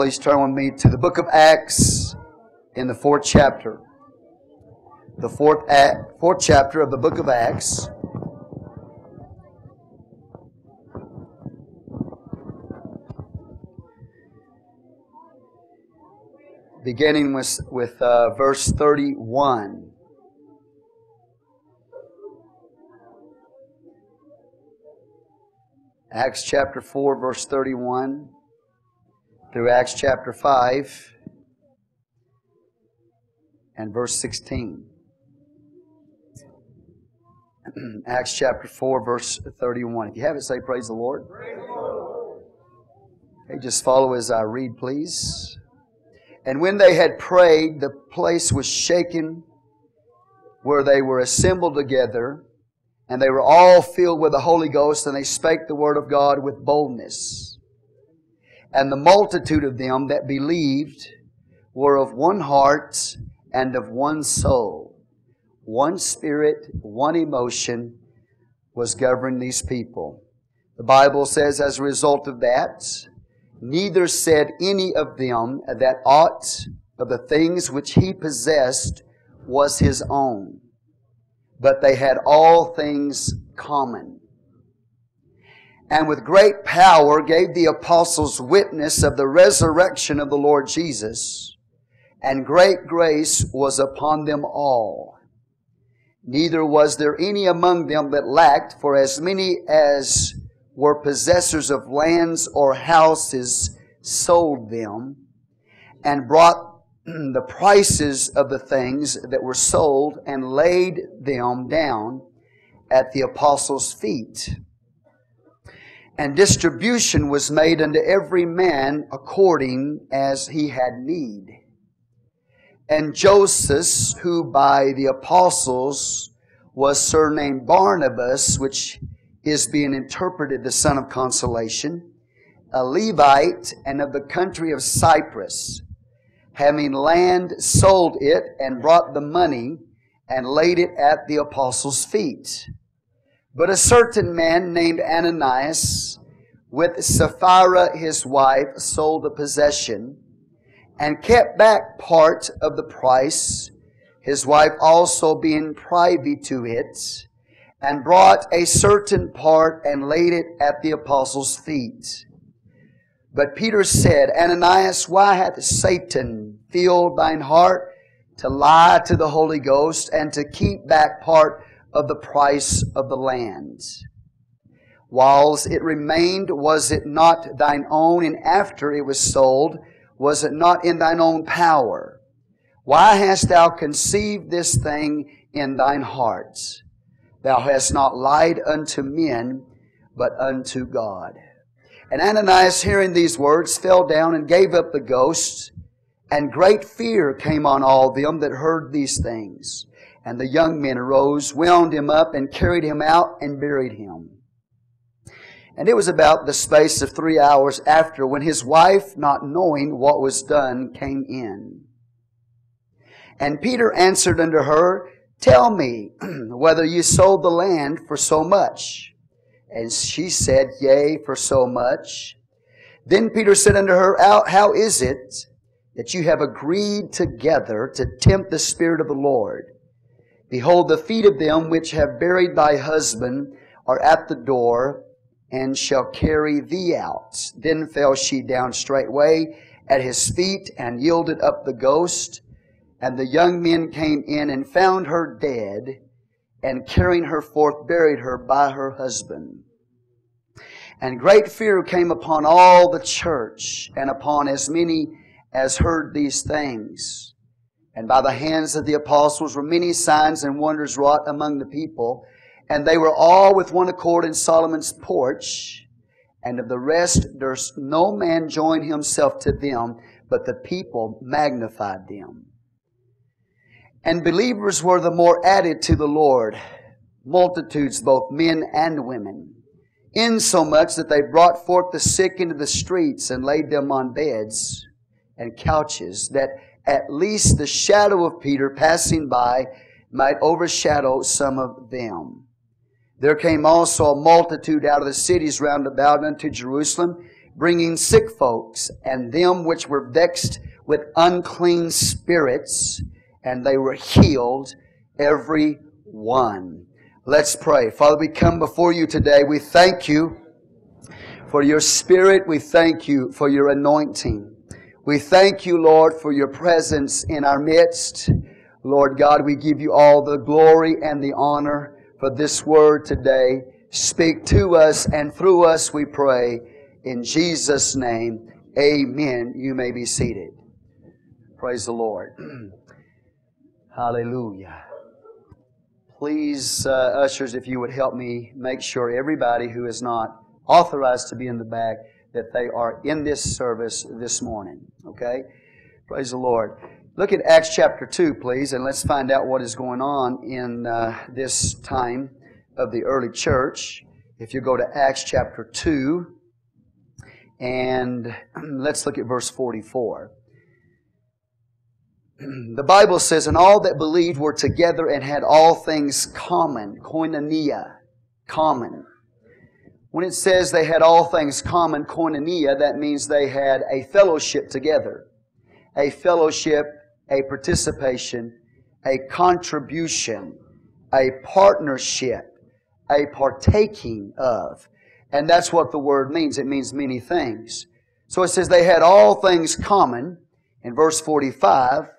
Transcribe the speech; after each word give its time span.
please 0.00 0.18
turn 0.18 0.40
with 0.40 0.52
me 0.52 0.70
to 0.70 0.88
the 0.88 0.96
book 0.96 1.18
of 1.18 1.26
Acts 1.30 2.16
in 2.74 2.86
the 2.86 2.94
fourth 2.94 3.22
chapter. 3.22 3.82
The 5.18 5.28
fourth, 5.28 5.68
act, 5.68 6.18
fourth 6.18 6.38
chapter 6.40 6.80
of 6.80 6.90
the 6.90 6.96
book 6.96 7.18
of 7.18 7.28
Acts. 7.28 7.90
Beginning 16.82 17.34
with, 17.34 17.60
with 17.70 18.00
uh, 18.00 18.30
verse 18.36 18.72
31. 18.72 19.90
Acts 26.10 26.42
chapter 26.42 26.80
4, 26.80 27.20
verse 27.20 27.44
31 27.44 28.30
through 29.52 29.68
Acts 29.68 29.94
chapter 29.94 30.32
5 30.32 31.12
and 33.76 33.92
verse 33.92 34.14
16. 34.14 34.84
Acts 38.06 38.36
chapter 38.38 38.68
4, 38.68 39.04
verse 39.04 39.40
31. 39.58 40.10
If 40.10 40.16
you 40.16 40.22
have 40.22 40.36
it, 40.36 40.42
say, 40.42 40.60
Praise 40.64 40.86
the 40.86 40.94
Lord. 40.94 41.28
Praise 41.28 41.56
the 41.56 41.72
Lord. 41.72 42.42
Okay, 43.50 43.58
just 43.60 43.82
follow 43.82 44.12
as 44.12 44.30
I 44.30 44.42
read, 44.42 44.76
please. 44.76 45.58
And 46.46 46.60
when 46.60 46.78
they 46.78 46.94
had 46.94 47.18
prayed, 47.18 47.80
the 47.80 47.90
place 48.12 48.52
was 48.52 48.66
shaken 48.66 49.42
where 50.62 50.84
they 50.84 51.02
were 51.02 51.18
assembled 51.18 51.74
together, 51.74 52.44
and 53.08 53.20
they 53.20 53.30
were 53.30 53.40
all 53.40 53.82
filled 53.82 54.20
with 54.20 54.32
the 54.32 54.40
Holy 54.40 54.68
Ghost, 54.68 55.06
and 55.06 55.16
they 55.16 55.24
spake 55.24 55.66
the 55.66 55.74
word 55.74 55.96
of 55.96 56.08
God 56.08 56.42
with 56.42 56.64
boldness. 56.64 57.59
And 58.72 58.90
the 58.90 58.96
multitude 58.96 59.64
of 59.64 59.78
them 59.78 60.08
that 60.08 60.28
believed 60.28 61.08
were 61.74 61.96
of 61.96 62.12
one 62.12 62.40
heart 62.40 63.16
and 63.52 63.74
of 63.74 63.88
one 63.88 64.22
soul. 64.22 64.96
One 65.64 65.98
spirit, 65.98 66.66
one 66.80 67.16
emotion 67.16 67.98
was 68.74 68.94
governing 68.94 69.40
these 69.40 69.62
people. 69.62 70.22
The 70.76 70.84
Bible 70.84 71.26
says, 71.26 71.60
as 71.60 71.78
a 71.78 71.82
result 71.82 72.28
of 72.28 72.40
that, 72.40 72.84
neither 73.60 74.06
said 74.06 74.52
any 74.60 74.94
of 74.94 75.16
them 75.16 75.60
that 75.66 75.96
aught 76.06 76.66
of 76.98 77.08
the 77.08 77.18
things 77.18 77.70
which 77.70 77.94
he 77.94 78.12
possessed 78.12 79.02
was 79.46 79.78
his 79.78 80.02
own, 80.08 80.60
but 81.58 81.82
they 81.82 81.96
had 81.96 82.18
all 82.24 82.74
things 82.74 83.34
common 83.56 84.19
and 85.90 86.06
with 86.06 86.24
great 86.24 86.64
power 86.64 87.20
gave 87.20 87.52
the 87.52 87.64
apostles 87.64 88.40
witness 88.40 89.02
of 89.02 89.16
the 89.16 89.26
resurrection 89.26 90.20
of 90.20 90.30
the 90.30 90.38
Lord 90.38 90.68
Jesus, 90.68 91.56
and 92.22 92.46
great 92.46 92.86
grace 92.86 93.44
was 93.52 93.80
upon 93.80 94.24
them 94.24 94.44
all. 94.44 95.18
Neither 96.24 96.64
was 96.64 96.96
there 96.96 97.18
any 97.20 97.46
among 97.46 97.88
them 97.88 98.12
that 98.12 98.28
lacked, 98.28 98.76
for 98.80 98.96
as 98.96 99.20
many 99.20 99.58
as 99.68 100.34
were 100.76 100.94
possessors 100.94 101.70
of 101.70 101.88
lands 101.88 102.46
or 102.54 102.74
houses 102.74 103.76
sold 104.00 104.70
them, 104.70 105.16
and 106.04 106.28
brought 106.28 106.82
the 107.04 107.44
prices 107.48 108.28
of 108.28 108.48
the 108.48 108.60
things 108.60 109.20
that 109.22 109.42
were 109.42 109.54
sold, 109.54 110.18
and 110.24 110.52
laid 110.52 111.00
them 111.20 111.66
down 111.66 112.22
at 112.92 113.10
the 113.10 113.22
apostles' 113.22 113.92
feet 113.92 114.50
and 116.20 116.36
distribution 116.36 117.30
was 117.30 117.50
made 117.50 117.80
unto 117.80 117.98
every 117.98 118.44
man 118.44 119.08
according 119.10 120.06
as 120.12 120.48
he 120.48 120.68
had 120.68 120.98
need. 120.98 121.46
And 122.90 123.14
Joseph, 123.14 124.20
who 124.20 124.44
by 124.44 124.92
the 124.92 125.06
apostles 125.06 126.30
was 126.74 127.00
surnamed 127.00 127.66
Barnabas, 127.66 128.58
which 128.58 129.00
is 129.44 129.66
being 129.66 129.94
interpreted 129.94 130.62
the 130.62 130.70
son 130.70 130.98
of 130.98 131.08
consolation, 131.08 132.12
a 132.70 132.84
Levite 132.84 133.72
and 133.86 134.02
of 134.02 134.12
the 134.12 134.20
country 134.20 134.72
of 134.72 134.82
Cyprus, 134.82 135.80
having 136.52 136.92
land, 136.92 137.54
sold 137.64 138.18
it 138.20 138.44
and 138.58 138.82
brought 138.82 139.14
the 139.14 139.22
money 139.22 139.78
and 140.28 140.46
laid 140.46 140.78
it 140.78 140.90
at 140.98 141.26
the 141.28 141.36
apostles' 141.36 142.04
feet. 142.04 142.68
But 143.60 143.68
a 143.68 143.76
certain 143.76 144.34
man 144.34 144.72
named 144.72 145.00
Ananias, 145.00 146.18
with 146.70 147.04
Sapphira 147.04 147.94
his 147.94 148.24
wife, 148.24 148.78
sold 148.78 149.26
a 149.26 149.30
possession 149.30 150.16
and 150.98 151.20
kept 151.20 151.58
back 151.58 151.98
part 151.98 152.48
of 152.62 152.78
the 152.78 152.82
price, 152.82 153.70
his 154.22 154.46
wife 154.46 154.72
also 154.80 155.34
being 155.34 155.74
privy 155.74 156.36
to 156.36 156.64
it, 156.64 157.26
and 157.82 158.02
brought 158.02 158.46
a 158.50 158.64
certain 158.64 159.30
part 159.30 159.82
and 159.84 160.08
laid 160.08 160.32
it 160.32 160.46
at 160.58 160.80
the 160.80 160.92
apostles' 160.92 161.58
feet. 161.58 162.24
But 163.34 163.56
Peter 163.56 163.84
said, 163.84 164.30
Ananias, 164.30 165.06
why 165.06 165.34
hath 165.34 165.62
Satan 165.62 166.60
filled 166.70 167.18
thine 167.18 167.42
heart 167.42 167.92
to 168.38 168.48
lie 168.48 169.02
to 169.04 169.18
the 169.18 169.28
Holy 169.28 169.58
Ghost 169.58 170.08
and 170.14 170.32
to 170.32 170.48
keep 170.48 170.88
back 170.88 171.20
part 171.20 171.66
of 171.92 172.08
the 172.08 172.16
price 172.16 172.84
of 172.94 173.08
the 173.08 173.16
land. 173.16 173.80
Whiles 175.08 175.66
it 175.66 175.82
remained, 175.82 176.50
was 176.50 176.92
it 176.92 177.04
not 177.04 177.58
thine 177.58 177.84
own? 177.90 178.24
And 178.24 178.36
after 178.44 178.92
it 178.92 179.04
was 179.04 179.18
sold, 179.18 179.78
was 180.18 180.44
it 180.44 180.52
not 180.52 180.84
in 180.84 180.98
thine 180.98 181.20
own 181.20 181.44
power? 181.44 182.20
Why 182.84 183.16
hast 183.16 183.48
thou 183.48 183.70
conceived 183.70 184.50
this 184.50 184.76
thing 184.76 185.46
in 185.52 185.76
thine 185.76 186.02
heart? 186.02 186.58
Thou 187.42 187.60
hast 187.60 187.92
not 187.92 188.16
lied 188.16 188.60
unto 188.64 189.02
men, 189.02 189.64
but 190.16 190.32
unto 190.38 190.86
God. 190.86 191.34
And 192.10 192.20
Ananias, 192.20 192.82
hearing 192.82 193.12
these 193.12 193.38
words, 193.38 193.78
fell 193.78 194.06
down 194.06 194.34
and 194.34 194.48
gave 194.48 194.74
up 194.74 194.92
the 194.92 195.00
ghost, 195.00 195.72
and 196.30 196.52
great 196.52 196.84
fear 196.84 197.32
came 197.32 197.66
on 197.66 197.82
all 197.82 198.12
them 198.12 198.40
that 198.40 198.52
heard 198.52 198.92
these 198.92 199.20
things. 199.20 199.86
And 200.30 200.40
the 200.40 200.46
young 200.46 200.80
men 200.80 200.96
arose, 200.96 201.56
wound 201.56 201.92
him 201.92 202.08
up, 202.08 202.34
and 202.34 202.52
carried 202.52 202.84
him 202.84 203.02
out 203.02 203.38
and 203.40 203.60
buried 203.60 203.94
him. 203.94 204.30
And 205.76 205.88
it 205.88 205.96
was 205.96 206.06
about 206.06 206.46
the 206.46 206.52
space 206.52 207.02
of 207.02 207.10
three 207.10 207.36
hours 207.36 207.80
after 207.84 208.24
when 208.24 208.42
his 208.42 208.64
wife, 208.64 209.16
not 209.16 209.44
knowing 209.44 209.98
what 209.98 210.20
was 210.20 210.44
done, 210.44 210.92
came 210.94 211.24
in. 211.28 211.80
And 213.40 213.60
Peter 213.60 213.92
answered 213.92 214.38
unto 214.38 214.58
her, 214.58 215.10
Tell 215.40 215.68
me 215.68 216.12
whether 216.22 216.84
you 216.84 217.02
sold 217.02 217.42
the 217.42 217.50
land 217.50 218.06
for 218.06 218.16
so 218.16 218.44
much. 218.44 219.12
And 219.68 219.92
she 219.92 220.30
said, 220.30 220.68
Yea, 220.80 221.18
for 221.26 221.34
so 221.34 221.66
much. 221.66 222.36
Then 223.04 223.30
Peter 223.30 223.56
said 223.56 223.74
unto 223.74 223.94
her, 223.94 224.16
How 224.46 224.74
is 224.74 225.02
it 225.02 225.46
that 225.96 226.14
you 226.14 226.22
have 226.22 226.40
agreed 226.40 227.12
together 227.12 227.90
to 227.96 228.16
tempt 228.20 228.52
the 228.52 228.60
Spirit 228.60 229.00
of 229.00 229.08
the 229.08 229.14
Lord? 229.14 229.72
Behold, 230.50 230.88
the 230.88 230.98
feet 230.98 231.24
of 231.24 231.38
them 231.38 231.70
which 231.70 231.92
have 231.92 232.18
buried 232.18 232.56
thy 232.56 232.76
husband 232.76 233.56
are 233.86 234.00
at 234.02 234.28
the 234.28 234.34
door, 234.34 235.04
and 235.52 235.78
shall 235.78 236.04
carry 236.10 236.60
thee 236.60 236.94
out. 236.94 237.52
Then 237.56 237.86
fell 237.86 238.14
she 238.14 238.42
down 238.42 238.72
straightway 238.72 239.56
at 239.88 240.02
his 240.02 240.30
feet, 240.30 240.70
and 240.76 241.00
yielded 241.00 241.40
up 241.40 241.64
the 241.64 241.72
ghost. 241.72 242.42
And 243.00 243.18
the 243.18 243.26
young 243.26 243.62
men 243.62 243.90
came 243.90 244.24
in 244.26 244.50
and 244.50 244.68
found 244.68 245.06
her 245.06 245.38
dead, 245.40 246.00
and 246.62 246.86
carrying 246.86 247.24
her 247.24 247.40
forth, 247.40 247.86
buried 247.86 248.18
her 248.18 248.36
by 248.36 248.70
her 248.72 248.90
husband. 248.90 249.62
And 251.00 251.18
great 251.18 251.48
fear 251.48 251.82
came 251.82 252.10
upon 252.10 252.44
all 252.44 252.90
the 252.90 253.00
church, 253.00 253.90
and 253.96 254.10
upon 254.10 254.48
as 254.48 254.68
many 254.68 255.16
as 255.52 255.78
heard 255.78 256.12
these 256.12 256.42
things. 256.42 257.29
And 258.00 258.08
by 258.08 258.22
the 258.22 258.32
hands 258.32 258.76
of 258.76 258.86
the 258.86 258.94
apostles 258.94 259.54
were 259.54 259.62
many 259.62 259.92
signs 259.92 260.42
and 260.42 260.58
wonders 260.58 260.96
wrought 260.96 261.28
among 261.28 261.58
the 261.58 261.66
people. 261.66 262.24
And 262.70 262.86
they 262.86 262.96
were 262.96 263.14
all 263.14 263.54
with 263.54 263.74
one 263.74 263.90
accord 263.90 264.24
in 264.24 264.32
Solomon's 264.32 264.90
porch. 264.90 265.84
And 266.42 266.58
of 266.58 266.70
the 266.70 266.78
rest 266.78 267.26
durst 267.38 267.74
no 267.76 268.16
man 268.16 268.48
join 268.48 268.84
himself 268.84 269.38
to 269.40 269.52
them, 269.52 269.98
but 270.30 270.46
the 270.46 270.54
people 270.54 271.18
magnified 271.20 272.08
them. 272.08 272.46
And 274.02 274.24
believers 274.24 274.82
were 274.82 275.02
the 275.02 275.10
more 275.10 275.44
added 275.44 275.82
to 275.82 275.94
the 275.94 276.08
Lord, 276.08 276.58
multitudes, 277.22 278.00
both 278.00 278.32
men 278.32 278.62
and 278.72 279.04
women, 279.04 279.56
insomuch 280.14 280.96
that 280.96 281.10
they 281.10 281.20
brought 281.30 281.66
forth 281.66 281.92
the 281.92 282.00
sick 282.00 282.36
into 282.38 282.54
the 282.54 282.66
streets 282.66 283.30
and 283.30 283.44
laid 283.44 283.68
them 283.68 283.92
on 283.92 284.14
beds 284.14 284.86
and 285.36 285.54
couches, 285.54 286.30
that 286.30 286.48
at 286.86 287.12
least 287.12 287.58
the 287.58 287.66
shadow 287.66 288.24
of 288.24 288.40
Peter 288.40 288.70
passing 288.70 289.28
by 289.28 289.66
might 290.10 290.36
overshadow 290.40 291.22
some 291.22 291.58
of 291.58 291.90
them. 291.90 292.44
There 293.20 293.34
came 293.34 293.66
also 293.66 294.06
a 294.06 294.20
multitude 294.20 294.84
out 294.84 295.00
of 295.00 295.06
the 295.06 295.14
cities 295.14 295.60
round 295.60 295.86
about 295.86 296.24
unto 296.24 296.48
Jerusalem, 296.48 297.28
bringing 297.54 297.96
sick 297.96 298.30
folks, 298.30 298.90
and 299.04 299.32
them 299.32 299.64
which 299.64 299.88
were 299.88 300.08
vexed 300.08 300.60
with 300.86 301.02
unclean 301.16 301.90
spirits, 301.90 303.02
and 303.44 303.64
they 303.64 303.76
were 303.76 303.92
healed, 303.92 304.74
every 305.18 305.78
one. 306.04 306.86
Let's 307.26 307.54
pray. 307.54 307.90
Father, 307.90 308.16
we 308.16 308.28
come 308.28 308.58
before 308.58 308.92
you 308.92 309.06
today. 309.06 309.44
We 309.44 309.58
thank 309.58 310.08
you 310.08 310.40
for 311.50 311.62
your 311.62 311.80
Spirit. 311.80 312.48
We 312.48 312.58
thank 312.58 313.06
you 313.06 313.30
for 313.32 313.48
your 313.48 313.68
anointing. 313.68 314.49
We 315.06 315.18
thank 315.18 315.64
you, 315.64 315.80
Lord, 315.80 316.12
for 316.14 316.30
your 316.30 316.48
presence 316.48 317.24
in 317.24 317.42
our 317.42 317.58
midst. 317.58 318.30
Lord 318.84 319.16
God, 319.16 319.44
we 319.44 319.56
give 319.56 319.80
you 319.80 319.94
all 319.94 320.22
the 320.22 320.36
glory 320.36 320.96
and 321.02 321.24
the 321.24 321.32
honor 321.34 321.96
for 322.18 322.28
this 322.28 322.66
word 322.66 323.06
today. 323.06 323.62
Speak 323.88 324.44
to 324.46 324.76
us 324.76 325.06
and 325.06 325.32
through 325.32 325.64
us, 325.64 325.94
we 325.94 326.04
pray. 326.04 326.60
In 327.04 327.24
Jesus' 327.24 327.96
name, 327.96 328.52
amen. 328.78 329.54
You 329.56 329.74
may 329.74 329.90
be 329.90 330.04
seated. 330.04 330.50
Praise 331.56 331.86
the 331.86 331.92
Lord. 331.92 332.36
Hallelujah. 333.96 334.84
Please, 336.18 336.84
uh, 336.84 336.90
ushers, 336.90 337.54
if 337.54 337.66
you 337.66 337.80
would 337.80 337.90
help 337.90 338.14
me 338.14 338.52
make 338.54 338.82
sure 338.82 339.10
everybody 339.10 339.68
who 339.68 339.86
is 339.86 340.02
not 340.02 340.42
authorized 340.66 341.28
to 341.28 341.36
be 341.36 341.46
in 341.46 341.56
the 341.56 341.64
back 341.64 341.96
that 342.32 342.52
they 342.52 342.68
are 342.68 343.00
in 343.04 343.24
this 343.24 343.56
service 343.56 344.06
this 344.18 344.40
morning. 344.42 344.80
Okay? 345.06 345.42
Praise 346.06 346.30
the 346.30 346.36
Lord. 346.36 346.78
Look 347.16 347.32
at 347.32 347.42
Acts 347.42 347.74
chapter 347.74 348.06
2, 348.06 348.34
please, 348.34 348.72
and 348.72 348.84
let's 348.84 349.04
find 349.04 349.30
out 349.30 349.46
what 349.46 349.62
is 349.62 349.74
going 349.74 350.00
on 350.00 350.44
in 350.44 350.86
uh, 350.86 351.18
this 351.28 351.74
time 351.74 352.30
of 352.76 352.92
the 352.92 353.02
early 353.04 353.30
church. 353.30 354.04
If 354.38 354.54
you 354.54 354.60
go 354.60 354.76
to 354.76 354.84
Acts 354.94 355.24
chapter 355.24 355.64
2, 355.64 356.26
and 357.60 358.34
let's 358.64 359.06
look 359.06 359.18
at 359.18 359.26
verse 359.26 359.50
44. 359.50 360.32
The 362.74 362.82
Bible 362.82 363.18
says, 363.18 363.46
And 363.46 363.56
all 363.56 363.80
that 363.80 363.98
believed 363.98 364.38
were 364.38 364.54
together 364.54 365.08
and 365.08 365.22
had 365.22 365.42
all 365.42 365.74
things 365.74 366.24
common. 366.24 366.98
Koinonia. 367.02 367.96
Common. 368.46 369.04
When 370.10 370.24
it 370.24 370.34
says 370.34 370.72
they 370.72 370.84
had 370.84 371.02
all 371.02 371.24
things 371.24 371.62
common, 371.62 372.04
koinonia, 372.04 372.78
that 372.78 372.96
means 372.96 373.26
they 373.28 373.48
had 373.48 373.82
a 373.92 374.02
fellowship 374.04 374.68
together. 374.68 375.26
A 375.96 376.10
fellowship, 376.10 376.86
a 377.28 377.42
participation, 377.42 378.58
a 379.04 379.18
contribution, 379.30 380.58
a 381.12 381.30
partnership, 381.44 382.58
a 383.10 383.26
partaking 383.32 384.32
of. 384.36 384.88
And 385.32 385.48
that's 385.48 385.72
what 385.72 385.92
the 385.92 385.98
word 385.98 386.32
means. 386.32 386.58
It 386.58 386.66
means 386.66 386.92
many 386.92 387.20
things. 387.20 387.86
So 388.26 388.42
it 388.42 388.48
says 388.48 388.68
they 388.68 388.84
had 388.84 389.02
all 389.02 389.36
things 389.36 389.76
common. 389.76 390.38
In 390.82 390.94
verse 390.94 391.20
45, 391.20 392.10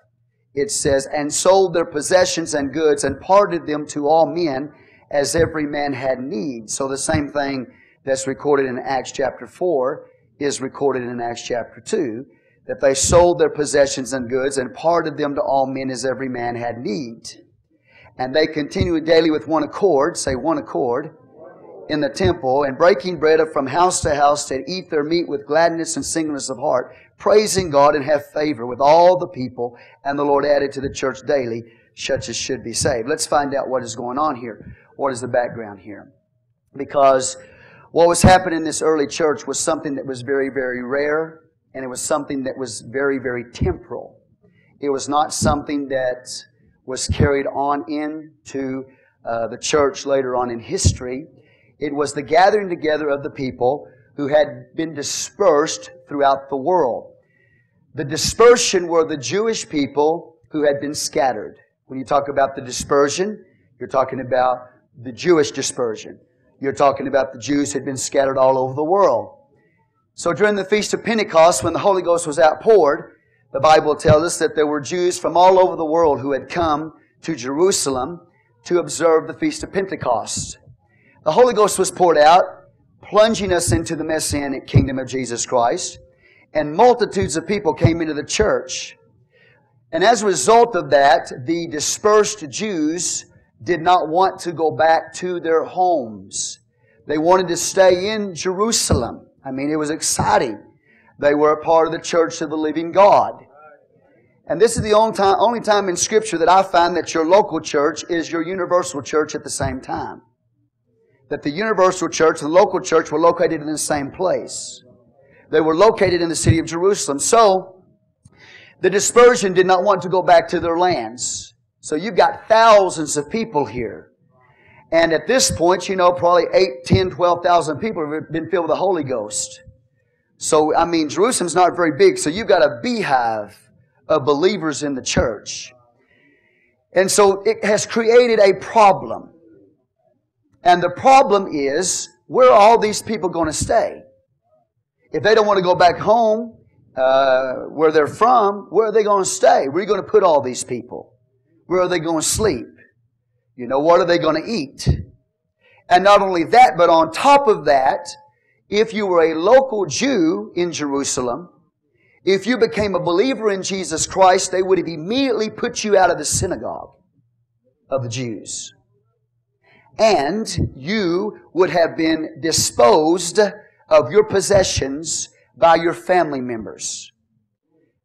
it 0.54 0.70
says, 0.70 1.06
and 1.06 1.32
sold 1.32 1.74
their 1.74 1.84
possessions 1.84 2.54
and 2.54 2.72
goods 2.72 3.04
and 3.04 3.20
parted 3.20 3.66
them 3.66 3.86
to 3.88 4.06
all 4.06 4.26
men 4.26 4.72
as 5.10 5.34
every 5.34 5.66
man 5.66 5.92
had 5.92 6.20
need. 6.20 6.70
So 6.70 6.88
the 6.88 6.98
same 6.98 7.28
thing 7.28 7.66
that's 8.04 8.26
recorded 8.26 8.66
in 8.66 8.78
Acts 8.78 9.12
chapter 9.12 9.46
4 9.46 10.08
is 10.38 10.60
recorded 10.60 11.04
in 11.04 11.20
Acts 11.20 11.42
chapter 11.42 11.80
2 11.80 12.26
that 12.66 12.80
they 12.80 12.94
sold 12.94 13.38
their 13.38 13.50
possessions 13.50 14.12
and 14.12 14.30
goods 14.30 14.58
and 14.58 14.74
parted 14.74 15.16
them 15.16 15.34
to 15.34 15.40
all 15.40 15.66
men 15.66 15.90
as 15.90 16.04
every 16.04 16.28
man 16.28 16.54
had 16.54 16.78
need. 16.78 17.28
And 18.18 18.34
they 18.34 18.46
continued 18.46 19.04
daily 19.04 19.30
with 19.30 19.48
one 19.48 19.62
accord, 19.62 20.16
say 20.16 20.34
one 20.34 20.58
accord, 20.58 21.16
in 21.88 22.00
the 22.00 22.08
temple, 22.08 22.64
and 22.64 22.78
breaking 22.78 23.18
bread 23.18 23.40
from 23.52 23.66
house 23.66 24.00
to 24.02 24.14
house 24.14 24.46
to 24.46 24.62
eat 24.68 24.90
their 24.90 25.02
meat 25.02 25.28
with 25.28 25.46
gladness 25.46 25.96
and 25.96 26.04
singleness 26.04 26.48
of 26.48 26.58
heart, 26.58 26.94
praising 27.18 27.70
God 27.70 27.94
and 27.94 28.04
have 28.04 28.30
favor 28.30 28.66
with 28.66 28.80
all 28.80 29.18
the 29.18 29.26
people. 29.26 29.76
And 30.04 30.18
the 30.18 30.24
Lord 30.24 30.44
added 30.44 30.72
to 30.72 30.80
the 30.80 30.92
church 30.92 31.18
daily 31.26 31.64
such 31.94 32.28
as 32.28 32.36
should 32.36 32.62
be 32.64 32.72
saved. 32.72 33.08
Let's 33.08 33.26
find 33.26 33.54
out 33.54 33.68
what 33.68 33.82
is 33.82 33.96
going 33.96 34.18
on 34.18 34.36
here. 34.36 34.74
What 34.96 35.12
is 35.12 35.20
the 35.20 35.28
background 35.28 35.80
here? 35.80 36.12
Because 36.76 37.36
what 37.92 38.08
was 38.08 38.22
happening 38.22 38.56
in 38.56 38.64
this 38.64 38.80
early 38.80 39.06
church 39.06 39.46
was 39.46 39.60
something 39.60 39.94
that 39.96 40.06
was 40.06 40.22
very, 40.22 40.48
very 40.48 40.82
rare, 40.82 41.40
and 41.74 41.84
it 41.84 41.88
was 41.88 42.00
something 42.00 42.42
that 42.44 42.56
was 42.56 42.80
very, 42.80 43.18
very 43.18 43.44
temporal. 43.52 44.18
It 44.80 44.88
was 44.88 45.10
not 45.10 45.32
something 45.32 45.88
that 45.88 46.26
was 46.86 47.06
carried 47.08 47.46
on 47.46 47.84
into 47.88 48.86
uh, 49.26 49.48
the 49.48 49.58
church 49.58 50.06
later 50.06 50.34
on 50.34 50.50
in 50.50 50.58
history. 50.58 51.26
It 51.78 51.94
was 51.94 52.14
the 52.14 52.22
gathering 52.22 52.70
together 52.70 53.10
of 53.10 53.22
the 53.22 53.30
people 53.30 53.86
who 54.16 54.26
had 54.26 54.74
been 54.74 54.94
dispersed 54.94 55.90
throughout 56.08 56.48
the 56.48 56.56
world. 56.56 57.12
The 57.94 58.04
dispersion 58.04 58.88
were 58.88 59.06
the 59.06 59.18
Jewish 59.18 59.68
people 59.68 60.36
who 60.48 60.64
had 60.64 60.80
been 60.80 60.94
scattered. 60.94 61.58
When 61.86 61.98
you 61.98 62.06
talk 62.06 62.28
about 62.28 62.56
the 62.56 62.62
dispersion, 62.62 63.44
you're 63.78 63.88
talking 63.88 64.20
about 64.20 64.70
the 65.02 65.12
Jewish 65.12 65.50
dispersion. 65.50 66.18
You're 66.62 66.72
talking 66.72 67.08
about 67.08 67.32
the 67.32 67.40
Jews 67.40 67.72
had 67.72 67.84
been 67.84 67.96
scattered 67.96 68.38
all 68.38 68.56
over 68.56 68.72
the 68.72 68.84
world. 68.84 69.36
So 70.14 70.32
during 70.32 70.54
the 70.54 70.64
Feast 70.64 70.94
of 70.94 71.02
Pentecost, 71.02 71.64
when 71.64 71.72
the 71.72 71.80
Holy 71.80 72.02
Ghost 72.02 72.24
was 72.24 72.38
outpoured, 72.38 73.16
the 73.52 73.58
Bible 73.58 73.96
tells 73.96 74.22
us 74.22 74.38
that 74.38 74.54
there 74.54 74.68
were 74.68 74.80
Jews 74.80 75.18
from 75.18 75.36
all 75.36 75.58
over 75.58 75.74
the 75.74 75.84
world 75.84 76.20
who 76.20 76.30
had 76.30 76.48
come 76.48 76.92
to 77.22 77.34
Jerusalem 77.34 78.20
to 78.66 78.78
observe 78.78 79.26
the 79.26 79.34
Feast 79.34 79.64
of 79.64 79.72
Pentecost. 79.72 80.58
The 81.24 81.32
Holy 81.32 81.52
Ghost 81.52 81.80
was 81.80 81.90
poured 81.90 82.16
out, 82.16 82.44
plunging 83.02 83.52
us 83.52 83.72
into 83.72 83.96
the 83.96 84.04
Messianic 84.04 84.68
kingdom 84.68 85.00
of 85.00 85.08
Jesus 85.08 85.44
Christ, 85.44 85.98
and 86.54 86.76
multitudes 86.76 87.34
of 87.34 87.44
people 87.44 87.74
came 87.74 88.00
into 88.00 88.14
the 88.14 88.22
church. 88.22 88.96
And 89.90 90.04
as 90.04 90.22
a 90.22 90.26
result 90.26 90.76
of 90.76 90.90
that, 90.90 91.44
the 91.44 91.66
dispersed 91.66 92.48
Jews 92.50 93.26
did 93.62 93.80
not 93.80 94.08
want 94.08 94.40
to 94.40 94.52
go 94.52 94.70
back 94.70 95.12
to 95.14 95.40
their 95.40 95.64
homes. 95.64 96.58
They 97.06 97.18
wanted 97.18 97.48
to 97.48 97.56
stay 97.56 98.10
in 98.10 98.34
Jerusalem. 98.34 99.26
I 99.44 99.50
mean, 99.50 99.70
it 99.70 99.76
was 99.76 99.90
exciting. 99.90 100.62
They 101.18 101.34
were 101.34 101.52
a 101.52 101.62
part 101.62 101.86
of 101.86 101.92
the 101.92 102.00
church 102.00 102.40
of 102.40 102.50
the 102.50 102.56
living 102.56 102.92
God. 102.92 103.44
And 104.46 104.60
this 104.60 104.76
is 104.76 104.82
the 104.82 104.92
only 104.92 105.16
time, 105.16 105.36
only 105.38 105.60
time 105.60 105.88
in 105.88 105.96
Scripture 105.96 106.38
that 106.38 106.48
I 106.48 106.62
find 106.62 106.96
that 106.96 107.14
your 107.14 107.24
local 107.24 107.60
church 107.60 108.04
is 108.10 108.30
your 108.30 108.42
universal 108.42 109.00
church 109.00 109.34
at 109.34 109.44
the 109.44 109.50
same 109.50 109.80
time. 109.80 110.22
That 111.28 111.42
the 111.42 111.50
universal 111.50 112.08
church 112.08 112.42
and 112.42 112.50
the 112.50 112.54
local 112.54 112.80
church 112.80 113.10
were 113.10 113.20
located 113.20 113.60
in 113.60 113.66
the 113.66 113.78
same 113.78 114.10
place. 114.10 114.82
They 115.50 115.60
were 115.60 115.76
located 115.76 116.20
in 116.20 116.28
the 116.28 116.36
city 116.36 116.58
of 116.58 116.66
Jerusalem. 116.66 117.18
So, 117.18 117.82
the 118.80 118.90
dispersion 118.90 119.54
did 119.54 119.66
not 119.66 119.84
want 119.84 120.02
to 120.02 120.08
go 120.08 120.22
back 120.22 120.48
to 120.48 120.60
their 120.60 120.76
lands. 120.76 121.54
So 121.82 121.96
you've 121.96 122.14
got 122.14 122.46
thousands 122.46 123.16
of 123.16 123.28
people 123.28 123.66
here. 123.66 124.12
And 124.92 125.12
at 125.12 125.26
this 125.26 125.50
point, 125.50 125.88
you 125.88 125.96
know, 125.96 126.12
probably 126.12 126.44
8, 126.54 126.84
10, 126.84 127.10
12,000 127.10 127.78
people 127.78 128.08
have 128.08 128.30
been 128.30 128.48
filled 128.50 128.66
with 128.66 128.70
the 128.70 128.76
Holy 128.76 129.02
Ghost. 129.02 129.62
So, 130.36 130.76
I 130.76 130.84
mean, 130.84 131.08
Jerusalem's 131.08 131.56
not 131.56 131.74
very 131.74 131.98
big, 131.98 132.18
so 132.18 132.30
you've 132.30 132.46
got 132.46 132.62
a 132.62 132.78
beehive 132.84 133.58
of 134.08 134.24
believers 134.24 134.84
in 134.84 134.94
the 134.94 135.02
church. 135.02 135.74
And 136.92 137.10
so 137.10 137.42
it 137.42 137.64
has 137.64 137.84
created 137.84 138.38
a 138.38 138.54
problem. 138.60 139.30
And 140.62 140.80
the 140.80 140.90
problem 140.90 141.48
is, 141.52 142.08
where 142.26 142.48
are 142.48 142.60
all 142.60 142.78
these 142.78 143.02
people 143.02 143.28
going 143.28 143.48
to 143.48 143.52
stay? 143.52 144.02
If 145.10 145.24
they 145.24 145.34
don't 145.34 145.48
want 145.48 145.56
to 145.56 145.64
go 145.64 145.74
back 145.74 145.98
home, 145.98 146.58
uh, 146.96 147.54
where 147.70 147.90
they're 147.90 148.06
from, 148.06 148.68
where 148.70 148.86
are 148.86 148.92
they 148.92 149.02
going 149.02 149.24
to 149.24 149.28
stay? 149.28 149.66
Where 149.66 149.78
are 149.78 149.80
you 149.80 149.86
going 149.86 150.00
to 150.00 150.08
put 150.08 150.22
all 150.22 150.40
these 150.40 150.62
people? 150.62 151.11
Where 151.66 151.80
are 151.80 151.88
they 151.88 151.98
going 151.98 152.20
to 152.20 152.26
sleep? 152.26 152.66
You 153.56 153.66
know, 153.66 153.78
what 153.78 154.00
are 154.00 154.06
they 154.06 154.18
going 154.18 154.42
to 154.42 154.50
eat? 154.50 154.88
And 155.88 156.04
not 156.04 156.22
only 156.22 156.44
that, 156.44 156.76
but 156.76 156.90
on 156.90 157.12
top 157.12 157.48
of 157.48 157.66
that, 157.66 158.08
if 158.68 158.94
you 158.94 159.06
were 159.06 159.22
a 159.22 159.34
local 159.34 159.84
Jew 159.86 160.52
in 160.54 160.72
Jerusalem, 160.72 161.50
if 162.24 162.46
you 162.46 162.56
became 162.56 162.94
a 162.94 163.00
believer 163.00 163.50
in 163.50 163.62
Jesus 163.62 164.06
Christ, 164.06 164.52
they 164.52 164.62
would 164.62 164.78
have 164.78 164.86
immediately 164.86 165.50
put 165.50 165.84
you 165.84 165.96
out 165.96 166.10
of 166.10 166.18
the 166.18 166.24
synagogue 166.24 166.92
of 167.90 168.02
the 168.02 168.08
Jews. 168.08 168.72
And 169.98 170.72
you 170.74 171.38
would 171.52 171.70
have 171.70 171.96
been 171.96 172.40
disposed 172.40 173.38
of 173.88 174.10
your 174.10 174.24
possessions 174.24 175.28
by 175.56 175.74
your 175.74 175.92
family 175.92 176.40
members. 176.40 177.12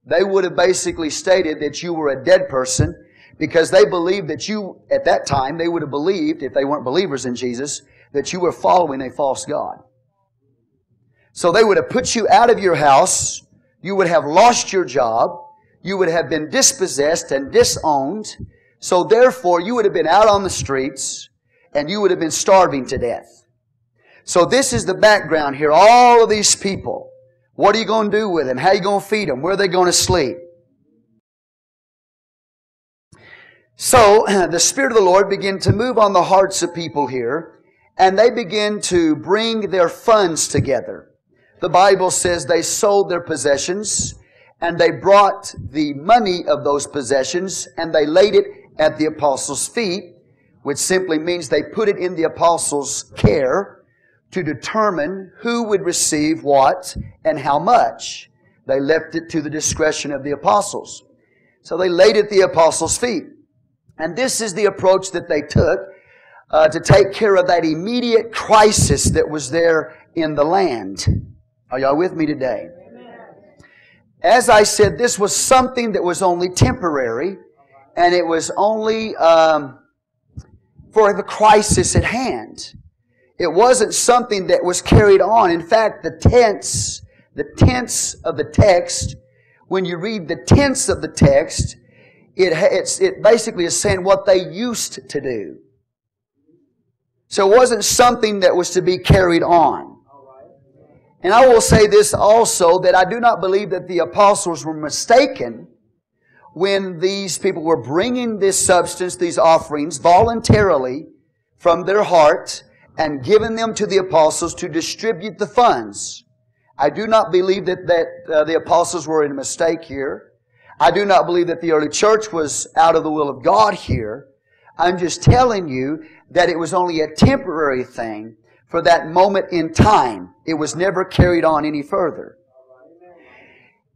They 0.05 0.23
would 0.23 0.43
have 0.43 0.55
basically 0.55 1.09
stated 1.09 1.61
that 1.61 1.81
you 1.81 1.93
were 1.93 2.09
a 2.09 2.23
dead 2.23 2.49
person 2.49 2.95
because 3.38 3.70
they 3.70 3.86
believed 3.86 4.27
that 4.29 4.48
you, 4.50 4.82
at 4.89 5.06
that 5.06 5.25
time, 5.25 5.58
they 5.58 5.67
would 5.67 5.82
have 5.82 5.91
believed, 5.91 6.44
if 6.44 6.53
they 6.53 6.65
weren't 6.65 6.86
believers 6.86 7.25
in 7.25 7.36
Jesus, 7.36 7.82
that 8.13 8.34
you 8.34 8.39
were 8.39 8.51
following 8.51 9.01
a 9.01 9.12
false 9.12 9.46
God. 9.46 9.84
So 11.34 11.51
they 11.51 11.63
would 11.63 11.77
have 11.77 11.89
put 11.89 12.15
you 12.15 12.27
out 12.29 12.50
of 12.50 12.60
your 12.60 12.75
house, 12.75 13.44
you 13.82 13.96
would 13.96 14.08
have 14.08 14.25
lost 14.25 14.74
your 14.74 14.86
job, 14.86 15.39
you 15.84 15.98
would 15.98 16.10
have 16.10 16.29
been 16.29 16.50
dispossessed 16.50 17.32
and 17.32 17.51
disowned, 17.51 18.38
so 18.79 19.03
therefore 19.03 19.62
you 19.62 19.75
would 19.75 19.86
have 19.86 19.94
been 19.94 20.08
out 20.08 20.27
on 20.27 20.44
the 20.44 20.50
streets, 20.50 21.29
and 21.74 21.89
you 21.89 22.01
would 22.01 22.12
have 22.12 22.20
been 22.20 22.32
starving 22.32 22.86
to 22.88 22.98
death. 22.98 23.46
So 24.24 24.46
this 24.46 24.74
is 24.74 24.86
the 24.86 24.94
background 24.94 25.56
here. 25.56 25.72
All 25.72 26.24
of 26.24 26.29
these 26.29 26.56
people 26.56 27.12
What 27.58 27.75
are 27.75 27.79
you 27.79 27.86
going 27.86 28.12
to 28.12 28.17
do 28.17 28.29
with 28.29 28.46
them? 28.46 28.58
How 28.58 28.70
are 28.70 28.75
you 28.75 28.82
going 28.82 29.01
to 29.01 29.06
feed 29.06 29.29
them? 29.29 29.41
Where 29.41 29.53
are 29.53 29.58
they 29.58 29.67
going 29.67 29.88
to 29.88 29.94
sleep? 29.94 30.38
So, 33.79 34.25
the 34.27 34.60
Spirit 34.60 34.91
of 34.91 34.98
the 34.98 35.03
Lord 35.03 35.29
began 35.29 35.60
to 35.60 35.72
move 35.72 36.00
on 36.00 36.12
the 36.12 36.24
hearts 36.24 36.63
of 36.63 36.74
people 36.74 37.05
here, 37.05 37.60
and 37.96 38.17
they 38.17 38.31
began 38.31 38.81
to 38.81 39.15
bring 39.15 39.69
their 39.69 39.88
funds 39.88 40.48
together. 40.48 41.12
The 41.62 41.69
Bible 41.69 42.10
says 42.10 42.46
they 42.46 42.63
sold 42.63 43.07
their 43.07 43.22
possessions, 43.22 44.15
and 44.62 44.79
they 44.79 44.89
brought 44.89 45.53
the 45.69 45.93
money 45.93 46.43
of 46.48 46.63
those 46.63 46.88
possessions, 46.88 47.67
and 47.77 47.93
they 47.93 48.07
laid 48.07 48.34
it 48.34 48.48
at 48.79 48.98
the 48.98 49.05
apostles' 49.05 49.67
feet, 49.67 50.15
which 50.63 50.79
simply 50.79 51.19
means 51.19 51.48
they 51.48 51.62
put 51.62 51.88
it 51.88 51.98
in 51.98 52.15
the 52.15 52.24
apostles' 52.24 53.12
care 53.15 53.84
to 54.31 54.41
determine 54.41 55.31
who 55.38 55.63
would 55.63 55.81
receive 55.81 56.43
what 56.43 56.98
and 57.24 57.38
how 57.38 57.60
much. 57.60 58.31
They 58.65 58.79
left 58.79 59.13
it 59.13 59.29
to 59.29 59.41
the 59.41 59.51
discretion 59.51 60.12
of 60.12 60.24
the 60.24 60.31
apostles. 60.31 61.03
So 61.62 61.77
they 61.77 61.89
laid 61.89 62.17
it 62.17 62.25
at 62.25 62.31
the 62.31 62.41
apostles' 62.41 62.98
feet. 62.98 63.37
And 63.99 64.15
this 64.15 64.41
is 64.41 64.53
the 64.53 64.65
approach 64.65 65.11
that 65.11 65.27
they 65.27 65.41
took 65.41 65.79
uh, 66.51 66.67
to 66.69 66.79
take 66.79 67.13
care 67.13 67.35
of 67.35 67.47
that 67.47 67.65
immediate 67.65 68.31
crisis 68.31 69.05
that 69.05 69.27
was 69.27 69.49
there 69.49 69.97
in 70.15 70.35
the 70.35 70.43
land. 70.43 71.05
Are 71.71 71.79
y'all 71.79 71.97
with 71.97 72.13
me 72.13 72.25
today? 72.25 72.69
As 74.21 74.49
I 74.49 74.63
said, 74.63 74.97
this 74.97 75.19
was 75.19 75.35
something 75.35 75.91
that 75.91 76.03
was 76.03 76.21
only 76.21 76.49
temporary, 76.49 77.37
and 77.95 78.13
it 78.15 78.25
was 78.25 78.51
only 78.57 79.15
um, 79.15 79.79
for 80.91 81.13
the 81.13 81.23
crisis 81.23 81.95
at 81.95 82.03
hand. 82.03 82.73
It 83.37 83.47
wasn't 83.47 83.93
something 83.93 84.47
that 84.47 84.63
was 84.63 84.81
carried 84.81 85.21
on. 85.21 85.51
In 85.51 85.61
fact, 85.61 86.03
the 86.03 86.11
tense, 86.11 87.03
the 87.35 87.43
tense 87.43 88.15
of 88.23 88.37
the 88.37 88.43
text, 88.43 89.15
when 89.67 89.85
you 89.85 89.97
read 89.97 90.27
the 90.27 90.43
tense 90.47 90.89
of 90.89 91.01
the 91.01 91.07
text, 91.07 91.77
it, 92.38 93.01
it 93.01 93.24
basically 93.24 93.65
is 93.65 93.79
saying 93.79 94.03
what 94.03 94.25
they 94.25 94.50
used 94.50 95.10
to 95.10 95.22
do. 95.22 95.58
So 97.27 97.51
it 97.51 97.58
wasn't 97.58 97.84
something 97.84 98.39
that 98.41 98.56
was 98.56 98.70
to 98.72 98.82
be 98.82 98.98
carried 98.98 99.44
on. 99.44 99.98
And 101.24 101.34
I 101.34 101.48
will 101.48 101.62
say 101.62 101.88
this 101.88 102.13
also 102.13 102.79
that 102.79 102.96
I 102.96 103.03
do 103.03 103.20
not 103.20 103.41
believe 103.41 103.72
that 103.72 103.88
the 103.88 104.00
apostles 104.00 104.63
were 104.63 104.74
mistaken 104.74 105.67
when 106.53 107.00
these 107.00 107.38
people 107.38 107.63
were 107.63 107.82
bringing 107.82 108.39
this 108.39 108.63
substance, 108.63 109.15
these 109.15 109.38
offerings, 109.38 109.98
voluntarily 109.98 111.08
from 111.58 111.84
their 111.84 112.03
heart 112.03 112.63
and 112.98 113.24
giving 113.24 113.56
them 113.56 113.74
to 113.75 113.86
the 113.86 113.98
apostles 113.98 114.56
to 114.56 114.70
distribute 114.70 115.38
the 115.38 115.48
funds. 115.48 116.24
I 116.77 116.89
do 116.89 117.08
not 117.08 117.32
believe 117.32 117.65
that, 117.65 117.88
that 117.88 118.08
uh, 118.32 118.44
the 118.44 118.56
apostles 118.56 119.08
were 119.08 119.24
in 119.24 119.36
mistake 119.36 119.84
here. 119.84 120.34
I 120.79 120.91
do 120.91 121.05
not 121.05 121.25
believe 121.25 121.48
that 121.48 121.62
the 121.62 121.72
early 121.72 121.89
church 121.89 122.31
was 122.31 122.67
out 122.75 122.96
of 122.96 123.03
the 123.03 123.12
will 123.12 123.29
of 123.29 123.43
God 123.43 123.74
here. 123.74 124.27
I'm 124.77 124.98
just 124.98 125.24
telling 125.24 125.67
you 125.67 126.03
that 126.29 126.50
it 126.50 126.60
was 126.60 126.74
only 126.74 127.01
a 127.01 127.15
temporary 127.15 127.84
thing 127.84 128.36
for 128.67 128.81
that 128.84 129.07
moment 129.07 129.51
in 129.51 129.74
time. 129.74 130.34
It 130.46 130.53
was 130.53 130.75
never 130.75 131.03
carried 131.03 131.43
on 131.46 131.65
any 131.65 131.81
further. 131.81 132.38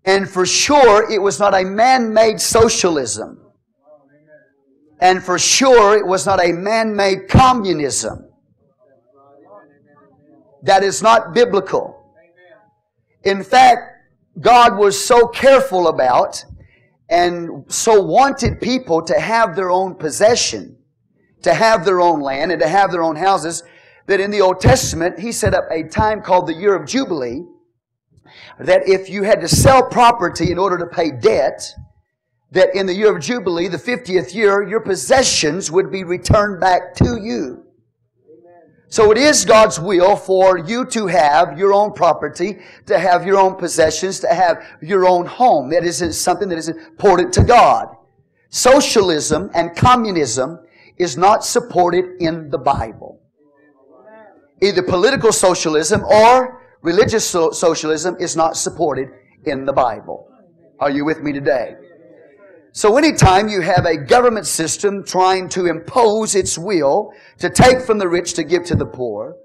And 0.05 0.27
for 0.27 0.45
sure, 0.45 1.11
it 1.11 1.21
was 1.21 1.39
not 1.39 1.53
a 1.53 1.63
man-made 1.63 2.41
socialism. 2.41 3.39
And 4.99 5.23
for 5.23 5.37
sure, 5.37 5.97
it 5.97 6.05
was 6.05 6.25
not 6.25 6.43
a 6.43 6.51
man-made 6.51 7.27
communism. 7.27 8.27
That 10.63 10.83
is 10.83 11.03
not 11.03 11.33
biblical. 11.33 12.03
In 13.23 13.43
fact, 13.43 13.81
God 14.39 14.77
was 14.77 15.03
so 15.03 15.27
careful 15.27 15.87
about 15.87 16.43
and 17.11 17.65
so 17.67 18.01
wanted 18.01 18.61
people 18.61 19.03
to 19.03 19.19
have 19.19 19.55
their 19.55 19.69
own 19.69 19.95
possession, 19.95 20.77
to 21.43 21.53
have 21.53 21.83
their 21.83 21.99
own 21.99 22.21
land, 22.21 22.53
and 22.53 22.61
to 22.61 22.67
have 22.69 22.91
their 22.91 23.03
own 23.03 23.17
houses, 23.17 23.63
that 24.07 24.21
in 24.21 24.31
the 24.31 24.39
Old 24.39 24.61
Testament, 24.61 25.19
He 25.19 25.33
set 25.33 25.53
up 25.53 25.65
a 25.69 25.83
time 25.83 26.21
called 26.21 26.47
the 26.47 26.53
year 26.53 26.73
of 26.73 26.87
Jubilee, 26.87 27.43
that 28.59 28.87
if 28.87 29.09
you 29.09 29.23
had 29.23 29.41
to 29.41 29.47
sell 29.49 29.83
property 29.83 30.51
in 30.51 30.57
order 30.57 30.77
to 30.77 30.87
pay 30.87 31.11
debt, 31.11 31.61
that 32.51 32.73
in 32.75 32.85
the 32.85 32.93
year 32.93 33.13
of 33.13 33.21
Jubilee, 33.21 33.67
the 33.67 33.77
50th 33.77 34.33
year, 34.33 34.67
your 34.67 34.79
possessions 34.79 35.69
would 35.69 35.91
be 35.91 36.05
returned 36.05 36.61
back 36.61 36.95
to 36.95 37.19
you. 37.21 37.60
So 38.91 39.11
it 39.11 39.17
is 39.17 39.43
God's 39.43 39.79
will 39.79 40.15
for 40.15 40.59
you 40.59 40.85
to 40.85 41.07
have 41.07 41.57
your 41.57 41.73
own 41.73 41.93
property, 41.93 42.59
to 42.85 42.99
have 42.99 43.25
your 43.25 43.39
own 43.39 43.55
possessions, 43.55 44.19
to 44.19 44.27
have 44.27 44.63
your 44.81 45.07
own 45.07 45.25
home. 45.25 45.71
That 45.71 45.83
isn't 45.83 46.13
something 46.13 46.49
that 46.49 46.59
is 46.59 46.69
important 46.69 47.33
to 47.33 47.43
God. 47.43 47.87
Socialism 48.49 49.49
and 49.55 49.75
communism 49.75 50.59
is 50.97 51.17
not 51.17 51.43
supported 51.43 52.21
in 52.21 52.51
the 52.51 52.59
Bible. 52.59 53.19
Either 54.61 54.83
political 54.83 55.31
socialism 55.31 56.03
or 56.03 56.61
Religious 56.81 57.27
so- 57.27 57.51
socialism 57.51 58.17
is 58.19 58.35
not 58.35 58.57
supported 58.57 59.09
in 59.45 59.65
the 59.65 59.73
Bible. 59.73 60.27
Are 60.79 60.89
you 60.89 61.05
with 61.05 61.21
me 61.21 61.31
today? 61.31 61.75
So 62.73 62.97
anytime 62.97 63.49
you 63.49 63.61
have 63.61 63.85
a 63.85 63.97
government 63.97 64.47
system 64.47 65.03
trying 65.03 65.49
to 65.49 65.65
impose 65.67 66.35
its 66.35 66.57
will 66.57 67.11
to 67.39 67.49
take 67.49 67.81
from 67.81 67.97
the 67.97 68.07
rich 68.07 68.33
to 68.35 68.43
give 68.43 68.63
to 68.65 68.75
the 68.75 68.85
poor, 68.85 69.35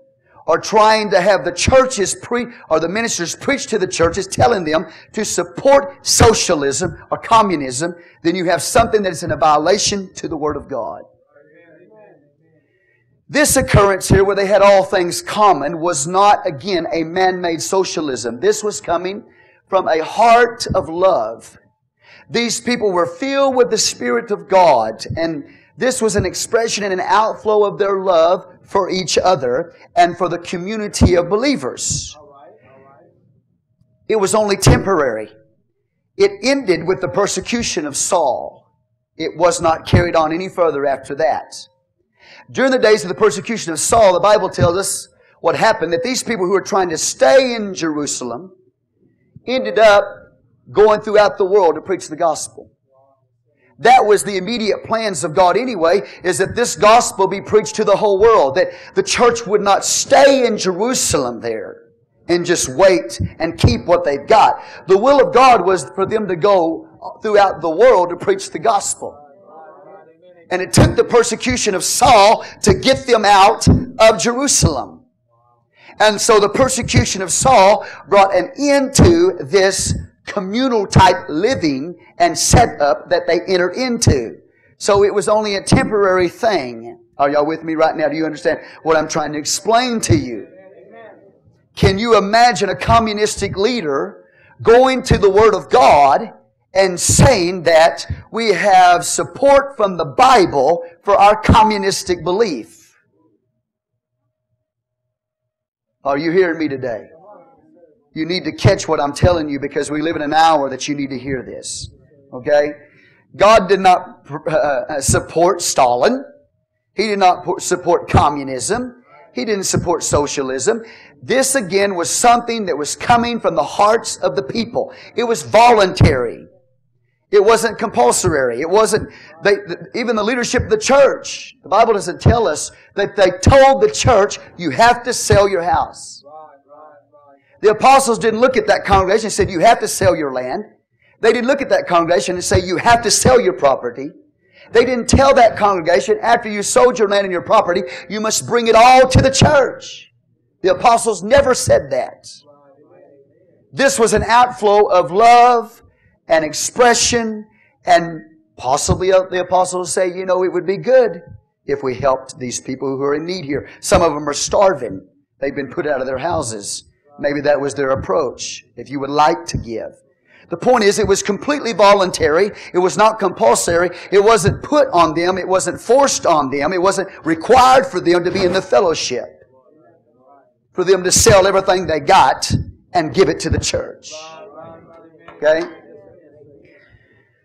or 0.46 0.60
trying 0.60 1.10
to 1.10 1.20
have 1.20 1.44
the 1.44 1.50
churches 1.50 2.14
pre, 2.14 2.46
or 2.70 2.78
the 2.78 2.88
ministers 2.88 3.34
preach 3.34 3.66
to 3.66 3.78
the 3.80 3.86
churches 3.86 4.28
telling 4.28 4.64
them 4.64 4.86
to 5.12 5.24
support 5.24 6.06
socialism 6.06 7.04
or 7.10 7.18
communism, 7.18 7.92
then 8.22 8.36
you 8.36 8.44
have 8.44 8.62
something 8.62 9.02
that 9.02 9.10
is 9.10 9.24
in 9.24 9.32
a 9.32 9.36
violation 9.36 10.08
to 10.14 10.28
the 10.28 10.36
Word 10.36 10.56
of 10.56 10.68
God. 10.68 11.02
This 13.28 13.56
occurrence 13.56 14.08
here, 14.08 14.22
where 14.22 14.36
they 14.36 14.46
had 14.46 14.62
all 14.62 14.84
things 14.84 15.20
common, 15.20 15.80
was 15.80 16.06
not, 16.06 16.46
again, 16.46 16.86
a 16.92 17.02
man-made 17.02 17.60
socialism. 17.60 18.38
This 18.38 18.62
was 18.62 18.80
coming 18.80 19.24
from 19.66 19.88
a 19.88 20.04
heart 20.04 20.64
of 20.76 20.88
love. 20.88 21.58
These 22.30 22.60
people 22.60 22.92
were 22.92 23.06
filled 23.06 23.54
with 23.54 23.70
the 23.70 23.78
Spirit 23.78 24.30
of 24.30 24.48
God, 24.48 25.04
and 25.16 25.44
this 25.76 26.02
was 26.02 26.16
an 26.16 26.26
expression 26.26 26.84
and 26.84 26.92
an 26.92 27.00
outflow 27.00 27.64
of 27.64 27.78
their 27.78 28.00
love 28.00 28.46
for 28.62 28.90
each 28.90 29.16
other 29.16 29.74
and 29.94 30.18
for 30.18 30.28
the 30.28 30.38
community 30.38 31.14
of 31.14 31.28
believers. 31.28 32.16
It 34.08 34.16
was 34.16 34.34
only 34.34 34.56
temporary. 34.56 35.32
It 36.16 36.32
ended 36.42 36.86
with 36.86 37.00
the 37.00 37.08
persecution 37.08 37.86
of 37.86 37.96
Saul. 37.96 38.66
It 39.16 39.36
was 39.36 39.60
not 39.60 39.86
carried 39.86 40.16
on 40.16 40.32
any 40.32 40.48
further 40.48 40.86
after 40.86 41.14
that. 41.16 41.54
During 42.50 42.70
the 42.70 42.78
days 42.78 43.02
of 43.02 43.08
the 43.08 43.14
persecution 43.14 43.72
of 43.72 43.78
Saul, 43.78 44.12
the 44.12 44.20
Bible 44.20 44.48
tells 44.48 44.76
us 44.76 45.08
what 45.40 45.56
happened, 45.56 45.92
that 45.92 46.02
these 46.02 46.22
people 46.22 46.46
who 46.46 46.52
were 46.52 46.60
trying 46.60 46.88
to 46.90 46.98
stay 46.98 47.54
in 47.54 47.74
Jerusalem 47.74 48.52
ended 49.46 49.78
up 49.78 50.04
going 50.72 51.00
throughout 51.00 51.38
the 51.38 51.44
world 51.44 51.74
to 51.76 51.80
preach 51.80 52.08
the 52.08 52.16
gospel. 52.16 52.70
That 53.78 54.06
was 54.06 54.24
the 54.24 54.38
immediate 54.38 54.84
plans 54.84 55.22
of 55.22 55.34
God 55.34 55.56
anyway, 55.56 56.00
is 56.24 56.38
that 56.38 56.56
this 56.56 56.76
gospel 56.76 57.26
be 57.26 57.42
preached 57.42 57.74
to 57.76 57.84
the 57.84 57.96
whole 57.96 58.18
world, 58.18 58.54
that 58.54 58.68
the 58.94 59.02
church 59.02 59.46
would 59.46 59.60
not 59.60 59.84
stay 59.84 60.46
in 60.46 60.56
Jerusalem 60.56 61.40
there 61.40 61.82
and 62.28 62.44
just 62.46 62.68
wait 62.68 63.20
and 63.38 63.58
keep 63.58 63.84
what 63.84 64.02
they've 64.04 64.26
got. 64.26 64.62
The 64.88 64.96
will 64.98 65.26
of 65.26 65.34
God 65.34 65.64
was 65.64 65.90
for 65.90 66.06
them 66.06 66.26
to 66.28 66.36
go 66.36 66.88
throughout 67.22 67.60
the 67.60 67.70
world 67.70 68.08
to 68.10 68.16
preach 68.16 68.50
the 68.50 68.58
gospel. 68.58 69.22
And 70.50 70.62
it 70.62 70.72
took 70.72 70.96
the 70.96 71.04
persecution 71.04 71.74
of 71.74 71.84
Saul 71.84 72.44
to 72.62 72.72
get 72.72 73.06
them 73.06 73.24
out 73.24 73.68
of 73.68 74.18
Jerusalem. 74.18 75.04
And 75.98 76.20
so 76.20 76.38
the 76.38 76.48
persecution 76.48 77.20
of 77.20 77.30
Saul 77.30 77.86
brought 78.08 78.34
an 78.34 78.52
end 78.58 78.94
to 78.94 79.38
this 79.40 79.94
communal 80.26 80.86
type 80.86 81.28
living 81.28 81.98
and 82.18 82.36
setup 82.36 83.08
that 83.10 83.26
they 83.26 83.40
entered 83.42 83.72
into. 83.72 84.40
So 84.78 85.04
it 85.04 85.14
was 85.14 85.28
only 85.28 85.56
a 85.56 85.62
temporary 85.62 86.28
thing. 86.28 86.98
Are 87.18 87.30
y'all 87.30 87.46
with 87.46 87.64
me 87.64 87.74
right 87.74 87.96
now? 87.96 88.08
Do 88.08 88.16
you 88.16 88.26
understand 88.26 88.60
what 88.82 88.96
I'm 88.96 89.08
trying 89.08 89.32
to 89.32 89.38
explain 89.38 90.00
to 90.02 90.16
you? 90.16 90.48
Can 91.74 91.98
you 91.98 92.16
imagine 92.18 92.68
a 92.70 92.76
communistic 92.76 93.56
leader 93.56 94.24
going 94.62 95.02
to 95.04 95.18
the 95.18 95.30
Word 95.30 95.54
of 95.54 95.68
God 95.70 96.32
and 96.76 97.00
saying 97.00 97.62
that 97.62 98.06
we 98.30 98.48
have 98.48 99.04
support 99.04 99.76
from 99.76 99.96
the 99.96 100.04
Bible 100.04 100.84
for 101.02 101.16
our 101.16 101.40
communistic 101.40 102.22
belief. 102.22 102.94
Are 106.04 106.18
you 106.18 106.30
hearing 106.30 106.58
me 106.58 106.68
today? 106.68 107.08
You 108.16 108.24
need 108.24 108.44
to 108.44 108.52
catch 108.52 108.88
what 108.88 108.98
I'm 108.98 109.12
telling 109.12 109.46
you 109.46 109.60
because 109.60 109.90
we 109.90 110.00
live 110.00 110.16
in 110.16 110.22
an 110.22 110.32
hour 110.32 110.70
that 110.70 110.88
you 110.88 110.94
need 110.94 111.10
to 111.10 111.18
hear 111.18 111.42
this. 111.42 111.90
Okay? 112.32 112.72
God 113.36 113.68
did 113.68 113.80
not 113.80 114.26
uh, 114.48 115.02
support 115.02 115.60
Stalin. 115.60 116.24
He 116.94 117.08
did 117.08 117.18
not 117.18 117.60
support 117.60 118.08
communism. 118.08 119.04
He 119.34 119.44
didn't 119.44 119.64
support 119.64 120.02
socialism. 120.02 120.82
This 121.22 121.56
again 121.56 121.94
was 121.94 122.08
something 122.08 122.64
that 122.64 122.78
was 122.78 122.96
coming 122.96 123.38
from 123.38 123.54
the 123.54 123.62
hearts 123.62 124.16
of 124.16 124.34
the 124.34 124.42
people. 124.42 124.94
It 125.14 125.24
was 125.24 125.42
voluntary. 125.42 126.46
It 127.30 127.44
wasn't 127.44 127.78
compulsory. 127.78 128.62
It 128.62 128.70
wasn't, 128.70 129.12
they, 129.44 129.56
even 129.94 130.16
the 130.16 130.24
leadership 130.24 130.62
of 130.62 130.70
the 130.70 130.78
church. 130.78 131.54
The 131.62 131.68
Bible 131.68 131.92
doesn't 131.92 132.22
tell 132.22 132.48
us 132.48 132.72
that 132.94 133.14
they 133.14 133.32
told 133.42 133.82
the 133.82 133.90
church, 133.90 134.38
you 134.56 134.70
have 134.70 135.02
to 135.02 135.12
sell 135.12 135.46
your 135.46 135.62
house. 135.62 136.24
The 137.60 137.70
apostles 137.70 138.18
didn't 138.18 138.40
look 138.40 138.56
at 138.56 138.66
that 138.66 138.84
congregation 138.84 139.26
and 139.26 139.32
said, 139.32 139.50
you 139.50 139.60
have 139.60 139.80
to 139.80 139.88
sell 139.88 140.14
your 140.14 140.32
land. 140.32 140.64
They 141.20 141.32
didn't 141.32 141.46
look 141.46 141.62
at 141.62 141.70
that 141.70 141.86
congregation 141.86 142.34
and 142.34 142.44
say, 142.44 142.60
you 142.60 142.76
have 142.76 143.02
to 143.02 143.10
sell 143.10 143.40
your 143.40 143.54
property. 143.54 144.10
They 144.72 144.84
didn't 144.84 145.08
tell 145.08 145.32
that 145.34 145.56
congregation, 145.56 146.18
after 146.20 146.50
you 146.50 146.62
sold 146.62 146.98
your 146.98 147.08
land 147.08 147.24
and 147.24 147.32
your 147.32 147.42
property, 147.42 147.82
you 148.08 148.20
must 148.20 148.46
bring 148.46 148.66
it 148.66 148.74
all 148.74 149.08
to 149.08 149.22
the 149.22 149.30
church. 149.30 150.12
The 150.62 150.74
apostles 150.74 151.22
never 151.22 151.54
said 151.54 151.90
that. 151.90 152.28
This 153.72 153.98
was 153.98 154.12
an 154.12 154.24
outflow 154.24 154.86
of 154.86 155.10
love 155.10 155.82
and 156.28 156.44
expression 156.44 157.46
and 157.84 158.22
possibly 158.56 159.12
uh, 159.12 159.24
the 159.30 159.40
apostles 159.40 159.92
say, 159.92 160.08
you 160.08 160.26
know, 160.26 160.42
it 160.42 160.52
would 160.52 160.66
be 160.66 160.76
good 160.76 161.22
if 161.66 161.82
we 161.82 161.94
helped 161.94 162.38
these 162.38 162.60
people 162.60 162.88
who 162.88 163.02
are 163.02 163.14
in 163.14 163.26
need 163.26 163.44
here. 163.44 163.68
Some 163.80 164.02
of 164.02 164.12
them 164.12 164.28
are 164.28 164.34
starving. 164.34 165.06
They've 165.40 165.54
been 165.54 165.70
put 165.70 165.86
out 165.86 166.00
of 166.00 166.06
their 166.06 166.18
houses. 166.18 166.84
Maybe 167.18 167.40
that 167.42 167.60
was 167.60 167.74
their 167.74 167.90
approach. 167.90 168.64
If 168.76 168.90
you 168.90 169.00
would 169.00 169.10
like 169.10 169.46
to 169.46 169.58
give. 169.58 169.92
The 170.48 170.56
point 170.56 170.84
is, 170.84 170.98
it 170.98 171.08
was 171.08 171.22
completely 171.22 171.72
voluntary. 171.72 172.50
It 172.72 172.78
was 172.78 172.96
not 172.96 173.18
compulsory. 173.18 173.90
It 174.12 174.22
wasn't 174.22 174.62
put 174.62 174.88
on 174.92 175.14
them. 175.14 175.38
It 175.38 175.48
wasn't 175.48 175.80
forced 175.80 176.24
on 176.24 176.50
them. 176.50 176.72
It 176.72 176.80
wasn't 176.80 177.08
required 177.24 177.86
for 177.86 178.00
them 178.00 178.22
to 178.22 178.30
be 178.30 178.44
in 178.44 178.52
the 178.52 178.62
fellowship. 178.62 179.42
For 180.72 180.84
them 180.84 181.02
to 181.02 181.10
sell 181.10 181.46
everything 181.46 181.86
they 181.86 182.00
got 182.00 182.52
and 182.92 183.12
give 183.12 183.28
it 183.28 183.40
to 183.40 183.50
the 183.50 183.58
church. 183.58 184.12
Okay? 185.36 185.62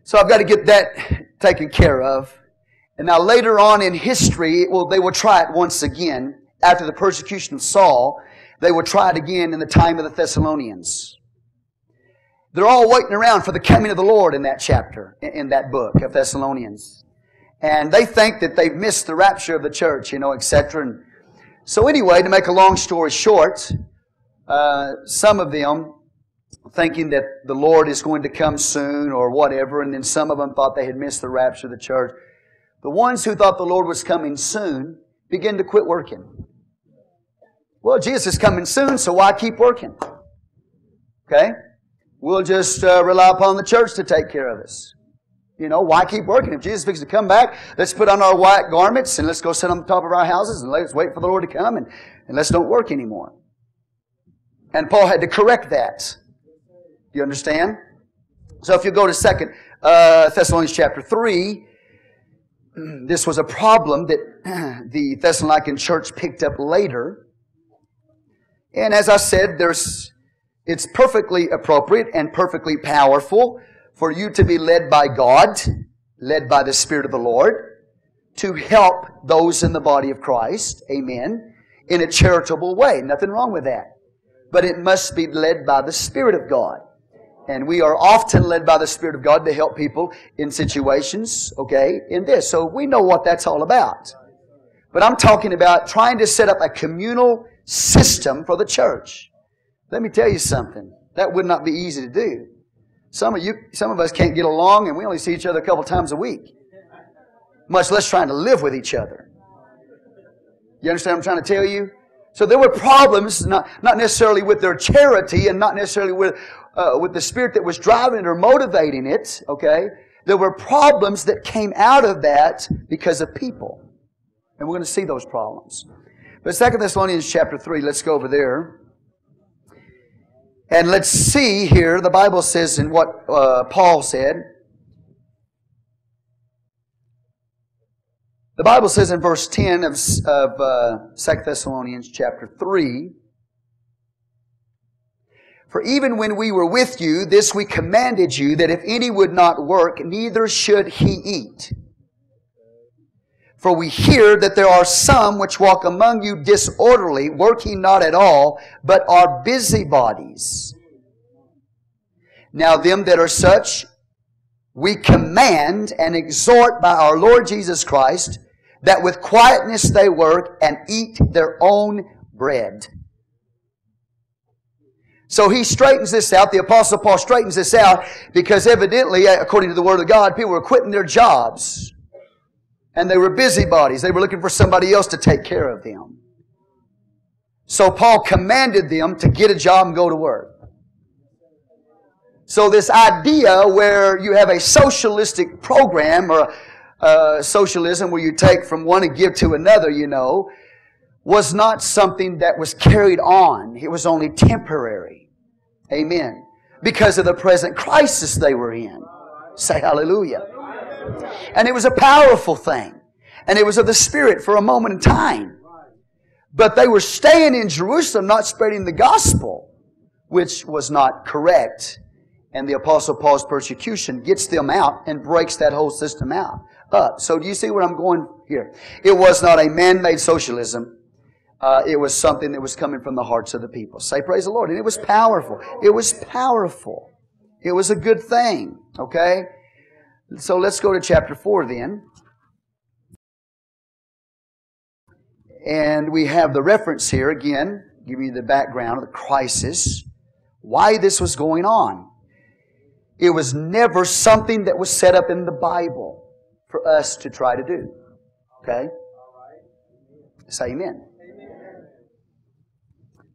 So 0.04 0.20
I've 0.20 0.30
got 0.30 0.38
to 0.38 0.44
get 0.44 0.66
that 0.68 1.40
taken 1.40 1.70
care 1.70 2.04
of. 2.04 2.38
And 2.98 3.08
now 3.08 3.20
later 3.20 3.60
on 3.60 3.82
in 3.82 3.96
history, 3.96 4.68
well, 4.70 4.86
they 4.86 5.00
will 5.00 5.12
try 5.12 5.42
it 5.42 5.48
once 5.52 5.82
again. 5.82 6.38
After 6.62 6.86
the 6.86 6.94
persecution 6.94 7.56
of 7.56 7.62
Saul, 7.64 8.22
they 8.62 8.72
try 8.86 9.10
it 9.10 9.18
again 9.18 9.54
in 9.54 9.60
the 9.60 9.66
time 9.66 9.98
of 9.98 10.04
the 10.04 10.12
Thessalonians. 10.12 11.18
They're 12.54 12.68
all 12.68 12.90
waiting 12.90 13.14
around 13.14 13.42
for 13.42 13.52
the 13.52 13.60
coming 13.60 13.92
of 13.92 13.98
the 13.98 14.04
Lord 14.04 14.36
in 14.36 14.44
that 14.44 14.60
chapter, 14.60 15.18
in 15.22 15.50
that 15.50 15.72
book 15.72 16.02
of 16.02 16.14
Thessalonians. 16.14 17.04
And 17.62 17.92
they 17.92 18.06
think 18.06 18.40
that 18.42 18.56
they've 18.56 18.74
missed 18.74 19.08
the 19.08 19.16
rapture 19.16 19.56
of 19.56 19.64
the 19.64 19.70
church, 19.70 20.14
you 20.14 20.20
know, 20.20 20.34
etc. 20.34 20.84
And 20.84 21.04
so 21.64 21.88
anyway, 21.88 22.22
to 22.22 22.30
make 22.30 22.48
a 22.48 22.52
long 22.52 22.78
story 22.78 23.10
short, 23.10 23.72
uh, 24.48 24.94
some 25.06 25.40
of 25.40 25.52
them 25.52 25.96
thinking 26.74 27.10
that 27.12 27.24
the 27.46 27.56
Lord 27.56 27.88
is 27.88 28.02
going 28.02 28.24
to 28.24 28.30
come 28.30 28.58
soon 28.58 29.12
or 29.12 29.32
whatever, 29.32 29.82
and 29.82 29.94
then 29.94 30.04
some 30.04 30.30
of 30.30 30.38
them 30.38 30.54
thought 30.54 30.76
they 30.76 30.86
had 30.86 30.98
missed 30.98 31.22
the 31.22 31.30
rapture 31.30 31.68
of 31.68 31.72
the 31.72 31.78
church. 31.78 32.14
The 32.84 32.90
ones 32.90 33.24
who 33.24 33.36
thought 33.36 33.58
the 33.58 33.66
Lord 33.66 33.88
was 33.88 34.04
coming 34.04 34.38
soon 34.38 35.00
began 35.30 35.58
to 35.58 35.64
quit 35.64 35.86
working. 35.86 36.46
Well, 37.84 38.00
Jesus 38.00 38.28
is 38.28 38.38
coming 38.38 38.66
soon, 38.66 38.98
so 38.98 39.14
why 39.14 39.34
keep 39.34 39.58
working? 39.58 39.96
Okay? 41.28 41.52
We'll 42.20 42.44
just 42.44 42.84
uh, 42.84 43.04
rely 43.04 43.30
upon 43.30 43.56
the 43.56 43.64
church 43.64 43.96
to 43.96 44.04
take 44.04 44.30
care 44.30 44.50
of 44.50 44.64
us. 44.64 44.94
You 45.58 45.70
know, 45.70 45.82
why 45.82 46.06
keep 46.06 46.26
working? 46.26 46.54
If 46.54 46.62
Jesus 46.62 46.88
is 46.88 47.00
to 47.00 47.06
come 47.06 47.28
back, 47.28 47.58
let's 47.78 47.94
put 47.94 48.10
on 48.10 48.22
our 48.22 48.36
white 48.36 48.70
garments 48.70 49.18
and 49.20 49.28
let's 49.28 49.42
go 49.42 49.54
sit 49.54 49.70
on 49.70 49.78
the 49.78 49.86
top 49.86 50.04
of 50.04 50.12
our 50.12 50.26
houses 50.26 50.62
and 50.62 50.72
let's 50.72 50.94
wait 50.94 51.14
for 51.14 51.20
the 51.20 51.28
Lord 51.28 51.42
to 51.44 51.48
come 51.48 51.78
and, 51.78 51.88
and 52.28 52.38
let's 52.38 52.50
don't 52.50 52.68
work 52.68 52.92
anymore. 52.92 53.34
And 54.74 54.90
Paul 54.90 55.08
had 55.08 55.22
to 55.22 55.28
correct 55.28 55.70
that. 55.72 56.18
Do 56.68 57.18
you 57.18 57.24
understand? 57.24 57.78
So 58.64 58.74
if 58.76 58.86
you 58.86 58.92
go 58.92 59.06
to 59.06 59.14
Second 59.14 59.54
uh, 59.82 60.30
Thessalonians 60.30 60.76
chapter 60.76 61.02
3, 61.02 61.66
this 63.06 63.26
was 63.26 63.38
a 63.38 63.44
problem 63.44 64.08
that 64.08 64.20
the 64.92 65.16
Thessalonican 65.18 65.78
church 65.78 66.16
picked 66.16 66.44
up 66.44 66.54
later. 66.60 67.28
And 68.74 68.94
as 68.94 69.10
I 69.10 69.18
said, 69.18 69.58
there's 69.58 70.12
it's 70.66 70.88
perfectly 70.94 71.50
appropriate 71.50 72.08
and 72.14 72.32
perfectly 72.32 72.78
powerful 72.78 73.60
for 73.96 74.12
you 74.12 74.30
to 74.32 74.44
be 74.44 74.58
led 74.58 74.90
by 74.90 75.08
God, 75.08 75.60
led 76.20 76.48
by 76.48 76.64
the 76.64 76.74
Spirit 76.74 77.06
of 77.06 77.12
the 77.12 77.18
Lord, 77.18 77.80
to 78.38 78.54
help 78.54 79.06
those 79.26 79.64
in 79.64 79.74
the 79.74 79.80
body 79.80 80.12
of 80.12 80.22
Christ, 80.22 80.84
amen, 80.90 81.54
in 81.88 82.02
a 82.02 82.08
charitable 82.08 82.76
way. 82.76 83.02
Nothing 83.02 83.30
wrong 83.30 83.52
with 83.52 83.66
that. 83.66 83.98
But 84.52 84.64
it 84.64 84.80
must 84.80 85.16
be 85.16 85.28
led 85.28 85.66
by 85.66 85.82
the 85.82 85.92
Spirit 85.92 86.36
of 86.36 86.50
God. 86.50 86.80
And 87.48 87.68
we 87.68 87.82
are 87.82 87.98
often 87.98 88.44
led 88.44 88.66
by 88.66 88.78
the 88.78 88.88
Spirit 88.88 89.16
of 89.16 89.24
God 89.24 89.44
to 89.46 89.54
help 89.54 89.76
people 89.76 90.14
in 90.38 90.52
situations, 90.52 91.52
okay, 91.58 92.02
in 92.10 92.24
this. 92.24 92.50
So 92.50 92.66
we 92.66 92.86
know 92.86 93.02
what 93.02 93.26
that's 93.26 93.48
all 93.48 93.64
about. 93.64 94.14
But 94.94 95.04
I'm 95.04 95.16
talking 95.16 95.54
about 95.54 95.88
trying 95.88 96.18
to 96.20 96.28
set 96.28 96.50
up 96.50 96.58
a 96.62 96.70
communal 96.70 97.46
system 97.66 98.46
for 98.46 98.58
the 98.58 98.66
church. 98.66 99.32
Let 99.92 100.02
me 100.02 100.10
tell 100.10 100.30
you 100.30 100.40
something. 100.40 100.92
That 101.16 101.32
would 101.34 101.46
not 101.46 101.66
be 101.66 101.72
easy 101.72 102.02
to 102.02 102.10
do. 102.10 102.48
Some 103.10 103.36
of 103.36 103.44
you, 103.44 103.54
some 103.74 103.92
of 103.92 104.00
us 104.00 104.12
can't 104.12 104.34
get 104.34 104.46
along 104.46 104.88
and 104.88 104.98
we 104.98 105.06
only 105.06 105.18
see 105.18 105.34
each 105.34 105.46
other 105.46 105.60
a 105.60 105.66
couple 105.66 105.84
times 105.84 106.14
a 106.14 106.16
week. 106.16 106.56
Much 107.68 107.92
less 107.92 108.10
trying 108.10 108.30
to 108.30 108.34
live 108.34 108.62
with 108.62 108.74
each 108.74 108.94
other. 108.94 109.30
You 110.82 110.90
understand 110.90 111.18
what 111.18 111.18
I'm 111.20 111.24
trying 111.24 111.44
to 111.44 111.54
tell 111.54 111.66
you? 111.66 111.92
So 112.34 112.46
there 112.46 112.58
were 112.58 112.70
problems, 112.70 113.46
not, 113.46 113.68
not 113.84 113.98
necessarily 113.98 114.42
with 114.42 114.62
their 114.62 114.76
charity 114.76 115.48
and 115.48 115.60
not 115.60 115.76
necessarily 115.76 116.14
with, 116.14 116.40
uh, 116.76 116.98
with 117.00 117.14
the 117.14 117.22
spirit 117.22 117.54
that 117.54 117.64
was 117.64 117.78
driving 117.78 118.20
it 118.20 118.26
or 118.26 118.36
motivating 118.36 119.06
it, 119.06 119.44
okay? 119.50 119.88
There 120.26 120.38
were 120.38 120.54
problems 120.54 121.26
that 121.26 121.44
came 121.44 121.74
out 121.76 122.06
of 122.06 122.22
that 122.22 122.68
because 122.88 123.20
of 123.20 123.36
people. 123.36 123.82
And 124.60 124.68
we're 124.68 124.76
going 124.76 124.84
to 124.84 124.90
see 124.90 125.04
those 125.04 125.26
problems. 125.26 125.86
But 126.44 126.56
2 126.56 126.78
Thessalonians 126.80 127.32
chapter 127.32 127.60
3, 127.60 127.82
let's 127.82 128.02
go 128.02 128.16
over 128.16 128.28
there. 128.28 128.80
And 130.72 130.88
let's 130.88 131.10
see 131.10 131.68
here, 131.68 132.02
the 132.02 132.10
Bible 132.10 132.42
says 132.42 132.80
in 132.80 132.90
what 132.90 133.26
uh, 133.30 133.66
Paul 133.66 134.02
said. 134.02 134.38
The 138.58 138.64
Bible 138.64 138.90
says 138.90 139.12
in 139.12 139.20
verse 139.22 139.48
10 139.48 139.84
of, 139.84 140.00
of 140.26 140.60
uh, 140.60 140.98
2 141.16 141.32
Thessalonians 141.46 142.10
chapter 142.10 142.50
3, 142.58 143.12
For 145.68 145.84
even 145.84 146.18
when 146.18 146.36
we 146.36 146.52
were 146.52 146.66
with 146.66 147.00
you, 147.00 147.26
this 147.26 147.54
we 147.54 147.66
commanded 147.66 148.36
you, 148.36 148.56
that 148.56 148.72
if 148.72 148.82
any 148.84 149.12
would 149.12 149.32
not 149.32 149.68
work, 149.68 150.04
neither 150.04 150.48
should 150.48 150.88
he 150.88 151.22
eat. 151.24 151.72
For 153.62 153.76
we 153.76 153.90
hear 153.90 154.38
that 154.38 154.56
there 154.56 154.68
are 154.68 154.84
some 154.84 155.38
which 155.38 155.60
walk 155.60 155.86
among 155.86 156.24
you 156.24 156.36
disorderly, 156.36 157.30
working 157.30 157.80
not 157.80 158.02
at 158.02 158.16
all, 158.16 158.60
but 158.84 159.06
are 159.08 159.44
busybodies. 159.44 160.74
Now 162.52 162.76
them 162.78 163.04
that 163.04 163.20
are 163.20 163.28
such, 163.28 163.86
we 164.74 164.96
command 164.96 165.94
and 166.00 166.16
exhort 166.16 166.82
by 166.82 166.94
our 166.94 167.20
Lord 167.20 167.46
Jesus 167.46 167.84
Christ, 167.84 168.40
that 168.82 169.04
with 169.04 169.22
quietness 169.22 169.92
they 169.92 170.10
work 170.10 170.58
and 170.64 170.78
eat 170.90 171.20
their 171.30 171.60
own 171.62 172.04
bread. 172.34 172.88
So 175.28 175.50
he 175.50 175.64
straightens 175.64 176.10
this 176.10 176.34
out. 176.34 176.52
The 176.52 176.58
apostle 176.58 176.98
Paul 176.98 177.20
straightens 177.20 177.54
this 177.54 177.76
out 177.76 178.06
because 178.34 178.66
evidently, 178.66 179.28
according 179.28 179.70
to 179.70 179.76
the 179.76 179.84
word 179.84 180.00
of 180.00 180.08
God, 180.08 180.36
people 180.36 180.50
were 180.50 180.62
quitting 180.62 180.90
their 180.90 181.04
jobs 181.04 181.94
and 182.96 183.10
they 183.10 183.18
were 183.18 183.30
busybodies. 183.30 184.02
They 184.02 184.12
were 184.12 184.22
looking 184.22 184.42
for 184.42 184.50
somebody 184.50 184.94
else 184.94 185.08
to 185.08 185.18
take 185.18 185.44
care 185.44 185.70
of 185.70 185.84
them. 185.84 186.18
So 187.66 187.90
Paul 187.90 188.22
commanded 188.22 188.90
them 188.90 189.18
to 189.20 189.30
get 189.30 189.50
a 189.50 189.56
job 189.56 189.88
and 189.88 189.96
go 189.96 190.10
to 190.10 190.16
work. 190.16 190.52
So 192.46 192.70
this 192.70 192.90
idea 192.90 193.66
where 193.66 194.20
you 194.20 194.34
have 194.34 194.50
a 194.50 194.60
socialistic 194.60 195.62
program 195.62 196.30
or 196.30 196.54
uh, 197.00 197.42
socialism 197.42 198.12
where 198.12 198.22
you 198.22 198.36
take 198.36 198.66
from 198.66 198.84
one 198.84 199.04
and 199.04 199.16
give 199.16 199.36
to 199.36 199.54
another, 199.54 199.90
you 199.90 200.06
know, 200.06 200.52
was 201.24 201.54
not 201.54 201.82
something 201.82 202.40
that 202.40 202.58
was 202.58 202.74
carried 202.74 203.20
on. 203.20 203.78
It 203.78 203.90
was 203.90 204.06
only 204.06 204.30
temporary. 204.30 205.30
Amen. 205.94 206.46
Because 206.84 207.18
of 207.18 207.24
the 207.24 207.34
present 207.34 207.78
crisis 207.78 208.36
they 208.36 208.54
were 208.54 208.74
in. 208.74 209.02
Say 209.56 209.80
hallelujah. 209.80 210.46
And 211.56 211.68
it 211.68 211.74
was 211.74 211.86
a 211.86 211.92
powerful 211.92 212.56
thing. 212.56 213.00
And 213.48 213.58
it 213.58 213.66
was 213.66 213.78
of 213.78 213.88
the 213.88 213.94
Spirit 213.94 214.44
for 214.44 214.56
a 214.56 214.62
moment 214.62 214.94
in 214.94 215.00
time. 215.00 215.58
But 216.54 216.76
they 216.76 216.88
were 216.88 217.00
staying 217.00 217.56
in 217.56 217.70
Jerusalem, 217.70 218.28
not 218.28 218.46
spreading 218.46 218.86
the 218.86 218.92
gospel, 218.92 219.70
which 220.28 220.66
was 220.66 220.92
not 220.92 221.26
correct. 221.26 222.00
And 222.54 222.68
the 222.68 222.74
Apostle 222.74 223.16
Paul's 223.16 223.46
persecution 223.46 224.22
gets 224.22 224.48
them 224.48 224.70
out 224.70 225.04
and 225.08 225.24
breaks 225.24 225.56
that 225.58 225.74
whole 225.74 225.90
system 225.90 226.32
out 226.32 226.60
up. 226.92 227.22
So 227.22 227.40
do 227.40 227.48
you 227.48 227.54
see 227.54 227.72
where 227.72 227.84
I'm 227.84 227.96
going 227.96 228.28
here? 228.48 228.74
It 229.04 229.18
was 229.18 229.42
not 229.42 229.60
a 229.60 229.70
man-made 229.70 230.20
socialism. 230.20 230.98
uh, 231.62 231.84
it 231.86 231.96
was 231.96 232.14
something 232.14 232.52
that 232.52 232.62
was 232.62 232.76
coming 232.76 233.00
from 233.02 233.16
the 233.16 233.24
hearts 233.24 233.54
of 233.54 233.62
the 233.62 233.68
people. 233.68 234.00
Say 234.00 234.22
praise 234.22 234.46
the 234.46 234.52
Lord. 234.52 234.70
And 234.70 234.80
it 234.80 234.84
was 234.84 234.98
powerful. 234.98 235.62
It 235.84 235.92
was 235.92 236.14
powerful. 236.14 237.10
It 237.62 237.72
was 237.72 237.92
a 237.92 237.96
good 237.96 238.22
thing. 238.22 238.80
Okay? 238.98 239.44
So 240.38 240.58
let's 240.58 240.80
go 240.80 240.94
to 240.94 241.02
chapter 241.02 241.36
4 241.36 241.66
then. 241.66 242.04
And 245.66 246.12
we 246.12 246.26
have 246.28 246.54
the 246.54 246.64
reference 246.64 247.10
here 247.10 247.30
again, 247.30 247.84
giving 248.08 248.26
you 248.26 248.32
the 248.32 248.42
background 248.42 249.00
of 249.00 249.06
the 249.06 249.12
crisis, 249.12 250.04
why 250.62 250.98
this 250.98 251.20
was 251.20 251.36
going 251.36 251.66
on. 251.66 252.10
It 253.20 253.30
was 253.30 253.54
never 253.54 254.06
something 254.06 254.64
that 254.66 254.78
was 254.78 254.90
set 254.90 255.14
up 255.14 255.30
in 255.30 255.46
the 255.46 255.52
Bible 255.52 256.28
for 256.70 256.88
us 256.88 257.16
to 257.18 257.30
try 257.30 257.56
to 257.56 257.64
do. 257.64 257.94
Okay? 258.64 258.88
Say 260.48 260.72
amen. 260.72 261.08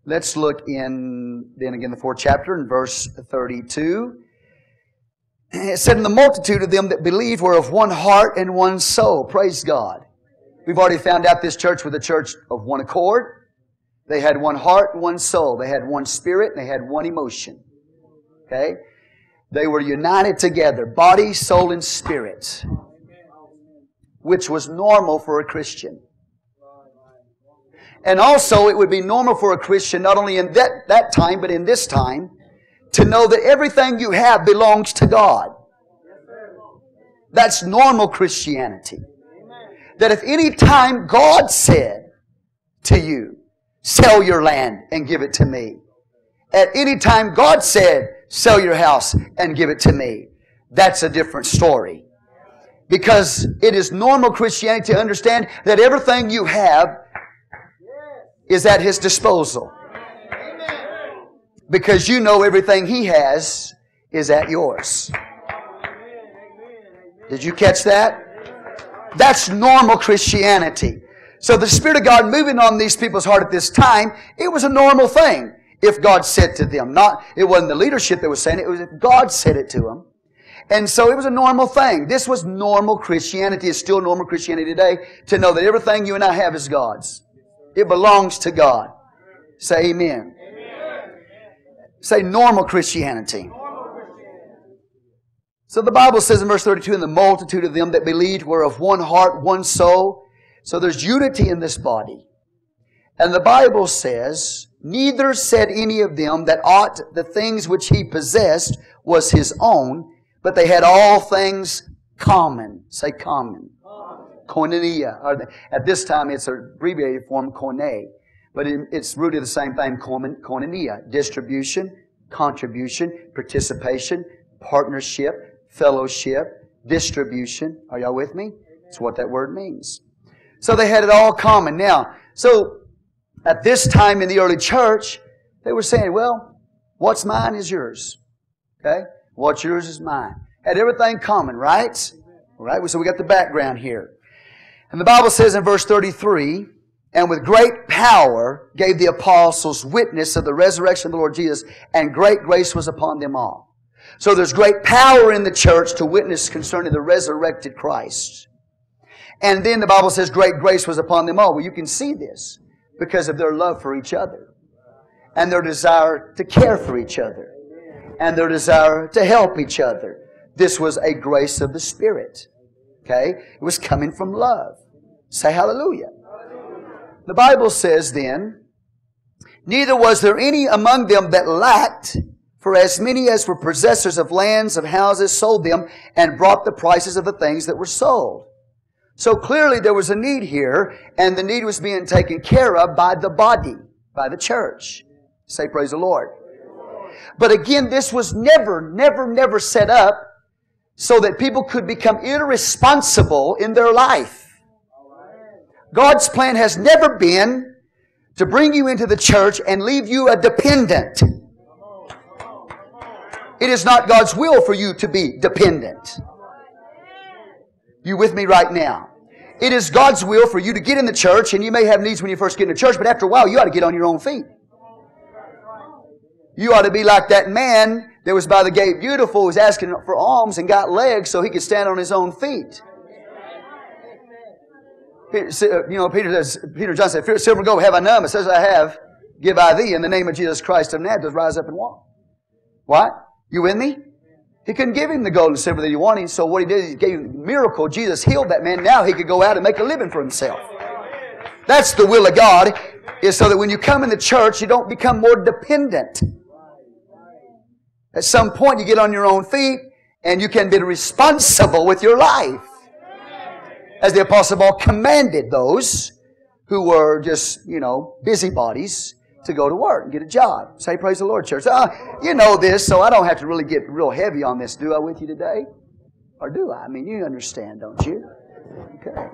Let's 0.06 0.37
look 0.37 0.62
in, 0.68 1.50
then 1.56 1.74
again, 1.74 1.90
the 1.90 1.96
fourth 1.96 2.18
chapter 2.18 2.59
in 2.59 2.68
verse 2.68 3.06
32. 3.06 4.22
It 5.52 5.78
said, 5.78 5.96
And 5.96 6.04
the 6.04 6.11
multitude 6.11 6.62
of 6.62 6.70
them 6.70 6.88
that 6.88 7.02
believed 7.02 7.40
were 7.40 7.56
of 7.56 7.70
one 7.70 7.90
heart 7.90 8.37
and 8.37 8.54
one 8.54 8.78
soul. 8.78 9.24
Praise 9.24 9.64
God. 9.64 10.04
We've 10.66 10.78
already 10.78 10.98
found 10.98 11.26
out 11.26 11.42
this 11.42 11.56
church 11.56 11.85
was 11.85 11.94
a 11.94 12.00
church 12.00 12.35
of 12.50 12.64
one 12.64 12.80
accord. 12.80 13.46
They 14.09 14.20
had 14.20 14.40
one 14.40 14.56
heart 14.56 14.90
and 14.94 15.02
one 15.02 15.18
soul. 15.18 15.56
They 15.56 15.68
had 15.68 15.87
one 15.87 16.04
spirit 16.06 16.52
and 16.54 16.61
they 16.61 16.70
had 16.70 16.88
one 16.88 17.06
emotion. 17.06 17.62
Okay? 18.46 18.74
They 19.52 19.66
were 19.66 19.80
united 19.80 20.38
together, 20.38 20.87
body, 20.87 21.32
soul, 21.32 21.72
and 21.72 21.82
spirit, 21.82 22.64
which 24.18 24.50
was 24.50 24.68
normal 24.68 25.18
for 25.18 25.40
a 25.40 25.44
Christian. 25.44 26.00
And 28.04 28.20
also, 28.20 28.68
it 28.68 28.76
would 28.76 28.90
be 28.90 29.00
normal 29.00 29.35
for 29.35 29.52
a 29.52 29.59
Christian, 29.59 30.02
not 30.02 30.16
only 30.16 30.37
in 30.38 30.52
that, 30.52 30.87
that 30.88 31.12
time, 31.12 31.40
but 31.40 31.50
in 31.50 31.64
this 31.64 31.87
time, 31.87 32.30
to 32.92 33.05
know 33.05 33.27
that 33.27 33.40
everything 33.40 33.99
you 33.99 34.11
have 34.11 34.46
belongs 34.46 34.92
to 34.94 35.07
God. 35.07 35.55
That's 37.33 37.62
normal 37.62 38.09
Christianity. 38.09 39.03
That 39.99 40.12
if 40.12 40.22
any 40.25 40.51
time 40.51 41.07
God 41.07 41.51
said 41.51 42.11
to 42.85 42.99
you, 42.99 43.37
sell 43.83 44.22
your 44.22 44.42
land 44.42 44.85
and 44.92 45.07
give 45.07 45.22
it 45.22 45.33
to 45.35 45.44
me. 45.44 45.79
At 46.53 46.68
any 46.75 46.99
time 46.99 47.35
God 47.35 47.62
said, 47.62 48.09
sell 48.29 48.61
your 48.61 48.75
house 48.75 49.14
and 49.37 49.57
give 49.57 49.68
it 49.68 49.81
to 49.81 49.92
me. 49.92 50.29
That's 50.70 51.03
a 51.03 51.09
different 51.09 51.46
story. 51.46 52.05
Because 52.88 53.46
it 53.62 53.75
is 53.75 53.90
normal 53.90 54.31
Christianity 54.31 54.92
to 54.92 54.99
understand 54.99 55.49
that 55.64 55.81
everything 55.81 56.31
you 56.31 56.44
have 56.44 57.05
is 58.49 58.64
at 58.64 58.81
His 58.81 58.99
disposal 58.99 59.75
because 61.70 62.09
you 62.09 62.20
know 62.20 62.42
everything 62.42 62.87
He 62.87 63.07
has 63.07 63.74
is 64.11 64.31
at 64.31 64.48
yours. 64.48 65.11
Did 67.29 67.42
you 67.42 67.52
catch 67.52 67.83
that? 67.85 68.22
That's 69.16 69.48
normal 69.48 69.96
Christianity. 69.96 71.02
So 71.38 71.57
the 71.57 71.66
Spirit 71.66 71.96
of 71.98 72.05
God 72.05 72.26
moving 72.26 72.59
on 72.59 72.79
these 72.79 72.96
people's 72.96 73.24
heart 73.24 73.42
at 73.42 73.50
this 73.50 73.70
time, 73.70 74.12
it 74.38 74.48
was 74.48 74.64
a 74.64 74.68
normal 74.68 75.09
thing. 75.09 75.52
If 75.83 76.00
God 76.00 76.24
said 76.24 76.57
to 76.57 76.64
them, 76.64 76.92
not, 76.92 77.24
it 77.37 77.44
wasn't 77.44 77.68
the 77.68 77.74
leadership 77.74 78.20
that 78.20 78.29
was 78.29 78.40
saying 78.40 78.61
it, 78.61 78.62
it 78.62 78.68
was 78.68 78.81
if 78.81 78.98
God 78.98 79.31
said 79.31 79.57
it 79.57 79.68
to 79.70 79.81
them. 79.81 80.07
And 80.70 80.88
so 80.88 81.12
it 81.12 81.14
was 81.16 81.26
a 81.26 81.31
normal 81.31 81.66
thing. 81.66 82.09
This 82.09 82.26
was 82.26 82.44
normal 82.44 82.98
Christianity. 82.98 83.68
It's 83.68 83.79
still 83.79 84.00
normal 84.00 84.26
Christianity 84.26 84.70
today 84.70 85.07
to 85.26 85.38
know 85.38 85.52
that 85.52 85.62
everything 85.62 86.07
you 86.07 86.14
and 86.14 86.24
I 86.24 86.33
have 86.33 86.55
is 86.55 86.68
God's. 86.68 87.22
It 87.76 87.88
belongs 87.88 88.38
to 88.40 88.50
God. 88.50 88.90
Say 89.59 89.90
amen. 89.90 90.35
Say 92.00 92.22
normal 92.22 92.64
Christianity. 92.64 93.50
So 95.68 95.82
the 95.82 95.90
Bible 95.90 96.20
says 96.20 96.42
in 96.42 96.48
verse 96.48 96.64
32, 96.64 96.94
and 96.94 97.02
the 97.02 97.09
multitude 97.09 97.64
of 97.64 97.74
them 97.74 97.90
that 97.90 98.04
believed 98.04 98.44
were 98.44 98.62
of 98.62 98.78
one 98.78 99.00
heart, 99.00 99.42
one 99.42 99.64
soul. 99.64 100.24
So 100.62 100.78
there's 100.78 101.04
unity 101.04 101.48
in 101.48 101.59
this 101.61 101.76
body. 101.76 102.26
And 103.18 103.35
the 103.35 103.40
Bible 103.40 103.87
says, 103.87 104.68
neither 104.82 105.35
said 105.35 105.68
any 105.70 106.00
of 106.02 106.16
them 106.16 106.44
that 106.44 106.61
ought 106.64 107.00
the 107.14 107.24
things 107.24 107.68
which 107.68 107.88
he 107.88 108.04
possessed 108.04 108.78
was 109.04 109.30
his 109.30 109.54
own, 109.59 110.12
but 110.42 110.54
they 110.54 110.66
had 110.66 110.85
all 110.85 111.20
things 111.20 111.88
common. 112.18 112.85
Say 112.88 113.11
common. 113.11 113.70
Koinonia. 114.46 115.46
At 115.72 115.85
this 115.85 116.04
time, 116.04 116.30
it's 116.30 116.46
an 116.46 116.72
abbreviated 116.74 117.22
form, 117.26 117.50
koine. 117.50 118.04
But 118.56 118.66
it's 118.90 119.18
rooted 119.18 119.42
the 119.42 119.46
same 119.46 119.74
thing, 119.74 119.98
koinonia. 119.98 121.10
Distribution, 121.10 121.94
contribution, 122.30 123.28
participation, 123.34 124.24
partnership, 124.60 125.66
fellowship, 125.68 126.66
distribution. 126.86 127.78
Are 127.90 127.98
y'all 127.98 128.14
with 128.14 128.34
me? 128.34 128.52
That's 128.82 128.98
what 128.98 129.14
that 129.16 129.28
word 129.28 129.54
means. 129.54 130.00
So 130.60 130.74
they 130.74 130.88
had 130.88 131.04
it 131.04 131.10
all 131.10 131.34
common. 131.34 131.76
Now, 131.76 132.14
so 132.32 132.78
at 133.44 133.62
this 133.62 133.86
time 133.86 134.22
in 134.22 134.28
the 134.30 134.38
early 134.38 134.56
church, 134.56 135.20
they 135.62 135.74
were 135.74 135.82
saying, 135.82 136.14
well, 136.14 136.58
what's 136.96 137.26
mine 137.26 137.54
is 137.54 137.70
yours. 137.70 138.16
Okay? 138.80 139.02
What's 139.34 139.64
yours 139.64 139.86
is 139.86 140.00
mine. 140.00 140.34
Had 140.62 140.78
everything 140.78 141.18
common, 141.18 141.56
right? 141.56 142.12
All 142.58 142.64
right? 142.64 142.88
So 142.88 142.98
we 142.98 143.04
got 143.04 143.18
the 143.18 143.24
background 143.24 143.80
here. 143.80 144.14
And 144.92 144.98
the 144.98 145.04
Bible 145.04 145.28
says 145.28 145.54
in 145.54 145.62
verse 145.62 145.84
33, 145.84 146.68
and 147.16 147.31
with 147.31 147.46
great 147.46 147.88
power 147.88 148.70
gave 148.76 148.98
the 148.98 149.07
apostles 149.07 149.87
witness 149.87 150.37
of 150.37 150.44
the 150.44 150.52
resurrection 150.52 151.09
of 151.09 151.12
the 151.12 151.16
Lord 151.16 151.35
Jesus, 151.35 151.64
and 151.94 152.12
great 152.12 152.42
grace 152.42 152.74
was 152.74 152.88
upon 152.88 153.20
them 153.20 153.35
all. 153.35 153.74
So 154.18 154.35
there's 154.35 154.52
great 154.52 154.85
power 154.85 155.33
in 155.33 155.42
the 155.42 155.50
church 155.50 155.94
to 155.94 156.05
witness 156.05 156.50
concerning 156.50 156.92
the 156.92 157.00
resurrected 157.00 157.74
Christ. 157.74 158.48
And 159.40 159.64
then 159.64 159.81
the 159.81 159.87
Bible 159.87 160.11
says 160.11 160.29
great 160.29 160.59
grace 160.61 160.87
was 160.87 160.98
upon 160.98 161.24
them 161.24 161.38
all. 161.38 161.55
Well, 161.55 161.64
you 161.64 161.72
can 161.72 161.87
see 161.87 162.12
this 162.12 162.59
because 162.98 163.31
of 163.31 163.38
their 163.38 163.55
love 163.55 163.81
for 163.81 163.96
each 163.96 164.12
other 164.12 164.55
and 165.35 165.50
their 165.50 165.62
desire 165.62 166.35
to 166.37 166.44
care 166.44 166.76
for 166.76 166.98
each 166.98 167.18
other 167.18 167.50
and 168.20 168.37
their 168.37 168.48
desire 168.48 169.09
to 169.09 169.24
help 169.24 169.59
each 169.59 169.81
other. 169.81 170.29
This 170.55 170.79
was 170.79 170.98
a 170.98 171.14
grace 171.14 171.62
of 171.62 171.72
the 171.72 171.81
Spirit. 171.81 172.46
Okay? 173.05 173.40
It 173.55 173.62
was 173.62 173.79
coming 173.79 174.12
from 174.12 174.35
love. 174.35 174.76
Say 175.31 175.52
hallelujah. 175.52 176.11
The 177.26 177.34
Bible 177.34 177.70
says 177.70 178.12
then, 178.12 178.62
Neither 179.66 179.96
was 179.96 180.20
there 180.20 180.38
any 180.38 180.66
among 180.66 181.08
them 181.08 181.32
that 181.32 181.48
lacked, 181.48 182.16
for 182.60 182.76
as 182.76 183.00
many 183.00 183.28
as 183.28 183.48
were 183.48 183.56
possessors 183.56 184.16
of 184.16 184.30
lands, 184.30 184.76
of 184.76 184.84
houses, 184.84 185.36
sold 185.36 185.64
them, 185.64 185.88
and 186.14 186.38
brought 186.38 186.64
the 186.64 186.72
prices 186.72 187.16
of 187.16 187.24
the 187.24 187.32
things 187.32 187.66
that 187.66 187.76
were 187.76 187.84
sold. 187.84 188.46
So 189.16 189.34
clearly 189.34 189.80
there 189.80 189.94
was 189.94 190.10
a 190.10 190.14
need 190.14 190.44
here, 190.44 190.96
and 191.18 191.36
the 191.36 191.42
need 191.42 191.64
was 191.64 191.80
being 191.80 192.06
taken 192.06 192.40
care 192.40 192.76
of 192.76 192.96
by 192.96 193.16
the 193.16 193.30
body, 193.30 193.74
by 194.14 194.28
the 194.28 194.36
church. 194.36 195.04
Say 195.46 195.66
praise 195.66 195.90
the 195.90 195.96
Lord. 195.96 196.30
But 197.38 197.50
again, 197.50 197.90
this 197.90 198.12
was 198.12 198.34
never, 198.34 198.92
never, 198.92 199.26
never 199.26 199.58
set 199.58 199.90
up 199.90 200.44
so 200.94 201.18
that 201.20 201.38
people 201.38 201.64
could 201.64 201.86
become 201.86 202.18
irresponsible 202.18 203.56
in 203.56 203.74
their 203.74 203.92
life. 203.92 204.45
God's 205.96 206.28
plan 206.28 206.56
has 206.56 206.76
never 206.76 207.16
been 207.16 207.74
to 208.37 208.44
bring 208.44 208.74
you 208.74 208.87
into 208.87 209.06
the 209.06 209.16
church 209.16 209.62
and 209.66 209.82
leave 209.82 210.06
you 210.06 210.28
a 210.28 210.37
dependent. 210.37 211.22
It 213.61 213.70
is 213.70 213.87
not 213.87 214.06
God's 214.06 214.37
will 214.37 214.61
for 214.61 214.74
you 214.74 214.92
to 214.92 215.09
be 215.09 215.38
dependent. 215.38 216.20
You 218.04 218.18
with 218.18 218.35
me 218.35 218.44
right 218.44 218.70
now? 218.70 219.09
It 219.59 219.72
is 219.72 219.88
God's 219.88 220.22
will 220.22 220.46
for 220.46 220.59
you 220.59 220.74
to 220.74 220.80
get 220.80 220.98
in 220.98 221.06
the 221.06 221.14
church, 221.14 221.54
and 221.54 221.64
you 221.64 221.72
may 221.72 221.87
have 221.87 222.02
needs 222.02 222.20
when 222.20 222.30
you 222.30 222.37
first 222.37 222.59
get 222.59 222.64
in 222.64 222.74
the 222.74 222.78
church, 222.78 222.98
but 222.98 223.06
after 223.06 223.24
a 223.24 223.28
while, 223.28 223.48
you 223.48 223.59
ought 223.59 223.64
to 223.64 223.70
get 223.70 223.82
on 223.82 223.94
your 223.94 224.04
own 224.04 224.18
feet. 224.18 224.44
You 226.59 226.74
ought 226.74 226.82
to 226.82 226.90
be 226.90 227.04
like 227.04 227.28
that 227.28 227.48
man 227.48 228.11
that 228.26 228.35
was 228.35 228.46
by 228.46 228.62
the 228.62 228.70
gate 228.70 229.00
beautiful, 229.00 229.46
was 229.46 229.56
asking 229.56 229.94
for 230.04 230.14
alms 230.14 230.59
and 230.59 230.68
got 230.68 230.90
legs 230.90 231.30
so 231.30 231.40
he 231.40 231.48
could 231.48 231.62
stand 231.62 231.88
on 231.88 231.96
his 231.96 232.12
own 232.12 232.32
feet. 232.32 232.82
Peter, 235.32 235.46
uh, 235.46 235.88
you 235.88 235.98
know, 235.98 236.08
Peter 236.08 236.30
says, 236.30 236.64
Peter 236.74 236.94
John 236.94 237.10
said, 237.10 237.24
silver 237.40 237.60
and 237.60 237.66
gold 237.66 237.82
have 237.82 237.94
I 237.94 238.00
none, 238.00 238.22
but 238.22 238.30
says 238.30 238.46
I 238.46 238.60
have, 238.60 238.98
give 239.40 239.58
I 239.58 239.74
thee 239.74 239.94
in 239.94 240.02
the 240.02 240.08
name 240.08 240.28
of 240.28 240.34
Jesus 240.34 240.60
Christ 240.60 240.94
of 240.94 241.00
Nazareth, 241.00 241.34
rise 241.34 241.56
up 241.56 241.66
and 241.66 241.76
walk. 241.76 242.04
What? 242.84 243.12
You 243.50 243.62
with 243.62 243.76
me? 243.76 243.98
He 244.64 244.74
couldn't 244.74 244.94
give 244.94 245.10
him 245.10 245.22
the 245.22 245.30
gold 245.30 245.50
and 245.50 245.58
silver 245.58 245.80
that 245.80 245.88
he 245.88 245.96
wanted, 245.96 246.28
so 246.28 246.46
what 246.46 246.60
he 246.60 246.66
did, 246.66 246.84
is 246.84 246.90
he 246.90 246.96
gave 246.96 247.20
him 247.20 247.30
a 247.30 247.46
miracle. 247.46 247.88
Jesus 247.88 248.24
healed 248.24 248.48
that 248.50 248.64
man. 248.64 248.82
Now 248.82 249.04
he 249.04 249.12
could 249.12 249.28
go 249.28 249.42
out 249.42 249.56
and 249.56 249.62
make 249.62 249.78
a 249.78 249.84
living 249.84 250.10
for 250.10 250.20
himself. 250.20 250.58
That's 251.66 251.92
the 251.94 252.06
will 252.06 252.26
of 252.26 252.34
God, 252.34 252.78
is 253.22 253.36
so 253.36 253.48
that 253.48 253.56
when 253.56 253.70
you 253.70 253.78
come 253.78 254.02
in 254.02 254.10
the 254.10 254.16
church, 254.16 254.60
you 254.60 254.66
don't 254.66 254.88
become 254.88 255.20
more 255.20 255.36
dependent. 255.36 256.22
At 258.14 258.24
some 258.24 258.50
point, 258.50 258.80
you 258.80 258.84
get 258.84 258.98
on 258.98 259.12
your 259.12 259.26
own 259.26 259.44
feet, 259.44 259.80
and 260.24 260.40
you 260.40 260.48
can 260.48 260.70
be 260.70 260.78
responsible 260.80 261.86
with 261.86 262.02
your 262.02 262.16
life 262.16 262.60
as 264.02 264.12
the 264.12 264.22
Apostle 264.22 264.59
Paul 264.59 264.74
commanded 264.74 265.50
those 265.50 266.12
who 266.66 266.82
were 266.82 267.20
just, 267.20 267.61
you 267.66 267.80
know, 267.80 268.16
busybodies 268.24 269.14
to 269.44 269.52
go 269.52 269.68
to 269.68 269.74
work 269.74 270.04
and 270.04 270.12
get 270.12 270.22
a 270.22 270.26
job. 270.26 270.80
Say, 270.80 270.96
praise 270.96 271.18
the 271.18 271.24
Lord, 271.24 271.46
church. 271.46 271.66
Uh, 271.66 271.88
you 272.22 272.35
know 272.35 272.56
this, 272.56 272.85
so 272.85 273.00
I 273.00 273.11
don't 273.11 273.26
have 273.26 273.38
to 273.38 273.46
really 273.46 273.64
get 273.64 273.88
real 273.88 274.11
heavy 274.11 274.42
on 274.42 274.59
this, 274.59 274.76
do 274.76 274.94
I, 274.94 274.98
with 274.98 275.20
you 275.20 275.26
today? 275.26 275.66
Or 276.40 276.50
do 276.50 276.72
I? 276.72 276.85
I 276.85 276.88
mean, 276.88 277.06
you 277.06 277.24
understand, 277.24 277.80
don't 277.80 278.04
you? 278.04 278.28
Okay. 278.96 279.28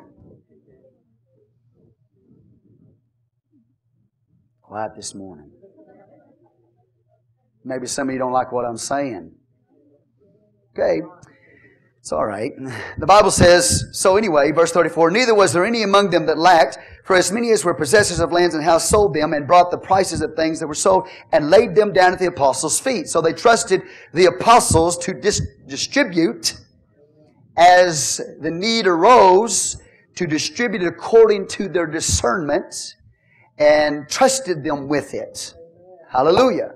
Quiet 4.60 4.92
this 4.94 5.14
morning. 5.14 5.50
Maybe 7.64 7.86
some 7.86 8.08
of 8.08 8.12
you 8.12 8.18
don't 8.18 8.32
like 8.32 8.52
what 8.52 8.64
I'm 8.64 8.76
saying. 8.76 9.32
Okay. 10.74 11.00
It's 12.02 12.10
all 12.10 12.26
right. 12.26 12.52
The 12.98 13.06
Bible 13.06 13.30
says, 13.30 13.84
so 13.92 14.16
anyway, 14.16 14.50
verse 14.50 14.72
34, 14.72 15.12
neither 15.12 15.36
was 15.36 15.52
there 15.52 15.64
any 15.64 15.84
among 15.84 16.10
them 16.10 16.26
that 16.26 16.36
lacked, 16.36 16.76
for 17.04 17.14
as 17.14 17.30
many 17.30 17.52
as 17.52 17.64
were 17.64 17.74
possessors 17.74 18.18
of 18.18 18.32
lands 18.32 18.56
and 18.56 18.64
houses 18.64 18.88
sold 18.88 19.14
them 19.14 19.32
and 19.32 19.46
brought 19.46 19.70
the 19.70 19.78
prices 19.78 20.20
of 20.20 20.34
things 20.34 20.58
that 20.58 20.66
were 20.66 20.74
sold 20.74 21.06
and 21.30 21.48
laid 21.48 21.76
them 21.76 21.92
down 21.92 22.12
at 22.12 22.18
the 22.18 22.26
apostles' 22.26 22.80
feet. 22.80 23.06
So 23.06 23.20
they 23.20 23.32
trusted 23.32 23.82
the 24.12 24.26
apostles 24.26 24.98
to 24.98 25.14
dis- 25.14 25.46
distribute 25.68 26.56
as 27.56 28.20
the 28.40 28.50
need 28.50 28.88
arose 28.88 29.80
to 30.16 30.26
distribute 30.26 30.82
according 30.82 31.46
to 31.50 31.68
their 31.68 31.86
discernment 31.86 32.96
and 33.58 34.08
trusted 34.08 34.64
them 34.64 34.88
with 34.88 35.14
it. 35.14 35.54
Hallelujah. 36.10 36.74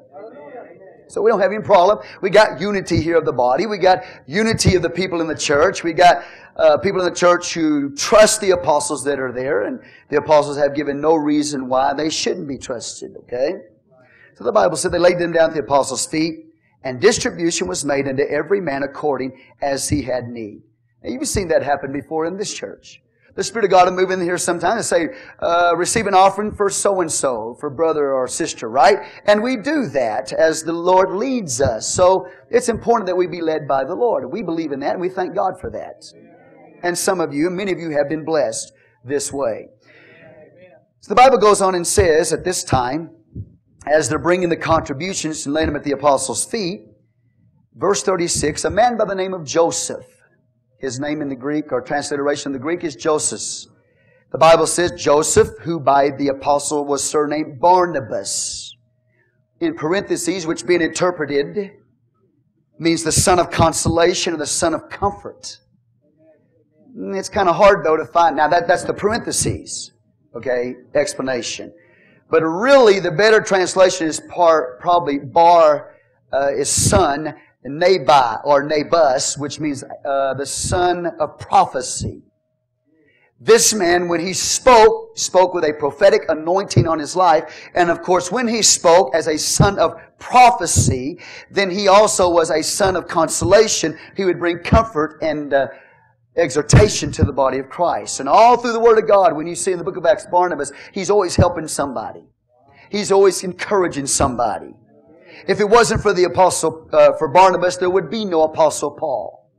So 1.09 1.23
we 1.23 1.31
don't 1.31 1.41
have 1.41 1.53
any 1.53 1.63
problem. 1.63 1.99
We 2.21 2.31
got 2.31 2.61
unity 2.61 3.01
here 3.01 3.17
of 3.17 3.25
the 3.25 3.33
body. 3.33 3.67
We 3.67 3.79
got 3.79 4.05
unity 4.27 4.75
of 4.75 4.83
the 4.83 4.91
people 4.91 5.21
in 5.21 5.29
the 5.29 5.37
church. 5.37 5.85
We 5.85 5.93
got 5.93 6.25
uh, 6.57 6.79
people 6.79 7.01
in 7.01 7.07
the 7.07 7.15
church 7.15 7.55
who 7.55 7.95
trust 7.95 8.41
the 8.41 8.51
apostles 8.51 9.05
that 9.05 9.21
are 9.21 9.33
there, 9.33 9.63
and 9.63 9.81
the 10.09 10.19
apostles 10.19 10.57
have 10.59 10.75
given 10.75 11.01
no 11.01 11.15
reason 11.15 11.69
why 11.69 11.95
they 11.95 12.11
shouldn't 12.11 12.49
be 12.49 12.59
trusted. 12.59 13.17
Okay. 13.19 13.53
So 14.35 14.45
the 14.45 14.53
Bible 14.53 14.77
said 14.77 14.93
they 14.93 14.99
laid 14.99 15.19
them 15.19 15.33
down 15.33 15.51
at 15.51 15.55
the 15.55 15.63
apostles' 15.63 16.07
feet, 16.07 16.47
and 16.83 17.01
distribution 17.01 17.69
was 17.69 17.85
made 17.85 18.09
unto 18.09 18.23
every 18.23 18.61
man 18.61 18.83
according 18.83 19.41
as 19.63 19.89
he 19.89 20.03
had 20.03 20.29
need. 20.29 20.63
Now 21.03 21.11
you've 21.11 21.29
seen 21.29 21.49
that 21.49 21.63
happen 21.63 21.93
before 21.93 22.27
in 22.27 22.37
this 22.37 22.53
church 22.53 23.01
the 23.37 23.45
Spirit 23.45 23.67
of 23.67 23.71
God 23.71 23.89
will 23.89 23.97
move 23.97 24.11
in 24.11 24.21
here 24.21 24.39
sometime 24.39 24.79
and 24.79 24.85
say, 24.85 25.09
uh, 25.41 25.75
receive 25.77 26.07
an 26.07 26.15
offering 26.15 26.53
for 26.53 26.71
so 26.71 27.03
and 27.03 27.13
so, 27.13 27.55
for 27.61 27.69
brother 27.69 28.13
or 28.13 28.27
sister, 28.27 28.69
right? 28.69 28.97
And 29.27 29.43
we 29.43 29.57
do 29.57 29.87
that 29.89 30.33
as 30.33 30.63
the 30.63 30.73
Lord 30.73 31.13
leads 31.13 31.61
us. 31.61 31.87
So 31.87 32.27
it's 32.51 32.71
important 32.71 33.07
that 33.07 33.17
we 33.17 33.27
be 33.27 33.43
led 33.43 33.69
by 33.69 33.85
the 33.85 33.95
Lord. 33.95 34.33
We 34.33 34.43
believe 34.43 34.73
in 34.73 34.81
that 34.81 34.93
and 34.93 35.01
we 35.01 35.11
thank 35.11 35.35
God 35.35 35.61
for 35.61 35.71
that. 35.71 36.03
And 36.83 36.97
some 36.97 37.21
of 37.21 37.35
you, 37.35 37.51
many 37.51 37.73
of 37.73 37.79
you 37.79 37.91
have 37.91 38.09
been 38.09 38.25
blessed 38.25 38.73
this 39.05 39.31
way. 39.33 39.69
So 41.01 41.11
the 41.11 41.15
Bible 41.15 41.39
goes 41.39 41.61
on 41.61 41.75
and 41.75 41.87
says 41.87 42.33
at 42.33 42.43
this 42.43 42.65
time, 42.65 43.11
as 43.87 44.09
they're 44.09 44.19
bringing 44.19 44.49
the 44.49 44.57
contributions 44.57 45.45
and 45.45 45.55
laying 45.55 45.69
them 45.69 45.77
at 45.77 45.85
the 45.85 45.93
apostles' 45.93 46.45
feet, 46.45 46.87
verse 47.75 48.03
36, 48.03 48.65
a 48.65 48.71
man 48.71 48.97
by 48.97 49.05
the 49.05 49.15
name 49.15 49.35
of 49.35 49.45
Joseph, 49.45 50.16
his 50.79 51.01
name 51.01 51.23
in 51.23 51.29
the 51.29 51.37
Greek, 51.37 51.73
or 51.73 51.81
transliteration 51.81 52.53
the 52.53 52.59
Greek, 52.59 52.85
is 52.85 52.97
Joseph. 52.97 53.71
The 54.33 54.39
Bible 54.39 54.67
says 54.67 54.93
Joseph, 54.93 55.49
who 55.61 55.81
by 55.81 56.11
the 56.11 56.29
apostle 56.29 56.85
was 56.85 57.03
surnamed 57.03 57.61
Barnabas. 57.61 58.77
In 59.61 59.75
parentheses, 59.75 60.47
which 60.47 60.67
being 60.67 60.83
interpreted 60.83 61.73
means 62.79 63.03
the 63.03 63.13
son 63.13 63.39
of 63.39 63.51
consolation 63.51 64.35
or 64.35 64.37
the 64.37 64.47
son 64.47 64.75
of 64.75 64.91
comfort. 64.91 65.59
It's 66.95 67.29
kind 67.29 67.49
of 67.49 67.57
hard 67.57 67.85
though 67.85 67.97
to 67.97 68.05
find. 68.05 68.37
Now 68.37 68.49
that, 68.49 68.67
that's 68.69 68.85
the 68.85 68.95
parentheses, 68.95 69.93
okay, 70.35 70.75
explanation. 70.95 71.73
But 72.31 72.43
really 72.43 73.01
the 73.01 73.11
better 73.11 73.41
translation 73.41 74.07
is 74.07 74.21
par, 74.29 74.79
probably 74.81 75.19
bar 75.19 75.95
uh, 76.33 76.53
is 76.53 76.69
son 76.69 77.35
Nabai 77.67 78.41
or 78.45 78.63
Nabus, 78.63 79.37
which 79.37 79.61
means 79.61 79.85
uh, 80.05 80.35
the 80.35 80.47
son 80.47 81.07
of 81.19 81.39
prophecy. 81.39 82.23
This 83.39 83.75
man, 83.75 84.09
when 84.09 84.21
he 84.21 84.33
spoke, 84.33 85.19
spoke 85.19 85.53
with 85.53 85.65
a 85.65 85.75
prophetic 85.75 86.23
anointing 86.29 86.89
on 86.89 86.99
his 86.99 87.15
life. 87.15 87.69
And 87.75 87.91
of 87.91 88.01
course, 88.01 88.33
when 88.33 88.49
he 88.49 88.63
spoke 88.63 89.15
as 89.15 89.27
a 89.27 89.37
son 89.37 89.79
of 89.79 90.01
prophecy, 90.19 91.19
then 91.51 91.71
he 91.71 91.87
also 91.87 92.31
was 92.31 92.51
a 92.51 92.63
son 92.63 92.97
of 92.97 93.07
consolation. 93.09 93.99
He 94.17 94.25
would 94.25 94.39
bring 94.39 94.61
comfort 94.61 95.19
and 95.21 95.53
uh, 95.53 95.69
exhortation 96.37 97.13
to 97.13 97.25
the 97.25 97.33
body 97.33 97.59
of 97.59 97.69
Christ. 97.69 98.21
And 98.21 98.29
all 98.29 98.57
through 98.57 98.73
the 98.73 98.81
Word 98.81 98.99
of 98.99 99.07
God, 99.07 99.37
when 99.37 99.47
you 99.47 99.55
see 99.55 99.73
in 99.73 99.79
the 99.79 99.85
book 99.85 99.99
of 99.99 100.07
Acts 100.07 100.27
Barnabas, 100.27 100.73
he's 100.93 101.11
always 101.11 101.37
helping 101.37 101.69
somebody. 101.69 102.25
He's 102.91 103.13
always 103.13 103.45
encouraging 103.45 104.07
somebody. 104.07 104.75
If 105.47 105.61
it 105.61 105.69
wasn't 105.69 106.03
for 106.03 106.13
the 106.13 106.25
apostle, 106.25 106.89
uh, 106.93 107.13
for 107.19 107.29
Barnabas, 107.29 107.77
there 107.77 107.91
would 107.91 108.11
be 108.11 108.25
no 108.25 108.43
apostle 108.43 108.91
Paul. 108.91 109.51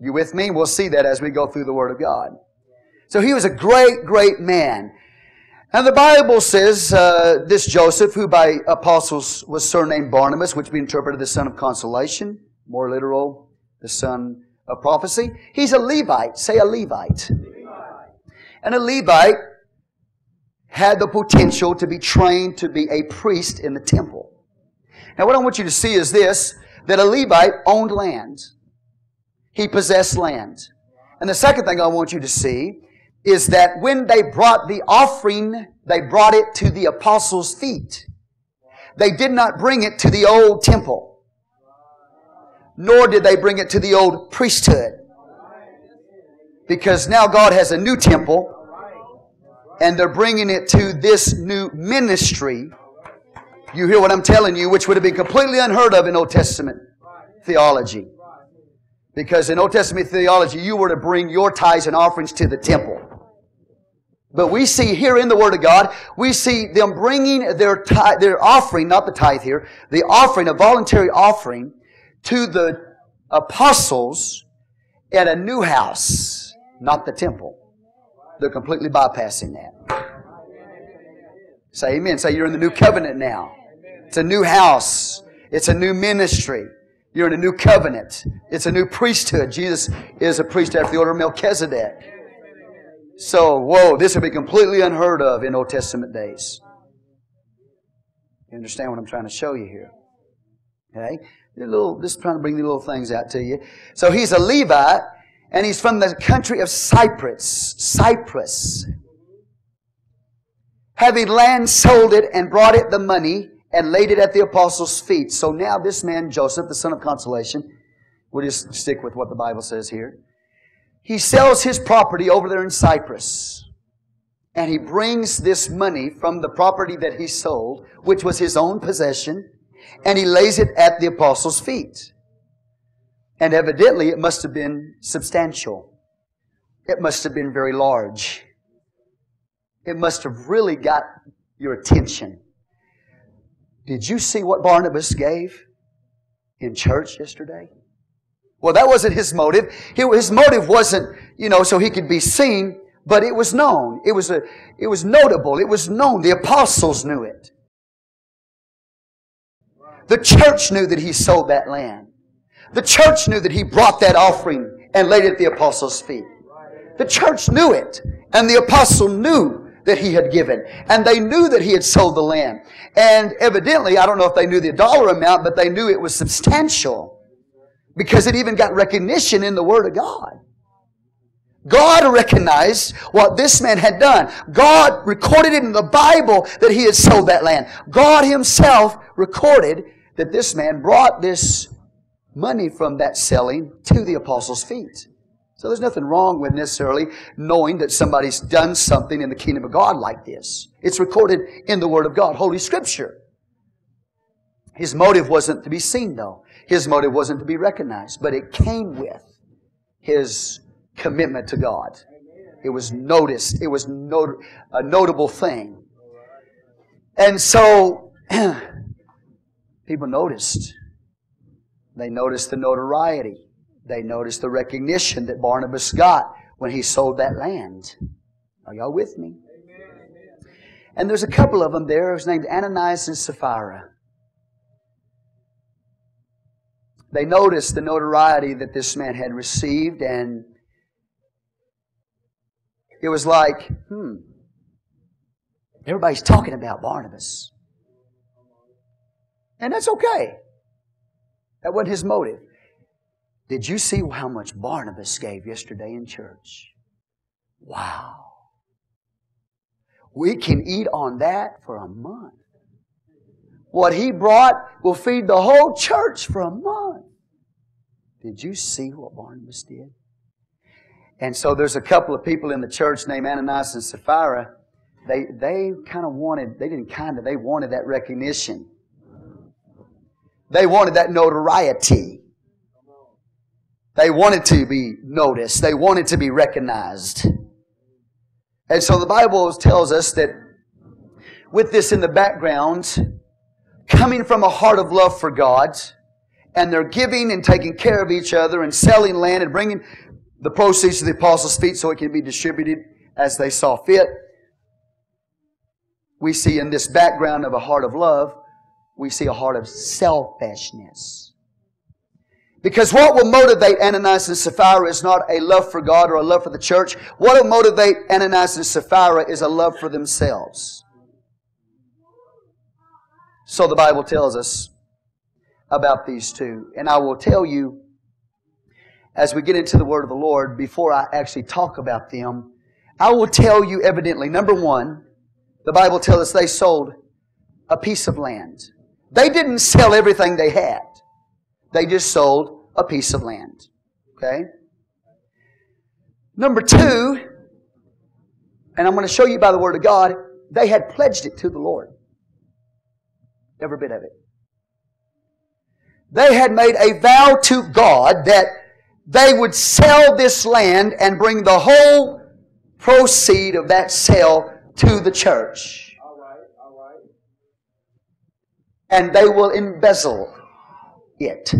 You 0.00 0.12
with 0.12 0.34
me? 0.34 0.50
We'll 0.50 0.66
see 0.66 0.88
that 0.88 1.04
as 1.04 1.20
we 1.20 1.30
go 1.30 1.46
through 1.46 1.64
the 1.64 1.72
Word 1.72 1.90
of 1.90 1.98
God. 1.98 2.38
So 3.08 3.20
he 3.20 3.34
was 3.34 3.44
a 3.44 3.50
great, 3.50 4.04
great 4.04 4.38
man. 4.38 4.92
And 5.72 5.86
the 5.86 5.92
Bible 5.92 6.40
says 6.40 6.92
uh, 6.92 7.44
this 7.46 7.66
Joseph, 7.66 8.14
who 8.14 8.28
by 8.28 8.58
apostles 8.66 9.44
was 9.46 9.68
surnamed 9.68 10.10
Barnabas, 10.10 10.54
which 10.54 10.70
we 10.70 10.78
interpreted 10.78 11.20
the 11.20 11.26
son 11.26 11.46
of 11.46 11.56
consolation, 11.56 12.40
more 12.66 12.90
literal, 12.90 13.50
the 13.80 13.88
son 13.88 14.44
of 14.68 14.80
prophecy. 14.80 15.30
He's 15.52 15.72
a 15.72 15.78
Levite. 15.78 16.38
Say 16.38 16.58
a 16.58 16.64
Levite. 16.64 17.30
And 18.62 18.74
a 18.74 18.78
Levite 18.78 19.34
had 20.68 21.00
the 21.00 21.08
potential 21.08 21.74
to 21.74 21.86
be 21.86 21.98
trained 21.98 22.56
to 22.58 22.68
be 22.68 22.88
a 22.90 23.02
priest 23.04 23.58
in 23.58 23.74
the 23.74 23.80
temple. 23.80 24.30
Now, 25.18 25.26
what 25.26 25.34
I 25.34 25.38
want 25.38 25.58
you 25.58 25.64
to 25.64 25.70
see 25.70 25.94
is 25.94 26.12
this 26.12 26.54
that 26.86 26.98
a 26.98 27.04
Levite 27.04 27.52
owned 27.66 27.90
land, 27.90 28.38
he 29.52 29.68
possessed 29.68 30.16
land. 30.16 30.68
And 31.20 31.28
the 31.28 31.34
second 31.34 31.64
thing 31.64 31.80
I 31.80 31.86
want 31.86 32.12
you 32.12 32.20
to 32.20 32.28
see 32.28 32.80
is 33.24 33.48
that 33.48 33.80
when 33.80 34.06
they 34.06 34.22
brought 34.22 34.68
the 34.68 34.82
offering, 34.88 35.66
they 35.84 36.00
brought 36.00 36.34
it 36.34 36.54
to 36.56 36.70
the 36.70 36.86
apostles' 36.86 37.54
feet. 37.54 38.06
They 38.96 39.10
did 39.10 39.32
not 39.32 39.58
bring 39.58 39.82
it 39.82 39.98
to 40.00 40.10
the 40.10 40.24
old 40.24 40.62
temple, 40.62 41.22
nor 42.76 43.06
did 43.06 43.22
they 43.22 43.36
bring 43.36 43.58
it 43.58 43.68
to 43.70 43.80
the 43.80 43.94
old 43.94 44.30
priesthood. 44.30 44.92
Because 46.68 47.08
now 47.08 47.26
God 47.26 47.52
has 47.52 47.72
a 47.72 47.76
new 47.76 47.96
temple 47.96 48.57
and 49.80 49.98
they're 49.98 50.08
bringing 50.08 50.50
it 50.50 50.68
to 50.68 50.92
this 50.92 51.34
new 51.34 51.70
ministry. 51.72 52.70
You 53.74 53.86
hear 53.86 54.00
what 54.00 54.10
I'm 54.10 54.22
telling 54.22 54.56
you, 54.56 54.70
which 54.70 54.88
would 54.88 54.96
have 54.96 55.04
been 55.04 55.14
completely 55.14 55.58
unheard 55.58 55.94
of 55.94 56.06
in 56.06 56.16
Old 56.16 56.30
Testament 56.30 56.80
theology. 57.44 58.06
Because 59.14 59.50
in 59.50 59.58
Old 59.58 59.72
Testament 59.72 60.08
theology, 60.08 60.60
you 60.60 60.76
were 60.76 60.88
to 60.88 60.96
bring 60.96 61.28
your 61.28 61.50
tithes 61.50 61.86
and 61.86 61.96
offerings 61.96 62.32
to 62.34 62.46
the 62.46 62.56
temple. 62.56 63.04
But 64.32 64.48
we 64.48 64.66
see 64.66 64.94
here 64.94 65.16
in 65.16 65.28
the 65.28 65.36
Word 65.36 65.54
of 65.54 65.62
God, 65.62 65.94
we 66.16 66.32
see 66.32 66.68
them 66.68 66.92
bringing 66.92 67.56
their 67.56 67.82
tithe, 67.82 68.20
their 68.20 68.42
offering, 68.42 68.86
not 68.86 69.06
the 69.06 69.12
tithe 69.12 69.42
here, 69.42 69.66
the 69.90 70.04
offering, 70.04 70.48
a 70.48 70.54
voluntary 70.54 71.08
offering, 71.10 71.72
to 72.24 72.46
the 72.46 72.96
apostles 73.30 74.44
at 75.12 75.26
a 75.28 75.34
new 75.34 75.62
house, 75.62 76.54
not 76.80 77.06
the 77.06 77.12
temple. 77.12 77.57
They're 78.40 78.50
completely 78.50 78.88
bypassing 78.88 79.54
that. 79.54 79.74
Say 81.72 81.96
amen. 81.96 82.18
Say 82.18 82.34
you're 82.34 82.46
in 82.46 82.52
the 82.52 82.58
new 82.58 82.70
covenant 82.70 83.16
now. 83.16 83.54
It's 84.06 84.16
a 84.16 84.22
new 84.22 84.42
house. 84.42 85.22
It's 85.50 85.68
a 85.68 85.74
new 85.74 85.94
ministry. 85.94 86.66
You're 87.14 87.26
in 87.26 87.34
a 87.34 87.38
new 87.38 87.52
covenant. 87.52 88.24
It's 88.50 88.66
a 88.66 88.72
new 88.72 88.86
priesthood. 88.86 89.50
Jesus 89.50 89.90
is 90.20 90.38
a 90.38 90.44
priest 90.44 90.76
after 90.76 90.92
the 90.92 90.98
order 90.98 91.10
of 91.12 91.16
Melchizedek. 91.16 92.14
So, 93.16 93.58
whoa, 93.58 93.96
this 93.96 94.14
would 94.14 94.22
be 94.22 94.30
completely 94.30 94.80
unheard 94.80 95.20
of 95.20 95.42
in 95.42 95.54
Old 95.54 95.68
Testament 95.68 96.12
days. 96.12 96.60
You 98.50 98.56
understand 98.56 98.90
what 98.90 98.98
I'm 98.98 99.06
trying 99.06 99.24
to 99.24 99.30
show 99.30 99.54
you 99.54 99.66
here? 99.66 99.90
Okay? 100.96 101.18
Little, 101.56 102.00
just 102.00 102.22
trying 102.22 102.36
to 102.36 102.40
bring 102.40 102.56
the 102.56 102.62
little 102.62 102.80
things 102.80 103.10
out 103.10 103.28
to 103.30 103.42
you. 103.42 103.60
So 103.94 104.12
he's 104.12 104.30
a 104.32 104.38
Levite, 104.38 105.02
and 105.50 105.64
he's 105.64 105.80
from 105.80 106.00
the 106.00 106.14
country 106.14 106.60
of 106.60 106.68
Cyprus. 106.68 107.74
Cyprus. 107.78 108.86
Having 110.94 111.28
land, 111.28 111.70
sold 111.70 112.12
it, 112.12 112.24
and 112.34 112.50
brought 112.50 112.74
it 112.74 112.90
the 112.90 112.98
money, 112.98 113.50
and 113.72 113.92
laid 113.92 114.10
it 114.10 114.18
at 114.18 114.32
the 114.32 114.40
apostles' 114.40 115.00
feet. 115.00 115.30
So 115.32 115.52
now 115.52 115.78
this 115.78 116.02
man, 116.02 116.30
Joseph, 116.30 116.68
the 116.68 116.74
son 116.74 116.92
of 116.92 117.00
consolation, 117.00 117.78
we'll 118.30 118.44
just 118.44 118.74
stick 118.74 119.02
with 119.02 119.14
what 119.14 119.28
the 119.28 119.34
Bible 119.34 119.62
says 119.62 119.88
here. 119.90 120.18
He 121.02 121.18
sells 121.18 121.62
his 121.62 121.78
property 121.78 122.28
over 122.28 122.48
there 122.48 122.62
in 122.62 122.70
Cyprus. 122.70 123.64
And 124.54 124.70
he 124.70 124.78
brings 124.78 125.38
this 125.38 125.70
money 125.70 126.10
from 126.10 126.40
the 126.40 126.48
property 126.48 126.96
that 126.96 127.20
he 127.20 127.26
sold, 127.26 127.86
which 128.02 128.24
was 128.24 128.38
his 128.38 128.56
own 128.56 128.80
possession, 128.80 129.50
and 130.04 130.18
he 130.18 130.24
lays 130.24 130.58
it 130.58 130.68
at 130.76 130.98
the 130.98 131.06
apostles' 131.06 131.60
feet. 131.60 132.12
And 133.40 133.54
evidently 133.54 134.08
it 134.08 134.18
must 134.18 134.42
have 134.42 134.52
been 134.52 134.94
substantial. 135.00 135.92
it 136.86 137.00
must 137.00 137.22
have 137.24 137.34
been 137.34 137.52
very 137.52 137.72
large. 137.72 138.44
It 139.84 139.96
must 139.96 140.22
have 140.22 140.48
really 140.48 140.74
got 140.74 141.02
your 141.58 141.74
attention. 141.74 142.40
Did 143.86 144.08
you 144.08 144.18
see 144.18 144.42
what 144.42 144.62
Barnabas 144.62 145.14
gave 145.14 145.66
in 146.60 146.74
church 146.74 147.18
yesterday? 147.18 147.70
Well, 148.60 148.74
that 148.74 148.86
wasn't 148.86 149.14
his 149.14 149.32
motive. 149.32 149.72
His 149.94 150.30
motive 150.30 150.68
wasn't, 150.68 151.16
you 151.36 151.48
know, 151.48 151.62
so 151.62 151.78
he 151.78 151.90
could 151.90 152.08
be 152.08 152.20
seen, 152.20 152.80
but 153.06 153.22
it 153.22 153.34
was 153.34 153.54
known. 153.54 154.00
It 154.04 154.12
was 154.12 154.30
a, 154.30 154.40
it 154.78 154.88
was 154.88 155.04
notable. 155.04 155.58
It 155.58 155.68
was 155.68 155.88
known. 155.88 156.22
The 156.22 156.32
apostles 156.32 157.04
knew 157.04 157.22
it. 157.22 157.50
The 160.08 160.18
church 160.18 160.72
knew 160.72 160.86
that 160.86 160.98
he 160.98 161.12
sold 161.12 161.48
that 161.48 161.68
land. 161.68 162.07
The 162.74 162.82
church 162.82 163.28
knew 163.28 163.40
that 163.40 163.52
he 163.52 163.62
brought 163.62 164.00
that 164.00 164.16
offering 164.16 164.88
and 164.94 165.08
laid 165.08 165.24
it 165.24 165.32
at 165.32 165.38
the 165.38 165.46
apostles' 165.46 166.00
feet. 166.00 166.24
The 166.98 167.04
church 167.04 167.48
knew 167.48 167.72
it. 167.72 168.00
And 168.32 168.48
the 168.48 168.56
apostle 168.56 169.08
knew 169.08 169.70
that 169.84 169.98
he 169.98 170.12
had 170.12 170.30
given. 170.30 170.64
And 170.88 171.04
they 171.04 171.18
knew 171.18 171.48
that 171.48 171.62
he 171.62 171.72
had 171.72 171.84
sold 171.84 172.14
the 172.14 172.22
land. 172.22 172.60
And 172.96 173.32
evidently, 173.40 173.96
I 173.96 174.04
don't 174.04 174.18
know 174.18 174.26
if 174.26 174.34
they 174.34 174.46
knew 174.46 174.60
the 174.60 174.72
dollar 174.72 175.08
amount, 175.08 175.44
but 175.44 175.56
they 175.56 175.68
knew 175.68 175.88
it 175.88 176.00
was 176.00 176.14
substantial. 176.14 177.20
Because 177.96 178.26
it 178.26 178.34
even 178.34 178.54
got 178.54 178.74
recognition 178.74 179.42
in 179.42 179.54
the 179.54 179.62
Word 179.62 179.86
of 179.86 179.94
God. 179.94 180.40
God 181.66 182.12
recognized 182.12 182.96
what 183.12 183.36
this 183.36 183.60
man 183.60 183.78
had 183.78 183.98
done. 183.98 184.32
God 184.52 185.06
recorded 185.06 185.52
it 185.52 185.64
in 185.64 185.72
the 185.72 185.82
Bible 185.82 186.46
that 186.60 186.70
he 186.70 186.84
had 186.84 186.94
sold 186.94 187.28
that 187.28 187.44
land. 187.44 187.66
God 187.90 188.24
himself 188.24 188.96
recorded 189.16 189.84
that 190.16 190.32
this 190.32 190.54
man 190.54 190.80
brought 190.80 191.20
this 191.20 191.68
money 192.38 192.68
from 192.68 192.98
that 192.98 193.16
selling 193.16 193.72
to 193.84 194.04
the 194.04 194.14
apostles' 194.14 194.64
feet. 194.64 195.08
So 195.56 195.68
there's 195.68 195.80
nothing 195.80 196.04
wrong 196.04 196.40
with 196.40 196.52
necessarily 196.52 197.06
knowing 197.36 197.78
that 197.78 197.90
somebody's 197.90 198.38
done 198.38 198.76
something 198.76 199.20
in 199.20 199.28
the 199.28 199.34
kingdom 199.34 199.64
of 199.64 199.72
God 199.72 199.96
like 199.96 200.24
this. 200.24 200.68
It's 200.80 201.00
recorded 201.00 201.40
in 201.66 201.80
the 201.80 201.88
Word 201.88 202.06
of 202.06 202.14
God, 202.14 202.36
Holy 202.36 202.58
Scripture. 202.58 203.18
His 204.76 204.94
motive 204.94 205.28
wasn't 205.28 205.64
to 205.64 205.70
be 205.70 205.80
seen 205.80 206.14
though. 206.14 206.44
His 206.68 206.86
motive 206.86 207.12
wasn't 207.12 207.40
to 207.40 207.44
be 207.44 207.56
recognized, 207.56 208.22
but 208.22 208.34
it 208.34 208.52
came 208.52 208.96
with 208.96 209.24
his 210.00 210.60
commitment 210.96 211.48
to 211.48 211.56
God. 211.56 211.98
It 212.62 212.70
was 212.70 212.92
noticed. 212.92 213.60
It 213.60 213.66
was 213.66 213.88
not, 213.88 214.28
a 214.72 214.82
notable 214.82 215.28
thing. 215.28 215.82
And 217.16 217.40
so, 217.40 218.12
people 219.86 220.06
noticed. 220.06 220.74
They 221.98 222.10
noticed 222.10 222.50
the 222.50 222.56
notoriety. 222.56 223.44
They 223.84 224.02
noticed 224.02 224.40
the 224.40 224.50
recognition 224.50 225.26
that 225.26 225.42
Barnabas 225.42 225.92
got 225.92 226.32
when 226.58 226.70
he 226.70 226.80
sold 226.80 227.18
that 227.18 227.36
land. 227.36 227.96
Are 228.66 228.74
y'all 228.74 228.92
with 228.92 229.18
me? 229.18 229.34
And 230.96 231.10
there's 231.10 231.24
a 231.24 231.28
couple 231.28 231.62
of 231.62 231.72
them 231.72 231.86
there. 231.86 232.12
Was 232.12 232.26
named 232.26 232.46
Ananias 232.46 233.08
and 233.08 233.18
Sapphira. 233.18 233.90
They 237.10 237.24
noticed 237.24 237.74
the 237.74 237.80
notoriety 237.80 238.54
that 238.54 238.74
this 238.74 238.94
man 238.94 239.14
had 239.14 239.32
received, 239.32 240.02
and 240.02 240.44
it 243.02 243.08
was 243.08 243.24
like, 243.24 243.68
hmm, 243.88 244.16
everybody's 245.86 246.22
talking 246.22 246.52
about 246.52 246.82
Barnabas. 246.82 247.50
And 249.58 249.72
that's 249.72 249.88
okay. 249.88 250.36
That 251.62 251.74
wasn't 251.74 251.90
his 251.90 252.04
motive. 252.04 252.40
Did 253.48 253.66
you 253.68 253.78
see 253.78 254.02
how 254.10 254.28
much 254.28 254.58
Barnabas 254.58 255.18
gave 255.18 255.46
yesterday 255.46 255.94
in 255.94 256.06
church? 256.06 256.72
Wow. 257.60 258.24
We 260.14 260.36
can 260.36 260.66
eat 260.66 260.86
on 260.92 261.18
that 261.18 261.62
for 261.64 261.76
a 261.76 261.88
month. 261.88 262.34
What 263.70 263.94
he 263.94 264.10
brought 264.10 264.54
will 264.82 264.94
feed 264.94 265.26
the 265.26 265.40
whole 265.40 265.74
church 265.74 266.26
for 266.26 266.42
a 266.42 266.50
month. 266.50 267.04
Did 268.22 268.42
you 268.42 268.54
see 268.54 268.88
what 268.88 269.14
Barnabas 269.14 269.62
did? 269.62 269.90
And 271.20 271.36
so 271.36 271.54
there's 271.54 271.76
a 271.76 271.80
couple 271.80 272.14
of 272.14 272.24
people 272.24 272.50
in 272.50 272.60
the 272.60 272.68
church 272.68 273.06
named 273.06 273.26
Ananias 273.26 273.74
and 273.74 273.82
Sapphira. 273.82 274.54
They, 275.06 275.26
they 275.32 275.72
kind 275.86 276.04
of 276.04 276.12
wanted, 276.12 276.58
they 276.58 276.68
didn't 276.68 276.90
kind 276.90 277.18
of, 277.18 277.24
they 277.24 277.36
wanted 277.36 277.72
that 277.72 277.86
recognition. 277.86 278.68
They 280.50 280.66
wanted 280.66 280.94
that 280.94 281.10
notoriety. 281.10 282.22
They 283.94 284.10
wanted 284.10 284.44
to 284.46 284.64
be 284.64 284.94
noticed. 285.02 285.60
They 285.60 285.74
wanted 285.74 286.06
to 286.08 286.16
be 286.16 286.30
recognized. 286.30 287.26
And 288.70 288.82
so 288.82 288.98
the 288.98 289.06
Bible 289.06 289.52
tells 289.52 289.92
us 289.92 290.12
that 290.12 290.30
with 291.50 291.72
this 291.72 291.92
in 291.92 292.00
the 292.00 292.08
background, 292.08 293.20
coming 293.88 294.24
from 294.24 294.44
a 294.44 294.48
heart 294.48 294.78
of 294.78 294.92
love 294.92 295.18
for 295.18 295.30
God, 295.30 295.76
and 296.54 296.72
they're 296.72 296.84
giving 296.84 297.32
and 297.32 297.42
taking 297.42 297.76
care 297.76 298.02
of 298.02 298.10
each 298.10 298.34
other 298.34 298.62
and 298.62 298.74
selling 298.74 299.14
land 299.14 299.42
and 299.42 299.52
bringing 299.52 299.82
the 300.40 300.50
proceeds 300.50 300.98
to 300.98 301.04
the 301.04 301.12
apostles' 301.12 301.56
feet 301.56 301.76
so 301.76 301.90
it 301.90 301.98
can 301.98 302.12
be 302.12 302.22
distributed 302.22 302.78
as 303.16 303.36
they 303.36 303.50
saw 303.50 303.76
fit. 303.76 304.06
We 306.20 306.32
see 306.32 306.58
in 306.58 306.70
this 306.70 306.88
background 306.88 307.44
of 307.44 307.52
a 307.52 307.60
heart 307.60 307.84
of 307.84 307.94
love, 307.94 308.34
we 308.98 309.08
see 309.08 309.26
a 309.26 309.32
heart 309.32 309.56
of 309.56 309.68
selfishness. 309.68 311.32
Because 312.62 312.92
what 312.92 313.14
will 313.14 313.30
motivate 313.30 313.78
Ananias 313.78 314.28
and 314.28 314.36
Sapphira 314.36 314.90
is 314.90 315.04
not 315.04 315.22
a 315.30 315.38
love 315.38 315.70
for 315.70 315.80
God 315.80 316.10
or 316.10 316.16
a 316.16 316.22
love 316.22 316.42
for 316.42 316.50
the 316.50 316.58
church. 316.58 316.94
What 317.18 317.40
will 317.40 317.48
motivate 317.48 317.96
Ananias 318.10 318.56
and 318.56 318.66
Sapphira 318.66 319.30
is 319.30 319.40
a 319.40 319.48
love 319.48 319.78
for 319.78 319.88
themselves. 319.88 320.84
So 323.46 323.68
the 323.68 323.76
Bible 323.76 324.02
tells 324.02 324.34
us 324.34 324.70
about 325.70 326.04
these 326.04 326.32
two. 326.32 326.72
And 326.76 326.88
I 326.88 326.98
will 326.98 327.16
tell 327.16 327.46
you, 327.46 327.80
as 329.14 329.34
we 329.34 329.42
get 329.42 329.54
into 329.54 329.78
the 329.78 329.84
Word 329.84 330.02
of 330.02 330.08
the 330.08 330.16
Lord, 330.16 330.58
before 330.58 330.92
I 330.92 331.06
actually 331.12 331.44
talk 331.44 331.78
about 331.78 332.10
them, 332.10 332.52
I 332.98 333.12
will 333.12 333.28
tell 333.28 333.64
you 333.64 333.80
evidently, 333.82 334.28
number 334.28 334.54
one, 334.54 335.04
the 335.64 335.72
Bible 335.72 336.00
tells 336.00 336.20
us 336.20 336.32
they 336.32 336.48
sold 336.48 336.92
a 337.68 337.76
piece 337.76 338.08
of 338.08 338.18
land. 338.18 338.70
They 339.10 339.28
didn't 339.30 339.60
sell 339.60 339.94
everything 339.94 340.36
they 340.36 340.50
had. 340.50 340.82
They 341.72 341.86
just 341.86 342.12
sold 342.12 342.70
a 342.76 342.84
piece 342.84 343.14
of 343.14 343.22
land. 343.22 343.68
Okay? 344.16 344.44
Number 346.36 346.60
two, 346.60 347.28
and 348.76 348.86
I'm 348.86 348.94
going 348.94 349.06
to 349.06 349.12
show 349.12 349.26
you 349.26 349.38
by 349.38 349.52
the 349.52 349.58
Word 349.58 349.76
of 349.76 349.82
God, 349.82 350.14
they 350.50 350.68
had 350.68 350.88
pledged 350.90 351.26
it 351.26 351.36
to 351.38 351.50
the 351.50 351.58
Lord. 351.58 351.90
Every 353.60 353.76
bit 353.76 353.90
of 353.90 354.02
it. 354.02 354.12
They 356.12 356.34
had 356.34 356.52
made 356.52 356.74
a 356.76 356.98
vow 357.00 357.38
to 357.44 357.62
God 357.64 358.24
that 358.24 358.46
they 359.06 359.32
would 359.34 359.54
sell 359.54 360.16
this 360.16 360.46
land 360.46 360.94
and 361.00 361.18
bring 361.18 361.42
the 361.42 361.58
whole 361.58 362.22
proceed 362.78 363.54
of 363.56 363.68
that 363.68 363.90
sale 363.90 364.52
to 364.76 365.00
the 365.00 365.10
church. 365.10 365.96
All 366.02 366.16
right, 366.18 366.46
all 366.62 366.78
right. 366.78 367.02
And 368.90 369.14
they 369.14 369.28
will 369.28 369.50
embezzle 369.50 370.34
it. 371.18 371.54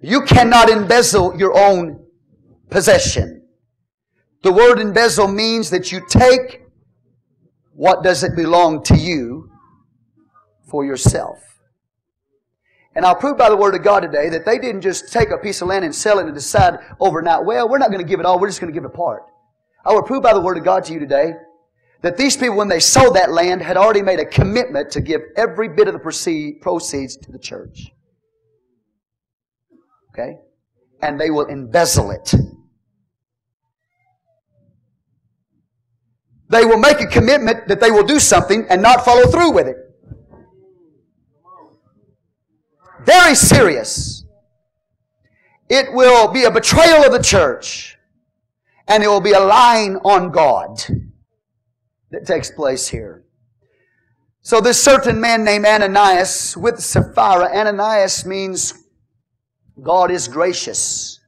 You 0.00 0.22
cannot 0.22 0.68
embezzle 0.68 1.38
your 1.38 1.56
own 1.56 2.04
possession. 2.70 3.46
The 4.42 4.52
word 4.52 4.80
embezzle 4.80 5.28
means 5.28 5.70
that 5.70 5.92
you 5.92 6.04
take 6.08 6.62
what 7.74 8.02
doesn't 8.02 8.34
belong 8.34 8.82
to 8.84 8.96
you 8.96 9.50
for 10.66 10.84
yourself. 10.84 11.38
And 12.94 13.06
I'll 13.06 13.14
prove 13.14 13.38
by 13.38 13.48
the 13.48 13.56
Word 13.56 13.74
of 13.74 13.82
God 13.82 14.00
today 14.00 14.28
that 14.28 14.44
they 14.44 14.58
didn't 14.58 14.82
just 14.82 15.12
take 15.12 15.30
a 15.30 15.38
piece 15.38 15.62
of 15.62 15.68
land 15.68 15.84
and 15.84 15.94
sell 15.94 16.18
it 16.18 16.26
and 16.26 16.34
decide 16.34 16.78
overnight, 17.00 17.44
well, 17.44 17.68
we're 17.68 17.78
not 17.78 17.90
going 17.90 18.02
to 18.02 18.08
give 18.08 18.20
it 18.20 18.26
all, 18.26 18.38
we're 18.38 18.48
just 18.48 18.60
going 18.60 18.72
to 18.72 18.78
give 18.78 18.84
it 18.84 18.94
part. 18.94 19.22
I 19.84 19.92
will 19.92 20.02
prove 20.02 20.22
by 20.22 20.34
the 20.34 20.40
Word 20.40 20.58
of 20.58 20.64
God 20.64 20.84
to 20.84 20.92
you 20.92 20.98
today 20.98 21.32
that 22.02 22.16
these 22.16 22.36
people, 22.36 22.56
when 22.56 22.68
they 22.68 22.80
sold 22.80 23.14
that 23.14 23.30
land, 23.30 23.62
had 23.62 23.76
already 23.76 24.02
made 24.02 24.18
a 24.18 24.26
commitment 24.26 24.90
to 24.90 25.00
give 25.00 25.20
every 25.36 25.68
bit 25.68 25.86
of 25.86 25.94
the 25.94 26.00
proceeds 26.60 27.16
to 27.16 27.32
the 27.32 27.38
church. 27.38 27.92
Okay? 30.10 30.36
And 31.00 31.18
they 31.20 31.30
will 31.30 31.46
embezzle 31.46 32.10
it. 32.10 32.34
They 36.48 36.64
will 36.64 36.78
make 36.78 37.00
a 37.00 37.06
commitment 37.06 37.68
that 37.68 37.80
they 37.80 37.90
will 37.90 38.04
do 38.04 38.18
something 38.18 38.66
and 38.68 38.82
not 38.82 39.04
follow 39.04 39.26
through 39.28 39.52
with 39.52 39.68
it. 39.68 39.76
Very 43.06 43.34
serious. 43.34 44.24
It 45.68 45.92
will 45.92 46.30
be 46.30 46.44
a 46.44 46.50
betrayal 46.50 47.04
of 47.04 47.12
the 47.12 47.22
church. 47.22 47.96
And 48.88 49.02
it 49.02 49.06
will 49.06 49.20
be 49.20 49.32
a 49.32 49.40
lying 49.40 49.96
on 49.98 50.30
God 50.30 50.84
that 52.12 52.26
takes 52.26 52.50
place 52.50 52.88
here. 52.88 53.24
So 54.42 54.60
this 54.60 54.82
certain 54.82 55.20
man 55.20 55.44
named 55.44 55.66
Ananias 55.66 56.56
with 56.56 56.78
Sapphira, 56.80 57.48
Ananias 57.54 58.26
means 58.26 58.74
God 59.82 60.10
is 60.10 60.28
gracious. 60.28 61.20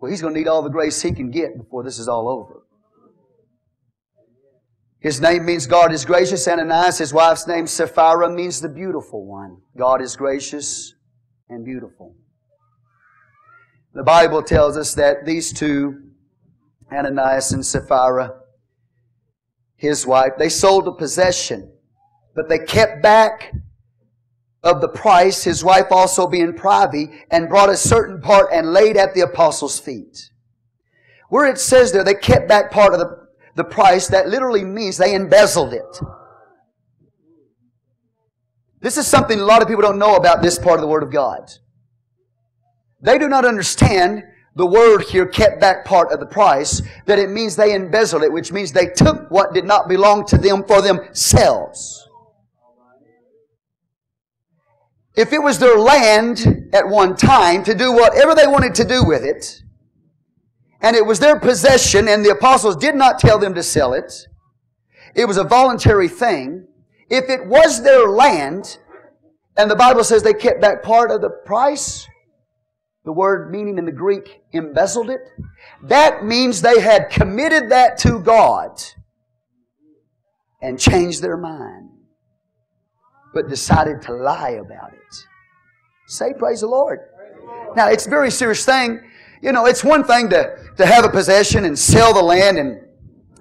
Well, 0.00 0.10
he's 0.10 0.22
going 0.22 0.32
to 0.32 0.40
need 0.40 0.48
all 0.48 0.62
the 0.62 0.70
grace 0.70 1.02
he 1.02 1.12
can 1.12 1.30
get 1.30 1.56
before 1.56 1.82
this 1.82 1.98
is 1.98 2.08
all 2.08 2.28
over. 2.28 2.62
His 5.00 5.20
name 5.20 5.44
means 5.44 5.66
God 5.66 5.92
is 5.92 6.04
gracious. 6.04 6.48
Ananias, 6.48 6.98
his 6.98 7.12
wife's 7.12 7.46
name, 7.46 7.66
Sapphira, 7.66 8.30
means 8.30 8.60
the 8.60 8.68
beautiful 8.68 9.26
one. 9.26 9.58
God 9.76 10.00
is 10.00 10.16
gracious 10.16 10.94
and 11.48 11.64
beautiful. 11.64 12.16
The 13.94 14.02
Bible 14.02 14.42
tells 14.42 14.76
us 14.76 14.94
that 14.94 15.24
these 15.24 15.52
two, 15.52 16.02
Ananias 16.92 17.52
and 17.52 17.64
Sapphira, 17.64 18.37
his 19.78 20.04
wife, 20.06 20.32
they 20.38 20.48
sold 20.48 20.86
a 20.88 20.92
possession, 20.92 21.72
but 22.34 22.48
they 22.48 22.58
kept 22.58 23.00
back 23.00 23.52
of 24.62 24.80
the 24.80 24.88
price, 24.88 25.44
his 25.44 25.64
wife 25.64 25.86
also 25.90 26.26
being 26.26 26.52
privy, 26.52 27.10
and 27.30 27.48
brought 27.48 27.70
a 27.70 27.76
certain 27.76 28.20
part 28.20 28.48
and 28.52 28.72
laid 28.72 28.96
at 28.96 29.14
the 29.14 29.20
apostles' 29.20 29.78
feet. 29.78 30.30
Where 31.30 31.46
it 31.46 31.58
says 31.58 31.92
there, 31.92 32.02
they 32.02 32.14
kept 32.14 32.48
back 32.48 32.72
part 32.72 32.92
of 32.92 32.98
the, 32.98 33.28
the 33.54 33.64
price, 33.64 34.08
that 34.08 34.28
literally 34.28 34.64
means 34.64 34.96
they 34.96 35.14
embezzled 35.14 35.72
it. 35.72 36.00
This 38.80 38.96
is 38.96 39.06
something 39.06 39.38
a 39.38 39.44
lot 39.44 39.62
of 39.62 39.68
people 39.68 39.82
don't 39.82 39.98
know 39.98 40.16
about 40.16 40.42
this 40.42 40.58
part 40.58 40.76
of 40.76 40.80
the 40.80 40.88
Word 40.88 41.04
of 41.04 41.12
God. 41.12 41.50
They 43.00 43.16
do 43.18 43.28
not 43.28 43.44
understand 43.44 44.24
the 44.58 44.66
word 44.66 45.02
here 45.04 45.24
kept 45.24 45.60
back 45.60 45.84
part 45.84 46.10
of 46.10 46.18
the 46.18 46.26
price, 46.26 46.82
that 47.06 47.20
it 47.20 47.30
means 47.30 47.54
they 47.54 47.74
embezzled 47.74 48.24
it, 48.24 48.32
which 48.32 48.50
means 48.50 48.72
they 48.72 48.88
took 48.88 49.30
what 49.30 49.54
did 49.54 49.64
not 49.64 49.88
belong 49.88 50.26
to 50.26 50.36
them 50.36 50.64
for 50.64 50.82
themselves. 50.82 52.08
If 55.14 55.32
it 55.32 55.40
was 55.40 55.60
their 55.60 55.78
land 55.78 56.70
at 56.72 56.88
one 56.88 57.14
time 57.14 57.62
to 57.64 57.74
do 57.74 57.92
whatever 57.92 58.34
they 58.34 58.48
wanted 58.48 58.74
to 58.74 58.84
do 58.84 59.04
with 59.04 59.24
it, 59.24 59.62
and 60.80 60.96
it 60.96 61.06
was 61.06 61.20
their 61.20 61.38
possession, 61.38 62.08
and 62.08 62.24
the 62.24 62.30
apostles 62.30 62.74
did 62.74 62.96
not 62.96 63.20
tell 63.20 63.38
them 63.38 63.54
to 63.54 63.62
sell 63.62 63.94
it, 63.94 64.12
it 65.14 65.26
was 65.26 65.36
a 65.36 65.44
voluntary 65.44 66.08
thing. 66.08 66.66
If 67.08 67.30
it 67.30 67.46
was 67.46 67.84
their 67.84 68.08
land, 68.08 68.78
and 69.56 69.70
the 69.70 69.76
Bible 69.76 70.02
says 70.02 70.24
they 70.24 70.34
kept 70.34 70.60
back 70.60 70.82
part 70.82 71.12
of 71.12 71.20
the 71.20 71.30
price, 71.30 72.08
the 73.08 73.12
word 73.12 73.50
meaning 73.50 73.78
in 73.78 73.86
the 73.86 73.90
Greek 73.90 74.42
embezzled 74.52 75.08
it, 75.08 75.22
that 75.84 76.26
means 76.26 76.60
they 76.60 76.78
had 76.78 77.08
committed 77.08 77.70
that 77.70 77.96
to 77.96 78.18
God 78.18 78.82
and 80.60 80.78
changed 80.78 81.22
their 81.22 81.38
mind 81.38 81.88
but 83.32 83.48
decided 83.48 84.02
to 84.02 84.12
lie 84.12 84.60
about 84.62 84.92
it. 84.92 85.24
Say 86.06 86.34
praise 86.38 86.60
the 86.60 86.66
Lord. 86.66 87.00
Now, 87.74 87.88
it's 87.88 88.06
a 88.06 88.10
very 88.10 88.30
serious 88.30 88.66
thing. 88.66 89.00
You 89.40 89.52
know, 89.52 89.64
it's 89.64 89.82
one 89.82 90.04
thing 90.04 90.28
to, 90.28 90.58
to 90.76 90.84
have 90.84 91.06
a 91.06 91.08
possession 91.08 91.64
and 91.64 91.78
sell 91.78 92.12
the 92.12 92.22
land 92.22 92.58
and, 92.58 92.78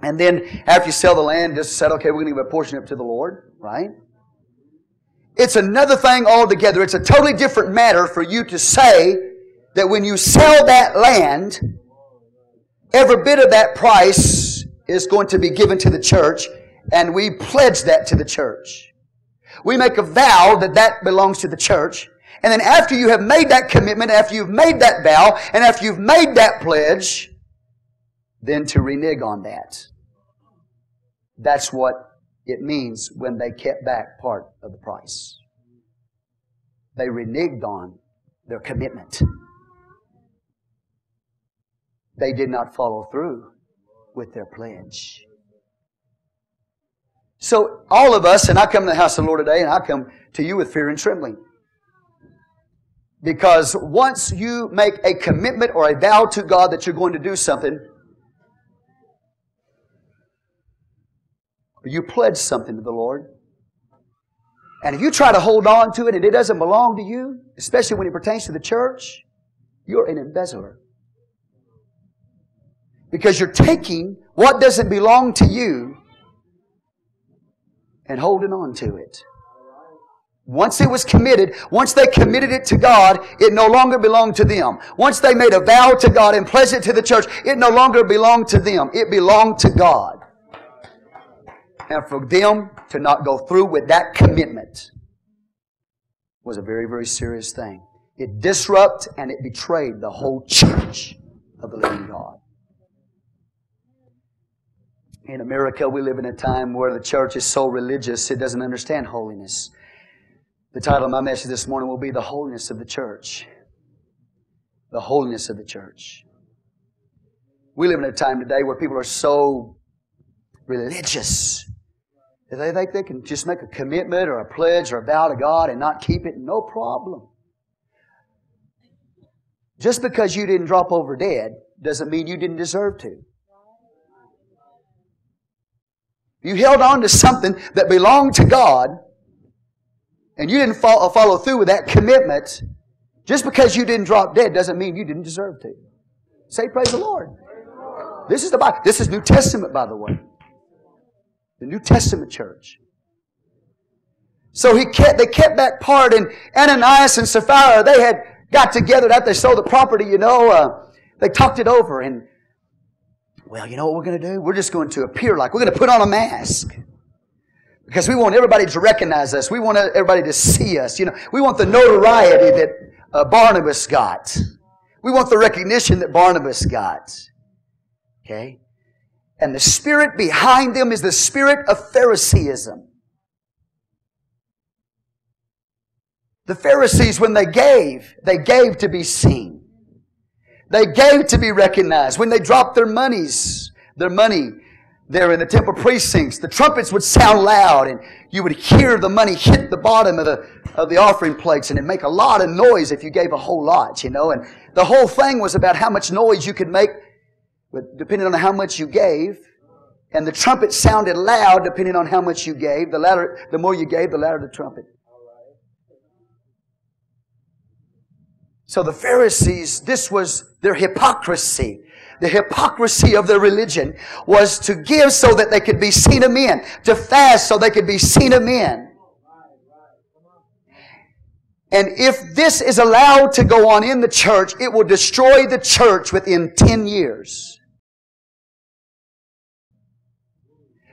and 0.02 0.18
then 0.18 0.64
after 0.66 0.86
you 0.86 0.94
sell 0.94 1.14
the 1.14 1.22
land, 1.22 1.58
just 1.58 1.76
say, 1.76 1.88
okay, 1.88 2.12
we're 2.12 2.24
going 2.24 2.28
to 2.28 2.42
give 2.42 2.46
a 2.46 2.50
portion 2.50 2.78
up 2.78 2.86
to 2.86 2.96
the 2.96 3.04
Lord, 3.04 3.52
right? 3.60 3.90
It's 5.36 5.58
another 5.58 5.98
thing 5.98 6.26
altogether. 6.26 6.82
It's 6.82 6.94
a 6.94 7.04
totally 7.04 7.34
different 7.34 7.74
matter 7.74 8.08
for 8.08 8.22
you 8.22 8.46
to 8.46 8.58
say 8.58 9.27
that 9.78 9.88
when 9.88 10.04
you 10.04 10.18
sell 10.18 10.66
that 10.66 10.98
land, 10.98 11.60
every 12.94 13.24
bit 13.24 13.38
of 13.38 13.52
that 13.52 13.76
price 13.76 14.66
is 14.88 15.06
going 15.06 15.28
to 15.28 15.38
be 15.38 15.52
given 15.52 15.78
to 15.78 15.92
the 15.92 16.00
church, 16.00 16.48
and 16.92 17.14
we 17.14 17.30
pledge 17.30 17.84
that 17.84 18.08
to 18.08 18.16
the 18.16 18.26
church. 18.26 18.92
We 19.64 19.78
make 19.78 20.00
a 20.00 20.02
vow 20.02 20.58
that 20.60 20.74
that 20.74 21.04
belongs 21.04 21.38
to 21.40 21.48
the 21.48 21.56
church. 21.56 22.10
And 22.42 22.52
then 22.52 22.60
after 22.60 22.98
you 22.98 23.10
have 23.10 23.22
made 23.22 23.50
that 23.50 23.70
commitment, 23.70 24.10
after 24.10 24.34
you've 24.34 24.50
made 24.50 24.80
that 24.80 25.04
vow, 25.04 25.38
and 25.54 25.64
after 25.64 25.86
you've 25.86 26.00
made 26.00 26.34
that 26.34 26.60
pledge, 26.62 27.30
then 28.42 28.66
to 28.66 28.82
renege 28.82 29.22
on 29.22 29.44
that. 29.44 29.86
That's 31.38 31.72
what 31.72 31.94
it 32.48 32.62
means 32.62 33.12
when 33.16 33.38
they 33.38 33.52
kept 33.52 33.86
back 33.86 34.20
part 34.20 34.48
of 34.64 34.72
the 34.72 34.80
price. 34.80 35.38
They 36.96 37.10
reneged 37.10 37.64
on 37.64 38.00
their 38.48 38.60
commitment. 38.60 39.22
They 42.18 42.34
did 42.34 42.50
not 42.50 42.76
follow 42.76 43.08
through 43.12 43.52
with 44.16 44.34
their 44.34 44.46
pledge. 44.46 45.24
So 47.40 47.84
all 47.90 48.16
of 48.16 48.26
us, 48.26 48.50
and 48.50 48.58
I 48.58 48.66
come 48.66 48.84
to 48.84 48.90
the 48.90 48.96
house 48.96 49.18
of 49.18 49.26
the 49.26 49.28
Lord 49.28 49.46
today, 49.46 49.62
and 49.62 49.70
I 49.70 49.80
come 49.80 50.08
to 50.34 50.44
you 50.44 50.58
with 50.58 50.74
fear 50.74 50.90
and 50.90 50.98
trembling. 50.98 51.38
Because 53.22 53.76
once 53.76 54.32
you 54.32 54.70
make 54.72 54.96
a 55.04 55.14
commitment 55.14 55.76
or 55.76 55.90
a 55.90 56.00
vow 56.00 56.26
to 56.26 56.44
God 56.44 56.72
that 56.72 56.86
you're 56.86 56.96
going 56.96 57.14
to 57.14 57.20
do 57.20 57.36
something, 57.36 57.80
you 61.86 62.02
pledge 62.02 62.38
something 62.38 62.76
to 62.76 62.82
the 62.82 62.92
Lord, 62.92 63.28
and 64.84 64.96
if 64.96 65.02
you 65.02 65.10
try 65.10 65.32
to 65.32 65.40
hold 65.40 65.68
on 65.68 65.92
to 65.94 66.08
it 66.08 66.16
and 66.16 66.24
it 66.24 66.32
doesn't 66.32 66.60
belong 66.60 66.96
to 66.98 67.02
you, 67.02 67.40
especially 67.58 67.98
when 67.98 68.08
it 68.08 68.14
pertains 68.14 68.46
to 68.46 68.52
the 68.52 68.60
church, 68.60 69.24
you're 69.86 70.08
an 70.08 70.18
embezzler. 70.18 70.80
Because 73.12 73.40
you're 73.40 73.52
taking 73.52 74.18
what 74.36 74.60
doesn't 74.60 74.90
belong 74.90 75.34
to 75.36 75.46
you 75.46 75.98
and 78.06 78.20
holding 78.20 78.54
on 78.54 78.74
to 78.76 78.98
it. 78.98 79.24
Once 80.46 80.80
it 80.80 80.90
was 80.90 81.04
committed, 81.04 81.54
once 81.72 81.92
they 81.92 82.08
committed 82.08 82.52
it 82.52 82.64
to 82.66 82.78
God, 82.78 83.20
it 83.40 83.52
no 83.52 83.68
longer 83.68 84.00
belonged 84.00 84.34
to 84.38 84.46
them. 84.46 84.80
Once 84.96 85.20
they 85.20 85.34
made 85.34 85.54
a 85.54 85.60
vow 85.60 85.92
to 85.92 86.10
God 86.10 86.36
and 86.36 86.48
pledged 86.48 86.72
it 86.72 86.84
to 86.84 86.94
the 86.94 87.02
church, 87.02 87.26
it 87.46 87.58
no 87.58 87.70
longer 87.70 88.04
belonged 88.04 88.48
to 88.48 88.60
them. 88.60 88.90
It 88.94 89.12
belonged 89.12 89.60
to 89.60 89.70
God. 89.70 90.20
And 91.90 92.08
for 92.08 92.26
them 92.26 92.70
to 92.90 93.00
not 93.00 93.26
go 93.26 93.40
through 93.40 93.66
with 93.66 93.90
that 93.90 94.14
commitment 94.14 94.92
was 96.44 96.58
a 96.58 96.62
very, 96.62 96.86
very 96.88 97.06
serious 97.06 97.52
thing. 97.52 97.86
It 98.18 98.40
disrupted 98.40 99.14
and 99.18 99.30
it 99.30 99.44
betrayed 99.44 100.00
the 100.00 100.10
whole 100.10 100.46
church 100.48 101.16
of 101.62 101.72
the 101.72 101.78
living 101.78 102.08
God. 102.08 102.40
In 105.28 105.42
America, 105.42 105.90
we 105.90 106.02
live 106.02 106.20
in 106.20 106.26
a 106.26 106.32
time 106.32 106.74
where 106.74 106.94
the 106.94 107.04
church 107.04 107.36
is 107.36 107.44
so 107.44 107.68
religious 107.68 108.32
it 108.32 108.40
doesn't 108.40 108.62
understand 108.62 109.08
holiness. 109.08 109.72
The 110.74 110.80
title 110.80 111.04
of 111.04 111.12
my 111.12 111.20
message 111.20 111.50
this 111.50 111.68
morning 111.68 111.90
will 111.90 111.98
be 111.98 112.12
The 112.12 112.22
Holiness 112.22 112.72
of 112.72 112.80
the 112.80 112.86
Church. 112.86 113.46
The 114.94 115.02
Holiness 115.02 115.50
of 115.50 115.58
the 115.58 115.66
Church. 115.66 116.24
We 117.76 117.90
live 117.90 118.00
in 118.00 118.06
a 118.06 118.14
time 118.14 118.40
today 118.40 118.64
where 118.64 118.78
people 118.78 118.98
are 118.98 119.04
so 119.04 119.78
religious 120.66 121.70
that 122.50 122.56
they 122.56 122.72
think 122.72 122.94
they 122.94 123.04
can 123.04 123.26
just 123.26 123.46
make 123.46 123.62
a 123.62 123.68
commitment 123.68 124.30
or 124.30 124.40
a 124.40 124.46
pledge 124.46 124.94
or 124.94 125.00
a 125.00 125.06
vow 125.06 125.28
to 125.28 125.36
God 125.36 125.70
and 125.70 125.78
not 125.78 126.00
keep 126.00 126.26
it, 126.26 126.36
no 126.38 126.62
problem. 126.62 127.28
Just 129.78 130.02
because 130.02 130.38
you 130.38 130.46
didn't 130.46 130.68
drop 130.68 130.94
over 130.94 131.18
dead 131.18 131.52
doesn't 131.82 132.10
mean 132.10 132.28
you 132.28 132.38
didn't 132.38 132.56
deserve 132.56 132.98
to. 133.00 133.26
You 136.42 136.56
held 136.56 136.82
on 136.82 137.02
to 137.02 137.10
something 137.10 137.60
that 137.74 137.90
belonged 137.90 138.36
to 138.36 138.46
God, 138.46 138.90
and 140.38 140.50
you 140.52 140.60
didn't 140.60 140.76
follow 140.76 141.38
through 141.38 141.58
with 141.58 141.68
that 141.68 141.88
commitment. 141.88 142.62
Just 143.26 143.44
because 143.44 143.76
you 143.76 143.84
didn't 143.86 144.06
drop 144.06 144.36
dead 144.36 144.54
doesn't 144.54 144.78
mean 144.78 144.96
you 144.96 145.04
didn't 145.04 145.24
deserve 145.24 145.60
to. 145.62 145.74
Say 146.48 146.70
praise 146.70 146.92
the 146.92 146.98
Lord. 146.98 147.30
This 148.30 148.44
is 148.44 148.52
the 148.52 148.58
Bible. 148.58 148.80
This 148.84 149.02
is 149.02 149.10
New 149.10 149.22
Testament, 149.22 149.74
by 149.74 149.86
the 149.86 149.96
way. 149.96 150.20
The 151.60 151.66
New 151.66 151.80
Testament 151.80 152.32
church. 152.32 152.80
So 154.52 154.76
he 154.76 154.86
kept, 154.86 155.18
they 155.18 155.28
kept 155.28 155.58
that 155.58 155.80
part, 155.82 156.14
and 156.14 156.32
Ananias 156.56 157.18
and 157.18 157.28
Sapphira, 157.28 157.84
they 157.84 158.02
had 158.02 158.24
got 158.52 158.72
together 158.72 159.12
after 159.12 159.26
they 159.26 159.34
sold 159.34 159.58
the 159.58 159.64
property, 159.64 160.06
you 160.06 160.18
know, 160.18 160.50
uh, 160.50 160.92
they 161.20 161.30
talked 161.30 161.60
it 161.60 161.68
over, 161.68 162.02
and 162.02 162.24
well, 163.50 163.68
you 163.68 163.78
know 163.78 163.86
what 163.86 163.96
we're 163.96 164.04
going 164.04 164.20
to 164.20 164.34
do? 164.34 164.42
We're 164.42 164.54
just 164.54 164.72
going 164.72 164.90
to 164.92 165.04
appear 165.04 165.38
like 165.38 165.54
we're 165.54 165.62
going 165.62 165.72
to 165.72 165.80
put 165.80 165.90
on 165.90 166.02
a 166.02 166.06
mask. 166.06 166.76
Because 167.86 168.10
we 168.10 168.16
want 168.16 168.36
everybody 168.36 168.66
to 168.66 168.80
recognize 168.80 169.34
us. 169.34 169.50
We 169.50 169.60
want 169.60 169.78
everybody 169.78 170.22
to 170.24 170.34
see 170.34 170.78
us. 170.78 171.00
You 171.00 171.06
know, 171.06 171.16
we 171.32 171.40
want 171.40 171.58
the 171.58 171.66
notoriety 171.66 172.52
that 172.58 172.70
uh, 173.14 173.24
Barnabas 173.24 173.88
got. 173.88 174.38
We 175.02 175.12
want 175.12 175.30
the 175.30 175.38
recognition 175.38 176.00
that 176.00 176.12
Barnabas 176.12 176.66
got. 176.66 177.18
Okay? 178.26 178.60
And 179.40 179.56
the 179.56 179.60
spirit 179.60 180.18
behind 180.18 180.76
them 180.76 180.92
is 180.92 181.02
the 181.02 181.14
spirit 181.14 181.68
of 181.70 181.92
Phariseeism. 181.92 182.88
The 186.46 186.56
Pharisees, 186.56 187.20
when 187.20 187.34
they 187.34 187.46
gave, 187.46 188.16
they 188.24 188.38
gave 188.38 188.78
to 188.80 188.90
be 188.90 189.04
seen. 189.04 189.57
They 190.70 190.86
gave 190.86 191.28
to 191.28 191.38
be 191.38 191.52
recognized. 191.52 192.20
When 192.20 192.30
they 192.30 192.40
dropped 192.40 192.76
their 192.76 192.86
monies, 192.86 193.72
their 193.96 194.10
money, 194.10 194.52
there 195.10 195.32
in 195.32 195.40
the 195.40 195.46
temple 195.46 195.74
precincts, 195.74 196.40
the 196.40 196.48
trumpets 196.48 196.92
would 196.92 197.04
sound 197.04 197.44
loud 197.44 197.88
and 197.88 198.00
you 198.30 198.44
would 198.44 198.52
hear 198.52 198.98
the 198.98 199.08
money 199.08 199.36
hit 199.36 199.70
the 199.70 199.78
bottom 199.78 200.20
of 200.20 200.26
the, 200.26 200.46
of 200.76 200.90
the 200.90 200.98
offering 200.98 201.34
plates 201.34 201.70
and 201.70 201.80
it'd 201.80 201.88
make 201.88 202.04
a 202.04 202.10
lot 202.10 202.42
of 202.42 202.50
noise 202.50 202.92
if 202.92 203.04
you 203.04 203.10
gave 203.10 203.32
a 203.32 203.38
whole 203.38 203.64
lot, 203.64 204.04
you 204.04 204.10
know. 204.10 204.32
And 204.32 204.46
the 204.74 204.84
whole 204.84 205.08
thing 205.08 205.40
was 205.40 205.56
about 205.56 205.78
how 205.78 205.90
much 205.90 206.12
noise 206.12 206.46
you 206.46 206.54
could 206.54 206.68
make 206.68 206.90
depending 207.98 208.26
on 208.26 208.34
how 208.34 208.52
much 208.52 208.80
you 208.80 208.88
gave. 208.88 209.40
And 210.12 210.26
the 210.26 210.32
trumpet 210.32 210.74
sounded 210.74 211.16
loud 211.16 211.64
depending 211.64 211.96
on 211.96 212.08
how 212.08 212.22
much 212.22 212.46
you 212.46 212.54
gave. 212.54 212.92
The 212.92 213.00
louder, 213.00 213.48
the 213.52 213.58
more 213.58 213.76
you 213.76 213.86
gave, 213.86 214.12
the 214.12 214.18
louder 214.18 214.40
the 214.40 214.54
trumpet. 214.54 214.86
So 218.68 218.84
the 218.84 218.94
Pharisees, 218.94 219.82
this 219.82 220.12
was 220.12 220.56
their 220.62 220.76
hypocrisy 220.76 221.82
the 222.20 222.28
hypocrisy 222.28 223.16
of 223.16 223.28
their 223.28 223.40
religion 223.40 223.96
was 224.26 224.60
to 224.60 224.76
give 224.76 225.12
so 225.12 225.34
that 225.36 225.52
they 225.52 225.60
could 225.60 225.80
be 225.80 225.92
seen 225.92 226.24
of 226.24 226.32
men, 226.32 226.66
to 226.84 226.96
fast 226.96 227.48
so 227.48 227.58
they 227.58 227.70
could 227.70 227.88
be 227.88 227.98
seen 227.98 228.34
of 228.34 228.44
men. 228.44 228.92
And 231.72 231.90
if 231.98 232.34
this 232.34 232.62
is 232.62 232.80
allowed 232.80 233.34
to 233.34 233.44
go 233.44 233.70
on 233.70 233.84
in 233.84 234.00
the 234.00 234.08
church, 234.08 234.54
it 234.60 234.72
will 234.72 234.86
destroy 234.86 235.46
the 235.46 235.60
church 235.60 236.14
within 236.14 236.54
10 236.56 236.88
years. 236.88 237.60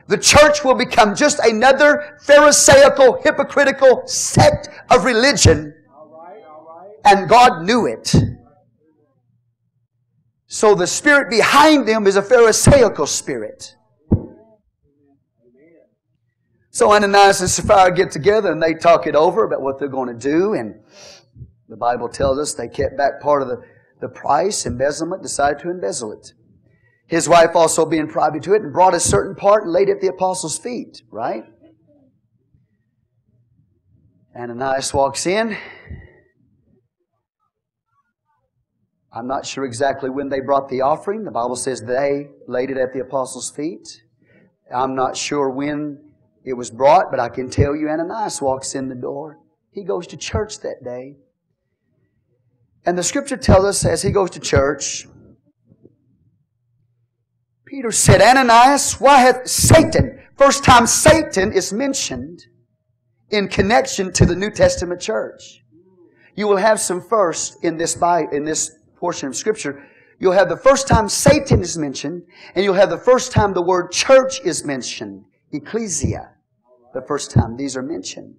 The 0.09 0.19
church 0.19 0.65
will 0.65 0.75
become 0.75 1.15
just 1.15 1.39
another 1.39 2.19
Pharisaical, 2.23 3.23
hypocritical 3.23 4.07
sect 4.07 4.69
of 4.91 5.05
religion. 5.05 5.75
And 7.05 7.29
God 7.29 7.63
knew 7.63 7.87
it. 7.87 8.15
So 10.47 10.75
the 10.75 10.87
spirit 10.87 11.31
behind 11.31 11.87
them 11.87 12.07
is 12.07 12.17
a 12.17 12.23
Pharisaical 12.23 13.07
spirit. 13.07 13.75
So 16.71 16.93
Ananias 16.93 17.41
and 17.41 17.51
Sapphira 17.51 17.95
get 17.95 18.11
together 18.11 18.51
and 18.51 18.63
they 18.63 18.75
talk 18.75 19.07
it 19.07 19.15
over 19.15 19.45
about 19.45 19.63
what 19.63 19.79
they're 19.79 19.89
going 19.89 20.09
to 20.09 20.19
do. 20.19 20.55
And 20.55 20.81
the 21.69 21.77
Bible 21.77 22.09
tells 22.09 22.39
us 22.39 22.55
they 22.55 22.69
kept 22.69 22.97
back 22.97 23.21
part 23.21 23.43
of 23.43 23.49
the, 23.49 23.63
the 24.01 24.09
price, 24.09 24.65
embezzlement, 24.65 25.23
decided 25.23 25.61
to 25.61 25.71
embezzle 25.71 26.13
it. 26.13 26.33
His 27.07 27.29
wife 27.29 27.51
also 27.55 27.85
being 27.85 28.09
privy 28.09 28.41
to 28.41 28.55
it 28.55 28.63
and 28.63 28.73
brought 28.73 28.95
a 28.95 29.01
certain 29.01 29.35
part 29.35 29.65
and 29.65 29.73
laid 29.73 29.89
it 29.89 29.97
at 29.97 30.01
the 30.01 30.09
apostles' 30.09 30.59
feet, 30.59 31.03
right? 31.11 31.45
Ananias 34.37 34.93
walks 34.95 35.27
in 35.27 35.57
I'm 39.15 39.29
not 39.29 39.47
sure 39.47 39.65
exactly 39.65 40.11
when 40.11 40.29
they 40.29 40.41
brought 40.41 40.69
the 40.69 40.81
offering. 40.81 41.23
The 41.23 41.31
Bible 41.31 41.55
says 41.55 41.81
they 41.81 42.31
laid 42.49 42.71
it 42.71 42.77
at 42.77 42.93
the 42.93 43.01
apostles' 43.01 43.49
feet. 43.49 44.03
I'm 44.75 44.97
not 44.97 45.17
sure 45.17 45.49
when 45.51 46.01
it 46.45 46.55
was 46.55 46.71
brought, 46.71 47.13
but 47.13 47.21
I 47.21 47.29
can 47.29 47.49
tell 47.49 47.77
you 47.77 47.89
Ananias 47.89 48.43
walks 48.43 48.75
in 48.75 48.89
the 48.89 48.97
door. 48.97 49.39
He 49.71 49.85
goes 49.85 50.09
to 50.09 50.17
church 50.17 50.61
that 50.61 50.83
day. 50.83 51.17
And 52.85 52.99
the 52.99 53.05
scripture 53.05 53.37
tells 53.37 53.65
us 53.65 53.85
as 53.85 54.03
he 54.03 54.11
goes 54.11 54.31
to 54.31 54.41
church, 54.41 55.07
Peter 57.67 57.93
said, 57.93 58.21
Ananias, 58.21 59.01
why 59.01 59.21
hath 59.21 59.47
Satan, 59.47 60.21
first 60.37 60.65
time 60.65 60.87
Satan 60.87 61.53
is 61.53 61.73
mentioned 61.73 62.47
in 63.31 63.49
connection 63.49 64.13
to 64.13 64.27
the 64.27 64.35
New 64.37 64.51
Testament 64.51 65.01
church. 65.01 65.61
You 66.35 66.49
will 66.49 66.57
have 66.57 66.81
some 66.81 67.01
first 67.01 67.65
in 67.65 67.77
this, 67.77 67.95
Bible, 67.95 68.33
in 68.33 68.45
this 68.45 68.77
portion 68.97 69.29
of 69.29 69.37
Scripture, 69.37 69.87
you'll 70.19 70.33
have 70.33 70.49
the 70.49 70.57
first 70.57 70.89
time 70.89 71.09
Satan 71.09 71.61
is 71.61 71.77
mentioned, 71.77 72.23
and 72.55 72.65
you'll 72.65 72.75
have 72.75 72.91
the 72.91 72.99
first 72.99 73.33
time 73.33 73.53
the 73.53 73.63
word 73.63 73.91
church 73.93 74.41
is 74.45 74.65
mentioned. 74.65 75.25
Ecclesia. 75.53 76.31
The 76.93 77.03
first 77.03 77.31
time 77.31 77.57
these 77.57 77.77
are 77.77 77.83
mentioned. 77.83 78.37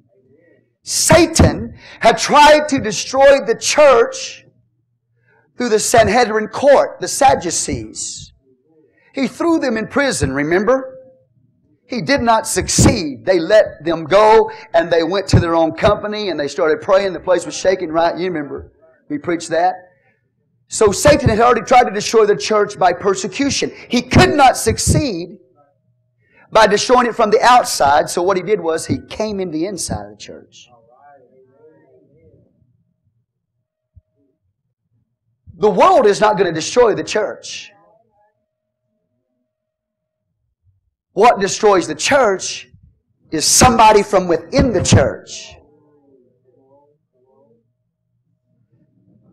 Satan 0.84 1.78
had 2.00 2.18
tried 2.18 2.70
to 2.70 2.80
destroy 2.80 3.40
the 3.46 3.58
church 3.60 4.46
through 5.58 5.70
the 5.70 5.80
Sanhedrin 5.80 6.48
court, 6.48 7.00
the 7.00 7.08
Sadducees. 7.08 8.34
He 9.14 9.28
threw 9.28 9.60
them 9.60 9.78
in 9.78 9.88
prison, 9.88 10.32
remember? 10.32 10.96
He 11.88 12.02
did 12.02 12.22
not 12.22 12.48
succeed. 12.48 13.26
They 13.26 13.40
let 13.40 13.84
them 13.84 14.06
go 14.06 14.52
and 14.74 14.92
they 14.92 15.04
went 15.04 15.28
to 15.30 15.40
their 15.40 15.56
own 15.56 15.74
company 15.74 16.30
and 16.30 16.40
they 16.40 16.48
started 16.48 16.82
praying. 16.82 17.14
The 17.14 17.20
place 17.20 17.46
was 17.46 17.56
shaking, 17.56 17.90
right? 17.92 18.18
You 18.18 18.26
remember. 18.26 18.72
We 19.08 19.18
preached 19.18 19.50
that. 19.50 19.76
So 20.68 20.92
Satan 20.92 21.30
had 21.30 21.40
already 21.40 21.62
tried 21.62 21.84
to 21.84 21.92
destroy 21.92 22.26
the 22.26 22.36
church 22.36 22.78
by 22.78 22.94
persecution. 22.94 23.72
He 23.90 24.02
could 24.02 24.32
not 24.36 24.58
succeed 24.58 25.38
by 26.52 26.68
destroying 26.68 27.08
it 27.08 27.16
from 27.16 27.32
the 27.32 27.42
outside. 27.42 28.10
So 28.10 28.24
what 28.24 28.38
he 28.38 28.44
did 28.44 28.60
was 28.60 28.86
he 28.86 29.00
came 29.10 29.40
in 29.40 29.52
the 29.52 29.66
inside 29.66 30.06
of 30.06 30.12
the 30.12 30.18
church. 30.18 30.70
The 35.58 35.70
world 35.70 36.06
is 36.06 36.20
not 36.20 36.38
going 36.38 36.48
to 36.48 36.54
destroy 36.54 36.96
the 36.96 37.04
church. 37.04 37.72
What 41.14 41.40
destroys 41.40 41.88
the 41.88 41.96
church 41.96 42.68
is 43.32 43.46
somebody 43.46 44.04
from 44.04 44.28
within 44.28 44.74
the 44.74 44.84
church. 44.84 45.56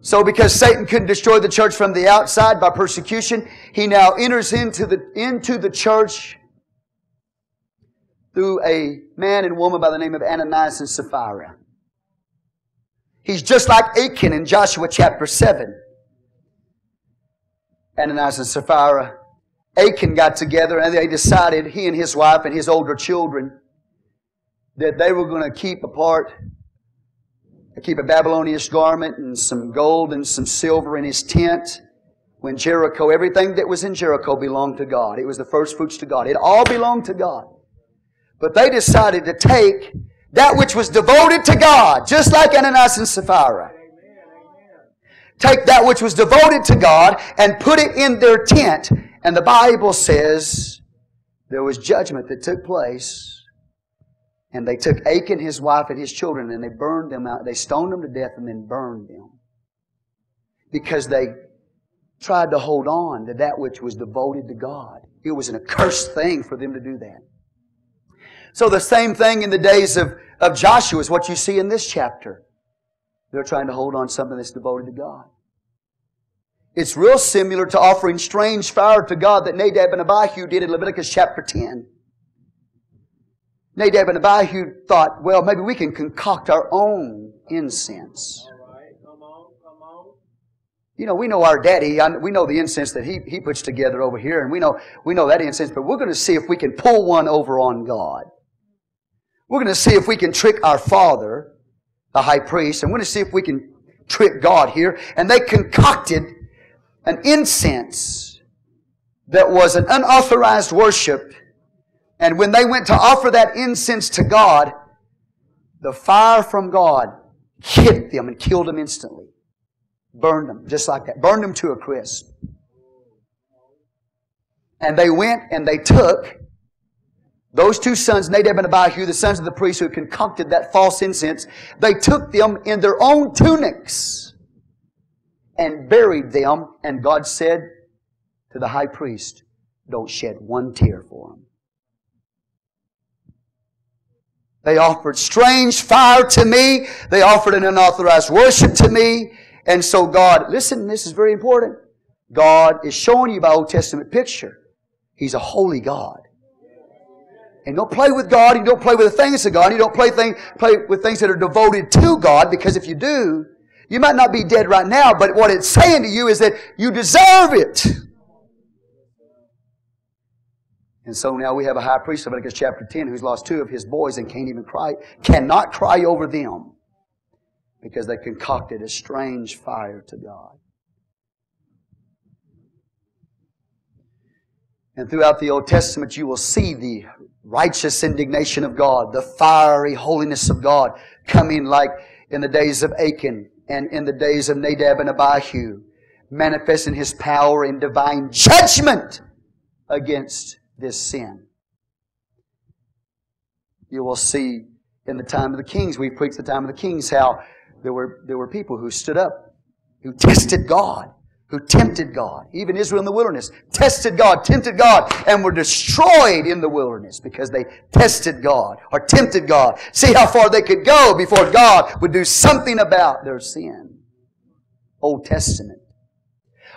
So 0.03 0.25
because 0.25 0.53
Satan 0.53 0.85
couldn't 0.85 1.07
destroy 1.07 1.39
the 1.39 1.49
church 1.49 1.77
from 1.77 1.93
the 1.93 2.09
outside 2.09 2.59
by 2.59 2.71
persecution, 2.71 3.49
he 3.73 3.87
now 3.87 4.11
enters 4.11 4.53
into 4.53 4.85
the, 4.85 5.01
into 5.15 5.59
the 5.59 5.71
church 5.71 6.37
through 8.35 8.65
a 8.67 8.99
man 9.17 9.45
and 9.45 9.57
woman 9.57 9.81
by 9.81 9.91
the 9.91 9.99
name 9.99 10.17
of 10.17 10.23
Ananias 10.23 10.81
and 10.81 10.89
Sapphira. 10.89 11.55
He's 13.23 13.43
just 13.43 13.69
like 13.69 13.97
Achan 13.97 14.33
in 14.33 14.45
Joshua 14.45 14.89
chapter 14.89 15.25
7. 15.25 15.73
Ananias 17.97 18.39
and 18.39 18.47
Sapphira. 18.47 19.19
Achan 19.77 20.15
got 20.15 20.35
together 20.35 20.81
and 20.81 20.93
they 20.93 21.07
decided, 21.07 21.67
he 21.67 21.87
and 21.87 21.95
his 21.95 22.17
wife 22.17 22.45
and 22.45 22.53
his 22.53 22.69
older 22.69 22.97
children, 22.97 23.57
that 24.79 24.99
they 24.99 25.13
were 25.13 25.29
going 25.29 25.45
to 25.45 25.57
keep 25.57 25.85
apart 25.85 26.33
keep 27.81 27.99
a 27.99 28.03
Babylonian 28.03 28.61
garment 28.71 29.19
and 29.19 29.39
some 29.39 29.73
gold 29.73 30.13
and 30.13 30.27
some 30.27 30.47
silver 30.47 30.97
in 30.99 31.05
his 31.05 31.23
tent. 31.23 31.81
When 32.41 32.57
Jericho, 32.57 33.11
everything 33.11 33.55
that 33.55 33.69
was 33.69 33.85
in 33.85 33.95
Jericho 33.95 34.35
belonged 34.37 34.77
to 34.79 34.87
God. 34.87 35.19
It 35.19 35.25
was 35.25 35.39
the 35.39 35.45
first 35.45 35.77
fruits 35.77 35.97
to 35.99 36.07
God. 36.07 36.27
It 36.27 36.37
all 36.37 36.65
belonged 36.65 37.05
to 37.07 37.15
God. 37.15 37.47
But 38.41 38.55
they 38.55 38.69
decided 38.69 39.25
to 39.27 39.35
take 39.35 39.93
that 40.33 40.57
which 40.57 40.75
was 40.75 40.89
devoted 40.89 41.45
to 41.45 41.57
God, 41.57 42.07
just 42.07 42.33
like 42.33 42.53
Ananias 42.55 42.99
and 42.99 43.07
Sapphira. 43.07 43.73
Take 45.39 45.67
that 45.67 45.85
which 45.85 46.03
was 46.03 46.15
devoted 46.15 46.65
to 46.65 46.77
God 46.77 47.21
and 47.39 47.59
put 47.61 47.79
it 47.79 47.97
in 47.97 48.19
their 48.19 48.45
tent. 48.45 48.91
And 49.23 49.37
the 49.37 49.43
Bible 49.43 49.93
says 49.93 50.81
there 51.49 51.63
was 51.63 51.79
judgment 51.79 52.29
that 52.29 52.43
took 52.43 52.65
place 52.65 53.42
and 54.53 54.69
they 54.69 54.77
took 54.77 55.05
Achan, 55.07 55.39
his 55.39 55.61
wife, 55.61 55.87
and 55.89 55.99
his 55.99 56.13
children, 56.13 56.51
and 56.51 56.63
they 56.63 56.69
burned 56.69 57.11
them 57.11 57.27
out. 57.27 57.45
They 57.45 57.55
stoned 57.55 57.93
them 57.93 58.03
to 58.03 58.09
death 58.09 58.33
and 58.37 58.47
then 58.47 58.67
burned 58.67 59.09
them. 59.09 59.31
Because 60.71 61.09
they 61.09 61.29
tried 62.21 62.51
to 62.51 62.59
hold 62.59 62.87
on 62.87 63.27
to 63.27 63.35
that 63.35 63.59
which 63.59 63.81
was 63.81 63.95
devoted 63.95 64.49
to 64.49 64.55
God. 64.55 65.01
It 65.25 65.33
was 65.33 65.49
an 65.49 65.57
accursed 65.57 66.15
thing 66.15 66.43
for 66.43 66.57
them 66.57 66.75
to 66.75 66.81
do 66.81 66.99
that. 66.99 67.23
So 68.53 68.69
the 68.69 68.81
same 68.81 69.15
thing 69.15 69.43
in 69.43 69.51
the 69.51 69.59
days 69.59 69.97
of, 69.97 70.15
of 70.41 70.57
Joshua 70.57 71.01
is 71.01 71.09
what 71.09 71.29
you 71.29 71.37
see 71.37 71.59
in 71.59 71.69
this 71.69 71.87
chapter. 71.87 72.43
They're 73.33 73.45
trying 73.45 73.67
to 73.69 73.73
hold 73.73 73.95
on 73.95 74.09
to 74.09 74.13
something 74.13 74.37
that's 74.37 74.51
devoted 74.51 74.87
to 74.87 74.93
God. 74.93 75.25
It's 76.75 76.97
real 76.97 77.19
similar 77.19 77.67
to 77.67 77.79
offering 77.79 78.19
strange 78.19 78.71
fire 78.71 79.03
to 79.03 79.17
God 79.17 79.47
that 79.47 79.57
Nadab 79.57 79.93
and 79.93 80.01
Abihu 80.01 80.47
did 80.47 80.63
in 80.63 80.71
Leviticus 80.71 81.11
chapter 81.11 81.43
10. 81.43 81.87
Nadab 83.75 84.09
and 84.09 84.19
Abihu 84.19 84.85
thought, 84.87 85.23
well, 85.23 85.43
maybe 85.43 85.61
we 85.61 85.75
can 85.75 85.93
concoct 85.93 86.51
our 86.51 86.69
own 86.71 87.33
incense. 87.49 88.47
You 90.97 91.07
know, 91.07 91.15
we 91.15 91.27
know 91.27 91.43
our 91.43 91.59
daddy. 91.59 91.99
We 92.21 92.31
know 92.31 92.47
the 92.47 92.59
incense 92.59 92.93
that 92.93 93.05
he, 93.05 93.21
he 93.27 93.41
puts 93.41 93.63
together 93.63 94.03
over 94.03 94.19
here, 94.19 94.43
and 94.43 94.53
we 94.53 94.61
know, 94.61 94.79
we 95.05 95.15
know 95.15 95.27
that 95.29 95.41
incense, 95.41 95.71
but 95.71 95.83
we're 95.83 95.97
going 95.97 96.11
to 96.11 96.15
see 96.15 96.35
if 96.35 96.49
we 96.49 96.57
can 96.57 96.73
pull 96.73 97.07
one 97.07 97.29
over 97.29 97.59
on 97.59 97.85
God. 97.85 98.25
We're 99.49 99.59
going 99.59 99.75
to 99.75 99.75
see 99.75 99.95
if 99.95 100.07
we 100.07 100.17
can 100.17 100.33
trick 100.33 100.63
our 100.63 100.79
father, 100.79 101.53
the 102.13 102.23
high 102.23 102.39
priest, 102.39 102.83
and 102.83 102.93
we're 102.93 102.99
going 102.99 103.07
to 103.07 103.11
see 103.11 103.21
if 103.21 103.33
we 103.33 103.43
can 103.43 103.73
trick 104.07 104.43
God 104.43 104.71
here. 104.71 104.99
And 105.17 105.31
they 105.31 105.41
concocted 105.41 106.23
an 107.05 107.21
incense 107.25 108.41
that 109.29 109.51
was 109.51 109.77
an 109.77 109.87
unauthorized 109.89 110.73
worship 110.73 111.35
and 112.23 112.39
when 112.39 112.53
they 112.53 112.65
went 112.65 112.87
to 112.87 112.95
offer 112.95 113.33
that 113.33 113.57
incense 113.57 114.09
to 114.11 114.23
God, 114.23 114.73
the 115.81 115.93
fire 115.93 116.45
from 116.45 116.71
God 116.71 117.09
hit 117.61 118.13
them 118.13 118.29
and 118.29 118.39
killed 118.39 118.69
them 118.69 118.79
instantly. 118.79 119.27
Burned 120.15 120.49
them, 120.49 120.69
just 120.69 120.87
like 120.87 121.07
that. 121.07 121.21
Burned 121.21 121.43
them 121.43 121.53
to 121.55 121.73
a 121.73 121.77
crisp. 121.77 122.31
And 124.81 124.97
they 124.97 125.11
went 125.11 125.43
and 125.51 125.67
they 125.67 125.79
took 125.79 126.39
those 127.53 127.81
two 127.81 127.97
sons, 127.97 128.31
Nadab 128.31 128.57
and 128.57 128.73
Abihu, 128.73 129.05
the 129.05 129.13
sons 129.13 129.41
of 129.41 129.45
the 129.45 129.51
priests 129.51 129.81
who 129.81 129.87
had 129.87 129.93
concocted 129.93 130.51
that 130.51 130.73
false 130.73 131.03
incense, 131.03 131.49
they 131.81 131.93
took 131.93 132.31
them 132.31 132.59
in 132.65 132.79
their 132.79 133.03
own 133.03 133.35
tunics 133.35 134.35
and 135.59 135.89
buried 135.89 136.31
them. 136.31 136.77
And 136.85 137.03
God 137.03 137.27
said 137.27 137.69
to 138.53 138.61
the 138.61 138.69
high 138.69 138.87
priest, 138.87 139.43
Don't 139.91 140.09
shed 140.09 140.37
one 140.39 140.73
tear 140.73 141.03
for 141.03 141.31
them. 141.31 141.47
They 144.65 144.79
offered 144.79 145.19
strange 145.19 145.83
fire 145.83 146.25
to 146.25 146.45
me. 146.45 146.87
They 147.11 147.23
offered 147.23 147.55
an 147.55 147.65
unauthorized 147.65 148.31
worship 148.31 148.75
to 148.75 148.89
me. 148.89 149.33
And 149.67 149.85
so 149.85 150.07
God, 150.07 150.51
listen, 150.51 150.87
this 150.87 151.07
is 151.07 151.13
very 151.13 151.33
important. 151.33 151.79
God 152.33 152.85
is 152.85 152.95
showing 152.95 153.33
you 153.33 153.41
by 153.41 153.51
Old 153.51 153.69
Testament 153.69 154.11
picture. 154.11 154.61
He's 155.15 155.35
a 155.35 155.39
holy 155.39 155.81
God. 155.81 156.21
And 157.67 157.77
don't 157.77 157.91
play 157.91 158.11
with 158.11 158.29
God. 158.29 158.57
You 158.57 158.65
don't 158.65 158.81
play 158.81 158.97
with 158.97 159.11
the 159.11 159.17
things 159.17 159.47
of 159.47 159.53
God. 159.53 159.71
You 159.73 159.79
don't 159.79 159.95
play, 159.95 160.11
thing, 160.11 160.35
play 160.59 160.79
with 160.89 161.03
things 161.03 161.21
that 161.21 161.31
are 161.31 161.37
devoted 161.37 161.93
to 161.93 162.19
God 162.19 162.51
because 162.51 162.77
if 162.77 162.89
you 162.89 162.95
do, 162.95 163.47
you 163.89 164.01
might 164.01 164.17
not 164.17 164.33
be 164.33 164.43
dead 164.43 164.69
right 164.69 164.87
now, 164.87 165.13
but 165.13 165.35
what 165.35 165.51
it's 165.51 165.69
saying 165.69 166.03
to 166.03 166.09
you 166.09 166.29
is 166.29 166.39
that 166.39 166.55
you 166.77 166.91
deserve 166.91 167.53
it. 167.53 167.87
And 171.05 171.17
so 171.17 171.37
now 171.37 171.53
we 171.53 171.65
have 171.65 171.77
a 171.77 171.81
high 171.81 171.99
priest 171.99 172.27
Leviticus 172.27 172.55
chapter 172.55 172.87
10 172.89 173.09
who's 173.09 173.23
lost 173.23 173.45
two 173.45 173.61
of 173.61 173.69
his 173.69 173.85
boys 173.85 174.19
and 174.19 174.29
can't 174.29 174.49
even 174.49 174.63
cry, 174.63 174.95
cannot 175.23 175.73
cry 175.73 176.05
over 176.05 176.27
them 176.27 176.73
because 177.83 178.07
they 178.07 178.17
concocted 178.17 178.83
a 178.83 178.89
strange 178.89 179.57
fire 179.57 180.05
to 180.07 180.17
God. 180.17 180.59
And 184.97 185.11
throughout 185.11 185.41
the 185.41 185.51
Old 185.51 185.67
Testament, 185.67 186.17
you 186.17 186.27
will 186.27 186.37
see 186.37 186.75
the 186.75 187.07
righteous 187.43 188.05
indignation 188.05 188.63
of 188.63 188.77
God, 188.77 189.13
the 189.13 189.23
fiery 189.23 189.95
holiness 189.95 190.51
of 190.51 190.63
God 190.63 190.93
coming 191.27 191.65
like 191.65 191.91
in 192.31 192.41
the 192.41 192.49
days 192.49 192.83
of 192.83 192.93
Achan 192.93 193.51
and 193.69 193.91
in 193.91 194.05
the 194.05 194.13
days 194.13 194.49
of 194.49 194.59
Nadab 194.59 195.01
and 195.01 195.09
Abihu, 195.09 195.83
manifesting 196.31 196.95
His 196.95 197.15
power 197.15 197.65
in 197.65 197.81
divine 197.81 198.31
judgment 198.31 199.23
against 199.89 200.59
this 200.83 201.01
sin. 201.01 201.47
You 203.89 204.05
will 204.05 204.17
see 204.17 204.67
in 205.07 205.17
the 205.17 205.23
time 205.23 205.53
of 205.53 205.57
the 205.57 205.65
kings, 205.65 205.99
we 205.99 206.11
preached 206.11 206.37
the 206.37 206.43
time 206.43 206.65
of 206.65 206.75
the 206.75 206.81
kings, 206.81 207.09
how 207.11 207.41
there 207.83 207.93
were, 207.93 208.21
there 208.27 208.39
were 208.39 208.49
people 208.49 208.77
who 208.77 208.91
stood 208.91 209.17
up, 209.17 209.55
who 210.03 210.13
tested 210.13 210.69
God, 210.69 211.11
who 211.47 211.61
tempted 211.61 212.15
God. 212.15 212.47
Even 212.53 212.77
Israel 212.77 213.01
in 213.01 213.05
the 213.05 213.13
wilderness 213.13 213.51
tested 213.73 214.17
God, 214.17 214.45
tempted 214.45 214.79
God, 214.79 215.13
and 215.27 215.45
were 215.45 215.53
destroyed 215.53 216.47
in 216.47 216.61
the 216.61 216.69
wilderness 216.69 217.21
because 217.21 217.51
they 217.51 217.65
tested 217.93 218.43
God 218.43 218.79
or 218.91 219.01
tempted 219.01 219.47
God. 219.47 219.79
See 219.93 220.13
how 220.13 220.27
far 220.27 220.49
they 220.49 220.63
could 220.63 220.85
go 220.85 221.15
before 221.17 221.51
God 221.51 222.01
would 222.01 222.13
do 222.13 222.25
something 222.25 222.79
about 222.79 223.25
their 223.25 223.41
sin. 223.41 223.99
Old 225.03 225.27
Testament. 225.27 225.81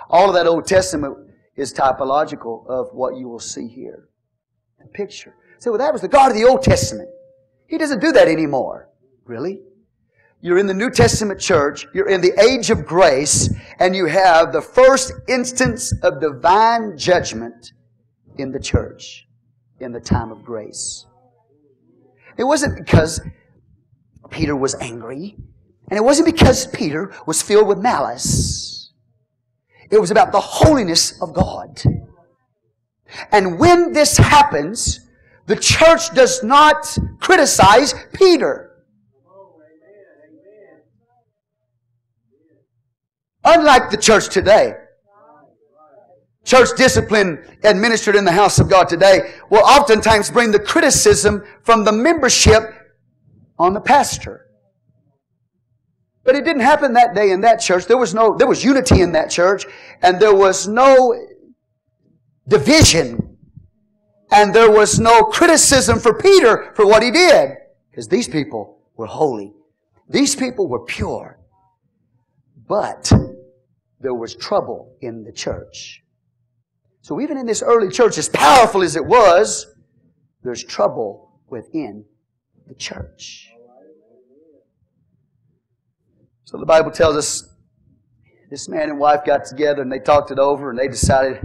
All 0.09 0.27
of 0.27 0.35
that 0.35 0.47
Old 0.47 0.65
Testament 0.67 1.24
is 1.55 1.73
typological 1.73 2.67
of 2.67 2.89
what 2.93 3.17
you 3.17 3.27
will 3.27 3.39
see 3.39 3.67
here. 3.67 4.09
The 4.79 4.87
picture. 4.87 5.33
So 5.59 5.71
well, 5.71 5.79
that 5.79 5.93
was 5.93 6.01
the 6.01 6.07
God 6.07 6.31
of 6.31 6.37
the 6.37 6.45
Old 6.45 6.61
Testament. 6.61 7.09
He 7.67 7.77
doesn't 7.77 8.01
do 8.01 8.11
that 8.11 8.27
anymore. 8.27 8.89
Really? 9.25 9.61
You're 10.41 10.59
in 10.59 10.67
the 10.67 10.73
New 10.73 10.91
Testament 10.91 11.39
church. 11.39 11.87
You're 11.93 12.09
in 12.09 12.21
the 12.21 12.39
age 12.39 12.69
of 12.69 12.85
grace 12.85 13.49
and 13.79 13.95
you 13.95 14.05
have 14.05 14.51
the 14.51 14.61
first 14.61 15.11
instance 15.27 15.93
of 16.03 16.21
divine 16.21 16.97
judgment 16.97 17.73
in 18.37 18.51
the 18.51 18.59
church 18.59 19.27
in 19.79 19.91
the 19.91 19.99
time 19.99 20.31
of 20.31 20.43
grace. 20.43 21.05
It 22.37 22.43
wasn't 22.43 22.77
because 22.77 23.21
Peter 24.29 24.55
was 24.55 24.75
angry 24.75 25.35
and 25.89 25.97
it 25.97 26.03
wasn't 26.03 26.25
because 26.25 26.67
Peter 26.67 27.13
was 27.25 27.41
filled 27.41 27.67
with 27.67 27.79
malice. 27.79 28.74
It 29.91 29.99
was 29.99 30.11
about 30.11 30.31
the 30.31 30.39
holiness 30.39 31.21
of 31.21 31.33
God. 31.33 31.81
And 33.31 33.59
when 33.59 33.93
this 33.93 34.17
happens, 34.17 34.99
the 35.45 35.55
church 35.55 36.13
does 36.13 36.43
not 36.43 36.97
criticize 37.19 37.93
Peter. 38.13 38.71
Unlike 43.43 43.91
the 43.91 43.97
church 43.97 44.29
today. 44.29 44.73
Church 46.43 46.69
discipline 46.77 47.43
administered 47.63 48.15
in 48.15 48.25
the 48.25 48.31
house 48.31 48.59
of 48.59 48.69
God 48.69 48.87
today 48.87 49.33
will 49.49 49.63
oftentimes 49.63 50.29
bring 50.29 50.51
the 50.51 50.59
criticism 50.59 51.43
from 51.63 51.83
the 51.83 51.91
membership 51.91 52.63
on 53.57 53.73
the 53.73 53.81
pastor. 53.81 54.44
But 56.25 56.35
it 56.35 56.43
didn't 56.43 56.63
happen 56.63 56.93
that 56.93 57.13
day 57.13 57.31
in 57.31 57.41
that 57.41 57.57
church. 57.57 57.85
There 57.85 57.97
was 57.97 58.13
no, 58.15 58.35
there 58.35 58.47
was 58.47 58.63
unity 58.63 59.01
in 59.01 59.11
that 59.13 59.29
church 59.29 59.65
and 60.01 60.19
there 60.19 60.33
was 60.33 60.67
no 60.67 61.15
division 62.47 63.37
and 64.31 64.53
there 64.53 64.71
was 64.71 64.99
no 64.99 65.23
criticism 65.23 65.99
for 65.99 66.15
Peter 66.15 66.73
for 66.75 66.85
what 66.85 67.03
he 67.03 67.11
did 67.11 67.51
because 67.89 68.07
these 68.07 68.27
people 68.27 68.79
were 68.97 69.05
holy. 69.05 69.53
These 70.09 70.35
people 70.35 70.67
were 70.67 70.83
pure. 70.83 71.39
But 72.67 73.13
there 73.99 74.15
was 74.15 74.35
trouble 74.35 74.97
in 75.01 75.23
the 75.23 75.31
church. 75.31 76.01
So 77.01 77.21
even 77.21 77.37
in 77.37 77.45
this 77.45 77.61
early 77.61 77.89
church, 77.89 78.17
as 78.17 78.29
powerful 78.29 78.81
as 78.81 78.95
it 78.95 79.05
was, 79.05 79.67
there's 80.43 80.63
trouble 80.63 81.39
within 81.47 82.03
the 82.67 82.73
church. 82.73 83.51
So 86.45 86.57
the 86.57 86.65
Bible 86.65 86.91
tells 86.91 87.15
us 87.15 87.49
this 88.49 88.69
man 88.69 88.89
and 88.89 88.99
wife 88.99 89.25
got 89.25 89.45
together 89.45 89.81
and 89.81 89.91
they 89.91 89.99
talked 89.99 90.31
it 90.31 90.39
over 90.39 90.69
and 90.69 90.79
they 90.79 90.87
decided, 90.87 91.41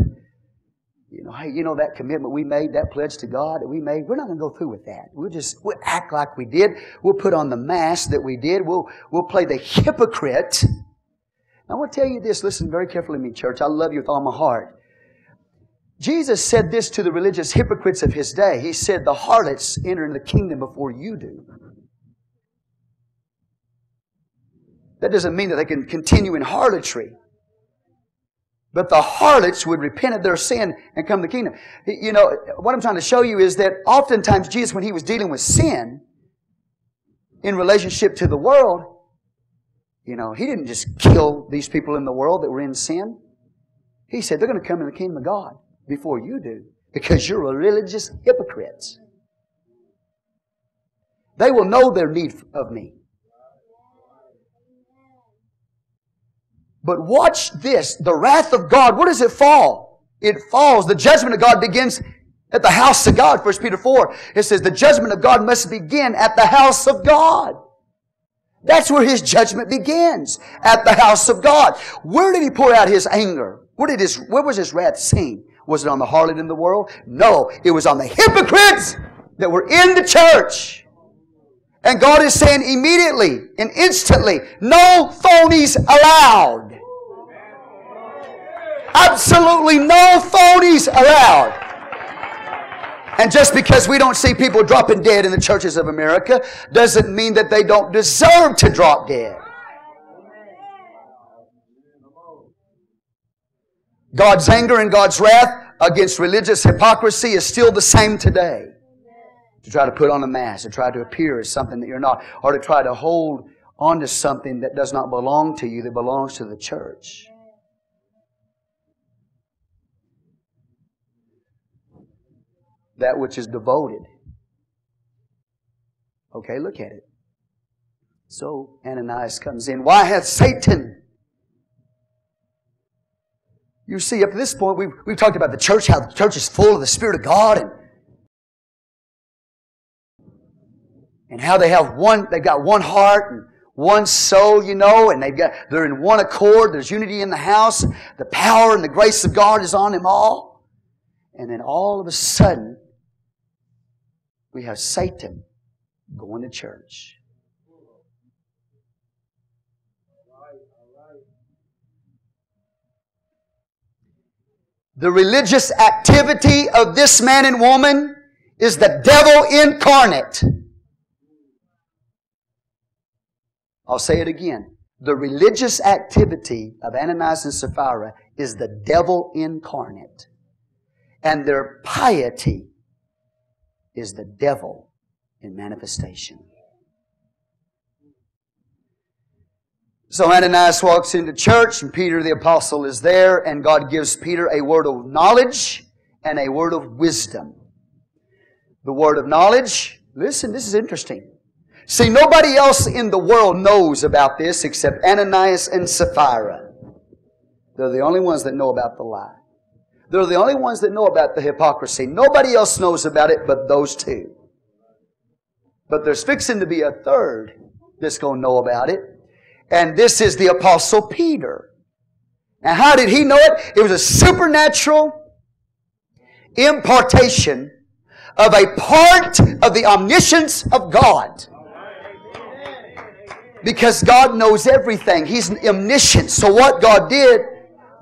you 1.10 1.24
know, 1.24 1.32
hey, 1.32 1.50
you 1.50 1.64
know 1.64 1.74
that 1.74 1.96
commitment 1.96 2.32
we 2.32 2.44
made, 2.44 2.72
that 2.74 2.92
pledge 2.92 3.16
to 3.18 3.26
God 3.26 3.62
that 3.62 3.68
we 3.68 3.80
made, 3.80 4.06
we're 4.06 4.16
not 4.16 4.26
going 4.26 4.38
to 4.38 4.40
go 4.40 4.50
through 4.50 4.70
with 4.70 4.84
that. 4.84 5.08
We'll 5.12 5.30
just 5.30 5.64
we'll 5.64 5.78
act 5.82 6.12
like 6.12 6.38
we 6.38 6.44
did. 6.44 6.70
We'll 7.02 7.14
put 7.14 7.34
on 7.34 7.50
the 7.50 7.56
mask 7.56 8.10
that 8.10 8.20
we 8.20 8.36
did. 8.36 8.64
We'll 8.64 8.88
we'll 9.10 9.24
play 9.24 9.44
the 9.44 9.56
hypocrite 9.56 10.64
I 11.70 11.74
want 11.74 11.92
to 11.92 12.00
tell 12.00 12.08
you 12.08 12.20
this. 12.20 12.42
Listen 12.42 12.68
very 12.68 12.88
carefully 12.88 13.18
to 13.18 13.22
me, 13.22 13.32
church. 13.32 13.60
I 13.60 13.66
love 13.66 13.92
you 13.92 14.00
with 14.00 14.08
all 14.08 14.20
my 14.20 14.36
heart. 14.36 14.76
Jesus 16.00 16.44
said 16.44 16.70
this 16.70 16.90
to 16.90 17.02
the 17.02 17.12
religious 17.12 17.52
hypocrites 17.52 18.02
of 18.02 18.12
his 18.12 18.32
day. 18.32 18.60
He 18.60 18.72
said, 18.72 19.04
The 19.04 19.14
harlots 19.14 19.78
enter 19.84 20.04
into 20.04 20.18
the 20.18 20.24
kingdom 20.24 20.58
before 20.58 20.90
you 20.90 21.16
do. 21.16 21.44
That 25.00 25.12
doesn't 25.12 25.34
mean 25.34 25.48
that 25.50 25.56
they 25.56 25.64
can 25.64 25.86
continue 25.86 26.34
in 26.34 26.42
harlotry. 26.42 27.12
But 28.72 28.88
the 28.88 29.02
harlots 29.02 29.66
would 29.66 29.80
repent 29.80 30.14
of 30.14 30.22
their 30.22 30.36
sin 30.36 30.74
and 30.94 31.06
come 31.06 31.22
to 31.22 31.26
the 31.26 31.32
kingdom. 31.32 31.54
You 31.86 32.12
know, 32.12 32.36
what 32.58 32.74
I'm 32.74 32.80
trying 32.80 32.94
to 32.94 33.00
show 33.00 33.22
you 33.22 33.38
is 33.38 33.56
that 33.56 33.72
oftentimes 33.86 34.48
Jesus, 34.48 34.72
when 34.72 34.84
he 34.84 34.92
was 34.92 35.02
dealing 35.02 35.30
with 35.30 35.40
sin 35.40 36.02
in 37.42 37.56
relationship 37.56 38.14
to 38.16 38.28
the 38.28 38.36
world, 38.36 38.98
you 40.04 40.16
know, 40.16 40.32
he 40.32 40.46
didn't 40.46 40.66
just 40.66 40.98
kill 40.98 41.48
these 41.50 41.68
people 41.68 41.96
in 41.96 42.04
the 42.04 42.12
world 42.12 42.42
that 42.42 42.50
were 42.50 42.60
in 42.60 42.74
sin. 42.74 43.18
He 44.06 44.20
said 44.20 44.40
they're 44.40 44.48
going 44.48 44.60
to 44.60 44.66
come 44.66 44.80
in 44.80 44.86
the 44.86 44.92
kingdom 44.92 45.16
of 45.16 45.24
God 45.24 45.54
before 45.88 46.20
you 46.20 46.40
do 46.40 46.64
because 46.92 47.28
you're 47.28 47.40
religious 47.40 48.10
hypocrites. 48.24 48.98
They 51.38 51.50
will 51.50 51.64
know 51.64 51.90
their 51.90 52.10
need 52.10 52.34
of 52.54 52.70
me. 52.70 52.99
But 56.82 57.02
watch 57.02 57.52
this. 57.52 57.96
The 57.96 58.14
wrath 58.14 58.52
of 58.52 58.70
God, 58.70 58.96
where 58.96 59.06
does 59.06 59.20
it 59.20 59.30
fall? 59.30 60.04
It 60.20 60.36
falls. 60.50 60.86
The 60.86 60.94
judgment 60.94 61.34
of 61.34 61.40
God 61.40 61.60
begins 61.60 62.00
at 62.52 62.62
the 62.62 62.70
house 62.70 63.06
of 63.06 63.16
God. 63.16 63.44
1 63.44 63.54
Peter 63.58 63.76
4. 63.76 64.14
It 64.34 64.42
says 64.44 64.62
the 64.62 64.70
judgment 64.70 65.12
of 65.12 65.20
God 65.20 65.44
must 65.44 65.70
begin 65.70 66.14
at 66.14 66.36
the 66.36 66.46
house 66.46 66.86
of 66.86 67.04
God. 67.04 67.56
That's 68.62 68.90
where 68.90 69.04
his 69.04 69.22
judgment 69.22 69.70
begins. 69.70 70.38
At 70.62 70.84
the 70.84 70.94
house 70.94 71.28
of 71.28 71.42
God. 71.42 71.78
Where 72.02 72.32
did 72.32 72.42
he 72.42 72.50
pour 72.50 72.74
out 72.74 72.88
his 72.88 73.06
anger? 73.06 73.60
Where 73.76 73.88
did 73.88 74.00
his, 74.00 74.16
where 74.28 74.42
was 74.42 74.56
his 74.56 74.74
wrath 74.74 74.98
seen? 74.98 75.44
Was 75.66 75.84
it 75.84 75.88
on 75.88 75.98
the 75.98 76.06
harlot 76.06 76.38
in 76.38 76.48
the 76.48 76.54
world? 76.54 76.90
No. 77.06 77.50
It 77.64 77.70
was 77.70 77.86
on 77.86 77.96
the 77.96 78.06
hypocrites 78.06 78.96
that 79.38 79.50
were 79.50 79.68
in 79.68 79.94
the 79.94 80.04
church. 80.04 80.86
And 81.82 81.98
God 81.98 82.22
is 82.22 82.34
saying 82.34 82.62
immediately 82.62 83.48
and 83.56 83.70
instantly, 83.70 84.40
no 84.60 85.10
phonies 85.10 85.76
allowed. 85.78 86.69
Absolutely 88.94 89.78
no 89.78 90.20
phonies 90.20 90.88
allowed. 90.88 91.66
And 93.18 93.30
just 93.30 93.52
because 93.54 93.86
we 93.86 93.98
don't 93.98 94.16
see 94.16 94.32
people 94.32 94.62
dropping 94.62 95.02
dead 95.02 95.26
in 95.26 95.30
the 95.30 95.40
churches 95.40 95.76
of 95.76 95.88
America 95.88 96.42
doesn't 96.72 97.14
mean 97.14 97.34
that 97.34 97.50
they 97.50 97.62
don't 97.62 97.92
deserve 97.92 98.56
to 98.56 98.70
drop 98.70 99.08
dead. 99.08 99.36
God's 104.14 104.48
anger 104.48 104.80
and 104.80 104.90
God's 104.90 105.20
wrath 105.20 105.74
against 105.80 106.18
religious 106.18 106.62
hypocrisy 106.62 107.32
is 107.32 107.44
still 107.44 107.70
the 107.70 107.82
same 107.82 108.18
today. 108.18 108.68
To 109.62 109.70
try 109.70 109.84
to 109.84 109.92
put 109.92 110.10
on 110.10 110.24
a 110.24 110.26
mask, 110.26 110.64
to 110.64 110.70
try 110.70 110.90
to 110.90 111.02
appear 111.02 111.38
as 111.38 111.50
something 111.50 111.78
that 111.80 111.86
you're 111.86 112.00
not, 112.00 112.24
or 112.42 112.52
to 112.52 112.58
try 112.58 112.82
to 112.82 112.94
hold 112.94 113.50
onto 113.78 114.06
something 114.06 114.60
that 114.60 114.74
does 114.74 114.92
not 114.92 115.10
belong 115.10 115.54
to 115.58 115.66
you, 115.66 115.82
that 115.82 115.92
belongs 115.92 116.34
to 116.34 116.44
the 116.44 116.56
church. 116.56 117.29
That 123.00 123.18
which 123.18 123.36
is 123.36 123.46
devoted. 123.46 124.06
Okay, 126.34 126.58
look 126.58 126.78
at 126.80 126.92
it. 126.92 127.08
So 128.28 128.78
Ananias 128.86 129.38
comes 129.38 129.68
in. 129.68 129.82
Why 129.82 130.04
hath 130.04 130.24
Satan 130.24 131.00
you 133.90 133.98
see, 133.98 134.22
up 134.22 134.30
to 134.30 134.36
this 134.36 134.54
point, 134.54 134.78
we've, 134.78 134.92
we've 135.04 135.16
talked 135.16 135.34
about 135.34 135.50
the 135.50 135.58
church, 135.58 135.88
how 135.88 135.98
the 135.98 136.12
church 136.12 136.36
is 136.36 136.48
full 136.48 136.74
of 136.76 136.80
the 136.80 136.86
Spirit 136.86 137.16
of 137.16 137.24
God 137.24 137.58
and, 137.58 137.70
and 141.28 141.40
how 141.40 141.58
they 141.58 141.70
have 141.70 141.96
one, 141.96 142.28
they've 142.30 142.40
got 142.40 142.62
one 142.62 142.82
heart 142.82 143.32
and 143.32 143.42
one 143.74 144.06
soul, 144.06 144.62
you 144.62 144.76
know, 144.76 145.10
and 145.10 145.20
they've 145.20 145.36
got, 145.36 145.50
they're 145.72 145.86
in 145.86 146.00
one 146.00 146.20
accord. 146.20 146.72
There's 146.72 146.88
unity 146.88 147.20
in 147.20 147.30
the 147.30 147.36
house. 147.36 147.84
The 148.16 148.26
power 148.26 148.76
and 148.76 148.84
the 148.84 148.88
grace 148.88 149.24
of 149.24 149.34
God 149.34 149.60
is 149.60 149.74
on 149.74 149.90
them 149.90 150.06
all. 150.06 150.68
And 151.34 151.50
then 151.50 151.60
all 151.60 152.00
of 152.00 152.06
a 152.06 152.12
sudden, 152.12 152.76
we 154.52 154.64
have 154.64 154.78
Satan 154.78 155.44
going 156.16 156.42
to 156.42 156.50
church. 156.50 157.16
The 164.96 165.10
religious 165.10 165.72
activity 165.72 166.68
of 166.68 166.94
this 166.94 167.22
man 167.22 167.46
and 167.46 167.58
woman 167.58 168.16
is 168.58 168.76
the 168.76 169.00
devil 169.02 169.44
incarnate. 169.50 170.44
I'll 173.88 173.98
say 173.98 174.20
it 174.20 174.28
again. 174.28 174.76
The 175.00 175.16
religious 175.16 175.80
activity 175.80 176.74
of 176.82 176.94
Ananias 176.94 177.46
and 177.46 177.54
Sapphira 177.54 178.12
is 178.36 178.56
the 178.56 178.68
devil 178.84 179.32
incarnate. 179.34 180.28
And 181.22 181.46
their 181.46 181.80
piety 181.82 182.68
is 183.94 184.12
the 184.12 184.24
devil 184.24 184.90
in 185.40 185.56
manifestation. 185.56 186.38
So 190.12 190.32
Ananias 190.32 190.82
walks 190.82 191.14
into 191.14 191.32
church, 191.32 191.82
and 191.82 191.92
Peter 191.92 192.20
the 192.22 192.32
apostle 192.32 192.84
is 192.84 193.00
there, 193.00 193.38
and 193.46 193.62
God 193.62 193.90
gives 193.90 194.16
Peter 194.16 194.48
a 194.48 194.60
word 194.60 194.86
of 194.86 195.06
knowledge 195.06 195.84
and 196.24 196.38
a 196.38 196.48
word 196.48 196.72
of 196.72 196.92
wisdom. 196.92 197.54
The 198.84 198.92
word 198.92 199.18
of 199.18 199.28
knowledge, 199.28 200.00
listen, 200.16 200.52
this 200.52 200.66
is 200.66 200.74
interesting. 200.74 201.30
See, 201.86 202.08
nobody 202.08 202.56
else 202.56 202.86
in 202.86 203.10
the 203.10 203.18
world 203.18 203.56
knows 203.56 204.02
about 204.02 204.36
this 204.36 204.64
except 204.64 205.04
Ananias 205.04 205.68
and 205.68 205.88
Sapphira. 205.88 206.72
They're 207.76 207.90
the 207.90 208.00
only 208.00 208.20
ones 208.20 208.42
that 208.44 208.54
know 208.54 208.70
about 208.70 208.96
the 208.96 209.04
lie. 209.04 209.39
They're 210.10 210.26
the 210.26 210.34
only 210.34 210.56
ones 210.56 210.80
that 210.80 210.92
know 210.92 211.06
about 211.06 211.36
the 211.36 211.40
hypocrisy. 211.40 212.04
Nobody 212.04 212.54
else 212.54 212.80
knows 212.80 213.06
about 213.06 213.30
it 213.30 213.46
but 213.46 213.68
those 213.68 213.94
two. 213.94 214.34
But 215.88 216.04
there's 216.04 216.24
fixing 216.24 216.60
to 216.60 216.66
be 216.66 216.82
a 216.82 216.90
third 216.90 217.52
that's 218.00 218.18
going 218.18 218.38
to 218.38 218.40
know 218.40 218.58
about 218.58 218.90
it. 218.90 219.00
And 219.70 219.96
this 219.96 220.20
is 220.20 220.36
the 220.36 220.48
Apostle 220.48 221.06
Peter. 221.06 221.70
Now, 222.62 222.74
how 222.74 222.96
did 222.96 223.08
he 223.08 223.24
know 223.24 223.38
it? 223.38 223.72
It 223.76 223.82
was 223.82 223.92
a 223.92 223.98
supernatural 223.98 225.12
impartation 226.56 227.70
of 228.36 228.52
a 228.52 228.74
part 228.76 229.38
of 229.38 229.74
the 229.74 229.86
omniscience 229.86 230.66
of 230.72 230.90
God. 230.90 231.46
Because 233.62 234.02
God 234.02 234.34
knows 234.34 234.66
everything. 234.66 235.26
He's 235.26 235.50
omniscient. 235.64 236.30
So 236.30 236.52
what 236.52 236.80
God 236.80 237.08
did, 237.10 237.42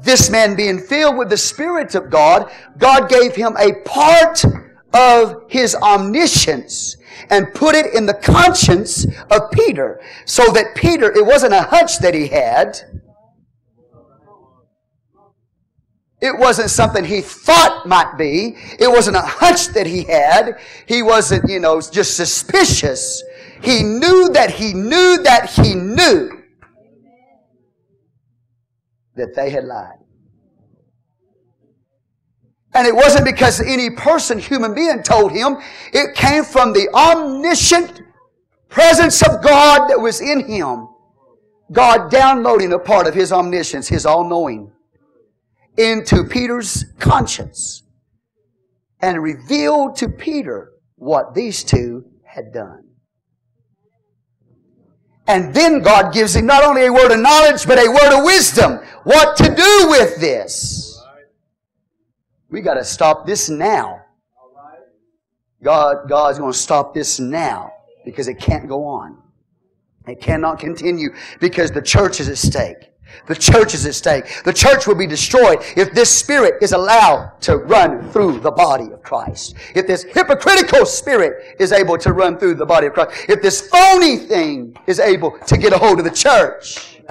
this 0.02 0.30
man 0.30 0.54
being 0.54 0.78
filled 0.78 1.16
with 1.16 1.30
the 1.30 1.36
Spirit 1.36 1.94
of 1.94 2.10
God, 2.10 2.50
God 2.78 3.08
gave 3.08 3.34
him 3.34 3.56
a 3.58 3.72
part 3.84 4.44
of 4.92 5.44
his 5.48 5.74
omniscience 5.74 6.96
and 7.30 7.52
put 7.54 7.74
it 7.74 7.94
in 7.94 8.06
the 8.06 8.14
conscience 8.14 9.06
of 9.30 9.50
Peter. 9.52 10.00
So 10.24 10.44
that 10.52 10.74
Peter, 10.74 11.10
it 11.12 11.24
wasn't 11.24 11.54
a 11.54 11.62
hunch 11.62 11.98
that 11.98 12.14
he 12.14 12.28
had. 12.28 12.78
It 16.20 16.36
wasn't 16.36 16.70
something 16.70 17.04
he 17.04 17.20
thought 17.20 17.86
might 17.86 18.16
be. 18.18 18.56
It 18.78 18.90
wasn't 18.90 19.16
a 19.16 19.22
hunch 19.22 19.68
that 19.68 19.86
he 19.86 20.02
had. 20.04 20.58
He 20.86 21.02
wasn't, 21.02 21.48
you 21.48 21.60
know, 21.60 21.80
just 21.80 22.16
suspicious. 22.16 23.22
He 23.62 23.82
knew 23.82 24.30
that 24.30 24.50
he 24.50 24.72
knew 24.74 25.22
that 25.22 25.50
he 25.50 25.74
knew 25.74 26.42
that 29.18 29.34
they 29.34 29.50
had 29.50 29.64
lied. 29.64 29.98
And 32.74 32.86
it 32.86 32.94
wasn't 32.94 33.24
because 33.24 33.60
any 33.60 33.90
person, 33.90 34.38
human 34.38 34.74
being, 34.74 35.02
told 35.02 35.32
him. 35.32 35.56
It 35.92 36.14
came 36.14 36.44
from 36.44 36.72
the 36.72 36.88
omniscient 36.94 38.02
presence 38.68 39.22
of 39.22 39.42
God 39.42 39.88
that 39.88 40.00
was 40.00 40.20
in 40.20 40.46
him. 40.46 40.88
God 41.72 42.10
downloading 42.10 42.72
a 42.72 42.78
part 42.78 43.06
of 43.06 43.14
his 43.14 43.32
omniscience, 43.32 43.88
his 43.88 44.06
all 44.06 44.28
knowing, 44.28 44.72
into 45.76 46.24
Peter's 46.24 46.84
conscience 46.98 47.82
and 49.00 49.22
revealed 49.22 49.96
to 49.96 50.08
Peter 50.08 50.72
what 50.96 51.34
these 51.34 51.62
two 51.62 52.04
had 52.24 52.52
done. 52.52 52.87
And 55.28 55.54
then 55.54 55.82
God 55.82 56.12
gives 56.12 56.34
him 56.34 56.46
not 56.46 56.64
only 56.64 56.86
a 56.86 56.92
word 56.92 57.12
of 57.12 57.20
knowledge, 57.20 57.66
but 57.66 57.78
a 57.78 57.88
word 57.88 58.18
of 58.18 58.24
wisdom. 58.24 58.78
What 59.04 59.36
to 59.36 59.54
do 59.54 59.86
with 59.90 60.18
this. 60.20 61.00
We 62.48 62.62
got 62.62 62.74
to 62.74 62.84
stop 62.84 63.26
this 63.26 63.50
now. 63.50 64.00
God, 65.62 66.08
God's 66.08 66.38
going 66.38 66.52
to 66.52 66.58
stop 66.58 66.94
this 66.94 67.20
now 67.20 67.72
because 68.04 68.26
it 68.26 68.38
can't 68.40 68.68
go 68.68 68.84
on. 68.86 69.18
It 70.06 70.20
cannot 70.20 70.58
continue 70.58 71.10
because 71.40 71.70
the 71.70 71.82
church 71.82 72.20
is 72.20 72.28
at 72.28 72.38
stake. 72.38 72.87
The 73.26 73.34
church 73.34 73.74
is 73.74 73.86
at 73.86 73.94
stake. 73.94 74.42
The 74.44 74.52
church 74.52 74.86
will 74.86 74.94
be 74.94 75.06
destroyed 75.06 75.58
if 75.76 75.92
this 75.92 76.16
spirit 76.16 76.62
is 76.62 76.72
allowed 76.72 77.40
to 77.42 77.56
run 77.56 78.10
through 78.10 78.40
the 78.40 78.50
body 78.50 78.90
of 78.92 79.02
Christ. 79.02 79.54
If 79.74 79.86
this 79.86 80.04
hypocritical 80.04 80.86
spirit 80.86 81.56
is 81.60 81.72
able 81.72 81.98
to 81.98 82.12
run 82.12 82.38
through 82.38 82.54
the 82.54 82.66
body 82.66 82.86
of 82.86 82.94
Christ. 82.94 83.28
If 83.28 83.42
this 83.42 83.68
phony 83.68 84.16
thing 84.16 84.76
is 84.86 85.00
able 85.00 85.38
to 85.46 85.56
get 85.56 85.72
a 85.72 85.78
hold 85.78 85.98
of 85.98 86.04
the 86.04 86.10
church. 86.10 87.02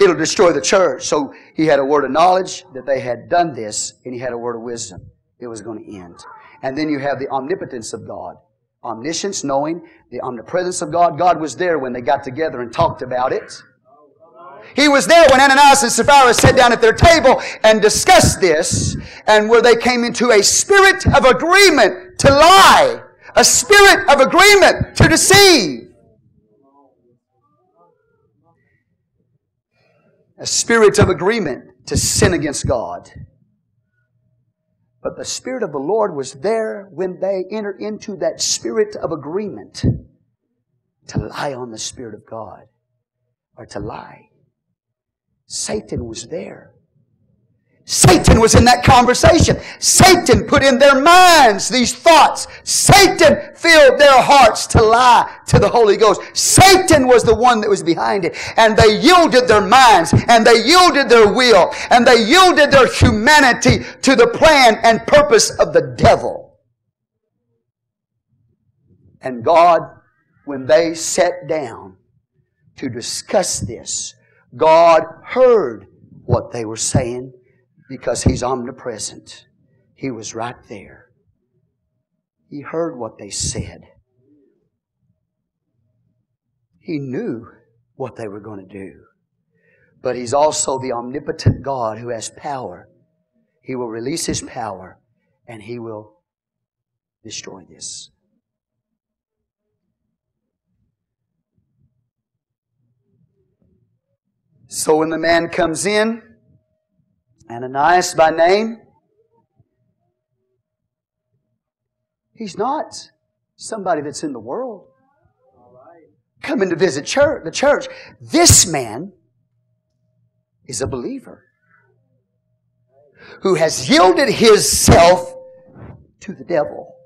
It'll 0.00 0.16
destroy 0.16 0.52
the 0.52 0.60
church. 0.60 1.04
So 1.04 1.34
he 1.54 1.66
had 1.66 1.78
a 1.78 1.84
word 1.84 2.04
of 2.04 2.10
knowledge 2.10 2.64
that 2.74 2.86
they 2.86 3.00
had 3.00 3.28
done 3.28 3.54
this, 3.54 3.94
and 4.04 4.14
he 4.14 4.20
had 4.20 4.32
a 4.32 4.38
word 4.38 4.56
of 4.56 4.62
wisdom. 4.62 5.02
It 5.38 5.46
was 5.46 5.60
going 5.60 5.84
to 5.84 5.96
end. 5.96 6.16
And 6.62 6.76
then 6.76 6.88
you 6.88 6.98
have 6.98 7.18
the 7.18 7.28
omnipotence 7.28 7.92
of 7.92 8.06
God. 8.06 8.36
Omniscience, 8.84 9.44
knowing 9.44 9.86
the 10.10 10.20
omnipresence 10.20 10.82
of 10.82 10.90
God. 10.90 11.18
God 11.18 11.40
was 11.40 11.56
there 11.56 11.78
when 11.78 11.92
they 11.92 12.00
got 12.00 12.24
together 12.24 12.62
and 12.62 12.72
talked 12.72 13.02
about 13.02 13.32
it. 13.32 13.52
He 14.74 14.88
was 14.88 15.06
there 15.06 15.26
when 15.30 15.40
Ananias 15.40 15.82
and 15.82 15.92
Sapphira 15.92 16.34
sat 16.34 16.56
down 16.56 16.72
at 16.72 16.80
their 16.80 16.92
table 16.92 17.42
and 17.64 17.80
discussed 17.80 18.40
this, 18.40 18.96
and 19.26 19.48
where 19.48 19.62
they 19.62 19.76
came 19.76 20.04
into 20.04 20.30
a 20.30 20.42
spirit 20.42 21.06
of 21.06 21.24
agreement 21.24 22.18
to 22.20 22.30
lie, 22.30 23.00
a 23.36 23.44
spirit 23.44 24.08
of 24.08 24.20
agreement 24.20 24.96
to 24.96 25.08
deceive. 25.08 25.92
a 30.42 30.46
spirit 30.46 30.98
of 30.98 31.08
agreement 31.08 31.86
to 31.86 31.96
sin 31.96 32.34
against 32.34 32.66
God. 32.66 33.08
But 35.00 35.16
the 35.16 35.24
Spirit 35.24 35.62
of 35.62 35.70
the 35.70 35.78
Lord 35.78 36.16
was 36.16 36.32
there 36.32 36.88
when 36.90 37.20
they 37.20 37.44
entered 37.48 37.80
into 37.80 38.16
that 38.16 38.40
spirit 38.40 38.96
of 38.96 39.12
agreement 39.12 39.84
to 41.06 41.18
lie 41.18 41.54
on 41.54 41.70
the 41.70 41.78
Spirit 41.78 42.14
of 42.14 42.26
God 42.26 42.64
or 43.56 43.66
to 43.66 43.78
lie. 43.78 44.30
Satan 45.52 46.06
was 46.06 46.26
there. 46.28 46.72
Satan 47.84 48.40
was 48.40 48.54
in 48.54 48.64
that 48.64 48.82
conversation. 48.82 49.58
Satan 49.80 50.46
put 50.46 50.62
in 50.62 50.78
their 50.78 50.98
minds 50.98 51.68
these 51.68 51.94
thoughts. 51.94 52.46
Satan 52.64 53.54
filled 53.54 54.00
their 54.00 54.22
hearts 54.22 54.66
to 54.68 54.82
lie 54.82 55.30
to 55.48 55.58
the 55.58 55.68
Holy 55.68 55.98
Ghost. 55.98 56.22
Satan 56.32 57.06
was 57.06 57.22
the 57.22 57.34
one 57.34 57.60
that 57.60 57.68
was 57.68 57.82
behind 57.82 58.24
it. 58.24 58.34
And 58.56 58.78
they 58.78 58.98
yielded 58.98 59.46
their 59.46 59.60
minds 59.60 60.14
and 60.26 60.46
they 60.46 60.64
yielded 60.64 61.10
their 61.10 61.30
will 61.30 61.70
and 61.90 62.06
they 62.06 62.24
yielded 62.24 62.70
their 62.70 62.90
humanity 62.90 63.84
to 64.00 64.16
the 64.16 64.28
plan 64.28 64.78
and 64.82 65.06
purpose 65.06 65.50
of 65.58 65.74
the 65.74 65.94
devil. 65.98 66.56
And 69.20 69.44
God, 69.44 69.82
when 70.46 70.64
they 70.64 70.94
sat 70.94 71.46
down 71.46 71.98
to 72.76 72.88
discuss 72.88 73.60
this, 73.60 74.14
God 74.56 75.02
heard 75.24 75.86
what 76.24 76.52
they 76.52 76.64
were 76.64 76.76
saying 76.76 77.32
because 77.88 78.22
He's 78.22 78.42
omnipresent. 78.42 79.46
He 79.94 80.10
was 80.10 80.34
right 80.34 80.56
there. 80.68 81.10
He 82.48 82.60
heard 82.60 82.98
what 82.98 83.18
they 83.18 83.30
said. 83.30 83.82
He 86.80 86.98
knew 86.98 87.46
what 87.94 88.16
they 88.16 88.28
were 88.28 88.40
going 88.40 88.66
to 88.66 88.78
do. 88.78 89.04
But 90.02 90.16
He's 90.16 90.34
also 90.34 90.78
the 90.78 90.92
omnipotent 90.92 91.62
God 91.62 91.98
who 91.98 92.08
has 92.08 92.30
power. 92.36 92.88
He 93.62 93.76
will 93.76 93.88
release 93.88 94.26
His 94.26 94.42
power 94.42 94.98
and 95.46 95.62
He 95.62 95.78
will 95.78 96.20
destroy 97.22 97.62
this. 97.68 98.10
So 104.72 104.96
when 104.96 105.10
the 105.10 105.18
man 105.18 105.50
comes 105.50 105.84
in, 105.84 106.22
Ananias 107.50 108.14
by 108.14 108.30
name, 108.30 108.78
he's 112.32 112.56
not 112.56 113.10
somebody 113.54 114.00
that's 114.00 114.22
in 114.22 114.32
the 114.32 114.40
world 114.40 114.88
coming 116.40 116.70
to 116.70 116.76
visit 116.76 117.04
church, 117.04 117.44
the 117.44 117.50
church. 117.50 117.86
This 118.18 118.66
man 118.66 119.12
is 120.64 120.80
a 120.80 120.86
believer 120.86 121.44
who 123.42 123.56
has 123.56 123.90
yielded 123.90 124.30
himself 124.30 125.34
to 126.20 126.32
the 126.32 126.44
devil. 126.44 126.96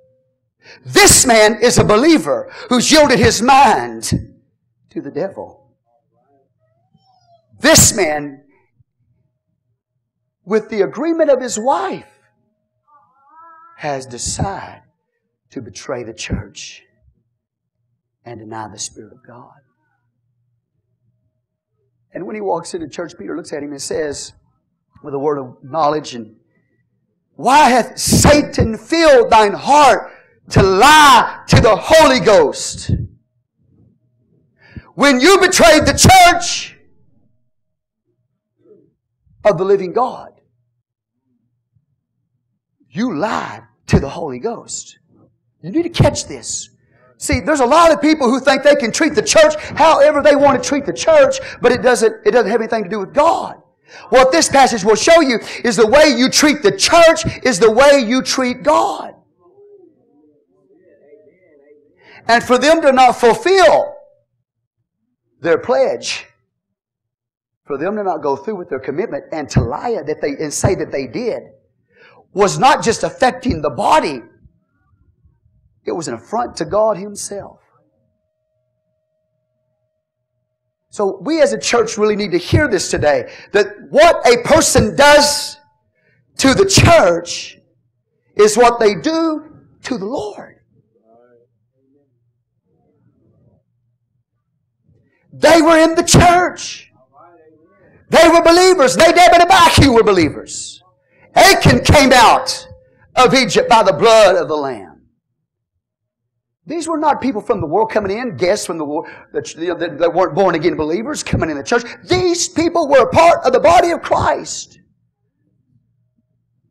This 0.84 1.26
man 1.26 1.58
is 1.60 1.78
a 1.78 1.84
believer 1.84 2.48
who's 2.68 2.92
yielded 2.92 3.18
his 3.18 3.42
mind 3.42 4.04
to 4.90 5.00
the 5.00 5.10
devil. 5.10 5.65
This 7.58 7.96
man, 7.96 8.42
with 10.44 10.68
the 10.68 10.82
agreement 10.82 11.30
of 11.30 11.40
his 11.40 11.58
wife, 11.58 12.06
has 13.76 14.06
decided 14.06 14.82
to 15.50 15.60
betray 15.60 16.02
the 16.02 16.14
church 16.14 16.82
and 18.24 18.40
deny 18.40 18.68
the 18.68 18.78
Spirit 18.78 19.12
of 19.12 19.26
God. 19.26 19.54
And 22.12 22.26
when 22.26 22.34
he 22.34 22.40
walks 22.40 22.74
into 22.74 22.88
church, 22.88 23.12
Peter 23.18 23.36
looks 23.36 23.52
at 23.52 23.62
him 23.62 23.72
and 23.72 23.80
says, 23.80 24.32
with 25.02 25.14
a 25.14 25.18
word 25.18 25.38
of 25.38 25.58
knowledge, 25.62 26.14
and 26.14 26.36
why 27.34 27.68
hath 27.68 27.98
Satan 27.98 28.78
filled 28.78 29.30
thine 29.30 29.52
heart 29.52 30.10
to 30.50 30.62
lie 30.62 31.42
to 31.48 31.60
the 31.60 31.76
Holy 31.76 32.20
Ghost? 32.20 32.90
When 34.94 35.20
you 35.20 35.38
betrayed 35.38 35.84
the 35.84 35.92
church 35.92 36.75
of 39.46 39.58
the 39.58 39.64
living 39.64 39.92
God, 39.92 40.32
you 42.90 43.16
lied 43.16 43.62
to 43.86 44.00
the 44.00 44.08
Holy 44.08 44.38
Ghost. 44.38 44.98
You 45.62 45.70
need 45.70 45.84
to 45.84 45.88
catch 45.88 46.26
this. 46.26 46.70
See, 47.18 47.40
there's 47.40 47.60
a 47.60 47.66
lot 47.66 47.92
of 47.92 48.00
people 48.00 48.28
who 48.28 48.40
think 48.40 48.62
they 48.62 48.76
can 48.76 48.92
treat 48.92 49.14
the 49.14 49.22
church 49.22 49.54
however 49.56 50.22
they 50.22 50.36
want 50.36 50.62
to 50.62 50.68
treat 50.68 50.84
the 50.84 50.92
church, 50.92 51.38
but 51.60 51.72
it 51.72 51.82
doesn't, 51.82 52.26
it 52.26 52.32
doesn't 52.32 52.50
have 52.50 52.60
anything 52.60 52.84
to 52.84 52.90
do 52.90 53.00
with 53.00 53.14
God. 53.14 53.62
What 54.10 54.32
this 54.32 54.48
passage 54.48 54.84
will 54.84 54.96
show 54.96 55.20
you 55.20 55.38
is 55.64 55.76
the 55.76 55.86
way 55.86 56.14
you 56.16 56.28
treat 56.28 56.62
the 56.62 56.76
church 56.76 57.24
is 57.44 57.58
the 57.58 57.70
way 57.70 58.04
you 58.06 58.22
treat 58.22 58.62
God. 58.62 59.14
And 62.28 62.42
for 62.42 62.58
them 62.58 62.82
to 62.82 62.92
not 62.92 63.12
fulfill 63.12 63.94
their 65.40 65.58
pledge, 65.58 66.26
for 67.66 67.76
them 67.76 67.96
to 67.96 68.02
not 68.02 68.22
go 68.22 68.36
through 68.36 68.56
with 68.56 68.68
their 68.68 68.78
commitment 68.78 69.24
and 69.32 69.48
to 69.50 69.60
lie 69.60 70.00
that 70.06 70.20
they 70.20 70.30
and 70.42 70.52
say 70.52 70.74
that 70.76 70.92
they 70.92 71.06
did, 71.06 71.42
was 72.32 72.58
not 72.58 72.82
just 72.82 73.02
affecting 73.02 73.60
the 73.60 73.70
body, 73.70 74.20
it 75.84 75.92
was 75.92 76.08
an 76.08 76.14
affront 76.14 76.56
to 76.56 76.64
God 76.64 76.96
Himself. 76.96 77.60
So 80.90 81.18
we 81.20 81.42
as 81.42 81.52
a 81.52 81.58
church 81.58 81.98
really 81.98 82.16
need 82.16 82.30
to 82.32 82.38
hear 82.38 82.68
this 82.68 82.90
today 82.90 83.30
that 83.52 83.66
what 83.90 84.26
a 84.26 84.42
person 84.44 84.96
does 84.96 85.58
to 86.38 86.54
the 86.54 86.64
church 86.64 87.58
is 88.36 88.56
what 88.56 88.78
they 88.78 88.94
do 88.94 89.44
to 89.82 89.98
the 89.98 90.06
Lord. 90.06 90.56
They 95.32 95.60
were 95.60 95.78
in 95.78 95.94
the 95.94 96.02
church. 96.02 96.85
They 98.08 98.28
were 98.28 98.42
believers. 98.42 98.96
They, 98.96 99.06
Nadab 99.06 99.34
and 99.34 99.50
Abihu 99.50 99.92
were 99.92 100.04
believers. 100.04 100.82
Achan 101.34 101.84
came 101.84 102.12
out 102.12 102.66
of 103.14 103.34
Egypt 103.34 103.68
by 103.68 103.82
the 103.82 103.92
blood 103.92 104.36
of 104.36 104.48
the 104.48 104.56
Lamb. 104.56 105.02
These 106.66 106.88
were 106.88 106.98
not 106.98 107.20
people 107.20 107.40
from 107.40 107.60
the 107.60 107.66
world 107.66 107.90
coming 107.90 108.16
in, 108.16 108.36
guests 108.36 108.66
from 108.66 108.78
the 108.78 108.84
world 108.84 109.06
that, 109.32 109.96
that 109.98 110.12
weren't 110.12 110.34
born 110.34 110.56
again 110.56 110.76
believers 110.76 111.22
coming 111.22 111.48
in 111.48 111.56
the 111.56 111.62
church. 111.62 111.84
These 112.08 112.48
people 112.48 112.88
were 112.88 113.02
a 113.02 113.10
part 113.10 113.44
of 113.44 113.52
the 113.52 113.60
body 113.60 113.92
of 113.92 114.02
Christ 114.02 114.80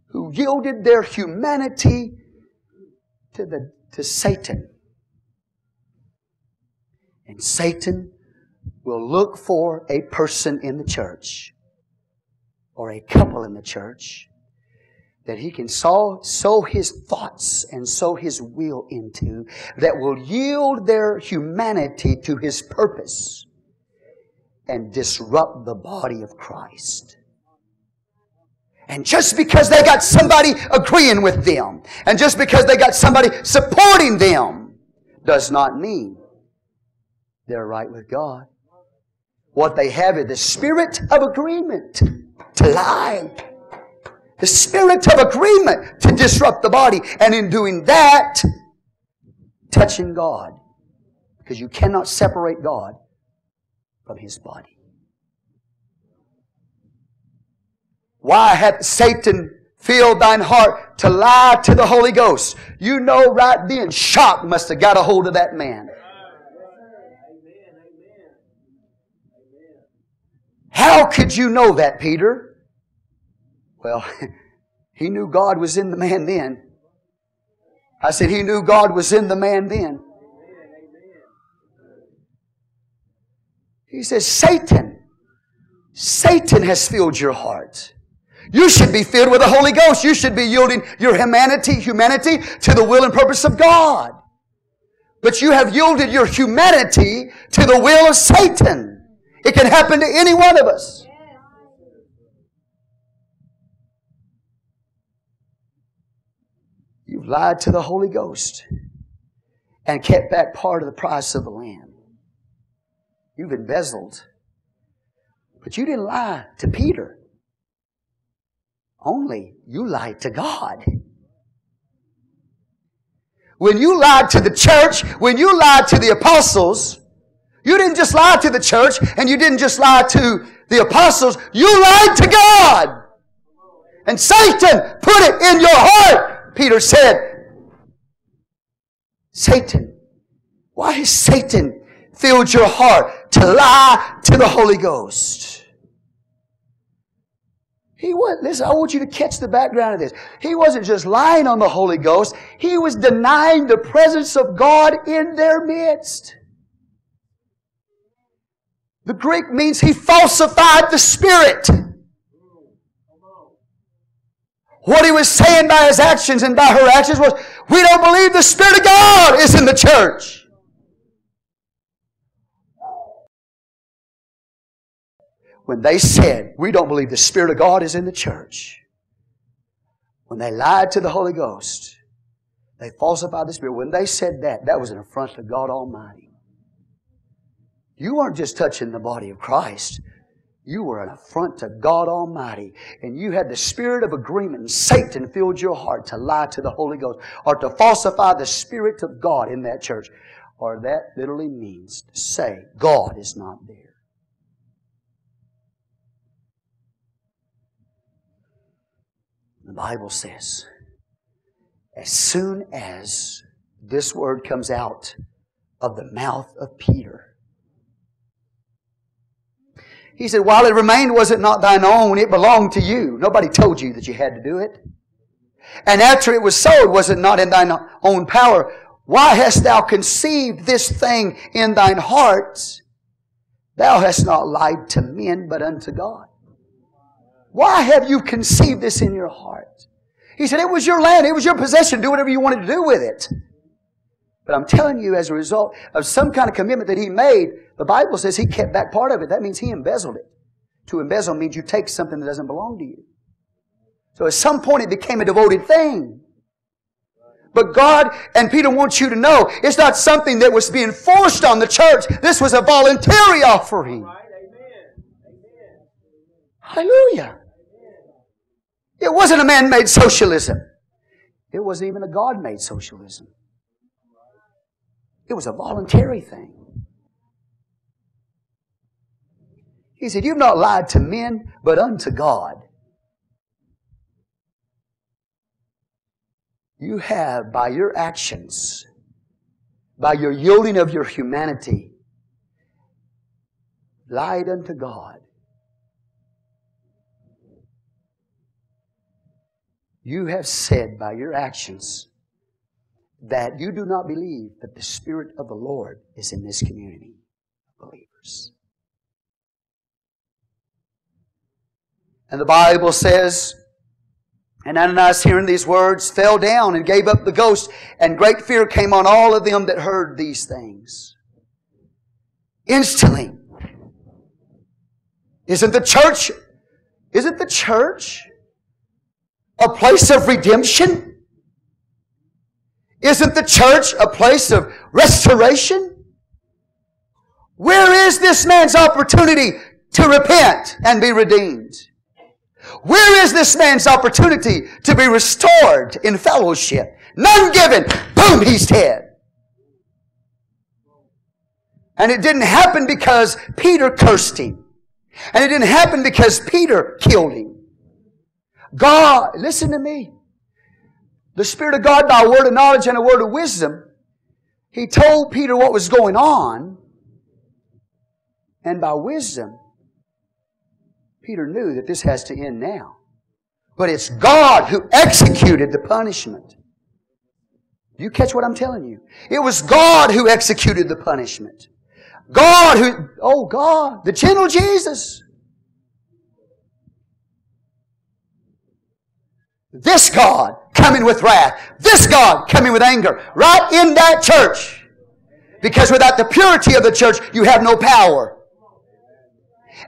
who 0.08 0.32
yielded 0.34 0.84
their 0.84 1.02
humanity 1.02 2.14
to, 3.34 3.46
the, 3.46 3.72
to 3.94 4.04
Satan. 4.04 4.70
And 7.28 7.42
Satan 7.42 8.12
will 8.86 9.10
look 9.10 9.38
for 9.38 9.86
a 9.90 10.02
person 10.04 10.60
in 10.64 10.78
the 10.78 10.86
church 10.86 11.54
or 12.76 12.92
a 12.92 13.02
couple 13.02 13.44
in 13.44 13.54
the 13.54 13.62
church 13.62 14.30
that 15.26 15.40
he 15.40 15.52
can 15.52 15.68
sow, 15.68 16.20
sow 16.22 16.62
his 16.62 16.92
thoughts 16.92 17.66
and 17.72 17.88
sow 17.88 18.16
his 18.16 18.42
will 18.42 18.86
into 18.92 19.46
that 19.78 19.98
will 19.98 20.18
yield 20.20 20.86
their 20.86 21.18
humanity 21.18 22.16
to 22.16 22.38
his 22.38 22.62
purpose 22.62 23.48
and 24.68 24.94
disrupt 24.94 25.66
the 25.66 25.74
body 25.74 26.22
of 26.22 26.38
Christ. 26.38 27.18
And 28.88 29.04
just 29.04 29.36
because 29.36 29.68
they 29.68 29.82
got 29.82 30.04
somebody 30.04 30.52
agreeing 30.72 31.24
with 31.24 31.44
them, 31.44 31.82
and 32.06 32.20
just 32.20 32.38
because 32.38 32.66
they 32.66 32.78
got 32.78 32.94
somebody 32.94 33.30
supporting 33.44 34.20
them, 34.20 34.76
does 35.26 35.50
not 35.50 35.80
mean 35.80 36.18
they're 37.48 37.66
right 37.66 37.90
with 37.90 38.08
God. 38.08 38.46
What 39.56 39.76
they 39.76 39.89
have 39.89 40.18
is 40.18 40.28
the 40.28 40.36
spirit 40.36 41.01
of 41.12 41.24
agreement 41.24 41.95
to 41.95 42.68
lie 42.68 43.32
the 44.39 44.47
spirit 44.47 45.08
of 45.08 45.20
agreement 45.20 46.01
to 46.01 46.12
disrupt 46.12 46.62
the 46.62 46.70
body. 46.70 47.01
And 47.20 47.34
in 47.34 47.49
doing 47.49 47.86
that, 47.86 48.41
touching 49.72 50.14
God. 50.14 50.53
Because 51.38 51.60
you 51.60 51.70
cannot 51.70 52.08
separate 52.08 52.62
God 52.62 52.95
from 54.06 54.18
His 54.18 54.38
body. 54.38 54.78
Why 58.20 58.56
hath 58.56 58.84
Satan 58.84 59.51
filled 59.78 60.20
thine 60.20 60.41
heart 60.41 60.97
to 60.99 61.10
lie 61.10 61.60
to 61.64 61.76
the 61.76 61.86
Holy 61.86 62.12
Ghost? 62.12 62.58
You 62.80 62.99
know 62.99 63.32
right 63.32 63.68
then, 63.68 63.91
shock 63.91 64.43
must 64.43 64.70
have 64.70 64.80
got 64.80 64.97
a 64.97 65.03
hold 65.03 65.28
of 65.28 65.36
that 65.36 65.53
man. 65.53 65.89
How 70.76 71.06
could 71.06 71.36
you 71.36 71.50
know 71.50 71.74
that, 71.76 72.02
Peter? 72.02 72.58
Well, 73.82 74.06
he 74.94 75.10
knew 75.10 75.28
God 75.28 75.58
was 75.58 75.78
in 75.78 75.90
the 75.90 75.96
man 75.96 76.26
then. 76.26 76.64
I 78.02 78.12
said, 78.12 78.30
He 78.30 78.44
knew 78.44 78.62
God 78.62 78.94
was 78.94 79.14
in 79.14 79.30
the 79.30 79.38
man 79.38 79.70
then. 79.70 80.02
He 83.88 84.04
says, 84.04 84.28
Satan, 84.28 85.00
Satan 85.94 86.62
has 86.64 86.90
filled 86.90 87.18
your 87.18 87.32
heart. 87.32 87.94
You 88.52 88.70
should 88.70 88.92
be 88.92 89.06
filled 89.06 89.32
with 89.32 89.40
the 89.40 89.48
Holy 89.48 89.72
Ghost. 89.72 90.04
You 90.04 90.14
should 90.14 90.36
be 90.36 90.44
yielding 90.44 90.84
your 91.00 91.16
humanity, 91.16 91.76
humanity 91.76 92.40
to 92.60 92.74
the 92.74 92.84
will 92.84 93.06
and 93.06 93.14
purpose 93.14 93.46
of 93.46 93.58
God. 93.58 94.12
But 95.22 95.42
you 95.42 95.52
have 95.52 95.74
yielded 95.74 96.12
your 96.12 96.26
humanity 96.26 97.32
to 97.52 97.66
the 97.66 97.80
will 97.80 98.10
of 98.10 98.16
Satan. 98.18 98.95
It 99.46 99.54
can 99.54 99.68
happen 99.68 100.00
to 100.00 100.08
any 100.08 100.34
one 100.34 100.60
of 100.60 100.66
us. 100.66 101.06
You've 107.06 107.28
lied 107.28 107.60
to 107.62 107.72
the 107.72 107.84
Holy 107.84 108.10
Ghost 108.10 108.66
and 109.86 110.04
kept 110.04 110.32
back 110.32 110.56
part 110.56 110.82
of 110.82 110.88
the 110.88 110.93
price 110.93 111.36
of 111.36 111.43
the 111.43 111.52
land. 111.52 111.93
You've 113.38 113.52
embezzled. 113.52 114.26
But 115.64 115.78
you 115.78 115.86
didn't 115.86 116.06
lie 116.06 116.46
to 116.58 116.68
Peter. 116.68 117.20
Only 119.00 119.58
you 119.68 119.88
lied 119.88 120.22
to 120.22 120.32
God. 120.32 120.84
When 123.60 123.78
you 123.78 124.00
lied 124.00 124.32
to 124.32 124.41
the 124.41 124.50
church, 124.50 125.04
when 125.20 125.38
you 125.38 125.56
lied 125.58 125.88
to 125.89 126.00
the 126.00 126.10
apostles, 126.10 127.00
you 127.66 127.78
didn't 127.78 127.95
just 127.95 128.13
lie 128.13 128.38
to 128.38 128.49
the 128.49 128.59
church 128.59 128.99
and 129.18 129.28
you 129.28 129.38
didn't 129.38 129.57
just 129.57 129.80
lie 129.80 130.03
to 130.09 130.45
the 130.70 130.82
apostles, 130.82 131.38
you 131.51 131.70
lied 131.82 132.16
to 132.18 132.28
God. 132.28 133.03
And 134.07 134.20
Satan 134.20 134.82
put 135.01 135.18
it 135.18 135.41
in 135.41 135.61
your 135.61 135.70
heart. 135.74 136.55
Peter 136.55 136.80
said, 136.80 137.47
Satan, 139.32 139.97
why 140.74 140.91
has 140.93 141.09
Satan 141.09 141.82
filled 142.13 142.53
your 142.53 142.68
heart 142.68 143.32
to 143.32 143.45
lie 143.45 144.20
to 144.24 144.38
the 144.38 144.47
Holy 144.47 144.78
Ghost? 144.78 145.66
He 147.97 148.13
was, 148.13 148.38
listen, 148.43 148.68
I 148.68 148.74
want 148.74 148.93
you 148.93 148.99
to 148.99 149.07
catch 149.07 149.39
the 149.39 149.47
background 149.47 149.95
of 149.95 149.99
this. 149.99 150.13
He 150.39 150.53
wasn't 150.53 150.86
just 150.86 151.07
lying 151.07 151.47
on 151.47 151.57
the 151.57 151.68
Holy 151.68 151.97
Ghost. 151.97 152.36
He 152.59 152.78
was 152.78 152.95
denying 152.95 153.66
the 153.66 153.78
presence 153.78 154.36
of 154.36 154.55
God 154.55 155.07
in 155.07 155.36
their 155.36 155.66
midst. 155.66 156.36
The 159.06 159.14
Greek 159.14 159.51
means 159.51 159.80
he 159.80 159.93
falsified 159.93 160.91
the 160.91 160.97
Spirit. 160.97 161.70
What 164.82 165.06
he 165.06 165.12
was 165.12 165.28
saying 165.28 165.68
by 165.68 165.86
his 165.86 165.99
actions 165.99 166.43
and 166.43 166.56
by 166.56 166.66
her 166.66 166.88
actions 166.88 167.20
was, 167.20 167.34
we 167.70 167.82
don't 167.82 168.03
believe 168.03 168.34
the 168.34 168.43
Spirit 168.43 168.78
of 168.78 168.84
God 168.84 169.39
is 169.39 169.56
in 169.56 169.66
the 169.66 169.74
church. 169.74 170.47
When 175.66 175.82
they 175.82 175.97
said, 175.97 176.53
we 176.58 176.72
don't 176.72 176.88
believe 176.88 177.10
the 177.10 177.18
Spirit 177.18 177.49
of 177.49 177.58
God 177.58 177.82
is 177.82 177.95
in 177.95 178.06
the 178.06 178.12
church, 178.12 178.82
when 180.28 180.39
they 180.39 180.51
lied 180.51 180.91
to 180.91 181.01
the 181.01 181.10
Holy 181.10 181.34
Ghost, 181.34 181.97
they 182.80 182.91
falsified 182.91 183.47
the 183.47 183.53
Spirit. 183.53 183.74
When 183.74 183.89
they 183.89 184.06
said 184.06 184.41
that, 184.43 184.66
that 184.68 184.80
was 184.80 184.91
an 184.91 184.99
affront 184.99 185.34
to 185.36 185.43
God 185.43 185.72
Almighty. 185.72 186.25
You 187.98 188.16
weren't 188.16 188.36
just 188.36 188.58
touching 188.58 188.91
the 188.91 189.00
body 189.00 189.30
of 189.30 189.39
Christ. 189.39 190.02
You 190.66 190.84
were 190.84 191.04
an 191.04 191.10
affront 191.10 191.60
to 191.60 191.70
God 191.70 192.08
Almighty. 192.08 192.74
And 193.02 193.18
you 193.18 193.32
had 193.32 193.50
the 193.50 193.56
spirit 193.56 194.04
of 194.04 194.14
agreement, 194.14 194.62
and 194.62 194.72
Satan 194.72 195.30
filled 195.30 195.62
your 195.62 195.76
heart 195.76 196.08
to 196.08 196.18
lie 196.18 196.48
to 196.48 196.62
the 196.62 196.72
Holy 196.72 196.98
Ghost 196.98 197.20
or 197.46 197.56
to 197.56 197.70
falsify 197.70 198.34
the 198.34 198.46
Spirit 198.46 199.04
of 199.04 199.22
God 199.22 199.52
in 199.52 199.62
that 199.62 199.82
church. 199.82 200.10
Or 200.58 200.80
that 200.82 201.12
literally 201.16 201.50
means 201.50 202.02
to 202.02 202.20
say, 202.20 202.60
God 202.78 203.18
is 203.18 203.36
not 203.38 203.68
there. 203.68 203.78
The 209.64 209.74
Bible 209.74 210.10
says, 210.10 210.66
as 211.96 212.12
soon 212.12 212.68
as 212.72 213.41
this 213.82 214.14
word 214.14 214.43
comes 214.43 214.70
out 214.70 215.16
of 215.82 215.96
the 215.96 216.12
mouth 216.12 216.54
of 216.60 216.78
Peter, 216.78 217.35
he 220.16 220.28
said, 220.28 220.39
While 220.39 220.66
it 220.66 220.74
remained, 220.74 221.13
was 221.13 221.32
it 221.32 221.39
not 221.39 221.61
thine 221.61 221.84
own? 221.84 222.18
It 222.18 222.30
belonged 222.30 222.72
to 222.74 222.82
you. 222.82 223.18
Nobody 223.20 223.49
told 223.49 223.82
you 223.82 223.93
that 223.93 224.07
you 224.07 224.13
had 224.13 224.36
to 224.36 224.43
do 224.43 224.59
it. 224.59 224.84
And 225.86 226.01
after 226.01 226.34
it 226.34 226.41
was 226.41 226.55
sold, 226.55 226.89
was 226.89 227.09
it 227.09 227.18
not 227.18 227.39
in 227.39 227.49
thine 227.49 227.72
own 228.01 228.26
power? 228.26 228.74
Why 229.05 229.36
hast 229.36 229.63
thou 229.63 229.82
conceived 229.82 230.66
this 230.66 230.89
thing 230.89 231.38
in 231.53 231.74
thine 231.74 231.97
heart? 231.97 232.82
Thou 233.76 233.99
hast 233.99 234.26
not 234.26 234.47
lied 234.47 234.89
to 234.91 235.01
men, 235.01 235.49
but 235.49 235.61
unto 235.61 235.91
God. 235.91 236.28
Why 237.51 237.82
have 237.82 238.09
you 238.09 238.22
conceived 238.22 238.82
this 238.82 239.01
in 239.01 239.13
your 239.13 239.28
heart? 239.28 239.88
He 240.38 240.47
said, 240.47 240.59
It 240.59 240.70
was 240.70 240.88
your 240.88 241.01
land, 241.01 241.28
it 241.28 241.34
was 241.34 241.45
your 241.45 241.55
possession. 241.55 242.01
Do 242.01 242.09
whatever 242.09 242.30
you 242.30 242.39
wanted 242.39 242.61
to 242.61 242.68
do 242.68 242.84
with 242.84 243.01
it. 243.01 243.30
But 244.46 244.56
I'm 244.56 244.66
telling 244.66 245.00
you, 245.00 245.16
as 245.16 245.30
a 245.30 245.34
result 245.34 245.76
of 245.93 246.06
some 246.06 246.32
kind 246.32 246.50
of 246.50 246.56
commitment 246.56 246.88
that 246.88 246.98
he 246.98 247.10
made, 247.10 247.50
the 247.78 247.86
Bible 247.86 248.18
says 248.18 248.38
he 248.38 248.46
kept 248.46 248.74
back 248.74 248.91
part 248.91 249.12
of 249.12 249.22
it. 249.22 249.30
That 249.30 249.41
means 249.41 249.58
he 249.58 249.72
embezzled 249.72 250.18
it. 250.18 250.30
To 250.88 251.00
embezzle 251.00 251.34
means 251.34 251.56
you 251.56 251.64
take 251.64 251.89
something 251.89 252.20
that 252.20 252.28
doesn't 252.28 252.46
belong 252.46 252.78
to 252.78 252.86
you. 252.86 253.04
So 254.14 254.28
at 254.28 254.34
some 254.34 254.62
point 254.62 254.84
it 254.84 254.89
became 254.89 255.20
a 255.20 255.26
devoted 255.26 255.66
thing. 255.66 256.22
But 257.54 257.74
God 257.74 258.10
and 258.36 258.52
Peter 258.52 258.70
wants 258.70 259.00
you 259.00 259.10
to 259.10 259.16
know 259.16 259.50
it's 259.64 259.78
not 259.78 259.98
something 259.98 260.39
that 260.39 260.52
was 260.52 260.70
being 260.70 260.91
forced 260.91 261.43
on 261.43 261.58
the 261.58 261.68
church. 261.68 262.06
This 262.22 262.39
was 262.39 262.54
a 262.54 262.62
voluntary 262.62 263.43
offering. 263.43 264.06
Hallelujah. 266.60 267.39
It 269.00 269.14
wasn't 269.14 269.41
a 269.41 269.46
man 269.46 269.70
made 269.70 269.88
socialism. 269.88 270.58
It 271.52 271.60
wasn't 271.60 271.89
even 271.89 272.04
a 272.04 272.08
God 272.08 272.41
made 272.41 272.60
socialism. 272.60 273.28
It 275.28 275.34
was 275.34 275.48
a 275.48 275.52
voluntary 275.52 276.22
thing. 276.22 276.54
He 279.96 280.10
said, 280.10 280.24
You've 280.24 280.38
not 280.38 280.58
lied 280.58 280.88
to 280.90 281.00
men, 281.00 281.54
but 281.64 281.80
unto 281.80 282.12
God. 282.12 282.58
You 286.78 286.98
have, 287.00 287.52
by 287.52 287.70
your 287.70 287.98
actions, 287.98 288.86
by 289.98 290.14
your 290.14 290.32
yielding 290.32 290.78
of 290.78 290.94
your 290.94 291.06
humanity, 291.06 291.92
lied 294.10 294.50
unto 294.50 294.74
God. 294.74 295.20
You 300.04 300.28
have 300.28 300.46
said 300.46 301.00
by 301.00 301.14
your 301.14 301.34
actions 301.34 302.10
that 303.30 303.60
you 303.60 303.72
do 303.72 303.86
not 303.86 304.08
believe 304.08 304.52
that 304.62 304.76
the 304.76 304.82
Spirit 304.82 305.30
of 305.38 305.48
the 305.48 305.56
Lord 305.56 306.02
is 306.16 306.32
in 306.32 306.44
this 306.44 306.62
community 306.62 307.16
of 307.80 307.90
believers. 307.90 308.52
And 312.30 312.40
the 312.40 312.46
Bible 312.46 312.92
says, 312.92 313.56
and 314.66 314.78
Ananias, 314.78 315.22
hearing 315.22 315.46
these 315.46 315.68
words, 315.68 316.10
fell 316.10 316.40
down 316.40 316.76
and 316.76 316.86
gave 316.86 317.08
up 317.08 317.24
the 317.24 317.32
ghost, 317.32 317.70
and 318.00 318.18
great 318.18 318.42
fear 318.42 318.66
came 318.66 318.94
on 318.94 319.06
all 319.06 319.36
of 319.36 319.46
them 319.46 319.68
that 319.68 319.78
heard 319.78 320.18
these 320.18 320.46
things. 320.46 321.16
Instantly. 322.66 323.32
Isn't 325.46 325.72
the 325.72 325.82
church, 325.82 326.32
isn't 327.12 327.38
the 327.38 327.46
church 327.46 328.24
a 329.60 329.70
place 329.70 330.10
of 330.10 330.28
redemption? 330.28 331.14
Isn't 333.06 333.36
the 333.36 333.43
church 333.43 333.93
a 333.99 334.08
place 334.08 334.51
of 334.51 334.74
restoration? 334.91 336.03
Where 337.56 338.08
is 338.08 338.18
this 338.18 338.47
man's 338.47 338.76
opportunity 338.76 339.60
to 339.91 340.10
repent 340.10 340.78
and 340.84 340.99
be 340.99 341.12
redeemed? 341.12 341.74
Where 342.82 343.24
is 343.24 343.32
this 343.32 343.56
man's 343.56 343.86
opportunity 343.86 344.62
to 344.84 344.95
be 344.95 345.06
restored 345.06 345.97
in 346.03 346.18
fellowship? 346.18 346.97
None 347.16 347.51
given. 347.51 347.86
Boom, 348.16 348.43
he's 348.43 348.66
dead. 348.66 349.03
And 351.97 352.12
it 352.12 352.24
didn't 352.24 352.41
happen 352.41 352.88
because 352.88 353.38
Peter 353.56 353.91
cursed 353.91 354.39
him. 354.39 354.66
And 355.32 355.43
it 355.43 355.49
didn't 355.49 355.68
happen 355.68 356.01
because 356.01 356.39
Peter 356.39 356.97
killed 356.99 357.34
him. 357.34 357.56
God, 358.76 359.38
listen 359.38 359.70
to 359.72 359.80
me. 359.80 360.14
The 361.36 361.46
Spirit 361.46 361.76
of 361.76 361.84
God, 361.84 362.08
by 362.08 362.22
a 362.22 362.30
word 362.30 362.48
of 362.48 362.54
knowledge 362.54 362.88
and 362.88 362.98
a 362.98 363.02
word 363.02 363.22
of 363.22 363.32
wisdom, 363.32 363.84
He 364.72 364.88
told 364.88 365.32
Peter 365.32 365.56
what 365.56 365.74
was 365.74 365.90
going 365.90 366.16
on. 366.16 366.78
And 368.64 368.82
by 368.82 368.94
wisdom, 368.94 369.60
Peter 371.22 371.46
knew 371.46 371.76
that 371.76 371.88
this 371.88 372.02
has 372.02 372.24
to 372.26 372.34
end 372.34 372.60
now. 372.60 372.98
But 373.78 373.90
it's 373.90 374.10
God 374.10 374.70
who 374.70 374.88
executed 374.92 375.72
the 375.72 375.80
punishment. 375.80 376.56
Do 377.98 378.04
you 378.04 378.10
catch 378.10 378.34
what 378.34 378.44
I'm 378.44 378.56
telling 378.56 378.86
you? 378.86 379.02
It 379.30 379.40
was 379.40 379.62
God 379.62 380.12
who 380.12 380.28
executed 380.30 380.90
the 380.90 380.96
punishment. 380.96 381.68
God 382.32 382.78
who, 382.78 383.10
oh 383.22 383.46
God, 383.46 384.04
the 384.04 384.12
gentle 384.12 384.48
Jesus. 384.48 385.22
This 389.82 390.10
God 390.10 390.56
coming 390.74 391.04
with 391.04 391.22
wrath. 391.22 391.60
This 391.80 392.08
God 392.08 392.48
coming 392.48 392.72
with 392.72 392.82
anger. 392.82 393.22
Right 393.36 393.72
in 393.74 393.94
that 393.96 394.22
church. 394.22 394.86
Because 395.62 395.92
without 395.92 396.18
the 396.18 396.26
purity 396.26 396.76
of 396.76 396.84
the 396.84 396.92
church, 396.92 397.18
you 397.34 397.44
have 397.44 397.64
no 397.64 397.76
power. 397.76 398.38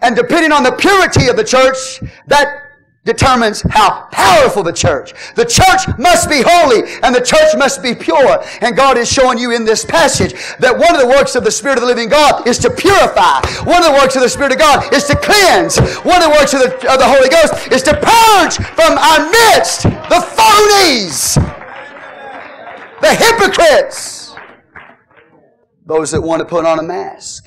And 0.02 0.16
depending 0.16 0.52
on 0.52 0.64
the 0.64 0.72
purity 0.72 1.28
of 1.28 1.38
the 1.38 1.44
church, 1.44 2.00
that 2.28 2.67
determines 3.08 3.64
how 3.70 4.08
powerful 4.12 4.62
the 4.62 4.74
church. 4.74 5.14
The 5.36 5.46
church 5.46 5.88
must 5.98 6.30
be 6.30 6.44
holy 6.46 6.84
and 7.02 7.16
the 7.16 7.22
church 7.22 7.56
must 7.58 7.82
be 7.82 7.96
pure. 7.96 8.44
And 8.62 8.76
God 8.76 8.98
is 8.98 9.10
showing 9.12 9.40
you 9.40 9.52
in 9.56 9.64
this 9.64 9.86
passage 9.86 10.34
that 10.60 10.78
one 10.78 10.94
of 10.94 11.02
the 11.02 11.08
works 11.08 11.36
of 11.36 11.46
the 11.46 11.52
Spirit 11.52 11.78
of 11.78 11.82
the 11.82 11.88
living 11.88 12.10
God 12.10 12.46
is 12.46 12.60
to 12.60 12.70
purify. 12.70 13.40
One 13.64 13.80
of 13.80 13.96
the 13.96 13.98
works 13.98 14.16
of 14.18 14.22
the 14.22 14.30
Spirit 14.30 14.52
of 14.52 14.60
God 14.60 14.94
is 14.94 15.06
to 15.06 15.16
cleanse. 15.16 15.80
One 16.04 16.22
of 16.22 16.30
the 16.30 16.36
works 16.38 16.54
of 16.54 16.60
the, 16.60 16.72
of 16.92 17.00
the 17.00 17.08
Holy 17.08 17.30
Ghost 17.30 17.72
is 17.72 17.82
to 17.84 17.96
purge 17.96 18.60
from 18.76 19.00
our 19.00 19.24
midst 19.32 19.84
the 19.84 20.22
phonies, 20.36 21.40
the 23.00 23.16
hypocrites, 23.16 24.36
those 25.86 26.12
that 26.12 26.22
want 26.22 26.42
to 26.42 26.46
put 26.46 26.66
on 26.66 26.80
a 26.80 26.84
mask. 26.84 27.47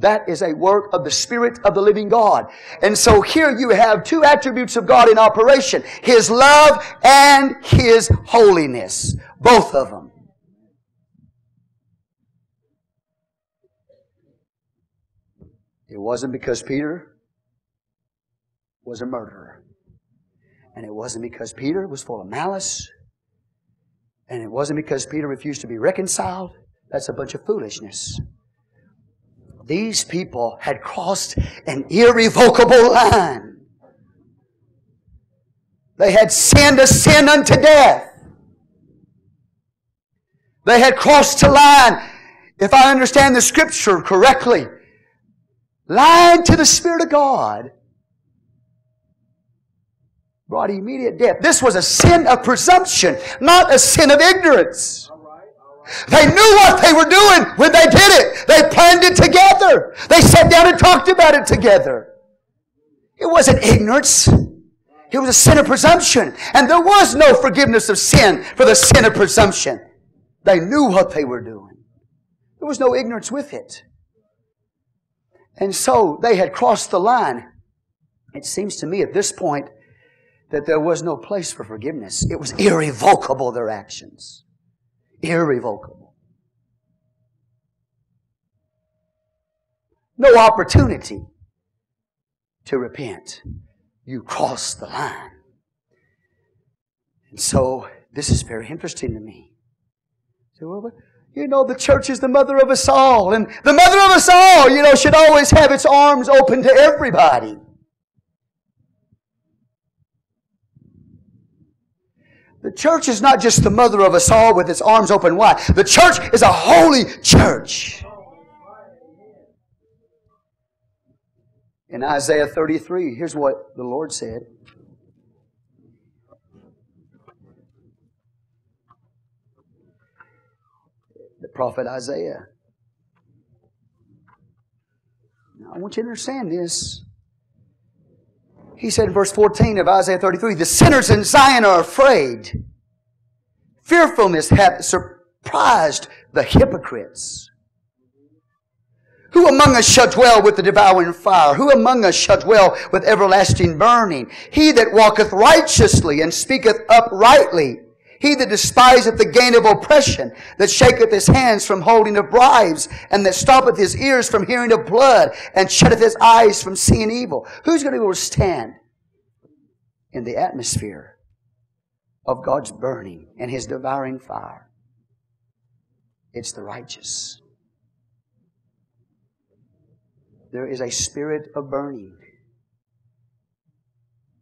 That 0.00 0.28
is 0.28 0.40
a 0.40 0.54
work 0.54 0.88
of 0.94 1.04
the 1.04 1.10
Spirit 1.10 1.58
of 1.64 1.74
the 1.74 1.82
living 1.82 2.08
God. 2.08 2.50
And 2.82 2.96
so 2.96 3.20
here 3.20 3.56
you 3.56 3.70
have 3.70 4.02
two 4.02 4.24
attributes 4.24 4.76
of 4.76 4.86
God 4.86 5.10
in 5.10 5.18
operation. 5.18 5.84
His 6.02 6.30
love 6.30 6.82
and 7.02 7.56
His 7.62 8.10
holiness. 8.26 9.14
Both 9.40 9.74
of 9.74 9.90
them. 9.90 10.10
It 15.88 15.98
wasn't 15.98 16.32
because 16.32 16.62
Peter 16.62 17.16
was 18.84 19.02
a 19.02 19.06
murderer. 19.06 19.62
And 20.76 20.86
it 20.86 20.94
wasn't 20.94 21.22
because 21.22 21.52
Peter 21.52 21.86
was 21.86 22.02
full 22.02 22.22
of 22.22 22.26
malice. 22.26 22.88
And 24.28 24.42
it 24.42 24.50
wasn't 24.50 24.78
because 24.78 25.04
Peter 25.04 25.28
refused 25.28 25.60
to 25.60 25.66
be 25.66 25.76
reconciled. 25.76 26.52
That's 26.90 27.10
a 27.10 27.12
bunch 27.12 27.34
of 27.34 27.44
foolishness. 27.44 28.18
These 29.70 30.02
people 30.02 30.58
had 30.60 30.80
crossed 30.80 31.38
an 31.64 31.84
irrevocable 31.90 32.90
line. 32.90 33.58
They 35.96 36.10
had 36.10 36.32
sinned 36.32 36.80
a 36.80 36.88
sin 36.88 37.28
unto 37.28 37.54
death. 37.54 38.20
They 40.64 40.80
had 40.80 40.96
crossed 40.96 41.44
a 41.44 41.52
line, 41.52 42.04
if 42.58 42.74
I 42.74 42.90
understand 42.90 43.36
the 43.36 43.40
scripture 43.40 44.00
correctly, 44.02 44.66
lied 45.86 46.44
to 46.46 46.56
the 46.56 46.66
Spirit 46.66 47.04
of 47.04 47.08
God, 47.08 47.70
brought 50.48 50.70
immediate 50.70 51.16
death. 51.16 51.36
This 51.42 51.62
was 51.62 51.76
a 51.76 51.82
sin 51.82 52.26
of 52.26 52.42
presumption, 52.42 53.16
not 53.40 53.72
a 53.72 53.78
sin 53.78 54.10
of 54.10 54.20
ignorance. 54.20 55.09
They 56.08 56.26
knew 56.26 56.50
what 56.62 56.82
they 56.82 56.92
were 56.92 57.04
doing 57.04 57.44
when 57.56 57.72
they 57.72 57.84
did 57.84 58.10
it. 58.20 58.46
They 58.46 58.62
planned 58.70 59.02
it 59.04 59.16
together. 59.16 59.94
They 60.08 60.20
sat 60.20 60.50
down 60.50 60.68
and 60.68 60.78
talked 60.78 61.08
about 61.08 61.34
it 61.34 61.46
together. 61.46 62.14
It 63.16 63.26
wasn't 63.26 63.62
ignorance. 63.62 64.28
It 65.12 65.18
was 65.18 65.28
a 65.28 65.32
sin 65.32 65.58
of 65.58 65.66
presumption. 65.66 66.34
And 66.54 66.70
there 66.70 66.80
was 66.80 67.14
no 67.14 67.34
forgiveness 67.34 67.88
of 67.88 67.98
sin 67.98 68.44
for 68.56 68.64
the 68.64 68.74
sin 68.74 69.04
of 69.04 69.14
presumption. 69.14 69.80
They 70.44 70.60
knew 70.60 70.84
what 70.84 71.12
they 71.12 71.24
were 71.24 71.42
doing. 71.42 71.76
There 72.58 72.68
was 72.68 72.80
no 72.80 72.94
ignorance 72.94 73.32
with 73.32 73.52
it. 73.52 73.84
And 75.56 75.74
so 75.74 76.18
they 76.22 76.36
had 76.36 76.52
crossed 76.52 76.90
the 76.90 77.00
line. 77.00 77.52
It 78.32 78.44
seems 78.44 78.76
to 78.76 78.86
me 78.86 79.02
at 79.02 79.12
this 79.12 79.32
point 79.32 79.68
that 80.50 80.66
there 80.66 80.80
was 80.80 81.02
no 81.02 81.16
place 81.16 81.52
for 81.52 81.64
forgiveness. 81.64 82.24
It 82.30 82.38
was 82.38 82.52
irrevocable, 82.52 83.52
their 83.52 83.68
actions. 83.68 84.44
Irrevocable. 85.22 86.14
No 90.16 90.36
opportunity 90.36 91.22
to 92.66 92.78
repent. 92.78 93.42
You 94.04 94.22
cross 94.22 94.74
the 94.74 94.86
line. 94.86 95.30
And 97.30 97.40
so, 97.40 97.88
this 98.12 98.30
is 98.30 98.42
very 98.42 98.68
interesting 98.68 99.14
to 99.14 99.20
me. 99.20 99.52
So, 100.54 100.92
you 101.34 101.48
know, 101.48 101.64
the 101.64 101.74
church 101.74 102.10
is 102.10 102.20
the 102.20 102.28
mother 102.28 102.58
of 102.58 102.70
us 102.70 102.88
all. 102.88 103.32
And 103.32 103.46
the 103.64 103.72
mother 103.72 103.98
of 103.98 104.10
us 104.10 104.28
all, 104.28 104.68
you 104.68 104.82
know, 104.82 104.94
should 104.94 105.14
always 105.14 105.50
have 105.50 105.70
its 105.70 105.86
arms 105.86 106.28
open 106.28 106.62
to 106.64 106.70
everybody. 106.70 107.56
The 112.62 112.72
church 112.72 113.08
is 113.08 113.22
not 113.22 113.40
just 113.40 113.62
the 113.62 113.70
mother 113.70 114.00
of 114.02 114.12
us 114.12 114.30
all 114.30 114.54
with 114.54 114.68
its 114.68 114.82
arms 114.82 115.10
open 115.10 115.36
wide. 115.36 115.60
The 115.74 115.84
church 115.84 116.18
is 116.34 116.42
a 116.42 116.52
holy 116.52 117.04
church. 117.22 118.04
In 121.88 122.04
Isaiah 122.04 122.46
33, 122.46 123.16
here's 123.16 123.34
what 123.34 123.74
the 123.76 123.82
Lord 123.82 124.12
said. 124.12 124.42
The 131.40 131.48
prophet 131.48 131.86
Isaiah. 131.86 132.46
Now, 135.58 135.72
I 135.74 135.78
want 135.78 135.96
you 135.96 136.02
to 136.02 136.08
understand 136.08 136.52
this. 136.52 137.04
He 138.80 138.88
said 138.88 139.08
in 139.08 139.12
verse 139.12 139.30
14 139.30 139.76
of 139.76 139.88
Isaiah 139.88 140.18
33, 140.18 140.54
The 140.54 140.64
sinners 140.64 141.10
in 141.10 141.22
Zion 141.22 141.66
are 141.66 141.80
afraid. 141.80 142.64
Fearfulness 143.82 144.48
hath 144.48 144.86
surprised 144.86 146.08
the 146.32 146.42
hypocrites. 146.42 147.50
Who 149.32 149.46
among 149.46 149.76
us 149.76 149.86
shall 149.86 150.10
dwell 150.10 150.42
with 150.42 150.56
the 150.56 150.62
devouring 150.62 151.12
fire? 151.12 151.52
Who 151.54 151.70
among 151.70 152.06
us 152.06 152.14
shall 152.14 152.40
dwell 152.40 152.74
with 152.90 153.04
everlasting 153.04 153.76
burning? 153.76 154.30
He 154.50 154.72
that 154.72 154.94
walketh 154.94 155.30
righteously 155.30 156.22
and 156.22 156.32
speaketh 156.32 156.78
uprightly, 156.88 157.80
he 158.20 158.34
that 158.34 158.50
despiseth 158.50 159.16
the 159.16 159.24
gain 159.24 159.54
of 159.54 159.64
oppression, 159.64 160.32
that 160.58 160.70
shaketh 160.70 161.10
his 161.10 161.26
hands 161.26 161.66
from 161.66 161.80
holding 161.80 162.18
of 162.18 162.30
bribes, 162.30 162.86
and 163.10 163.24
that 163.24 163.34
stoppeth 163.34 163.78
his 163.78 163.96
ears 163.96 164.28
from 164.28 164.46
hearing 164.46 164.72
of 164.72 164.86
blood, 164.86 165.30
and 165.54 165.70
shutteth 165.70 166.00
his 166.00 166.16
eyes 166.20 166.62
from 166.62 166.76
seeing 166.76 167.10
evil. 167.10 167.48
Who's 167.64 167.82
going 167.82 167.94
to 167.94 167.98
be 167.98 168.04
able 168.04 168.12
to 168.12 168.20
stand 168.20 168.74
in 170.12 170.24
the 170.24 170.36
atmosphere 170.36 171.16
of 172.26 172.44
God's 172.44 172.70
burning 172.70 173.28
and 173.38 173.50
his 173.50 173.66
devouring 173.66 174.18
fire? 174.18 174.68
It's 176.34 176.52
the 176.52 176.62
righteous. 176.62 177.40
There 180.52 180.66
is 180.66 180.82
a 180.82 180.90
spirit 180.90 181.50
of 181.56 181.70
burning 181.70 182.18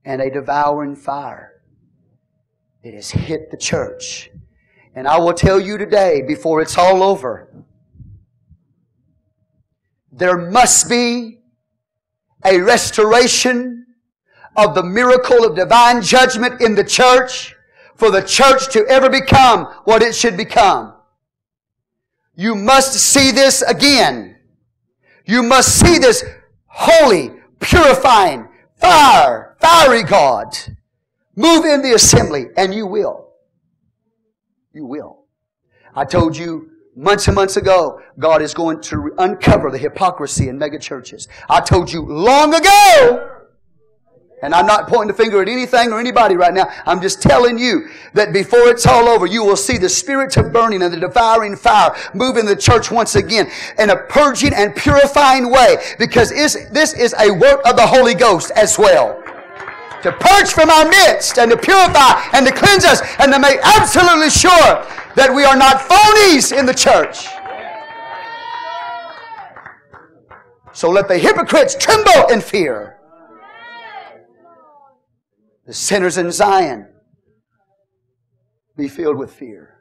and 0.05 0.21
a 0.21 0.31
devouring 0.31 0.97
fire 0.97 1.58
it 2.83 2.95
has 2.95 3.11
hit 3.11 3.51
the 3.51 3.57
church. 3.57 4.31
And 4.95 5.07
I 5.07 5.19
will 5.19 5.33
tell 5.33 5.61
you 5.61 5.79
today, 5.79 6.23
before 6.27 6.61
it's 6.61 6.79
all 6.79 7.03
over, 7.03 7.53
there 10.13 10.39
must 10.39 10.89
be 10.89 11.41
a 12.45 12.61
restoration 12.61 13.87
of 14.57 14.75
the 14.75 14.83
miracle 14.83 15.45
of 15.45 15.57
divine 15.57 16.03
judgment 16.03 16.61
in 16.61 16.75
the 16.75 16.85
church 16.85 17.55
for 17.95 18.11
the 18.11 18.23
church 18.23 18.73
to 18.73 18.87
ever 18.87 19.11
become 19.11 19.67
what 19.85 20.03
it 20.03 20.15
should 20.15 20.37
become. 20.37 20.95
You 22.35 22.55
must 22.55 22.95
see 22.95 23.33
this 23.33 23.63
again. 23.63 24.37
You 25.25 25.43
must 25.43 25.79
see 25.81 25.99
this 25.99 26.25
holy, 26.67 27.33
purifying, 27.61 28.49
fire, 28.77 29.57
fiery 29.61 30.05
God 30.05 30.57
Move 31.39 31.65
in 31.67 31.83
the 31.83 31.95
assembly, 31.95 32.47
and 32.57 32.75
you 32.75 32.85
will. 32.85 33.29
You 34.73 34.85
will. 34.87 35.27
I 35.95 36.05
told 36.05 36.37
you 36.37 36.71
months 36.97 37.29
and 37.29 37.37
months 37.37 37.57
ago, 37.57 38.01
God 38.19 38.43
is 38.43 38.55
going 38.55 38.81
to 38.83 39.13
uncover 39.19 39.71
the 39.71 39.79
hypocrisy 39.79 40.49
in 40.49 40.59
megachurches. 40.59 41.29
I 41.49 41.61
told 41.61 41.93
you 41.93 42.05
long 42.05 42.55
ago, 42.55 43.37
and 44.43 44.53
I'm 44.53 44.67
not 44.67 44.89
pointing 44.89 45.17
the 45.17 45.23
finger 45.23 45.41
at 45.41 45.49
anything 45.49 45.93
or 45.93 46.01
anybody 46.01 46.35
right 46.35 46.53
now. 46.53 46.67
I'm 46.85 47.01
just 47.01 47.23
telling 47.23 47.57
you 47.57 47.87
that 48.15 48.33
before 48.33 48.69
it's 48.69 48.85
all 48.85 49.07
over, 49.07 49.25
you 49.25 49.45
will 49.45 49.57
see 49.57 49.79
the 49.79 49.89
spirit 49.89 50.37
of 50.39 50.53
burning 50.53 50.83
and 50.83 50.93
the 50.93 50.99
devouring 50.99 51.55
fire 51.55 51.95
move 52.15 52.37
in 52.37 52.47
the 52.47 52.57
church 52.57 52.91
once 52.91 53.15
again 53.15 53.49
in 53.79 53.91
a 53.91 53.97
purging 53.97 54.55
and 54.55 54.75
purifying 54.75 55.53
way 55.53 55.77
because 56.01 56.31
this 56.31 56.95
is 56.95 57.15
a 57.21 57.31
work 57.31 57.61
of 57.65 57.77
the 57.77 57.87
Holy 57.87 58.15
Ghost 58.15 58.51
as 58.57 58.77
well 58.77 59.23
to 60.03 60.13
purge 60.13 60.53
from 60.53 60.71
our 60.71 60.89
midst 60.89 61.39
and 61.39 61.51
to 61.51 61.57
purify 61.57 62.21
and 62.33 62.47
to 62.47 62.53
cleanse 62.53 62.85
us 62.85 63.01
and 63.19 63.33
to 63.33 63.39
make 63.39 63.59
absolutely 63.63 64.31
sure 64.31 64.85
that 65.17 65.33
we 65.35 65.45
are 65.45 65.57
not 65.57 65.79
phonies 65.79 66.57
in 66.57 66.67
the 66.67 66.75
church. 66.75 67.27
So 70.73 70.89
let 70.91 71.09
the 71.09 71.19
hypocrites 71.19 71.75
tremble 71.75 72.29
in 72.33 72.41
fear. 72.41 72.99
The 75.67 75.75
sinners 75.75 76.17
in 76.17 76.31
Zion 76.31 76.89
be 78.77 78.89
filled 78.89 79.19
with 79.19 79.33
fear. 79.33 79.75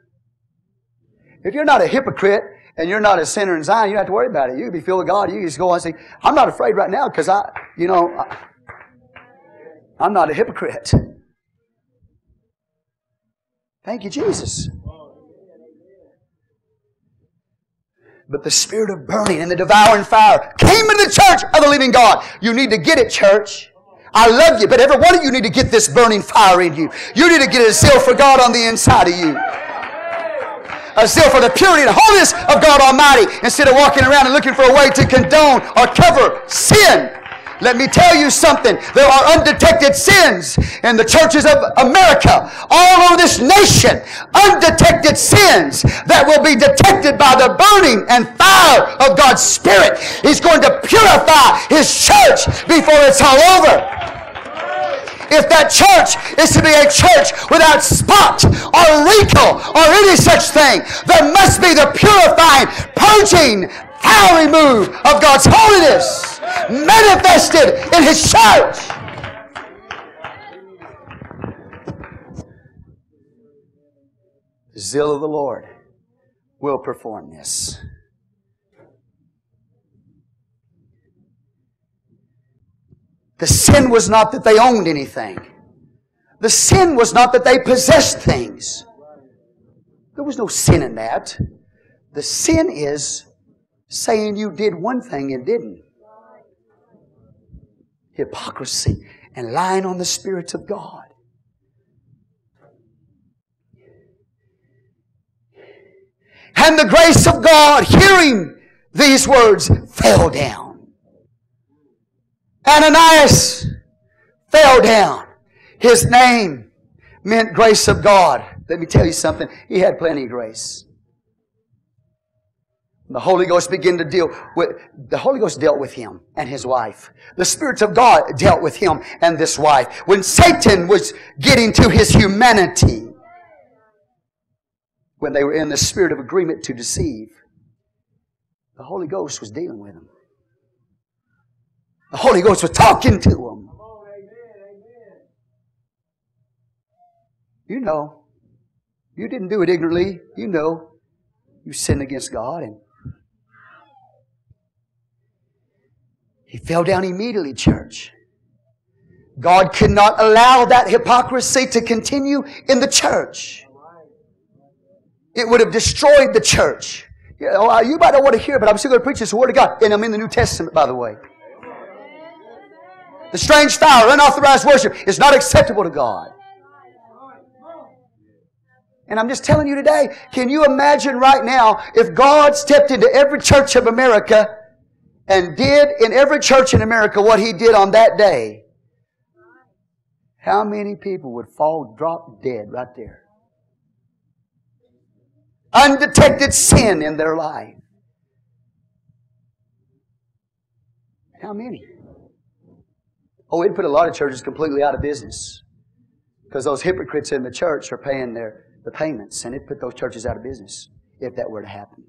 If 1.44 1.54
you're 1.54 1.64
not 1.64 1.80
a 1.80 1.86
hypocrite 1.86 2.42
and 2.76 2.88
you're 2.88 3.00
not 3.00 3.20
a 3.20 3.24
sinner 3.24 3.56
in 3.56 3.62
Zion, 3.62 3.90
you 3.90 3.94
don't 3.94 4.00
have 4.00 4.06
to 4.08 4.12
worry 4.12 4.26
about 4.26 4.50
it. 4.50 4.58
You 4.58 4.64
can 4.64 4.72
be 4.72 4.80
filled 4.80 4.98
with 4.98 5.06
God. 5.06 5.30
You 5.30 5.36
can 5.36 5.46
just 5.46 5.58
go 5.58 5.72
and 5.72 5.80
say, 5.80 5.94
I'm 6.22 6.34
not 6.34 6.48
afraid 6.48 6.74
right 6.74 6.90
now 6.90 7.08
because 7.08 7.28
I, 7.28 7.48
you 7.76 7.86
know, 7.86 8.26
I'm 10.00 10.12
not 10.12 10.30
a 10.30 10.34
hypocrite. 10.34 10.92
Thank 13.84 14.04
you, 14.04 14.10
Jesus. 14.10 14.68
But 18.28 18.44
the 18.44 18.50
spirit 18.50 18.90
of 18.90 19.06
burning 19.06 19.40
and 19.40 19.50
the 19.50 19.56
devouring 19.56 20.04
fire 20.04 20.52
came 20.58 20.84
into 20.84 21.04
the 21.04 21.10
church 21.10 21.42
of 21.54 21.64
the 21.64 21.68
living 21.68 21.90
God. 21.90 22.24
You 22.42 22.52
need 22.52 22.70
to 22.70 22.78
get 22.78 22.98
it, 22.98 23.10
church. 23.10 23.72
I 24.12 24.28
love 24.28 24.60
you, 24.60 24.68
but 24.68 24.80
every 24.80 24.98
one 24.98 25.16
of 25.16 25.24
you 25.24 25.30
need 25.30 25.44
to 25.44 25.50
get 25.50 25.70
this 25.70 25.88
burning 25.88 26.22
fire 26.22 26.60
in 26.60 26.74
you. 26.74 26.90
You 27.14 27.28
need 27.30 27.40
to 27.42 27.50
get 27.50 27.66
a 27.66 27.72
zeal 27.72 27.98
for 28.00 28.14
God 28.14 28.40
on 28.40 28.52
the 28.52 28.68
inside 28.68 29.08
of 29.08 29.14
you. 29.16 29.36
a 30.96 31.06
zeal 31.06 31.30
for 31.30 31.40
the 31.40 31.50
purity 31.50 31.82
and 31.82 31.90
holiness 31.94 32.32
of 32.32 32.60
God 32.60 32.80
Almighty 32.80 33.32
instead 33.42 33.68
of 33.68 33.74
walking 33.74 34.04
around 34.04 34.26
and 34.26 34.34
looking 34.34 34.54
for 34.54 34.62
a 34.62 34.74
way 34.74 34.90
to 34.90 35.06
condone 35.06 35.62
or 35.76 35.86
cover 35.86 36.42
sin. 36.48 37.14
Let 37.60 37.76
me 37.76 37.86
tell 37.88 38.14
you 38.14 38.30
something. 38.30 38.78
There 38.94 39.08
are 39.08 39.38
undetected 39.38 39.94
sins 39.94 40.58
in 40.84 40.96
the 40.96 41.04
churches 41.04 41.44
of 41.44 41.58
America, 41.76 42.50
all 42.70 43.02
over 43.02 43.16
this 43.16 43.40
nation. 43.40 44.00
Undetected 44.34 45.18
sins 45.18 45.82
that 46.06 46.22
will 46.26 46.42
be 46.42 46.54
detected 46.54 47.18
by 47.18 47.34
the 47.34 47.58
burning 47.58 48.06
and 48.08 48.30
fire 48.38 48.94
of 49.02 49.18
God's 49.18 49.42
Spirit. 49.42 49.98
He's 50.22 50.40
going 50.40 50.62
to 50.62 50.78
purify 50.86 51.58
His 51.66 51.90
church 51.90 52.46
before 52.70 52.98
it's 53.06 53.20
all 53.20 53.38
over 53.58 53.98
if 55.30 55.44
that 55.52 55.68
church 55.68 56.16
is 56.40 56.56
to 56.56 56.64
be 56.64 56.72
a 56.72 56.88
church 56.88 57.36
without 57.52 57.84
spot 57.84 58.40
or 58.48 58.86
wrinkle 59.04 59.60
or 59.76 59.84
any 59.84 60.16
such 60.16 60.56
thing, 60.56 60.80
there 61.04 61.28
must 61.32 61.60
be 61.60 61.76
the 61.76 61.92
purifying, 61.92 62.64
purging, 62.96 63.68
power 64.00 64.48
move 64.48 64.88
of 65.04 65.20
God's 65.20 65.44
holiness 65.44 66.37
manifested 66.70 67.74
in 67.94 68.02
His 68.02 68.22
church. 68.22 68.76
The 74.74 74.80
zeal 74.80 75.14
of 75.14 75.20
the 75.20 75.28
Lord 75.28 75.66
will 76.60 76.78
perform 76.78 77.30
this. 77.30 77.78
The 83.38 83.46
sin 83.46 83.90
was 83.90 84.08
not 84.08 84.32
that 84.32 84.44
they 84.44 84.58
owned 84.58 84.88
anything. 84.88 85.38
The 86.40 86.50
sin 86.50 86.96
was 86.96 87.12
not 87.14 87.32
that 87.32 87.44
they 87.44 87.58
possessed 87.58 88.18
things. 88.18 88.84
There 90.14 90.24
was 90.24 90.38
no 90.38 90.48
sin 90.48 90.82
in 90.82 90.96
that. 90.96 91.38
The 92.12 92.22
sin 92.22 92.70
is 92.70 93.26
saying 93.88 94.36
you 94.36 94.52
did 94.52 94.74
one 94.74 95.00
thing 95.00 95.32
and 95.32 95.46
didn't. 95.46 95.82
Hypocrisy 98.18 99.06
and 99.36 99.52
lying 99.52 99.86
on 99.86 99.96
the 99.96 100.04
Spirit 100.04 100.52
of 100.52 100.66
God. 100.66 101.04
And 106.56 106.76
the 106.76 106.86
grace 106.86 107.28
of 107.28 107.44
God, 107.44 107.84
hearing 107.84 108.58
these 108.92 109.28
words, 109.28 109.70
fell 109.94 110.28
down. 110.28 110.88
Ananias 112.66 113.66
fell 114.48 114.82
down. 114.82 115.28
His 115.78 116.04
name 116.04 116.72
meant 117.22 117.54
grace 117.54 117.86
of 117.86 118.02
God. 118.02 118.44
Let 118.68 118.80
me 118.80 118.86
tell 118.86 119.06
you 119.06 119.12
something. 119.12 119.48
He 119.68 119.78
had 119.78 119.96
plenty 119.96 120.24
of 120.24 120.30
grace. 120.30 120.87
The 123.10 123.20
Holy 123.20 123.46
Ghost 123.46 123.70
began 123.70 123.96
to 123.98 124.04
deal 124.04 124.28
with, 124.54 124.76
the 125.08 125.16
Holy 125.16 125.40
Ghost 125.40 125.60
dealt 125.60 125.78
with 125.78 125.94
him 125.94 126.20
and 126.36 126.46
his 126.48 126.66
wife. 126.66 127.10
The 127.36 127.44
Spirit 127.44 127.80
of 127.80 127.94
God 127.94 128.36
dealt 128.36 128.60
with 128.60 128.76
him 128.76 129.00
and 129.22 129.38
this 129.38 129.58
wife. 129.58 130.06
When 130.06 130.22
Satan 130.22 130.88
was 130.88 131.14
getting 131.40 131.72
to 131.74 131.88
his 131.88 132.10
humanity, 132.10 133.08
when 135.18 135.32
they 135.32 135.42
were 135.42 135.54
in 135.54 135.70
the 135.70 135.76
spirit 135.76 136.12
of 136.12 136.18
agreement 136.18 136.62
to 136.64 136.74
deceive, 136.74 137.30
the 138.76 138.84
Holy 138.84 139.06
Ghost 139.06 139.40
was 139.40 139.50
dealing 139.50 139.78
with 139.78 139.94
him. 139.94 140.08
The 142.10 142.18
Holy 142.18 142.42
Ghost 142.42 142.62
was 142.62 142.70
talking 142.72 143.20
to 143.20 143.30
them. 143.30 143.70
You 147.66 147.80
know. 147.80 148.24
You 149.16 149.28
didn't 149.28 149.48
do 149.48 149.62
it 149.62 149.68
ignorantly. 149.68 150.20
You 150.36 150.46
know. 150.46 150.92
You 151.64 151.72
sinned 151.72 152.00
against 152.00 152.32
God 152.32 152.62
and 152.62 152.76
he 156.48 156.56
fell 156.56 156.82
down 156.82 157.04
immediately, 157.04 157.52
church. 157.52 158.10
God 159.38 159.72
could 159.74 159.90
not 159.90 160.18
allow 160.18 160.64
that 160.64 160.88
hypocrisy 160.88 161.66
to 161.66 161.82
continue 161.82 162.42
in 162.68 162.80
the 162.80 162.88
church. 162.88 163.66
It 165.34 165.46
would 165.46 165.60
have 165.60 165.70
destroyed 165.70 166.32
the 166.32 166.40
church. 166.40 167.06
You, 167.38 167.50
oh, 167.52 167.66
know, 167.66 167.80
you 167.80 167.98
might 167.98 168.12
not 168.12 168.22
want 168.22 168.34
to 168.34 168.40
hear, 168.40 168.58
but 168.58 168.68
I'm 168.68 168.78
still 168.78 168.90
going 168.90 169.00
to 169.00 169.04
preach 169.04 169.20
this 169.20 169.32
Word 169.32 169.50
of 169.50 169.56
God. 169.56 169.80
And 169.82 169.92
I'm 169.92 170.02
in 170.02 170.10
the 170.10 170.18
New 170.18 170.26
Testament, 170.26 170.74
by 170.74 170.86
the 170.86 170.94
way. 170.94 171.16
The 173.30 173.38
strange 173.38 173.76
fire, 173.76 174.08
unauthorized 174.08 174.64
worship 174.64 175.06
is 175.06 175.18
not 175.18 175.36
acceptable 175.36 175.84
to 175.84 175.90
God. 175.90 176.32
And 179.06 179.20
I'm 179.20 179.28
just 179.28 179.44
telling 179.44 179.68
you 179.68 179.74
today, 179.74 180.16
can 180.32 180.48
you 180.48 180.64
imagine 180.64 181.16
right 181.16 181.44
now 181.44 181.82
if 181.94 182.14
God 182.14 182.56
stepped 182.56 182.90
into 182.90 183.08
every 183.12 183.38
church 183.38 183.76
of 183.76 183.86
America 183.86 184.57
and 185.28 185.56
did 185.56 185.88
in 186.00 186.12
every 186.12 186.40
church 186.40 186.74
in 186.74 186.82
America 186.82 187.20
what 187.20 187.38
He 187.38 187.52
did 187.52 187.74
on 187.74 187.92
that 187.92 188.18
day? 188.18 188.64
How 190.36 190.64
many 190.64 190.96
people 190.96 191.34
would 191.34 191.48
fall, 191.48 191.94
drop 191.96 192.42
dead 192.42 192.70
right 192.70 192.88
there? 192.96 193.24
Undetected 195.72 196.54
sin 196.54 197.02
in 197.02 197.16
their 197.16 197.36
life. 197.36 197.74
How 201.42 201.52
many? 201.52 201.84
Oh, 203.50 203.62
it 203.62 203.68
would 203.68 203.76
put 203.76 203.84
a 203.84 203.88
lot 203.88 204.08
of 204.08 204.14
churches 204.14 204.42
completely 204.42 204.82
out 204.82 204.94
of 204.94 205.02
business 205.02 205.62
because 206.44 206.64
those 206.64 206.82
hypocrites 206.82 207.30
in 207.32 207.42
the 207.42 207.50
church 207.50 207.92
are 207.92 207.98
paying 207.98 208.34
their 208.34 208.64
the 208.84 208.90
payments, 208.90 209.44
and 209.44 209.54
it 209.54 209.66
put 209.66 209.80
those 209.80 209.94
churches 209.94 210.24
out 210.24 210.36
of 210.36 210.42
business 210.42 210.88
if 211.20 211.36
that 211.36 211.50
were 211.50 211.60
to 211.60 211.68
happen. 211.68 212.04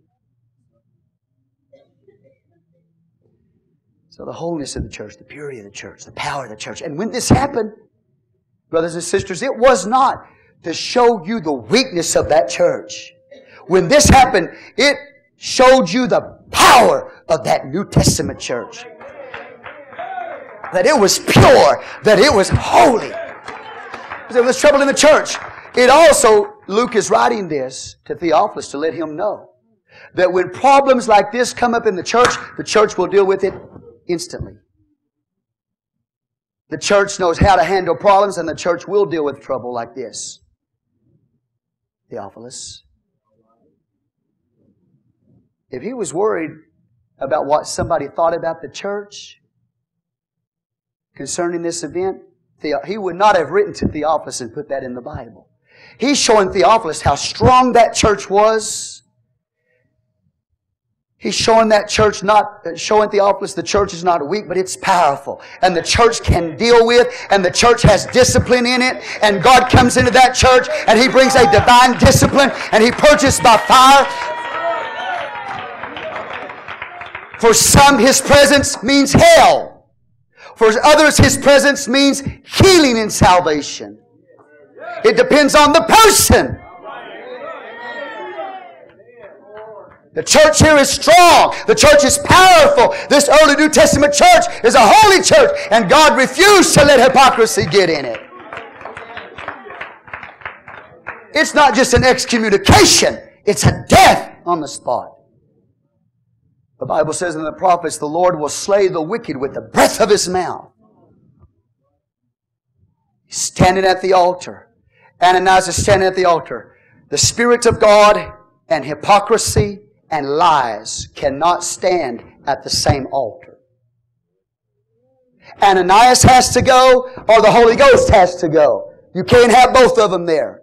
So 4.19 4.25
the 4.25 4.33
wholeness 4.33 4.75
of 4.75 4.83
the 4.83 4.89
church, 4.89 5.15
the 5.15 5.23
purity 5.23 5.59
of 5.59 5.63
the 5.63 5.71
church, 5.71 6.03
the 6.03 6.11
power 6.11 6.43
of 6.43 6.49
the 6.49 6.57
church. 6.57 6.81
And 6.81 6.97
when 6.97 7.09
this 7.09 7.29
happened, 7.29 7.71
brothers 8.69 8.95
and 8.95 9.01
sisters, 9.01 9.41
it 9.41 9.57
was 9.57 9.87
not 9.87 10.27
to 10.63 10.73
show 10.73 11.23
you 11.23 11.39
the 11.39 11.53
weakness 11.53 12.17
of 12.17 12.27
that 12.27 12.49
church. 12.49 13.13
When 13.67 13.87
this 13.87 14.09
happened, 14.09 14.49
it 14.75 14.97
showed 15.37 15.89
you 15.89 16.05
the 16.05 16.37
power 16.51 17.13
of 17.29 17.45
that 17.45 17.67
New 17.67 17.85
Testament 17.85 18.41
church 18.41 18.83
that 20.73 20.85
it 20.85 20.99
was 20.99 21.19
pure, 21.19 21.81
that 22.03 22.19
it 22.19 22.33
was 22.33 22.49
holy. 22.49 23.13
There 24.31 24.43
was 24.43 24.59
trouble 24.59 24.81
in 24.81 24.87
the 24.87 24.93
church. 24.93 25.37
It 25.77 25.89
also, 25.89 26.55
Luke 26.67 26.97
is 26.97 27.09
writing 27.09 27.47
this 27.47 27.95
to 28.03 28.15
Theophilus 28.15 28.69
to 28.71 28.79
let 28.79 28.93
him 28.93 29.15
know 29.15 29.51
that 30.13 30.29
when 30.29 30.49
problems 30.49 31.07
like 31.07 31.31
this 31.31 31.53
come 31.53 31.73
up 31.73 31.87
in 31.87 31.95
the 31.95 32.03
church, 32.03 32.35
the 32.57 32.65
church 32.65 32.97
will 32.97 33.07
deal 33.07 33.25
with 33.25 33.45
it 33.45 33.53
instantly. 34.09 34.53
The 36.69 36.77
church 36.77 37.19
knows 37.19 37.37
how 37.37 37.55
to 37.55 37.63
handle 37.63 37.95
problems 37.95 38.37
and 38.37 38.49
the 38.49 38.55
church 38.55 38.87
will 38.87 39.05
deal 39.05 39.23
with 39.23 39.39
trouble 39.39 39.73
like 39.73 39.95
this. 39.95 40.39
Theophilus. 42.09 42.83
If 45.71 45.81
he 45.83 45.93
was 45.93 46.13
worried 46.13 46.51
about 47.19 47.45
what 47.45 47.67
somebody 47.67 48.07
thought 48.07 48.35
about 48.35 48.61
the 48.61 48.69
church, 48.69 49.39
concerning 51.15 51.61
this 51.61 51.83
event, 51.83 52.21
he 52.85 52.97
would 52.97 53.15
not 53.15 53.35
have 53.35 53.51
written 53.51 53.73
to 53.75 53.87
Theophilus 53.87 54.41
and 54.41 54.53
put 54.53 54.69
that 54.69 54.83
in 54.83 54.95
the 54.95 55.01
Bible. 55.01 55.47
He's 55.97 56.19
showing 56.19 56.51
Theophilus 56.51 57.01
how 57.01 57.15
strong 57.15 57.73
that 57.73 57.93
church 57.93 58.29
was. 58.29 59.03
He's 61.21 61.35
showing 61.35 61.67
that 61.67 61.89
church 61.89 62.23
not, 62.23 62.65
showing 62.75 63.09
Theophilus 63.09 63.53
the 63.53 63.61
church 63.61 63.93
is 63.93 64.05
not 64.05 64.25
weak, 64.25 64.47
but 64.47 64.55
it's 64.55 64.77
powerful. 64.77 65.41
And 65.61 65.75
the 65.75 65.81
church 65.81 66.23
can 66.23 66.55
deal 66.55 66.87
with, 66.87 67.13
and 67.29 67.43
the 67.43 67.51
church 67.51 67.81
has 67.81 68.05
discipline 68.05 68.65
in 68.65 68.81
it, 68.81 69.03
and 69.21 69.43
God 69.43 69.69
comes 69.69 69.97
into 69.97 70.11
that 70.11 70.33
church, 70.33 70.69
and 70.87 70.97
He 70.97 71.09
brings 71.09 71.35
a 71.35 71.43
divine 71.51 71.97
discipline, 71.99 72.51
and 72.71 72.81
He 72.81 72.91
purchased 72.91 73.43
by 73.43 73.57
fire. 73.57 74.05
For 77.41 77.53
some, 77.53 77.99
His 77.99 78.21
presence 78.21 78.81
means 78.81 79.11
hell. 79.11 79.89
For 80.55 80.71
others, 80.85 81.17
His 81.17 81.35
presence 81.37 81.89
means 81.89 82.23
healing 82.45 82.97
and 82.97 83.11
salvation. 83.11 83.99
It 85.03 85.17
depends 85.17 85.53
on 85.53 85.73
the 85.73 85.81
person. 85.81 86.61
The 90.13 90.23
church 90.23 90.59
here 90.59 90.75
is 90.75 90.89
strong. 90.89 91.55
The 91.67 91.75
church 91.75 92.03
is 92.03 92.17
powerful. 92.17 92.95
This 93.09 93.29
early 93.29 93.55
New 93.55 93.69
Testament 93.69 94.13
church 94.13 94.45
is 94.63 94.73
a 94.73 94.81
holy 94.81 95.21
church, 95.21 95.55
and 95.69 95.87
God 95.89 96.17
refused 96.17 96.73
to 96.73 96.83
let 96.83 96.99
hypocrisy 96.99 97.65
get 97.65 97.89
in 97.89 98.05
it. 98.05 98.19
It's 101.31 101.53
not 101.53 101.75
just 101.75 101.93
an 101.93 102.03
excommunication, 102.03 103.19
it's 103.45 103.65
a 103.65 103.85
death 103.87 104.35
on 104.47 104.61
the 104.61 104.67
spot. 104.67 105.15
The 106.79 106.87
Bible 106.87 107.13
says 107.13 107.35
in 107.35 107.43
the 107.43 107.51
prophets, 107.51 107.97
the 107.97 108.07
Lord 108.07 108.39
will 108.39 108.49
slay 108.49 108.87
the 108.87 109.01
wicked 109.01 109.37
with 109.37 109.53
the 109.53 109.61
breath 109.61 110.01
of 110.01 110.09
his 110.09 110.27
mouth. 110.27 110.71
He's 113.25 113.37
standing 113.37 113.85
at 113.85 114.01
the 114.01 114.13
altar. 114.13 114.69
Ananias 115.21 115.67
is 115.67 115.79
standing 115.79 116.07
at 116.07 116.15
the 116.15 116.25
altar. 116.25 116.77
The 117.09 117.17
Spirit 117.17 117.65
of 117.67 117.79
God 117.79 118.33
and 118.69 118.85
hypocrisy 118.85 119.81
and 120.11 120.27
lies 120.27 121.07
cannot 121.15 121.63
stand 121.63 122.23
at 122.45 122.63
the 122.63 122.69
same 122.69 123.07
altar. 123.11 123.57
Ananias 125.61 126.23
has 126.23 126.53
to 126.53 126.61
go 126.61 127.09
or 127.27 127.41
the 127.41 127.51
Holy 127.51 127.75
Ghost 127.75 128.09
has 128.09 128.35
to 128.37 128.49
go. 128.49 128.93
You 129.13 129.23
can't 129.23 129.51
have 129.51 129.73
both 129.73 129.97
of 129.97 130.11
them 130.11 130.25
there. 130.25 130.61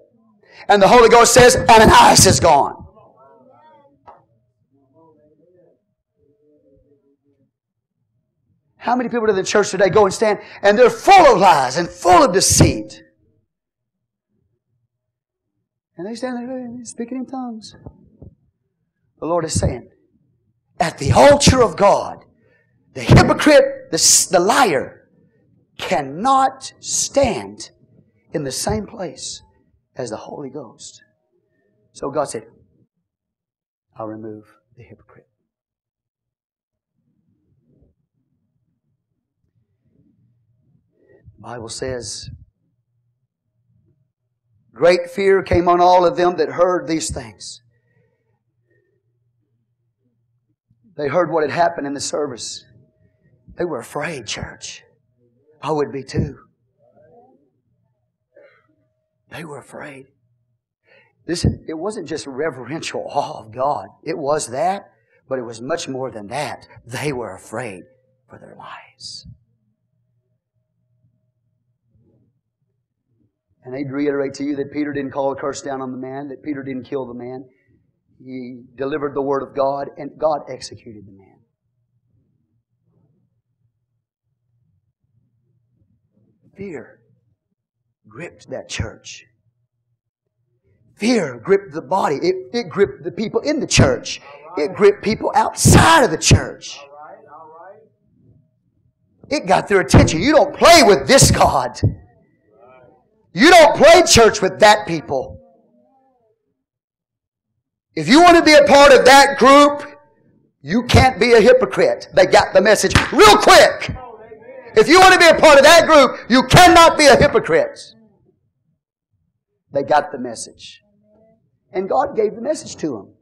And 0.68 0.80
the 0.80 0.88
Holy 0.88 1.08
Ghost 1.08 1.34
says, 1.34 1.56
Ananias 1.56 2.26
is 2.26 2.40
gone. 2.40 2.86
How 8.76 8.94
many 8.94 9.08
people 9.08 9.26
to 9.26 9.32
the 9.32 9.42
church 9.42 9.70
today 9.70 9.90
go 9.90 10.04
and 10.04 10.14
stand 10.14 10.38
and 10.62 10.78
they're 10.78 10.90
full 10.90 11.34
of 11.34 11.40
lies 11.40 11.76
and 11.76 11.88
full 11.88 12.24
of 12.24 12.32
deceit? 12.32 13.02
And 15.96 16.06
they 16.06 16.14
stand 16.14 16.48
there 16.48 16.84
speaking 16.84 17.18
in 17.18 17.26
tongues. 17.26 17.74
The 19.20 19.26
Lord 19.26 19.44
is 19.44 19.58
saying, 19.58 19.88
at 20.78 20.98
the 20.98 21.12
altar 21.12 21.62
of 21.62 21.76
God, 21.76 22.24
the 22.94 23.02
hypocrite, 23.02 23.90
the, 23.90 24.28
the 24.30 24.40
liar, 24.40 25.08
cannot 25.78 26.72
stand 26.80 27.70
in 28.32 28.44
the 28.44 28.52
same 28.52 28.86
place 28.86 29.42
as 29.96 30.10
the 30.10 30.16
Holy 30.16 30.50
Ghost. 30.50 31.02
So 31.92 32.10
God 32.10 32.24
said, 32.24 32.46
I'll 33.96 34.06
remove 34.06 34.44
the 34.76 34.82
hypocrite. 34.82 35.28
The 41.36 41.42
Bible 41.42 41.68
says, 41.68 42.30
Great 44.74 45.10
fear 45.10 45.42
came 45.42 45.68
on 45.68 45.80
all 45.80 46.04
of 46.04 46.18
them 46.18 46.36
that 46.36 46.50
heard 46.50 46.86
these 46.86 47.10
things. 47.10 47.62
They 50.96 51.08
heard 51.08 51.30
what 51.30 51.42
had 51.42 51.50
happened 51.50 51.86
in 51.86 51.94
the 51.94 52.00
service. 52.00 52.64
They 53.56 53.64
were 53.64 53.78
afraid, 53.78 54.26
church. 54.26 54.82
I 55.62 55.72
would 55.72 55.92
be 55.92 56.02
too. 56.02 56.38
They 59.30 59.44
were 59.44 59.58
afraid. 59.58 60.06
Listen, 61.26 61.64
it 61.68 61.74
wasn't 61.74 62.08
just 62.08 62.26
reverential 62.26 63.04
awe 63.08 63.40
of 63.40 63.52
God. 63.52 63.88
It 64.04 64.16
was 64.16 64.48
that, 64.48 64.92
but 65.28 65.38
it 65.38 65.42
was 65.42 65.60
much 65.60 65.88
more 65.88 66.10
than 66.10 66.28
that. 66.28 66.66
They 66.86 67.12
were 67.12 67.34
afraid 67.34 67.82
for 68.30 68.38
their 68.38 68.54
lives. 68.56 69.26
And 73.64 73.74
they'd 73.74 73.90
reiterate 73.90 74.34
to 74.34 74.44
you 74.44 74.54
that 74.56 74.72
Peter 74.72 74.92
didn't 74.92 75.10
call 75.10 75.32
a 75.32 75.36
curse 75.36 75.60
down 75.60 75.82
on 75.82 75.90
the 75.90 75.98
man, 75.98 76.28
that 76.28 76.44
Peter 76.44 76.62
didn't 76.62 76.84
kill 76.84 77.06
the 77.06 77.14
man. 77.14 77.44
He 78.24 78.62
delivered 78.76 79.14
the 79.14 79.22
word 79.22 79.42
of 79.42 79.54
God, 79.54 79.88
and 79.98 80.18
God 80.18 80.42
executed 80.48 81.06
the 81.06 81.12
man. 81.12 81.38
Fear 86.56 87.00
gripped 88.08 88.48
that 88.50 88.68
church. 88.68 89.26
Fear 90.96 91.38
gripped 91.38 91.72
the 91.72 91.82
body. 91.82 92.16
It, 92.16 92.34
it 92.54 92.68
gripped 92.70 93.04
the 93.04 93.12
people 93.12 93.40
in 93.40 93.60
the 93.60 93.66
church. 93.66 94.22
It 94.56 94.74
gripped 94.74 95.04
people 95.04 95.30
outside 95.34 96.04
of 96.04 96.10
the 96.10 96.16
church. 96.16 96.78
It 99.28 99.46
got 99.46 99.68
their 99.68 99.80
attention. 99.80 100.22
You 100.22 100.32
don't 100.32 100.56
play 100.56 100.82
with 100.82 101.06
this 101.06 101.30
God. 101.30 101.78
You 103.34 103.50
don't 103.50 103.76
play 103.76 104.02
church 104.06 104.40
with 104.40 104.60
that 104.60 104.86
people. 104.86 105.45
If 107.96 108.08
you 108.08 108.20
want 108.20 108.36
to 108.36 108.42
be 108.42 108.52
a 108.52 108.64
part 108.64 108.92
of 108.92 109.06
that 109.06 109.38
group, 109.38 109.98
you 110.60 110.82
can't 110.82 111.18
be 111.18 111.32
a 111.32 111.40
hypocrite. 111.40 112.08
They 112.14 112.26
got 112.26 112.52
the 112.52 112.60
message 112.60 112.92
real 113.10 113.38
quick. 113.38 113.96
If 114.76 114.86
you 114.86 115.00
want 115.00 115.14
to 115.14 115.18
be 115.18 115.26
a 115.26 115.40
part 115.40 115.56
of 115.56 115.64
that 115.64 115.86
group, 115.86 116.18
you 116.28 116.42
cannot 116.42 116.98
be 116.98 117.06
a 117.06 117.16
hypocrite. 117.16 117.80
They 119.72 119.82
got 119.82 120.12
the 120.12 120.18
message. 120.18 120.82
And 121.72 121.88
God 121.88 122.14
gave 122.14 122.34
the 122.34 122.42
message 122.42 122.76
to 122.76 122.88
them. 122.88 123.12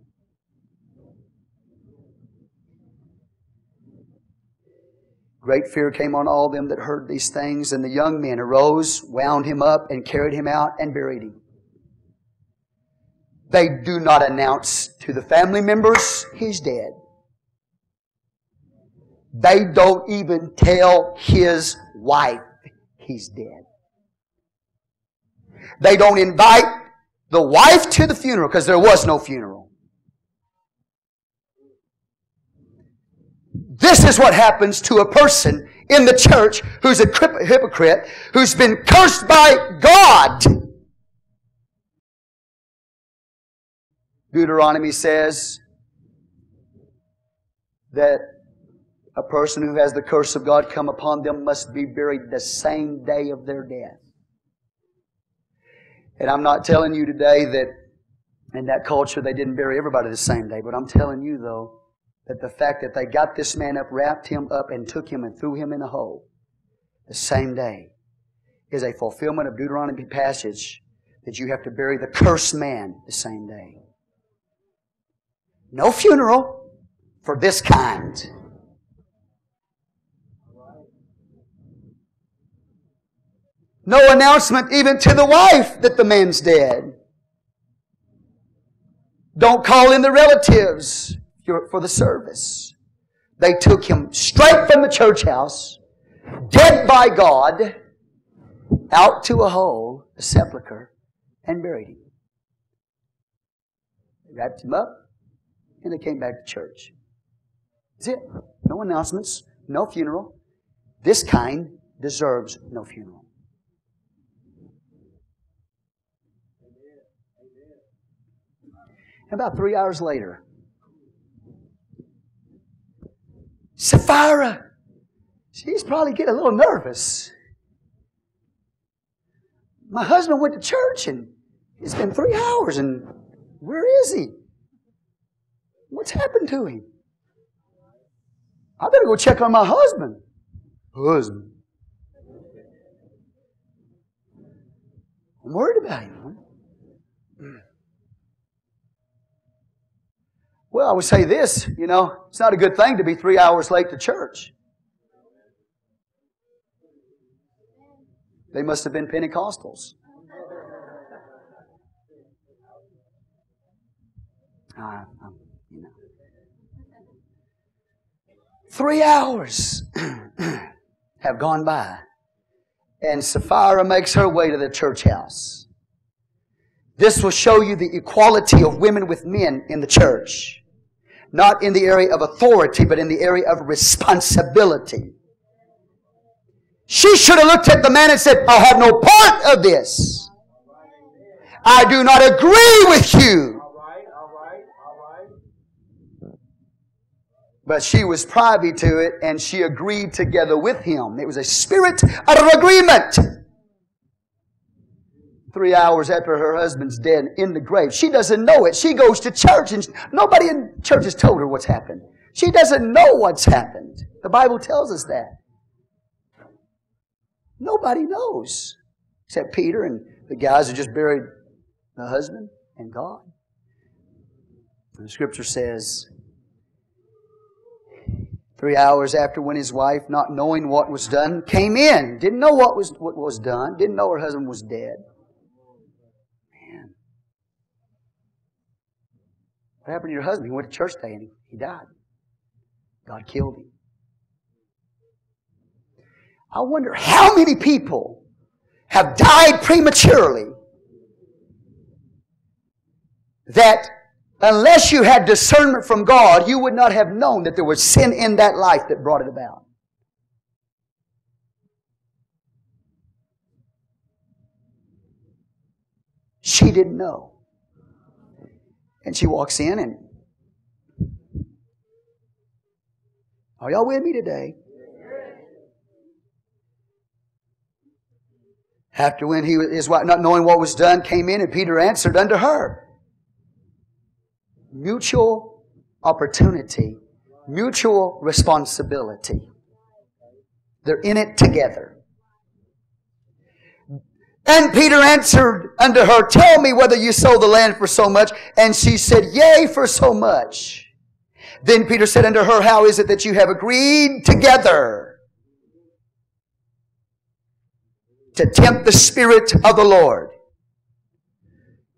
Great 5.41 5.69
fear 5.69 5.91
came 5.91 6.15
on 6.15 6.27
all 6.27 6.49
them 6.49 6.69
that 6.69 6.81
heard 6.81 7.07
these 7.07 7.29
things, 7.29 7.73
and 7.73 7.85
the 7.85 7.89
young 7.89 8.21
men 8.21 8.41
arose, 8.41 9.05
wound 9.05 9.45
him 9.45 9.63
up, 9.63 9.91
and 9.91 10.05
carried 10.05 10.33
him 10.33 10.49
out 10.49 10.73
and 10.81 10.95
buried 10.95 11.23
him. 11.23 11.43
They 13.55 13.69
do 13.69 14.01
not 14.01 14.29
announce 14.29 14.89
to 15.03 15.13
the 15.13 15.23
family 15.23 15.61
members, 15.61 16.27
he's 16.35 16.59
dead. 16.59 16.91
They 19.33 19.67
don't 19.67 20.11
even 20.11 20.57
tell 20.57 21.15
his 21.17 21.77
wife 21.95 22.41
he's 22.97 23.29
dead. 23.29 23.65
They 25.81 25.97
don't 25.97 26.19
invite 26.19 26.65
the 27.31 27.43
wife 27.43 27.89
to 27.91 28.09
the 28.09 28.15
funeral 28.17 28.49
because 28.49 28.67
there 28.67 28.77
was 28.77 29.07
no 29.07 29.21
funeral. 29.21 29.71
This 33.55 34.03
is 34.03 34.19
what 34.19 34.35
happens 34.35 34.81
to 34.81 34.97
a 34.97 35.09
person 35.09 35.71
in 35.91 36.07
the 36.07 36.15
church 36.19 36.61
who's 36.83 36.99
a 36.99 37.07
hypocrite, 37.45 38.09
who's 38.33 38.53
been 38.53 38.79
cursed 38.79 39.29
by 39.29 39.79
God. 39.79 40.64
Deuteronomy 44.35 44.91
says 44.91 45.61
that 47.93 48.19
a 49.17 49.23
person 49.23 49.63
who 49.63 49.77
has 49.77 49.93
the 49.93 50.03
curse 50.03 50.35
of 50.35 50.45
God 50.45 50.69
come 50.69 50.89
upon 50.89 51.23
them 51.23 51.45
must 51.45 51.73
be 51.73 51.85
buried 51.85 52.23
the 52.33 52.41
same 52.41 53.05
day 53.05 53.31
of 53.31 53.47
their 53.47 53.63
death. 53.63 54.01
And 56.19 56.29
I'm 56.29 56.43
not 56.43 56.65
telling 56.65 56.95
you 56.95 57.07
today 57.07 57.45
that 57.45 57.69
in 58.55 58.67
that 58.67 58.85
culture 58.85 59.23
they 59.23 59.33
didn't 59.33 59.55
bury 59.55 59.79
everybody 59.79 60.11
the 60.11 60.17
same 60.17 60.49
day, 60.49 60.61
but 60.61 60.75
I'm 60.75 60.89
telling 60.89 61.23
you 61.23 61.39
though 61.39 61.81
that 62.27 62.41
the 62.41 62.49
fact 62.49 62.83
that 62.83 62.93
they 62.93 63.05
got 63.05 63.37
this 63.37 63.57
man 63.57 63.77
up, 63.77 63.87
wrapped 63.93 64.27
him 64.27 64.51
up, 64.51 64.71
and 64.71 64.89
took 64.89 65.09
him 65.09 65.23
and 65.23 65.39
threw 65.39 65.55
him 65.55 65.73
in 65.73 65.81
a 65.81 65.87
hole 65.87 66.27
the 67.07 67.15
same 67.15 67.55
day 67.55 67.91
is 68.73 68.83
a 68.83 68.93
fulfillment 68.95 69.47
of 69.47 69.57
Deuteronomy 69.57 70.07
passage 70.07 70.83
that 71.25 71.39
you 71.39 71.49
have 71.49 71.63
to 71.63 71.71
bury 71.71 71.99
the 71.99 72.09
cursed 72.09 72.55
man 72.55 72.97
the 73.07 73.13
same 73.13 73.47
day. 73.47 73.85
No 75.75 75.91
funeral 75.91 76.71
for 77.25 77.37
this 77.37 77.61
kind. 77.61 78.31
No 83.85 84.13
announcement 84.13 84.73
even 84.73 85.01
to 85.01 85.13
the 85.15 85.27
wife 85.27 85.81
that 85.81 85.97
the 85.97 86.05
man's 86.05 86.41
dead. 86.41 86.95
Don't 89.37 89.65
call 89.65 89.91
in 89.91 90.01
the 90.01 90.13
relatives 90.13 91.19
for 91.45 91.81
the 91.81 91.89
service. 91.89 92.77
They 93.41 93.55
took 93.55 93.85
him 93.85 94.13
straight 94.13 94.71
from 94.71 94.81
the 94.81 94.89
church 94.89 95.23
house, 95.23 95.81
dead 96.51 96.87
by 96.87 97.09
God, 97.09 97.75
out 98.93 99.25
to 99.25 99.43
a 99.43 99.49
hole, 99.49 100.05
a 100.17 100.23
sepulchre, 100.23 100.93
and 101.43 101.65
buried 101.65 101.89
him. 101.89 101.99
They 104.29 104.37
wrapped 104.37 104.63
him 104.63 104.73
up, 104.73 105.04
and 105.85 105.93
they 105.93 105.99
came 105.99 106.19
back 106.19 106.45
to 106.45 106.53
church. 106.53 106.93
That's 107.99 108.09
it. 108.09 108.19
No 108.69 108.83
announcements, 108.83 109.45
no 109.69 109.87
funeral. 109.87 110.37
This 111.03 111.23
kind 111.23 111.79
deserves 112.01 112.59
no 112.71 112.85
funeral. 112.85 113.25
About 119.31 119.57
three 119.57 119.75
hours 119.75 120.01
later, 120.01 120.45
Sapphira, 123.75 124.71
she's 125.51 125.83
probably 125.83 126.13
getting 126.13 126.35
a 126.35 126.37
little 126.37 126.53
nervous. 126.53 127.33
My 129.91 130.05
husband 130.05 130.41
went 130.41 130.55
to 130.55 130.61
church 130.61 131.09
and 131.09 131.29
it's 131.81 131.95
been 131.95 132.15
three 132.15 132.35
hours 132.35 132.79
and 132.79 133.07
where 133.59 133.85
is 134.03 134.15
he? 134.15 134.29
What's 135.95 136.11
happened 136.11 136.49
to 136.49 136.67
him? 136.67 136.85
I 138.81 138.89
better 138.91 139.05
go 139.05 139.15
check 139.15 139.41
on 139.41 139.53
my 139.53 139.65
husband. 139.65 140.21
Husband. 140.93 141.53
I'm 145.45 145.53
worried 145.53 145.85
about 145.85 146.03
him. 146.03 146.39
Well, 150.73 150.91
I 150.91 150.93
would 150.93 151.05
say 151.05 151.23
this, 151.23 151.71
you 151.79 151.87
know, 151.87 152.25
it's 152.29 152.41
not 152.41 152.53
a 152.53 152.57
good 152.57 152.77
thing 152.77 152.97
to 152.97 153.05
be 153.05 153.15
three 153.15 153.39
hours 153.39 153.71
late 153.71 153.89
to 153.91 153.97
church. 153.97 154.53
They 158.53 158.63
must 158.63 158.83
have 158.83 158.93
been 158.93 159.07
Pentecostals. 159.07 159.95
Uh, 164.77 165.05
Three 168.75 169.05
hours 169.05 169.85
have 171.21 171.39
gone 171.39 171.65
by, 171.65 171.97
and 173.01 173.25
Sapphira 173.25 173.85
makes 173.85 174.15
her 174.15 174.29
way 174.29 174.51
to 174.51 174.57
the 174.57 174.69
church 174.69 175.05
house. 175.05 175.69
This 176.97 177.23
will 177.23 177.31
show 177.31 177.61
you 177.61 177.77
the 177.77 177.95
equality 177.95 178.65
of 178.65 178.79
women 178.79 179.07
with 179.07 179.25
men 179.25 179.65
in 179.69 179.81
the 179.81 179.87
church. 179.87 180.65
Not 181.31 181.63
in 181.63 181.73
the 181.73 181.85
area 181.85 182.13
of 182.13 182.23
authority, 182.23 182.85
but 182.85 182.99
in 182.99 183.07
the 183.07 183.21
area 183.21 183.49
of 183.49 183.65
responsibility. 183.69 185.13
She 186.87 187.17
should 187.17 187.39
have 187.39 187.47
looked 187.47 187.69
at 187.69 187.85
the 187.85 187.91
man 187.91 188.11
and 188.11 188.19
said, 188.19 188.45
I 188.49 188.57
have 188.57 188.81
no 188.81 189.01
part 189.01 189.57
of 189.57 189.63
this. 189.63 190.29
I 191.65 191.85
do 191.85 192.03
not 192.03 192.27
agree 192.27 192.87
with 192.89 193.15
you. 193.23 193.54
But 197.67 197.83
she 197.83 198.05
was 198.05 198.27
privy 198.27 198.73
to 198.73 198.99
it 198.99 199.15
and 199.23 199.41
she 199.41 199.63
agreed 199.63 200.13
together 200.13 200.57
with 200.59 200.81
him. 200.81 201.19
It 201.19 201.27
was 201.27 201.39
a 201.39 201.45
spirit 201.45 202.03
of 202.03 202.39
agreement. 202.53 203.19
Three 205.53 205.75
hours 205.75 206.11
after 206.11 206.37
her 206.37 206.57
husband's 206.57 206.99
dead 206.99 207.27
in 207.39 207.55
the 207.55 207.61
grave. 207.61 207.95
She 207.95 208.11
doesn't 208.11 208.45
know 208.45 208.67
it. 208.67 208.75
She 208.75 208.93
goes 208.93 209.21
to 209.21 209.31
church 209.31 209.73
and 209.73 209.87
nobody 210.13 210.49
in 210.49 210.75
church 210.83 211.05
has 211.05 211.15
told 211.15 211.39
her 211.39 211.47
what's 211.47 211.65
happened. 211.65 212.03
She 212.35 212.51
doesn't 212.51 212.93
know 212.93 213.15
what's 213.15 213.45
happened. 213.45 214.05
The 214.23 214.29
Bible 214.29 214.59
tells 214.59 214.93
us 214.93 215.05
that. 215.05 215.39
Nobody 217.61 218.03
knows 218.03 218.77
except 219.27 219.55
Peter 219.55 219.85
and 219.85 220.05
the 220.29 220.37
guys 220.37 220.69
who 220.69 220.75
just 220.75 220.93
buried 220.93 221.23
the 221.97 222.07
husband 222.07 222.51
and 222.77 222.93
God. 222.93 223.21
And 224.99 225.07
the 225.07 225.11
scripture 225.11 225.45
says, 225.45 226.11
three 228.65 228.77
hours 228.79 229.15
after 229.15 229.43
when 229.43 229.57
his 229.57 229.75
wife, 229.75 230.09
not 230.09 230.33
knowing 230.33 230.71
what 230.71 230.91
was 230.91 231.07
done, 231.07 231.43
came 231.43 231.77
in. 231.77 232.19
Didn't 232.19 232.39
know 232.39 232.55
what 232.55 232.79
was, 232.79 232.95
what 232.99 233.15
was 233.15 233.39
done. 233.39 233.77
Didn't 233.77 233.95
know 233.95 234.11
her 234.11 234.19
husband 234.19 234.49
was 234.49 234.63
dead. 234.63 234.97
Man. 236.51 236.95
What 239.81 239.93
happened 239.93 240.09
to 240.09 240.15
your 240.15 240.23
husband? 240.23 240.47
He 240.47 240.51
went 240.51 240.71
to 240.71 240.75
church 240.75 240.95
today 240.95 241.13
and 241.13 241.21
he, 241.21 241.29
he 241.51 241.57
died. 241.59 241.85
God 243.07 243.27
killed 243.27 243.59
him. 243.59 243.67
I 246.51 246.61
wonder 246.61 246.95
how 246.95 247.37
many 247.37 247.57
people 247.57 248.25
have 248.87 249.15
died 249.15 249.61
prematurely 249.61 250.47
that 253.49 253.91
unless 254.45 254.93
you 254.93 255.03
had 255.03 255.25
discernment 255.25 255.85
from 255.85 256.05
God, 256.05 256.49
you 256.49 256.59
would 256.59 256.75
not 256.75 256.93
have 256.93 257.13
known 257.13 257.45
that 257.45 257.57
there 257.57 257.65
was 257.65 257.83
sin 257.83 258.13
in 258.13 258.37
that 258.37 258.57
life 258.57 258.83
that 258.89 259.03
brought 259.03 259.21
it 259.21 259.29
about. 259.29 259.65
She 266.41 266.71
didn't 266.71 266.97
know. 266.97 267.33
And 269.05 269.17
she 269.17 269.27
walks 269.27 269.61
in 269.61 269.79
and, 269.79 269.99
are 273.61 273.71
y'all 273.71 273.87
with 273.87 274.03
me 274.03 274.13
today? 274.13 274.57
After 278.97 279.27
when 279.27 279.45
he, 279.45 279.55
his 279.55 279.89
wife, 279.89 280.05
not 280.05 280.21
knowing 280.21 280.45
what 280.45 280.61
was 280.61 280.75
done, 280.75 281.03
came 281.03 281.29
in 281.29 281.41
and 281.41 281.53
Peter 281.53 281.81
answered 281.81 282.17
unto 282.17 282.37
her. 282.37 282.84
Mutual 284.75 285.65
opportunity, 286.03 286.97
mutual 287.49 288.19
responsibility. 288.21 289.49
They're 290.85 291.01
in 291.01 291.17
it 291.17 291.39
together. 291.39 291.97
And 294.47 294.75
Peter 294.75 294.97
answered 294.97 295.75
unto 295.79 296.01
her, 296.01 296.27
Tell 296.27 296.61
me 296.61 296.75
whether 296.75 296.97
you 296.97 297.13
sold 297.13 297.41
the 297.41 297.47
land 297.47 297.77
for 297.77 297.87
so 297.87 298.11
much. 298.11 298.31
And 298.59 298.77
she 298.77 298.99
said, 298.99 299.25
Yea, 299.33 299.67
for 299.73 299.87
so 299.87 300.13
much. 300.13 300.91
Then 301.63 301.87
Peter 301.87 302.05
said 302.05 302.27
unto 302.27 302.41
her, 302.41 302.61
How 302.61 302.85
is 302.85 302.99
it 302.99 303.09
that 303.09 303.25
you 303.25 303.33
have 303.33 303.49
agreed 303.49 304.27
together? 304.27 305.15
to 308.35 308.47
tempt 308.51 308.85
the 308.85 308.93
Spirit 308.93 309.55
of 309.65 309.77
the 309.77 309.85
Lord. 309.85 310.31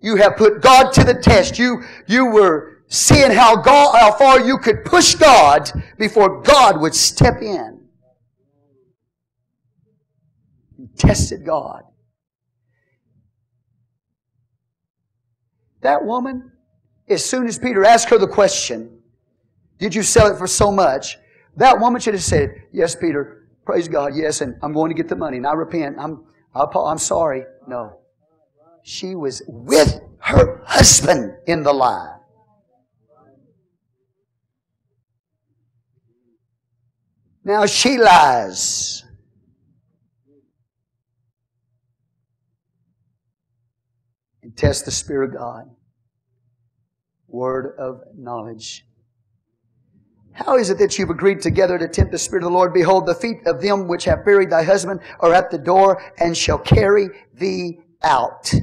You 0.01 0.17
have 0.17 0.37
put 0.37 0.61
God 0.61 0.93
to 0.93 1.05
the 1.05 1.15
test. 1.15 1.59
You, 1.59 1.83
you 2.07 2.27
were 2.27 2.85
seeing 2.89 3.31
how 3.31 3.57
God, 3.57 3.97
how 3.99 4.13
far 4.13 4.41
you 4.41 4.59
could 4.59 4.85
push 4.85 5.15
God 5.15 5.71
before 5.99 6.43
God 6.43 6.81
would 6.81 6.95
step 6.95 7.43
in. 7.43 7.81
You 10.79 10.89
tested 10.97 11.45
God. 11.45 11.83
That 15.81 16.05
woman, 16.05 16.53
as 17.09 17.25
soon 17.25 17.47
as 17.47 17.59
Peter 17.59 17.85
asked 17.85 18.11
her 18.11 18.19
the 18.19 18.27
question, 18.27 19.01
did 19.79 19.95
you 19.95 20.03
sell 20.03 20.33
it 20.33 20.39
for 20.39 20.47
so 20.47 20.71
much? 20.71 21.19
That 21.57 21.81
woman 21.81 22.01
should 22.01 22.15
have 22.15 22.23
said, 22.23 22.51
yes, 22.73 22.95
Peter, 22.95 23.47
Praise 23.67 23.89
God, 23.89 24.15
yes, 24.15 24.43
and 24.43 24.57
I'm 24.63 24.73
going 24.73 24.91
to 24.91 24.95
get 24.95 25.09
the 25.09 25.17
money, 25.17 25.39
and 25.39 25.47
I 25.47 25.53
repent. 25.53 25.97
I'm, 25.99 26.25
I'm 26.55 26.99
sorry. 26.99 27.43
No. 27.67 27.99
She 28.89 29.17
was 29.17 29.43
with 29.49 30.01
her 30.21 30.63
husband 30.65 31.35
in 31.49 31.65
the 31.65 31.73
lie. 31.73 32.19
Now 37.43 37.67
she 37.67 37.99
lies. 37.99 39.03
And 44.45 44.57
test 44.57 44.85
the 44.85 44.93
Spirit 44.93 45.31
of 45.31 45.37
God. 45.37 45.65
Word 47.27 47.75
of 47.81 48.03
knowledge. 48.17 48.87
How 50.31 50.59
is 50.59 50.71
it 50.71 50.79
that 50.79 50.97
you've 50.97 51.11
agreed 51.11 51.41
together 51.41 51.77
to 51.77 51.89
tempt 51.89 52.13
the 52.13 52.19
Spirit 52.19 52.45
of 52.45 52.53
the 52.53 52.57
Lord? 52.57 52.73
Behold, 52.73 53.07
the 53.07 53.17
feet 53.17 53.39
of 53.47 53.61
them 53.61 53.89
which 53.89 54.05
have 54.05 54.25
buried 54.25 54.51
thy 54.51 54.63
husband 54.63 55.01
are 55.19 55.35
at 55.35 55.51
the 55.51 55.59
door 55.59 56.01
and 56.19 56.37
shall 56.37 56.59
carry 56.59 57.09
thee 57.35 57.81
out. 58.05 58.55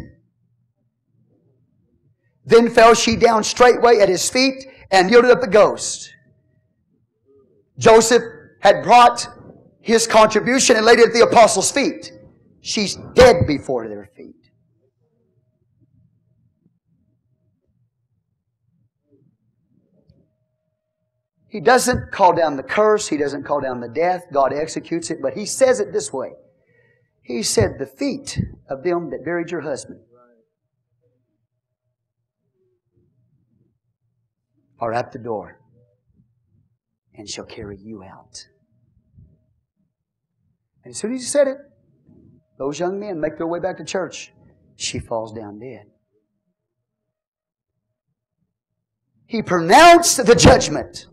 Then 2.45 2.70
fell 2.70 2.94
she 2.94 3.15
down 3.15 3.44
straightway 3.44 3.99
at 3.99 4.10
his 4.10 4.30
feet 4.30 4.65
and 4.91 5.10
yielded 5.10 5.32
up 5.32 5.41
the 5.41 5.48
ghost. 5.48 6.14
Joseph 7.78 8.24
had 8.60 8.84
brought 8.84 9.28
his 9.82 10.07
contribution 10.07 10.76
and 10.76 10.86
laid 10.86 10.99
it 10.99 11.07
at 11.07 11.14
the 11.14 11.24
apostles' 11.24 11.72
feet. 11.72 12.11
She's 12.61 12.95
dead 13.14 13.48
before 13.48 13.88
their 13.88 14.10
feet. 14.15 14.36
He 21.48 21.60
doesn't 21.60 22.11
call 22.11 22.34
down 22.34 22.57
the 22.57 22.64
curse. 22.64 23.07
He 23.07 23.18
doesn't 23.18 23.44
call 23.44 23.61
down 23.61 23.80
the 23.80 23.90
death. 23.90 24.26
God 24.32 24.53
executes 24.53 25.11
it, 25.11 25.22
but 25.22 25.34
He 25.34 25.45
says 25.45 25.80
it 25.80 25.94
this 25.94 26.11
way. 26.11 26.32
He 27.22 27.44
said, 27.44 27.78
The 27.78 27.86
feet 27.86 28.40
of 28.70 28.84
them 28.84 29.11
that 29.11 29.24
buried 29.24 29.52
your 29.52 29.61
husband 29.61 29.99
are 34.84 34.94
at 34.94 35.12
the 35.12 35.20
door 35.20 35.60
and 37.16 37.30
shall 37.30 37.46
carry 37.46 37.78
you 37.78 38.04
out. 38.04 38.48
And 40.84 40.92
as 40.94 40.98
soon 41.00 41.14
as 41.14 41.22
he 41.22 41.28
said 41.28 41.48
it, 41.48 41.58
those 42.58 42.80
young 42.80 43.00
men 43.00 43.20
make 43.20 43.38
their 43.38 43.48
way 43.48 43.60
back 43.60 43.78
to 43.78 43.86
church. 43.86 44.34
She 44.76 45.00
falls 45.00 45.34
down 45.34 45.60
dead. 45.60 45.86
He 49.26 49.42
pronounced 49.42 50.26
the 50.26 50.36
judgment 50.36 51.08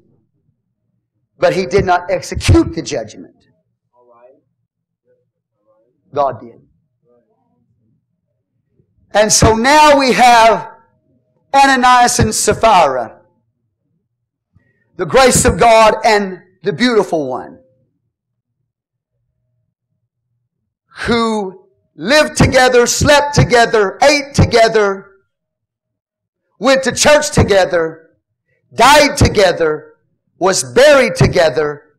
but 1.41 1.55
he 1.55 1.67
did 1.67 1.87
not 1.87 2.11
execute 2.11 2.75
the 2.75 2.83
judgment. 2.83 3.35
God 6.13 6.41
did. 6.41 6.61
And 9.13 9.33
so 9.33 9.55
now 9.55 9.99
we 9.99 10.13
have 10.13 10.71
Ananias 11.55 12.19
and 12.19 12.35
Sapphira, 12.35 13.20
the 15.01 15.07
grace 15.07 15.47
of 15.47 15.59
God 15.59 15.95
and 16.05 16.43
the 16.63 16.75
beautiful 16.75 17.27
one, 17.27 17.59
who 21.07 21.65
lived 21.95 22.37
together, 22.37 22.87
slept 22.87 23.35
together, 23.35 23.99
ate 24.03 24.35
together, 24.35 25.13
went 26.59 26.83
to 26.83 26.93
church 26.93 27.31
together, 27.31 28.11
died 28.75 29.17
together, 29.17 29.95
was 30.39 30.65
buried 30.75 31.15
together, 31.15 31.97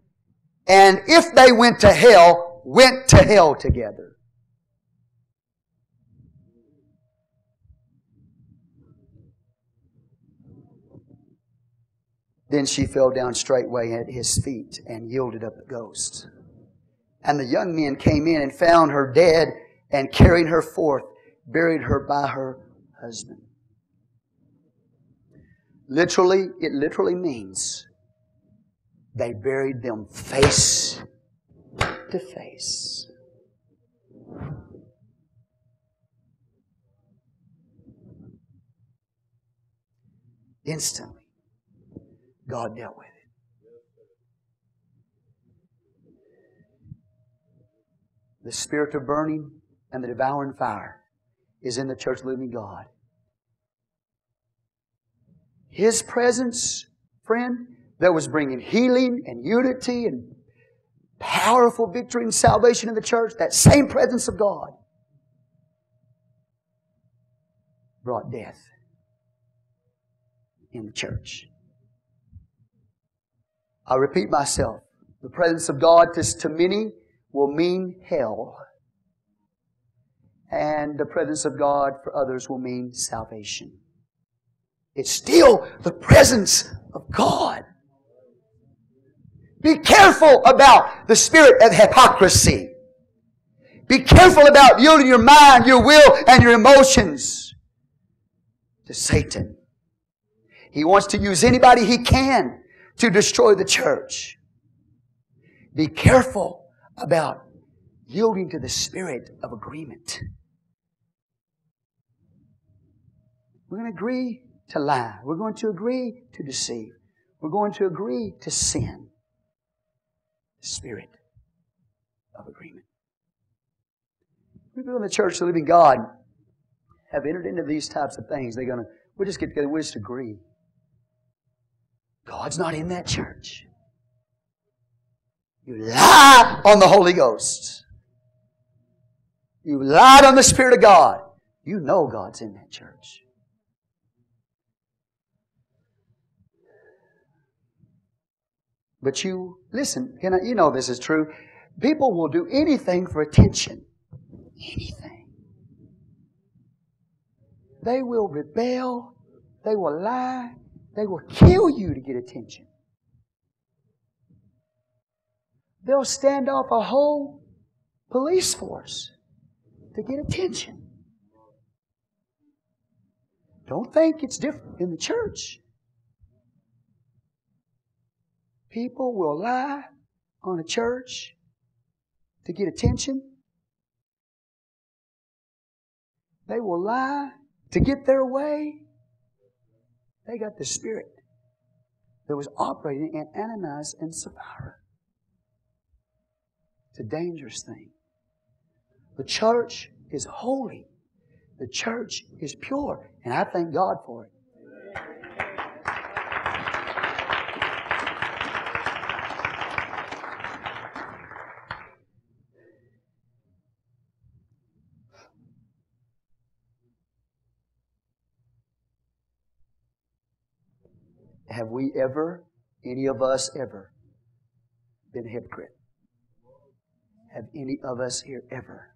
and 0.68 1.02
if 1.08 1.34
they 1.34 1.52
went 1.52 1.80
to 1.80 1.92
hell, 1.92 2.62
went 2.64 3.08
to 3.08 3.18
hell 3.18 3.56
together. 3.56 4.16
Then 12.52 12.66
she 12.66 12.86
fell 12.86 13.12
down 13.12 13.34
straightway 13.34 13.94
at 13.94 14.10
his 14.10 14.38
feet 14.44 14.82
and 14.86 15.10
yielded 15.10 15.42
up 15.42 15.56
the 15.56 15.64
ghost. 15.64 16.28
And 17.24 17.40
the 17.40 17.46
young 17.46 17.74
men 17.74 17.96
came 17.96 18.28
in 18.28 18.42
and 18.42 18.54
found 18.54 18.92
her 18.92 19.12
dead 19.14 19.48
and 19.90 20.12
carrying 20.12 20.48
her 20.48 20.62
forth, 20.62 21.04
buried 21.48 21.82
her 21.84 22.02
by 22.02 22.28
her 22.28 22.60
husband. 23.00 23.42
Literally, 25.88 26.50
it 26.60 26.74
literally 26.74 27.16
means 27.16 27.88
they 29.16 29.32
buried 29.32 29.82
them 29.82 30.06
face 30.08 31.02
to 31.78 32.20
face. 32.20 33.10
Instantly, 40.66 41.21
God 42.52 42.76
dealt 42.76 42.98
with 42.98 43.08
it. 43.08 43.12
The 48.44 48.52
spirit 48.52 48.94
of 48.94 49.06
burning 49.06 49.50
and 49.92 50.04
the 50.04 50.10
devouring 50.10 50.54
fire 50.54 51.02
is 51.62 51.78
in 51.78 51.88
the 51.88 51.96
church 51.96 52.20
of 52.20 52.26
the 52.26 52.32
living 52.32 52.52
God. 52.52 52.86
His 55.70 56.02
presence, 56.02 56.86
friend, 57.24 57.68
that 58.00 58.14
was 58.14 58.28
bringing 58.28 58.60
healing 58.60 59.24
and 59.26 59.46
unity 59.46 60.06
and 60.06 60.36
powerful 61.20 61.88
victory 61.88 62.24
and 62.24 62.34
salvation 62.34 62.90
in 62.90 62.96
the 62.96 63.02
church, 63.02 63.34
that 63.40 63.54
same 63.54 63.88
presence 63.88 64.28
of 64.28 64.38
God 64.38 64.72
brought 68.04 68.32
death 68.32 68.60
in 70.72 70.88
the 70.88 70.92
church. 70.92 71.51
I 73.92 73.96
repeat 73.96 74.30
myself. 74.30 74.80
The 75.22 75.30
presence 75.30 75.68
of 75.68 75.78
God 75.78 76.14
to, 76.14 76.48
many 76.48 76.94
will 77.34 77.52
mean 77.52 78.02
hell. 78.08 78.58
And 80.50 80.98
the 80.98 81.06
presence 81.06 81.44
of 81.44 81.60
God 81.60 81.96
for 82.02 82.16
others 82.16 82.48
will 82.48 82.58
mean 82.58 82.94
salvation. 82.94 83.74
It's 84.96 85.12
still 85.12 85.68
the 85.82 85.92
presence 85.92 86.74
of 86.94 87.12
God. 87.12 87.66
Be 89.60 89.78
careful 89.78 90.42
about 90.46 91.10
the 91.10 91.16
spirit 91.18 91.62
of 91.62 91.74
hypocrisy. 91.74 92.70
Be 93.90 94.00
careful 94.00 94.48
about 94.48 94.80
yielding 94.80 95.08
your 95.08 95.22
mind, 95.22 95.66
your 95.66 95.86
will, 95.86 96.16
and 96.28 96.42
your 96.42 96.54
emotions 96.54 97.54
to 98.86 98.94
Satan. 98.94 99.58
He 100.72 100.86
wants 100.86 101.08
to 101.08 101.18
use 101.18 101.44
anybody 101.44 101.86
he 101.86 101.98
can 101.98 102.61
to 103.02 103.10
destroy 103.10 103.56
the 103.56 103.66
church. 103.66 104.38
Be 105.74 105.88
careful 105.88 106.68
about 106.98 107.44
yielding 108.06 108.50
to 108.52 108.60
the 108.60 108.70
spirit 108.70 109.32
of 109.42 109.54
agreement. 109.54 110.20
We're 113.70 113.80
going 113.80 113.92
to 113.92 113.98
agree 113.98 114.44
to 114.70 114.80
lie. 114.80 115.16
We're 115.24 115.38
going 115.38 115.56
to 115.56 115.70
agree 115.70 116.22
to 116.34 116.44
deceive. 116.44 116.94
We're 117.40 117.50
going 117.50 117.74
to 117.74 117.88
agree 117.88 118.36
to 118.42 118.52
sin. 118.52 119.08
The 120.62 120.68
spirit 120.68 121.10
of 122.36 122.48
agreement. 122.48 122.86
People 124.76 124.96
in 124.96 125.02
the 125.02 125.10
church 125.10 125.40
the 125.40 125.46
living 125.46 125.66
God 125.66 125.98
have 127.12 127.26
entered 127.26 127.48
into 127.48 127.64
these 127.64 127.90
types 127.90 128.18
of 128.20 128.28
things. 128.28 128.56
They're 128.56 128.66
going 128.66 128.80
to, 128.80 128.86
we'll 129.18 129.26
just 129.26 129.40
get 129.40 129.48
together, 129.48 129.68
we'll 129.68 129.82
just 129.82 129.96
agree. 129.96 130.38
God's 132.26 132.58
not 132.58 132.74
in 132.74 132.90
that 132.90 133.08
church. 133.08 133.66
You 135.66 135.78
lie 135.78 136.62
on 136.66 136.80
the 136.80 136.88
Holy 136.88 137.14
Ghost. 137.14 137.86
You 139.64 139.84
lied 139.84 140.26
on 140.26 140.36
the 140.36 140.44
Spirit 140.44 140.74
of 140.74 140.82
God. 140.82 141.22
You 141.64 141.80
know 141.80 142.08
God's 142.08 142.42
in 142.42 142.54
that 142.56 142.72
church. 142.72 143.24
But 149.04 149.24
you, 149.24 149.58
listen, 149.72 150.18
you 150.22 150.56
know 150.56 150.72
this 150.72 150.90
is 150.90 151.00
true. 151.00 151.32
People 151.80 152.14
will 152.14 152.28
do 152.28 152.48
anything 152.52 153.08
for 153.08 153.22
attention. 153.22 153.84
Anything. 154.56 155.28
They 157.84 158.04
will 158.04 158.28
rebel. 158.28 159.16
They 159.64 159.76
will 159.76 160.00
lie. 160.02 160.54
They 160.96 161.08
will 161.08 161.22
kill 161.30 161.70
you 161.70 161.94
to 161.94 162.00
get 162.00 162.16
attention. 162.16 162.68
They'll 165.84 166.06
stand 166.06 166.50
off 166.50 166.68
a 166.72 166.82
whole 166.82 167.44
police 168.12 168.54
force 168.54 169.12
to 169.96 170.04
get 170.04 170.20
attention. 170.20 170.88
Don't 173.68 173.94
think 173.94 174.22
it's 174.22 174.38
different 174.38 174.82
in 174.82 174.92
the 174.92 174.98
church. 174.98 175.60
People 178.70 179.16
will 179.16 179.40
lie 179.40 179.84
on 180.44 180.60
a 180.60 180.64
church 180.64 181.36
to 182.46 182.54
get 182.54 182.68
attention. 182.68 183.22
They 186.48 186.60
will 186.60 186.82
lie 186.82 187.32
to 187.72 187.80
get 187.80 188.06
their 188.06 188.26
way. 188.26 188.81
They 190.28 190.38
got 190.38 190.58
the 190.58 190.66
spirit 190.66 191.16
that 192.28 192.36
was 192.36 192.48
operating 192.58 193.14
in 193.14 193.28
Ananias 193.40 193.96
and 194.00 194.14
Sapphira. 194.14 194.76
It's 196.92 197.00
a 197.00 197.04
dangerous 197.04 197.64
thing. 197.64 197.90
The 199.18 199.24
church 199.24 199.90
is 200.12 200.26
holy. 200.26 200.88
The 201.60 201.68
church 201.68 202.26
is 202.40 202.56
pure. 202.56 203.10
And 203.24 203.34
I 203.34 203.44
thank 203.44 203.74
God 203.74 203.98
for 204.06 204.26
it. 204.26 204.32
Have 221.62 221.70
we 221.70 221.92
ever, 221.96 222.44
any 222.84 223.06
of 223.06 223.22
us 223.22 223.56
ever, 223.56 223.92
been 225.14 225.28
a 225.28 225.30
hypocrite? 225.30 225.76
Have 227.36 227.44
any 227.56 227.78
of 227.84 228.00
us 228.00 228.20
here 228.20 228.42
ever 228.50 228.96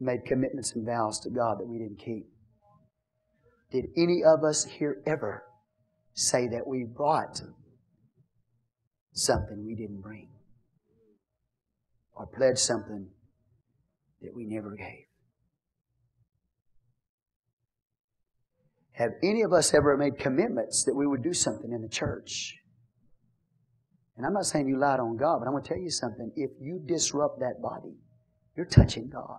made 0.00 0.24
commitments 0.26 0.74
and 0.74 0.84
vows 0.84 1.20
to 1.20 1.30
God 1.30 1.60
that 1.60 1.68
we 1.68 1.78
didn't 1.78 2.00
keep? 2.00 2.26
Did 3.70 3.90
any 3.96 4.24
of 4.24 4.42
us 4.42 4.64
here 4.64 4.96
ever 5.06 5.44
say 6.14 6.48
that 6.48 6.66
we 6.66 6.82
brought 6.82 7.42
something 9.12 9.64
we 9.64 9.76
didn't 9.76 10.00
bring? 10.00 10.30
Or 12.16 12.26
pledged 12.26 12.58
something 12.58 13.06
that 14.20 14.34
we 14.34 14.46
never 14.46 14.74
gave? 14.74 15.07
Have 18.98 19.12
any 19.22 19.42
of 19.42 19.52
us 19.52 19.74
ever 19.74 19.96
made 19.96 20.18
commitments 20.18 20.82
that 20.82 20.94
we 20.94 21.06
would 21.06 21.22
do 21.22 21.32
something 21.32 21.70
in 21.70 21.82
the 21.82 21.88
church? 21.88 22.56
And 24.16 24.26
I'm 24.26 24.32
not 24.32 24.44
saying 24.44 24.66
you 24.66 24.76
lied 24.76 24.98
on 24.98 25.16
God, 25.16 25.38
but 25.38 25.46
I'm 25.46 25.52
going 25.52 25.62
to 25.62 25.68
tell 25.68 25.78
you 25.78 25.88
something. 25.88 26.32
If 26.34 26.50
you 26.60 26.82
disrupt 26.84 27.38
that 27.38 27.62
body, 27.62 27.94
you're 28.56 28.66
touching 28.66 29.08
God. 29.08 29.38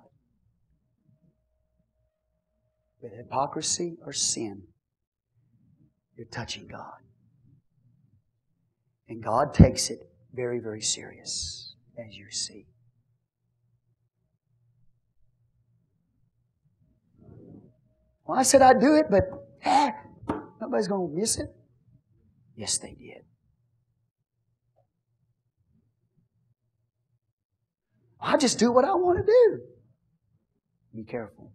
With 3.02 3.12
hypocrisy 3.18 3.98
or 4.06 4.14
sin, 4.14 4.64
you're 6.16 6.28
touching 6.28 6.66
God. 6.66 7.02
And 9.10 9.22
God 9.22 9.54
takes 9.54 9.90
it 9.90 10.00
very, 10.34 10.60
very 10.60 10.82
serious, 10.82 11.76
as 11.98 12.16
you 12.16 12.32
see. 12.32 12.66
Well, 18.26 18.40
I 18.40 18.44
said 18.44 18.62
I'd 18.62 18.80
do 18.80 18.96
it, 18.96 19.08
but 19.10 19.49
nobody's 20.62 20.88
going 20.88 21.12
to 21.12 21.20
miss 21.20 21.38
it. 21.38 21.56
Yes, 22.56 22.78
they 22.78 22.94
did. 22.94 23.24
I 28.22 28.38
just 28.38 28.60
do 28.60 28.72
what 28.72 28.86
I 28.86 28.94
want 28.94 29.18
to 29.18 29.26
do. 29.26 29.62
Be 30.94 31.04
careful. 31.04 31.52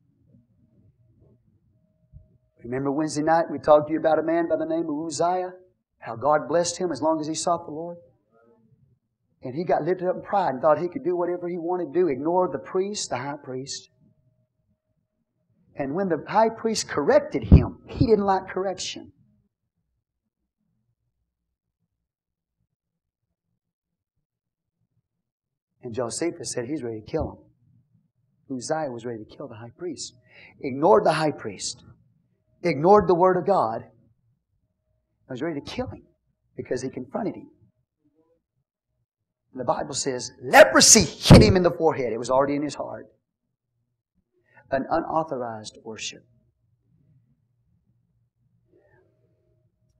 Remember 2.62 2.90
Wednesday 2.90 3.22
night 3.22 3.50
we 3.50 3.58
talked 3.58 3.88
to 3.88 3.92
you 3.92 3.98
about 3.98 4.18
a 4.18 4.22
man 4.22 4.48
by 4.48 4.56
the 4.56 4.64
name 4.64 4.88
of 4.88 5.06
Uzziah? 5.06 5.52
How 5.98 6.16
God 6.16 6.48
blessed 6.48 6.78
him 6.78 6.90
as 6.90 7.02
long 7.02 7.20
as 7.20 7.26
he 7.26 7.34
sought 7.34 7.66
the 7.66 7.72
Lord? 7.72 7.98
And 9.42 9.54
he 9.54 9.64
got 9.64 9.84
lifted 9.84 10.08
up 10.08 10.16
in 10.16 10.22
pride 10.22 10.54
and 10.54 10.62
thought 10.62 10.78
he 10.78 10.88
could 10.88 11.04
do 11.04 11.14
whatever 11.14 11.48
he 11.48 11.58
wanted 11.58 11.92
to 11.92 12.00
do, 12.00 12.08
ignored 12.08 12.52
the 12.52 12.58
priest, 12.58 13.10
the 13.10 13.18
high 13.18 13.36
priest. 13.36 13.90
And 15.76 15.94
when 15.94 16.08
the 16.08 16.24
high 16.28 16.50
priest 16.50 16.88
corrected 16.88 17.44
him, 17.44 17.78
he 17.88 18.06
didn't 18.06 18.24
like 18.24 18.48
correction. 18.48 19.12
And 25.82 25.94
Josephus 25.94 26.52
said 26.52 26.66
he's 26.66 26.82
ready 26.82 27.00
to 27.00 27.06
kill 27.06 27.44
him. 28.48 28.56
Uzziah 28.56 28.90
was 28.90 29.04
ready 29.04 29.24
to 29.24 29.36
kill 29.36 29.48
the 29.48 29.56
high 29.56 29.72
priest. 29.76 30.14
Ignored 30.60 31.04
the 31.04 31.12
high 31.12 31.30
priest. 31.30 31.82
Ignored 32.62 33.08
the 33.08 33.14
word 33.14 33.36
of 33.36 33.46
God. 33.46 33.82
I 35.28 35.32
was 35.32 35.42
ready 35.42 35.60
to 35.60 35.66
kill 35.66 35.88
him 35.88 36.02
because 36.56 36.82
he 36.82 36.88
confronted 36.88 37.34
him. 37.34 37.50
And 39.52 39.60
the 39.60 39.64
Bible 39.64 39.94
says 39.94 40.32
leprosy 40.42 41.02
hit 41.02 41.42
him 41.42 41.56
in 41.56 41.62
the 41.62 41.70
forehead. 41.70 42.12
It 42.12 42.18
was 42.18 42.30
already 42.30 42.56
in 42.56 42.62
his 42.62 42.74
heart. 42.74 43.06
An 44.70 44.86
unauthorized 44.90 45.78
worship. 45.84 46.24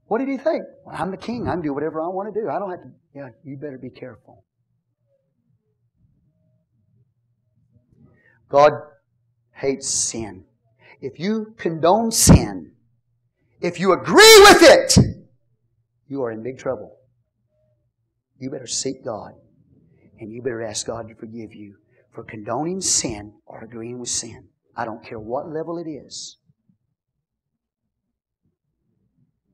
What 0.07 0.19
did 0.19 0.27
he 0.27 0.37
think? 0.37 0.63
Well, 0.85 0.95
I'm 0.97 1.11
the 1.11 1.17
king. 1.17 1.47
I 1.47 1.51
can 1.53 1.61
do 1.61 1.73
whatever 1.73 2.01
I 2.01 2.07
want 2.07 2.33
to 2.33 2.39
do. 2.39 2.49
I 2.49 2.59
don't 2.59 2.69
have 2.69 2.81
to. 2.81 2.91
Yeah, 3.13 3.29
you 3.43 3.57
better 3.57 3.77
be 3.77 3.89
careful. 3.89 4.43
God 8.49 8.73
hates 9.53 9.89
sin. 9.89 10.45
If 11.01 11.19
you 11.19 11.55
condone 11.57 12.11
sin, 12.11 12.71
if 13.61 13.79
you 13.79 13.93
agree 13.93 14.41
with 14.41 14.61
it, 14.61 14.97
you 16.07 16.23
are 16.23 16.31
in 16.31 16.43
big 16.43 16.59
trouble. 16.59 16.97
You 18.39 18.49
better 18.49 18.67
seek 18.67 19.03
God. 19.03 19.33
And 20.19 20.31
you 20.31 20.41
better 20.41 20.63
ask 20.63 20.87
God 20.87 21.09
to 21.09 21.15
forgive 21.15 21.53
you 21.53 21.75
for 22.13 22.23
condoning 22.23 22.79
sin 22.79 23.33
or 23.45 23.63
agreeing 23.63 23.99
with 23.99 24.09
sin. 24.09 24.47
I 24.75 24.85
don't 24.85 25.03
care 25.03 25.19
what 25.19 25.51
level 25.51 25.77
it 25.77 25.89
is. 25.89 26.37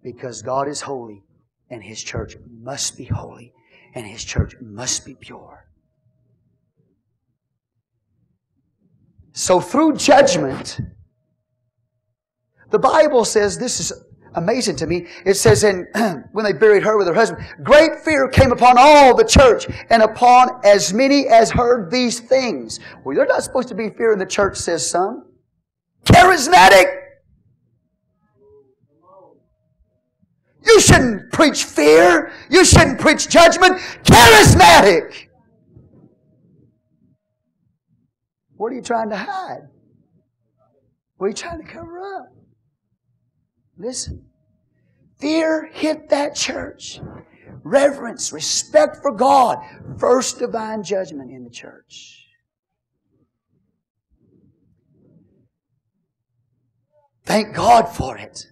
Because 0.03 0.41
God 0.41 0.67
is 0.67 0.81
holy 0.81 1.23
and 1.69 1.83
His 1.83 2.01
church 2.01 2.35
must 2.49 2.97
be 2.97 3.05
holy 3.05 3.53
and 3.93 4.05
His 4.05 4.23
church 4.23 4.55
must 4.59 5.05
be 5.05 5.15
pure. 5.15 5.67
So 9.33 9.61
through 9.61 9.95
judgment, 9.95 10.79
the 12.69 12.79
Bible 12.79 13.25
says 13.25 13.57
this 13.57 13.79
is 13.79 13.93
amazing 14.35 14.75
to 14.77 14.87
me. 14.87 15.07
It 15.25 15.35
says 15.35 15.63
in, 15.63 15.87
when 16.31 16.45
they 16.45 16.53
buried 16.53 16.83
her 16.83 16.97
with 16.97 17.07
her 17.07 17.13
husband, 17.13 17.45
great 17.63 17.99
fear 18.03 18.27
came 18.27 18.51
upon 18.51 18.75
all 18.77 19.15
the 19.15 19.23
church 19.23 19.67
and 19.89 20.01
upon 20.01 20.61
as 20.63 20.93
many 20.93 21.27
as 21.27 21.51
heard 21.51 21.91
these 21.91 22.19
things. 22.19 22.79
Well, 23.03 23.15
there's 23.15 23.29
not 23.29 23.43
supposed 23.43 23.67
to 23.69 23.75
be 23.75 23.89
fear 23.89 24.13
in 24.13 24.19
the 24.19 24.25
church, 24.25 24.57
says 24.57 24.89
some. 24.89 25.25
Charismatic. 26.05 26.97
You 30.63 30.79
shouldn't 30.79 31.31
preach 31.31 31.63
fear. 31.63 32.31
You 32.49 32.63
shouldn't 32.63 32.99
preach 32.99 33.27
judgment. 33.29 33.77
Charismatic. 34.03 35.27
What 38.55 38.71
are 38.71 38.75
you 38.75 38.81
trying 38.81 39.09
to 39.09 39.17
hide? 39.17 39.67
What 41.17 41.25
are 41.25 41.29
you 41.29 41.35
trying 41.35 41.61
to 41.61 41.67
cover 41.67 41.99
up? 41.99 42.40
Listen. 43.81 44.23
Fear 45.19 45.71
hit 45.73 46.09
that 46.09 46.35
church. 46.35 46.99
Reverence, 47.63 48.31
respect 48.31 48.97
for 49.01 49.11
God. 49.11 49.57
First 49.97 50.39
divine 50.39 50.83
judgment 50.83 51.31
in 51.31 51.43
the 51.43 51.49
church. 51.49 52.27
Thank 57.25 57.55
God 57.55 57.85
for 57.85 58.17
it. 58.17 58.45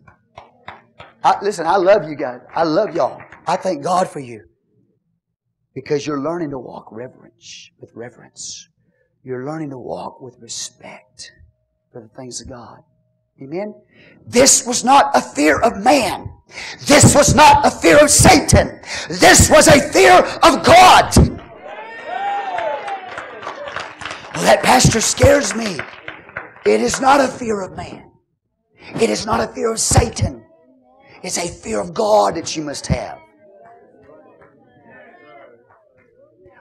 I, 1.24 1.38
listen, 1.44 1.68
I 1.68 1.76
love 1.76 2.08
you 2.10 2.16
guys. 2.16 2.42
I 2.54 2.64
love 2.64 2.96
y'all. 2.96 3.22
I 3.46 3.56
thank 3.56 3.84
God 3.84 4.10
for 4.10 4.20
you. 4.20 4.46
Because 5.76 6.08
you're 6.08 6.22
learning 6.22 6.52
to 6.52 6.60
walk 6.60 6.88
reverence, 6.92 7.70
with 7.80 7.92
reverence. 7.94 8.68
You're 9.24 9.46
learning 9.46 9.70
to 9.72 9.78
walk 9.78 10.22
with 10.22 10.38
respect 10.40 11.32
for 11.92 12.02
the 12.02 12.08
things 12.10 12.42
of 12.42 12.50
God. 12.50 12.84
Amen? 13.42 13.74
This 14.28 14.66
was 14.66 14.84
not 14.84 15.16
a 15.16 15.22
fear 15.22 15.60
of 15.62 15.78
man. 15.78 16.32
This 16.88 17.16
was 17.16 17.36
not 17.36 17.66
a 17.66 17.72
fear 17.72 17.98
of 18.04 18.10
Satan. 18.10 18.82
This 19.08 19.50
was 19.50 19.68
a 19.68 19.80
fear 19.92 20.14
of 20.14 20.64
God. 20.64 21.16
Well, 24.36 24.44
that 24.44 24.62
pastor 24.64 25.00
scares 25.00 25.56
me. 25.56 25.80
It 26.66 26.82
is 26.82 27.00
not 27.00 27.22
a 27.22 27.28
fear 27.28 27.62
of 27.62 27.78
man. 27.78 28.12
It 28.96 29.10
is 29.10 29.26
not 29.26 29.40
a 29.42 29.48
fear 29.54 29.72
of 29.72 29.80
Satan. 29.80 30.44
It's 31.24 31.38
a 31.38 31.48
fear 31.48 31.80
of 31.80 31.94
God 31.94 32.36
that 32.36 32.56
you 32.56 32.64
must 32.64 32.88
have. 32.88 33.20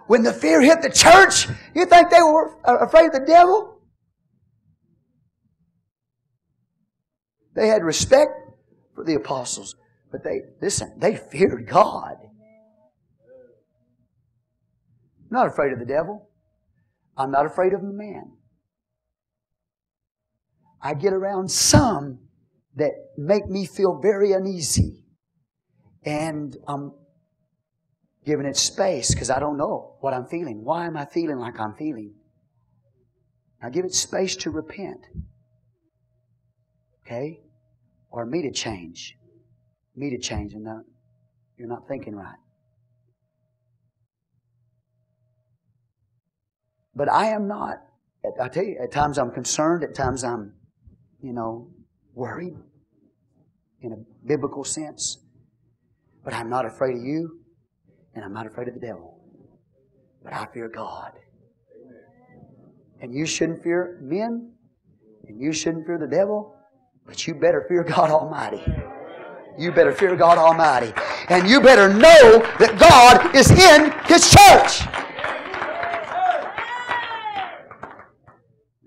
When 0.06 0.22
the 0.22 0.32
fear 0.32 0.60
hit 0.60 0.80
the 0.80 0.90
church, 0.90 1.48
you 1.74 1.86
think 1.86 2.10
they 2.10 2.22
were 2.22 2.56
afraid 2.64 3.06
of 3.06 3.12
the 3.12 3.24
devil? 3.26 3.77
They 7.58 7.66
had 7.66 7.82
respect 7.82 8.30
for 8.94 9.02
the 9.02 9.14
apostles, 9.14 9.74
but 10.12 10.22
they, 10.22 10.42
listen, 10.62 10.94
they 10.96 11.16
feared 11.16 11.66
God. 11.66 12.14
I'm 15.24 15.32
not 15.32 15.48
afraid 15.48 15.72
of 15.72 15.80
the 15.80 15.84
devil. 15.84 16.30
I'm 17.16 17.32
not 17.32 17.46
afraid 17.46 17.72
of 17.72 17.82
man. 17.82 18.30
I 20.80 20.94
get 20.94 21.12
around 21.12 21.50
some 21.50 22.20
that 22.76 22.92
make 23.16 23.48
me 23.48 23.66
feel 23.66 23.98
very 24.00 24.30
uneasy. 24.30 25.02
And 26.04 26.56
I'm 26.68 26.92
giving 28.24 28.46
it 28.46 28.56
space 28.56 29.12
because 29.12 29.30
I 29.30 29.40
don't 29.40 29.56
know 29.56 29.96
what 29.98 30.14
I'm 30.14 30.26
feeling. 30.26 30.62
Why 30.62 30.86
am 30.86 30.96
I 30.96 31.06
feeling 31.06 31.38
like 31.38 31.58
I'm 31.58 31.74
feeling? 31.74 32.14
I 33.60 33.70
give 33.70 33.84
it 33.84 33.94
space 33.94 34.36
to 34.36 34.50
repent. 34.52 35.00
Okay? 37.04 37.40
Or 38.10 38.26
me 38.26 38.42
to 38.42 38.50
change. 38.50 39.16
Me 39.96 40.10
to 40.10 40.18
change, 40.18 40.54
and 40.54 40.64
not, 40.64 40.82
you're 41.56 41.68
not 41.68 41.88
thinking 41.88 42.14
right. 42.14 42.38
But 46.94 47.10
I 47.10 47.26
am 47.26 47.46
not. 47.46 47.78
I 48.40 48.48
tell 48.48 48.64
you, 48.64 48.78
at 48.82 48.90
times 48.90 49.18
I'm 49.18 49.30
concerned, 49.30 49.84
at 49.84 49.94
times 49.94 50.24
I'm, 50.24 50.52
you 51.22 51.32
know, 51.32 51.70
worried 52.14 52.56
in 53.80 53.92
a 53.92 53.96
biblical 54.26 54.64
sense. 54.64 55.18
But 56.24 56.34
I'm 56.34 56.50
not 56.50 56.66
afraid 56.66 56.96
of 56.96 57.02
you, 57.02 57.40
and 58.14 58.24
I'm 58.24 58.32
not 58.32 58.46
afraid 58.46 58.68
of 58.68 58.74
the 58.74 58.80
devil. 58.80 59.20
But 60.22 60.32
I 60.32 60.46
fear 60.52 60.68
God. 60.68 61.12
And 63.00 63.14
you 63.14 63.26
shouldn't 63.26 63.62
fear 63.62 63.98
men, 64.02 64.52
and 65.28 65.40
you 65.40 65.52
shouldn't 65.52 65.86
fear 65.86 65.98
the 65.98 66.08
devil, 66.08 66.57
but 67.08 67.26
you 67.26 67.34
better 67.34 67.64
fear 67.66 67.82
God 67.82 68.10
Almighty. 68.10 68.62
You 69.56 69.72
better 69.72 69.92
fear 69.92 70.14
God 70.14 70.36
Almighty. 70.36 70.92
And 71.30 71.48
you 71.48 71.58
better 71.60 71.88
know 71.88 72.38
that 72.60 72.76
God 72.78 73.34
is 73.34 73.50
in 73.50 73.92
His 74.06 74.30
church. 74.30 74.86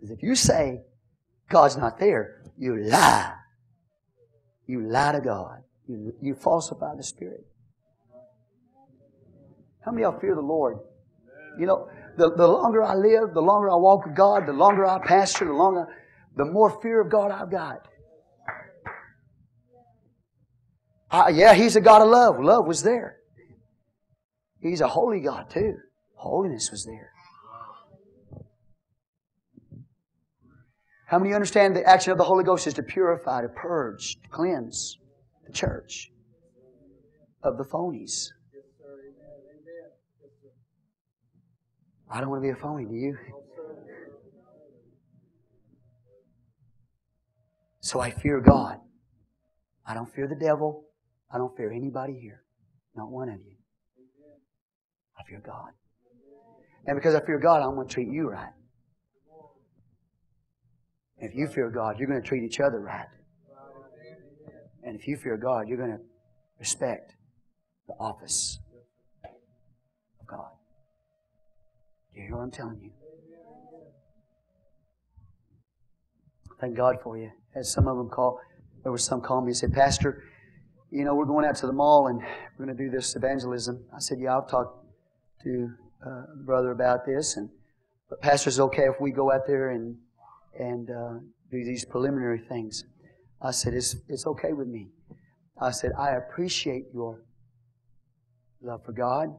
If 0.04 0.22
you 0.22 0.36
say 0.36 0.82
God's 1.50 1.78
not 1.78 2.00
there, 2.00 2.44
you 2.58 2.78
lie. 2.78 3.34
You 4.68 4.88
lie 4.88 5.14
to 5.14 5.20
God. 5.20 5.64
You, 5.88 6.14
you 6.22 6.36
falsify 6.36 6.96
the 6.96 7.04
Spirit. 7.04 7.44
How 9.84 9.92
many 9.92 10.04
of 10.04 10.14
y'all 10.14 10.22
fear 10.22 10.36
the 10.36 10.42
Lord? 10.42 10.78
You 11.58 11.66
know, 11.66 11.90
the, 12.18 12.32
the 12.36 12.48
longer 12.48 12.84
I 12.84 12.94
live, 12.94 13.34
the 13.34 13.42
longer 13.42 13.72
I 13.72 13.76
walk 13.76 14.06
with 14.06 14.16
God, 14.16 14.46
the 14.46 14.54
longer 14.54 14.86
I 14.86 15.00
pastor, 15.04 15.46
the 15.46 15.54
longer, 15.54 15.88
the 16.38 16.46
more 16.46 16.80
fear 16.82 17.02
of 17.02 17.10
God 17.10 17.32
I've 17.32 17.50
got. 17.50 17.88
Uh, 21.12 21.30
yeah, 21.34 21.54
He's 21.54 21.76
a 21.76 21.82
God 21.82 22.02
of 22.02 22.08
love. 22.08 22.40
Love 22.40 22.66
was 22.66 22.84
there. 22.84 23.18
He's 24.62 24.80
a 24.80 24.88
holy 24.88 25.20
God 25.20 25.50
too. 25.50 25.76
Holiness 26.16 26.72
was 26.72 26.86
there. 26.86 27.12
How 31.08 31.20
many 31.20 31.34
understand 31.34 31.76
the 31.76 31.84
action 31.84 32.14
of 32.14 32.18
the 32.18 32.24
Holy 32.24 32.46
Ghost 32.46 32.68
is 32.68 32.74
to 32.76 32.84
purify, 32.84 33.42
to 33.42 33.50
purge, 33.50 34.16
to 34.22 34.30
cleanse 34.30 34.98
the 35.46 35.52
church 35.52 36.10
of 37.44 37.58
the 37.58 37.66
phonies? 37.66 38.30
I 42.10 42.22
don't 42.22 42.30
want 42.30 42.42
to 42.42 42.48
be 42.48 42.52
a 42.52 42.56
phony, 42.56 42.86
do 42.86 42.96
you? 42.96 43.18
So 47.82 48.00
I 48.00 48.12
fear 48.12 48.40
God. 48.40 48.78
I 49.86 49.94
don't 49.94 50.14
fear 50.14 50.28
the 50.28 50.36
devil. 50.36 50.86
I 51.34 51.38
don't 51.38 51.56
fear 51.56 51.72
anybody 51.72 52.20
here. 52.20 52.44
Not 52.96 53.10
one 53.10 53.30
of 53.30 53.36
you. 53.36 53.56
I 55.18 55.24
fear 55.30 55.42
God. 55.46 55.72
And 56.86 56.98
because 56.98 57.16
I 57.16 57.26
fear 57.26 57.40
God, 57.40 57.62
I'm 57.62 57.76
going 57.76 57.88
to 57.88 57.94
treat 57.94 58.10
you 58.10 58.30
right. 58.30 58.54
If 61.18 61.36
you 61.36 61.48
fear 61.48 61.70
God, 61.70 62.00
you're 62.00 62.08
going 62.08 62.22
to 62.22 62.28
treat 62.28 62.44
each 62.44 62.60
other 62.60 62.80
right. 62.80 63.06
And 64.84 65.00
if 65.00 65.08
you 65.08 65.16
fear 65.18 65.38
God, 65.38 65.68
you're 65.68 65.78
going 65.78 65.92
to 65.92 66.00
respect 66.60 67.14
the 67.88 67.94
office 68.00 68.60
of 69.24 70.28
God. 70.28 70.50
Do 72.14 72.20
you 72.20 72.28
hear 72.28 72.36
what 72.36 72.44
I'm 72.44 72.52
telling 72.52 72.80
you. 72.82 72.92
Thank 76.60 76.76
God 76.76 76.98
for 77.04 77.18
you. 77.18 77.32
As 77.56 77.72
some 77.72 77.88
of 77.88 77.98
them 77.98 78.10
call, 78.10 78.40
there 78.84 78.92
was 78.92 79.04
some 79.04 79.22
call 79.22 79.42
me 79.42 79.48
and 79.48 79.58
said, 79.58 79.74
Pastor, 79.74 80.24
you 80.92 81.04
know, 81.06 81.16
we're 81.16 81.26
going 81.26 81.46
out 81.46 81.56
to 81.58 81.68
the 81.68 81.74
mall 81.74 82.08
and 82.08 82.20
we're 82.20 82.66
going 82.66 82.78
to 82.78 82.84
do 82.84 82.90
this 82.90 83.16
evangelism. 83.16 83.84
I 83.96 84.00
said, 84.00 84.20
Yeah, 84.20 84.38
I've 84.38 84.50
talked 84.50 84.86
to 85.44 85.72
uh, 86.06 86.24
brother 86.44 86.72
about 86.72 87.06
this, 87.06 87.38
and 87.38 87.50
but 88.10 88.22
Pastor's 88.22 88.60
okay 88.60 88.84
if 88.84 89.00
we 89.00 89.12
go 89.12 89.32
out 89.32 89.48
there 89.48 89.70
and 89.70 89.98
and 90.60 90.90
uh, 90.92 91.14
do 91.50 91.64
these 91.64 91.86
preliminary 91.86 92.40
things. 92.40 92.86
I 93.42 93.52
said, 93.52 93.74
it's, 93.74 93.96
it's 94.08 94.28
okay 94.28 94.54
with 94.54 94.68
me. 94.68 94.90
I 95.60 95.72
said, 95.72 95.92
I 95.98 96.12
appreciate 96.12 96.86
your 96.94 97.22
love 98.62 98.86
for 98.86 98.92
God 98.92 99.30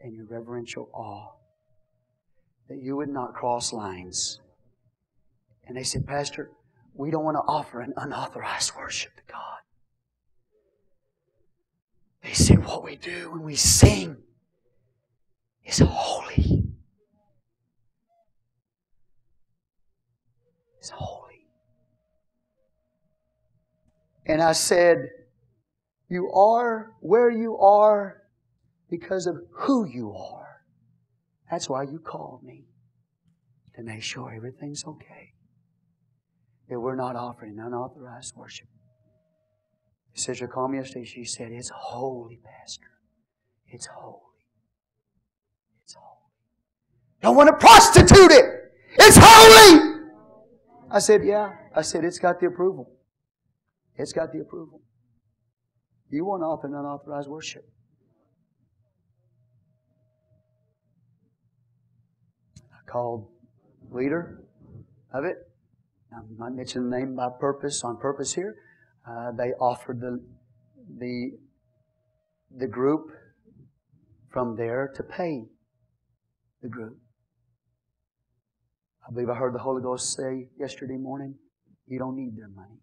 and 0.00 0.14
your 0.14 0.26
reverential 0.26 0.88
awe. 0.92 1.32
That 2.68 2.78
you 2.82 2.96
would 2.96 3.10
not 3.10 3.34
cross 3.34 3.72
lines. 3.72 4.40
And 5.66 5.76
they 5.76 5.82
said, 5.82 6.06
Pastor, 6.06 6.50
we 6.94 7.10
don't 7.10 7.24
want 7.24 7.36
to 7.36 7.42
offer 7.42 7.80
an 7.80 7.92
unauthorized 7.96 8.72
worship 8.76 9.14
to 9.16 9.22
God. 9.30 9.53
They 12.24 12.32
say 12.32 12.54
what 12.54 12.82
we 12.82 12.96
do 12.96 13.30
when 13.30 13.42
we 13.42 13.54
sing 13.54 14.16
is 15.62 15.78
holy. 15.78 16.64
It's 20.78 20.88
holy. 20.88 21.46
And 24.24 24.40
I 24.40 24.52
said, 24.52 25.10
You 26.08 26.32
are 26.32 26.92
where 27.00 27.28
you 27.30 27.58
are 27.58 28.22
because 28.88 29.26
of 29.26 29.36
who 29.50 29.86
you 29.86 30.14
are. 30.14 30.62
That's 31.50 31.68
why 31.68 31.82
you 31.82 31.98
called 31.98 32.42
me 32.42 32.64
to 33.76 33.82
make 33.82 34.02
sure 34.02 34.32
everything's 34.34 34.84
okay. 34.86 35.34
That 36.70 36.80
we're 36.80 36.96
not 36.96 37.16
offering 37.16 37.58
unauthorized 37.58 38.34
worship. 38.34 38.68
Sister 40.14 40.46
called 40.46 40.70
me 40.70 40.78
yesterday. 40.78 41.04
She 41.04 41.24
said, 41.24 41.50
It's 41.50 41.70
holy, 41.74 42.40
Pastor. 42.42 42.86
It's 43.66 43.86
holy. 43.86 44.20
It's 45.82 45.94
holy. 45.94 46.30
Don't 47.20 47.36
want 47.36 47.48
to 47.48 47.54
prostitute 47.54 48.30
it. 48.30 48.72
It's 48.92 49.16
holy. 49.20 50.02
I 50.90 51.00
said, 51.00 51.24
Yeah. 51.24 51.52
I 51.74 51.82
said, 51.82 52.04
It's 52.04 52.20
got 52.20 52.38
the 52.38 52.46
approval. 52.46 52.90
It's 53.96 54.12
got 54.12 54.32
the 54.32 54.40
approval. 54.40 54.80
You 56.10 56.24
want 56.24 56.44
author 56.44 56.68
and 56.68 56.76
unauthorized 56.76 57.28
worship. 57.28 57.68
I 62.56 62.88
called 62.90 63.26
leader 63.90 64.44
of 65.12 65.24
it. 65.24 65.38
I'm 66.16 66.36
not 66.38 66.54
mentioning 66.54 66.88
the 66.90 66.98
name 66.98 67.16
by 67.16 67.28
purpose, 67.40 67.82
on 67.82 67.96
purpose 67.96 68.34
here. 68.34 68.54
Uh, 69.08 69.32
they 69.32 69.52
offered 69.60 70.00
the, 70.00 70.22
the, 70.98 71.32
the 72.56 72.66
group 72.66 73.10
from 74.30 74.56
there 74.56 74.92
to 74.96 75.02
pay 75.02 75.44
the 76.62 76.68
group. 76.68 76.96
I 79.06 79.12
believe 79.12 79.28
I 79.28 79.34
heard 79.34 79.54
the 79.54 79.58
Holy 79.58 79.82
Ghost 79.82 80.14
say 80.14 80.48
yesterday 80.58 80.96
morning, 80.96 81.34
you 81.86 81.98
don't 81.98 82.16
need 82.16 82.36
their 82.36 82.48
money. 82.48 82.80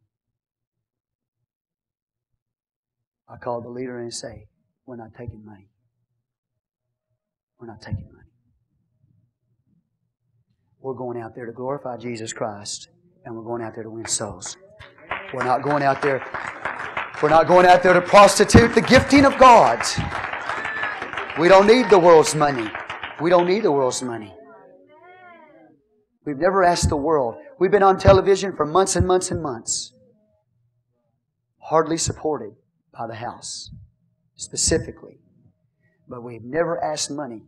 I 3.27 3.37
called 3.37 3.65
the 3.65 3.69
leader 3.69 3.99
and 3.99 4.13
say, 4.13 4.47
we're 4.85 4.97
not 4.97 5.13
taking 5.17 5.43
money. 5.43 5.69
We're 7.59 7.67
not 7.67 7.81
taking 7.81 8.05
money. 8.13 8.29
We're 10.79 10.93
going 10.93 11.19
out 11.19 11.35
there 11.35 11.45
to 11.45 11.51
glorify 11.51 11.97
Jesus 11.97 12.33
Christ, 12.33 12.89
and 13.23 13.35
we're 13.35 13.43
going 13.43 13.61
out 13.61 13.73
there 13.75 13.83
to 13.83 13.89
win 13.89 14.05
souls. 14.05 14.57
We're 15.33 15.43
not 15.43 15.61
going 15.61 15.81
out 15.83 16.01
there. 16.01 16.25
We're 17.21 17.29
not 17.29 17.47
going 17.47 17.65
out 17.65 17.83
there 17.83 17.93
to 17.93 18.01
prostitute 18.01 18.75
the 18.75 18.81
gifting 18.81 19.25
of 19.25 19.37
God. 19.37 19.81
We 21.39 21.47
don't 21.47 21.67
need 21.67 21.89
the 21.89 21.99
world's 21.99 22.35
money. 22.35 22.69
We 23.21 23.29
don't 23.29 23.47
need 23.47 23.63
the 23.63 23.71
world's 23.71 24.01
money. 24.01 24.33
We've 26.25 26.37
never 26.37 26.63
asked 26.63 26.89
the 26.89 26.97
world. 26.97 27.35
We've 27.59 27.71
been 27.71 27.83
on 27.83 27.97
television 27.97 28.55
for 28.55 28.65
months 28.65 28.95
and 28.95 29.07
months 29.07 29.31
and 29.31 29.41
months. 29.41 29.93
Hardly 31.59 31.97
supported 31.97 32.53
by 32.91 33.07
the 33.07 33.15
house, 33.15 33.71
specifically. 34.35 35.19
But 36.09 36.23
we've 36.23 36.43
never 36.43 36.83
asked 36.83 37.09
money 37.09 37.43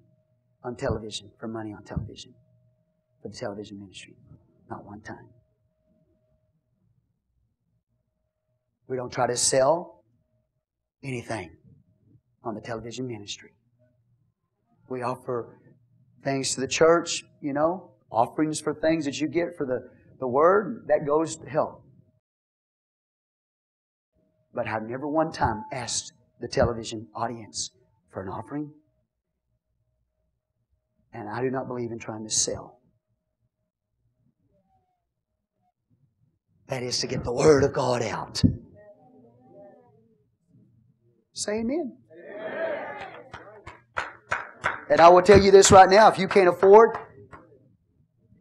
on 0.63 0.75
television, 0.75 1.31
for 1.39 1.47
money 1.47 1.73
on 1.73 1.83
television, 1.83 2.33
for 3.21 3.27
the 3.27 3.35
television 3.35 3.79
ministry. 3.79 4.15
Not 4.69 4.85
one 4.85 5.01
time. 5.01 5.27
We 8.93 8.97
don't 8.97 9.11
try 9.11 9.25
to 9.25 9.35
sell 9.35 10.03
anything 11.03 11.49
on 12.43 12.53
the 12.53 12.61
television 12.61 13.07
ministry. 13.07 13.49
We 14.87 15.01
offer 15.01 15.57
things 16.23 16.53
to 16.53 16.61
the 16.61 16.67
church, 16.67 17.23
you 17.41 17.53
know, 17.53 17.89
offerings 18.11 18.61
for 18.61 18.71
things 18.71 19.05
that 19.05 19.19
you 19.19 19.27
get 19.27 19.57
for 19.57 19.65
the, 19.65 19.89
the 20.19 20.27
Word, 20.27 20.85
that 20.89 21.07
goes 21.07 21.37
to 21.37 21.49
help. 21.49 21.83
But 24.53 24.67
I've 24.67 24.83
never 24.83 25.07
one 25.07 25.31
time 25.31 25.63
asked 25.71 26.13
the 26.39 26.47
television 26.47 27.07
audience 27.15 27.71
for 28.11 28.21
an 28.21 28.29
offering. 28.29 28.71
And 31.11 31.27
I 31.27 31.41
do 31.41 31.49
not 31.49 31.67
believe 31.67 31.91
in 31.91 31.97
trying 31.97 32.25
to 32.25 32.29
sell. 32.29 32.79
That 36.67 36.83
is 36.83 36.99
to 36.99 37.07
get 37.07 37.23
the 37.23 37.33
Word 37.33 37.63
of 37.63 37.73
God 37.73 38.03
out. 38.03 38.43
Say 41.33 41.59
amen. 41.59 41.97
amen. 42.11 42.95
And 44.89 45.01
I 45.01 45.09
will 45.09 45.23
tell 45.23 45.41
you 45.41 45.49
this 45.49 45.71
right 45.71 45.89
now 45.89 46.07
if 46.07 46.19
you 46.19 46.27
can't 46.27 46.47
afford 46.47 46.97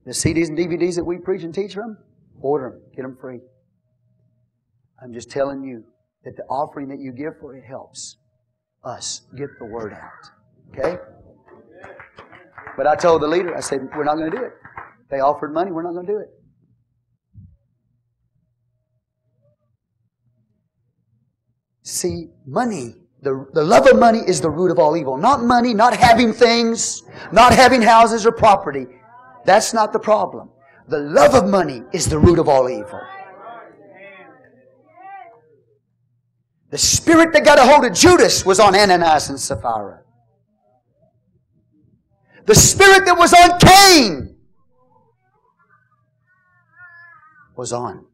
the 0.05 0.13
CDs 0.13 0.49
and 0.49 0.59
DVDs 0.59 0.97
that 0.97 1.05
we 1.05 1.17
preach 1.19 1.43
and 1.43 1.55
teach 1.55 1.75
from, 1.75 1.97
order 2.41 2.71
them, 2.71 2.83
get 2.95 3.03
them 3.03 3.17
free. 3.19 3.41
I'm 5.03 5.13
just 5.13 5.31
telling 5.31 5.65
you 5.65 5.85
that 6.25 6.37
the 6.37 6.43
offering 6.45 6.89
that 6.89 6.99
you 6.99 7.13
give 7.13 7.39
for 7.41 7.57
it 7.57 7.65
helps 7.65 8.19
us 8.85 9.23
get 9.37 9.49
the 9.59 9.65
word 9.65 9.95
out. 9.95 10.79
Okay? 10.79 11.01
But 12.77 12.87
I 12.87 12.95
told 12.95 13.23
the 13.23 13.29
leader, 13.29 13.57
I 13.57 13.61
said, 13.61 13.89
we're 13.97 14.05
not 14.05 14.17
going 14.17 14.31
to 14.31 14.37
do 14.37 14.45
it. 14.45 14.53
They 15.11 15.21
offered 15.21 15.53
money, 15.55 15.71
we're 15.71 15.83
not 15.83 15.93
going 15.93 16.07
to 16.07 16.13
do 16.13 16.19
it. 16.19 16.29
See, 21.83 22.29
money, 22.47 22.95
the, 23.23 23.47
the 23.53 23.63
love 23.63 23.87
of 23.87 23.99
money 23.99 24.21
is 24.21 24.41
the 24.41 24.51
root 24.51 24.71
of 24.71 24.79
all 24.79 24.97
evil. 24.97 25.17
Not 25.17 25.43
money, 25.43 25.75
not 25.75 25.97
having 25.97 26.33
things, 26.33 27.03
not 27.33 27.53
having 27.53 27.83
houses 27.83 28.25
or 28.25 28.33
property. 28.33 28.87
That's 29.45 29.75
not 29.75 29.93
the 29.93 29.99
problem. 29.99 30.51
The 30.89 30.99
love 30.99 31.35
of 31.35 31.49
money 31.49 31.83
is 31.93 32.07
the 32.09 32.19
root 32.19 32.39
of 32.39 32.49
all 32.49 32.69
evil. 32.69 33.01
The 36.71 36.79
spirit 36.79 37.33
that 37.35 37.45
got 37.45 37.59
a 37.59 37.67
hold 37.67 37.85
of 37.85 37.93
Judas 37.93 38.47
was 38.47 38.59
on 38.59 38.75
Ananias 38.75 39.29
and 39.29 39.39
Sapphira. 39.39 40.03
The 42.47 42.55
spirit 42.55 43.05
that 43.05 43.17
was 43.17 43.35
on 43.35 43.59
Cain 43.59 44.37
was 47.57 47.73
on 47.73 48.07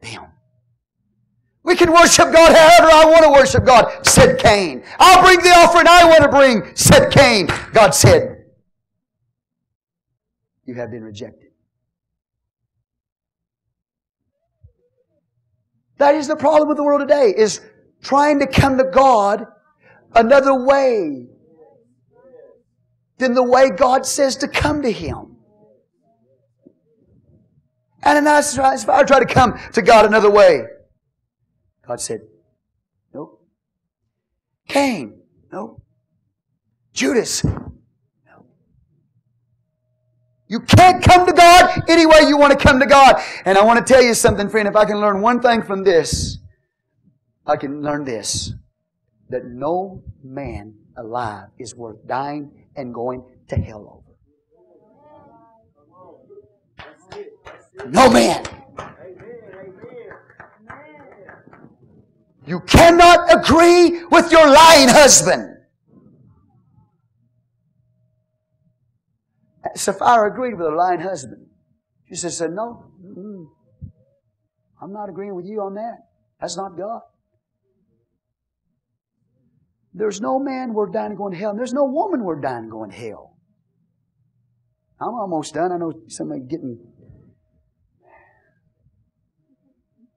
them. 0.00 0.33
We 1.64 1.76
can 1.76 1.90
worship 1.90 2.30
God 2.30 2.54
however 2.54 2.92
I 2.92 3.04
want 3.06 3.24
to 3.24 3.30
worship 3.30 3.64
God, 3.64 4.06
said 4.06 4.38
Cain. 4.38 4.84
I'll 4.98 5.24
bring 5.24 5.38
the 5.40 5.48
offering 5.48 5.86
I 5.88 6.04
want 6.04 6.22
to 6.22 6.28
bring, 6.28 6.76
said 6.76 7.10
Cain. 7.10 7.48
God 7.72 7.94
said, 7.94 8.44
you 10.66 10.74
have 10.74 10.90
been 10.90 11.02
rejected. 11.02 11.50
That 15.98 16.14
is 16.14 16.28
the 16.28 16.36
problem 16.36 16.68
with 16.68 16.76
the 16.76 16.84
world 16.84 17.00
today, 17.00 17.32
is 17.36 17.60
trying 18.02 18.40
to 18.40 18.46
come 18.46 18.76
to 18.78 18.84
God 18.84 19.46
another 20.14 20.64
way 20.64 21.28
than 23.18 23.32
the 23.32 23.42
way 23.42 23.70
God 23.70 24.04
says 24.04 24.36
to 24.38 24.48
come 24.48 24.82
to 24.82 24.92
Him. 24.92 25.36
Ananias 28.04 28.58
if 28.58 28.88
I 28.88 29.02
try 29.04 29.18
to 29.18 29.26
come 29.26 29.58
to 29.72 29.80
God 29.80 30.04
another 30.04 30.30
way. 30.30 30.64
God 31.86 32.00
said, 32.00 32.22
Nope. 33.12 33.40
Cain, 34.68 35.20
nope. 35.52 35.82
Judas, 36.92 37.44
you 40.46 40.60
can't 40.60 41.02
come 41.02 41.26
to 41.26 41.32
God 41.32 41.82
any 41.88 42.06
way 42.06 42.20
you 42.28 42.36
want 42.36 42.52
to 42.52 42.58
come 42.58 42.78
to 42.80 42.86
God. 42.86 43.20
And 43.44 43.58
I 43.58 43.64
want 43.64 43.84
to 43.84 43.92
tell 43.92 44.02
you 44.02 44.14
something, 44.14 44.48
friend. 44.48 44.68
If 44.68 44.76
I 44.76 44.84
can 44.84 45.00
learn 45.00 45.20
one 45.20 45.40
thing 45.40 45.62
from 45.62 45.82
this, 45.84 46.38
I 47.46 47.56
can 47.56 47.82
learn 47.82 48.04
this. 48.04 48.52
that 49.30 49.46
no 49.46 50.02
man 50.22 50.74
alive 50.96 51.48
is 51.58 51.74
worth 51.74 52.06
dying 52.06 52.50
and 52.76 52.94
going 52.94 53.24
to 53.48 53.56
hell 53.56 53.88
over. 53.90 54.02
No 57.88 58.10
man. 58.10 58.44
You 62.46 62.60
cannot 62.60 63.32
agree 63.34 64.04
with 64.10 64.30
your 64.30 64.46
lying 64.46 64.88
husband. 64.88 65.50
Sapphira 69.74 70.30
agreed 70.30 70.54
with 70.54 70.66
her 70.66 70.76
lying 70.76 71.00
husband. 71.00 71.46
She 72.08 72.16
said, 72.16 72.32
said 72.32 72.52
No, 72.52 72.84
I'm 74.80 74.92
not 74.92 75.08
agreeing 75.08 75.34
with 75.34 75.46
you 75.46 75.62
on 75.62 75.74
that. 75.74 75.98
That's 76.40 76.56
not 76.56 76.76
God. 76.76 77.00
There's 79.94 80.20
no 80.20 80.38
man 80.38 80.74
worth 80.74 80.92
dying 80.92 81.14
going 81.14 81.32
to 81.32 81.38
hell, 81.38 81.50
and 81.50 81.58
there's 81.58 81.72
no 81.72 81.84
woman 81.84 82.24
worth 82.24 82.42
dying 82.42 82.68
going 82.68 82.90
to 82.90 82.96
hell. 82.96 83.36
I'm 85.00 85.14
almost 85.14 85.54
done. 85.54 85.72
I 85.72 85.78
know 85.78 85.92
somebody 86.08 86.40
getting 86.40 86.78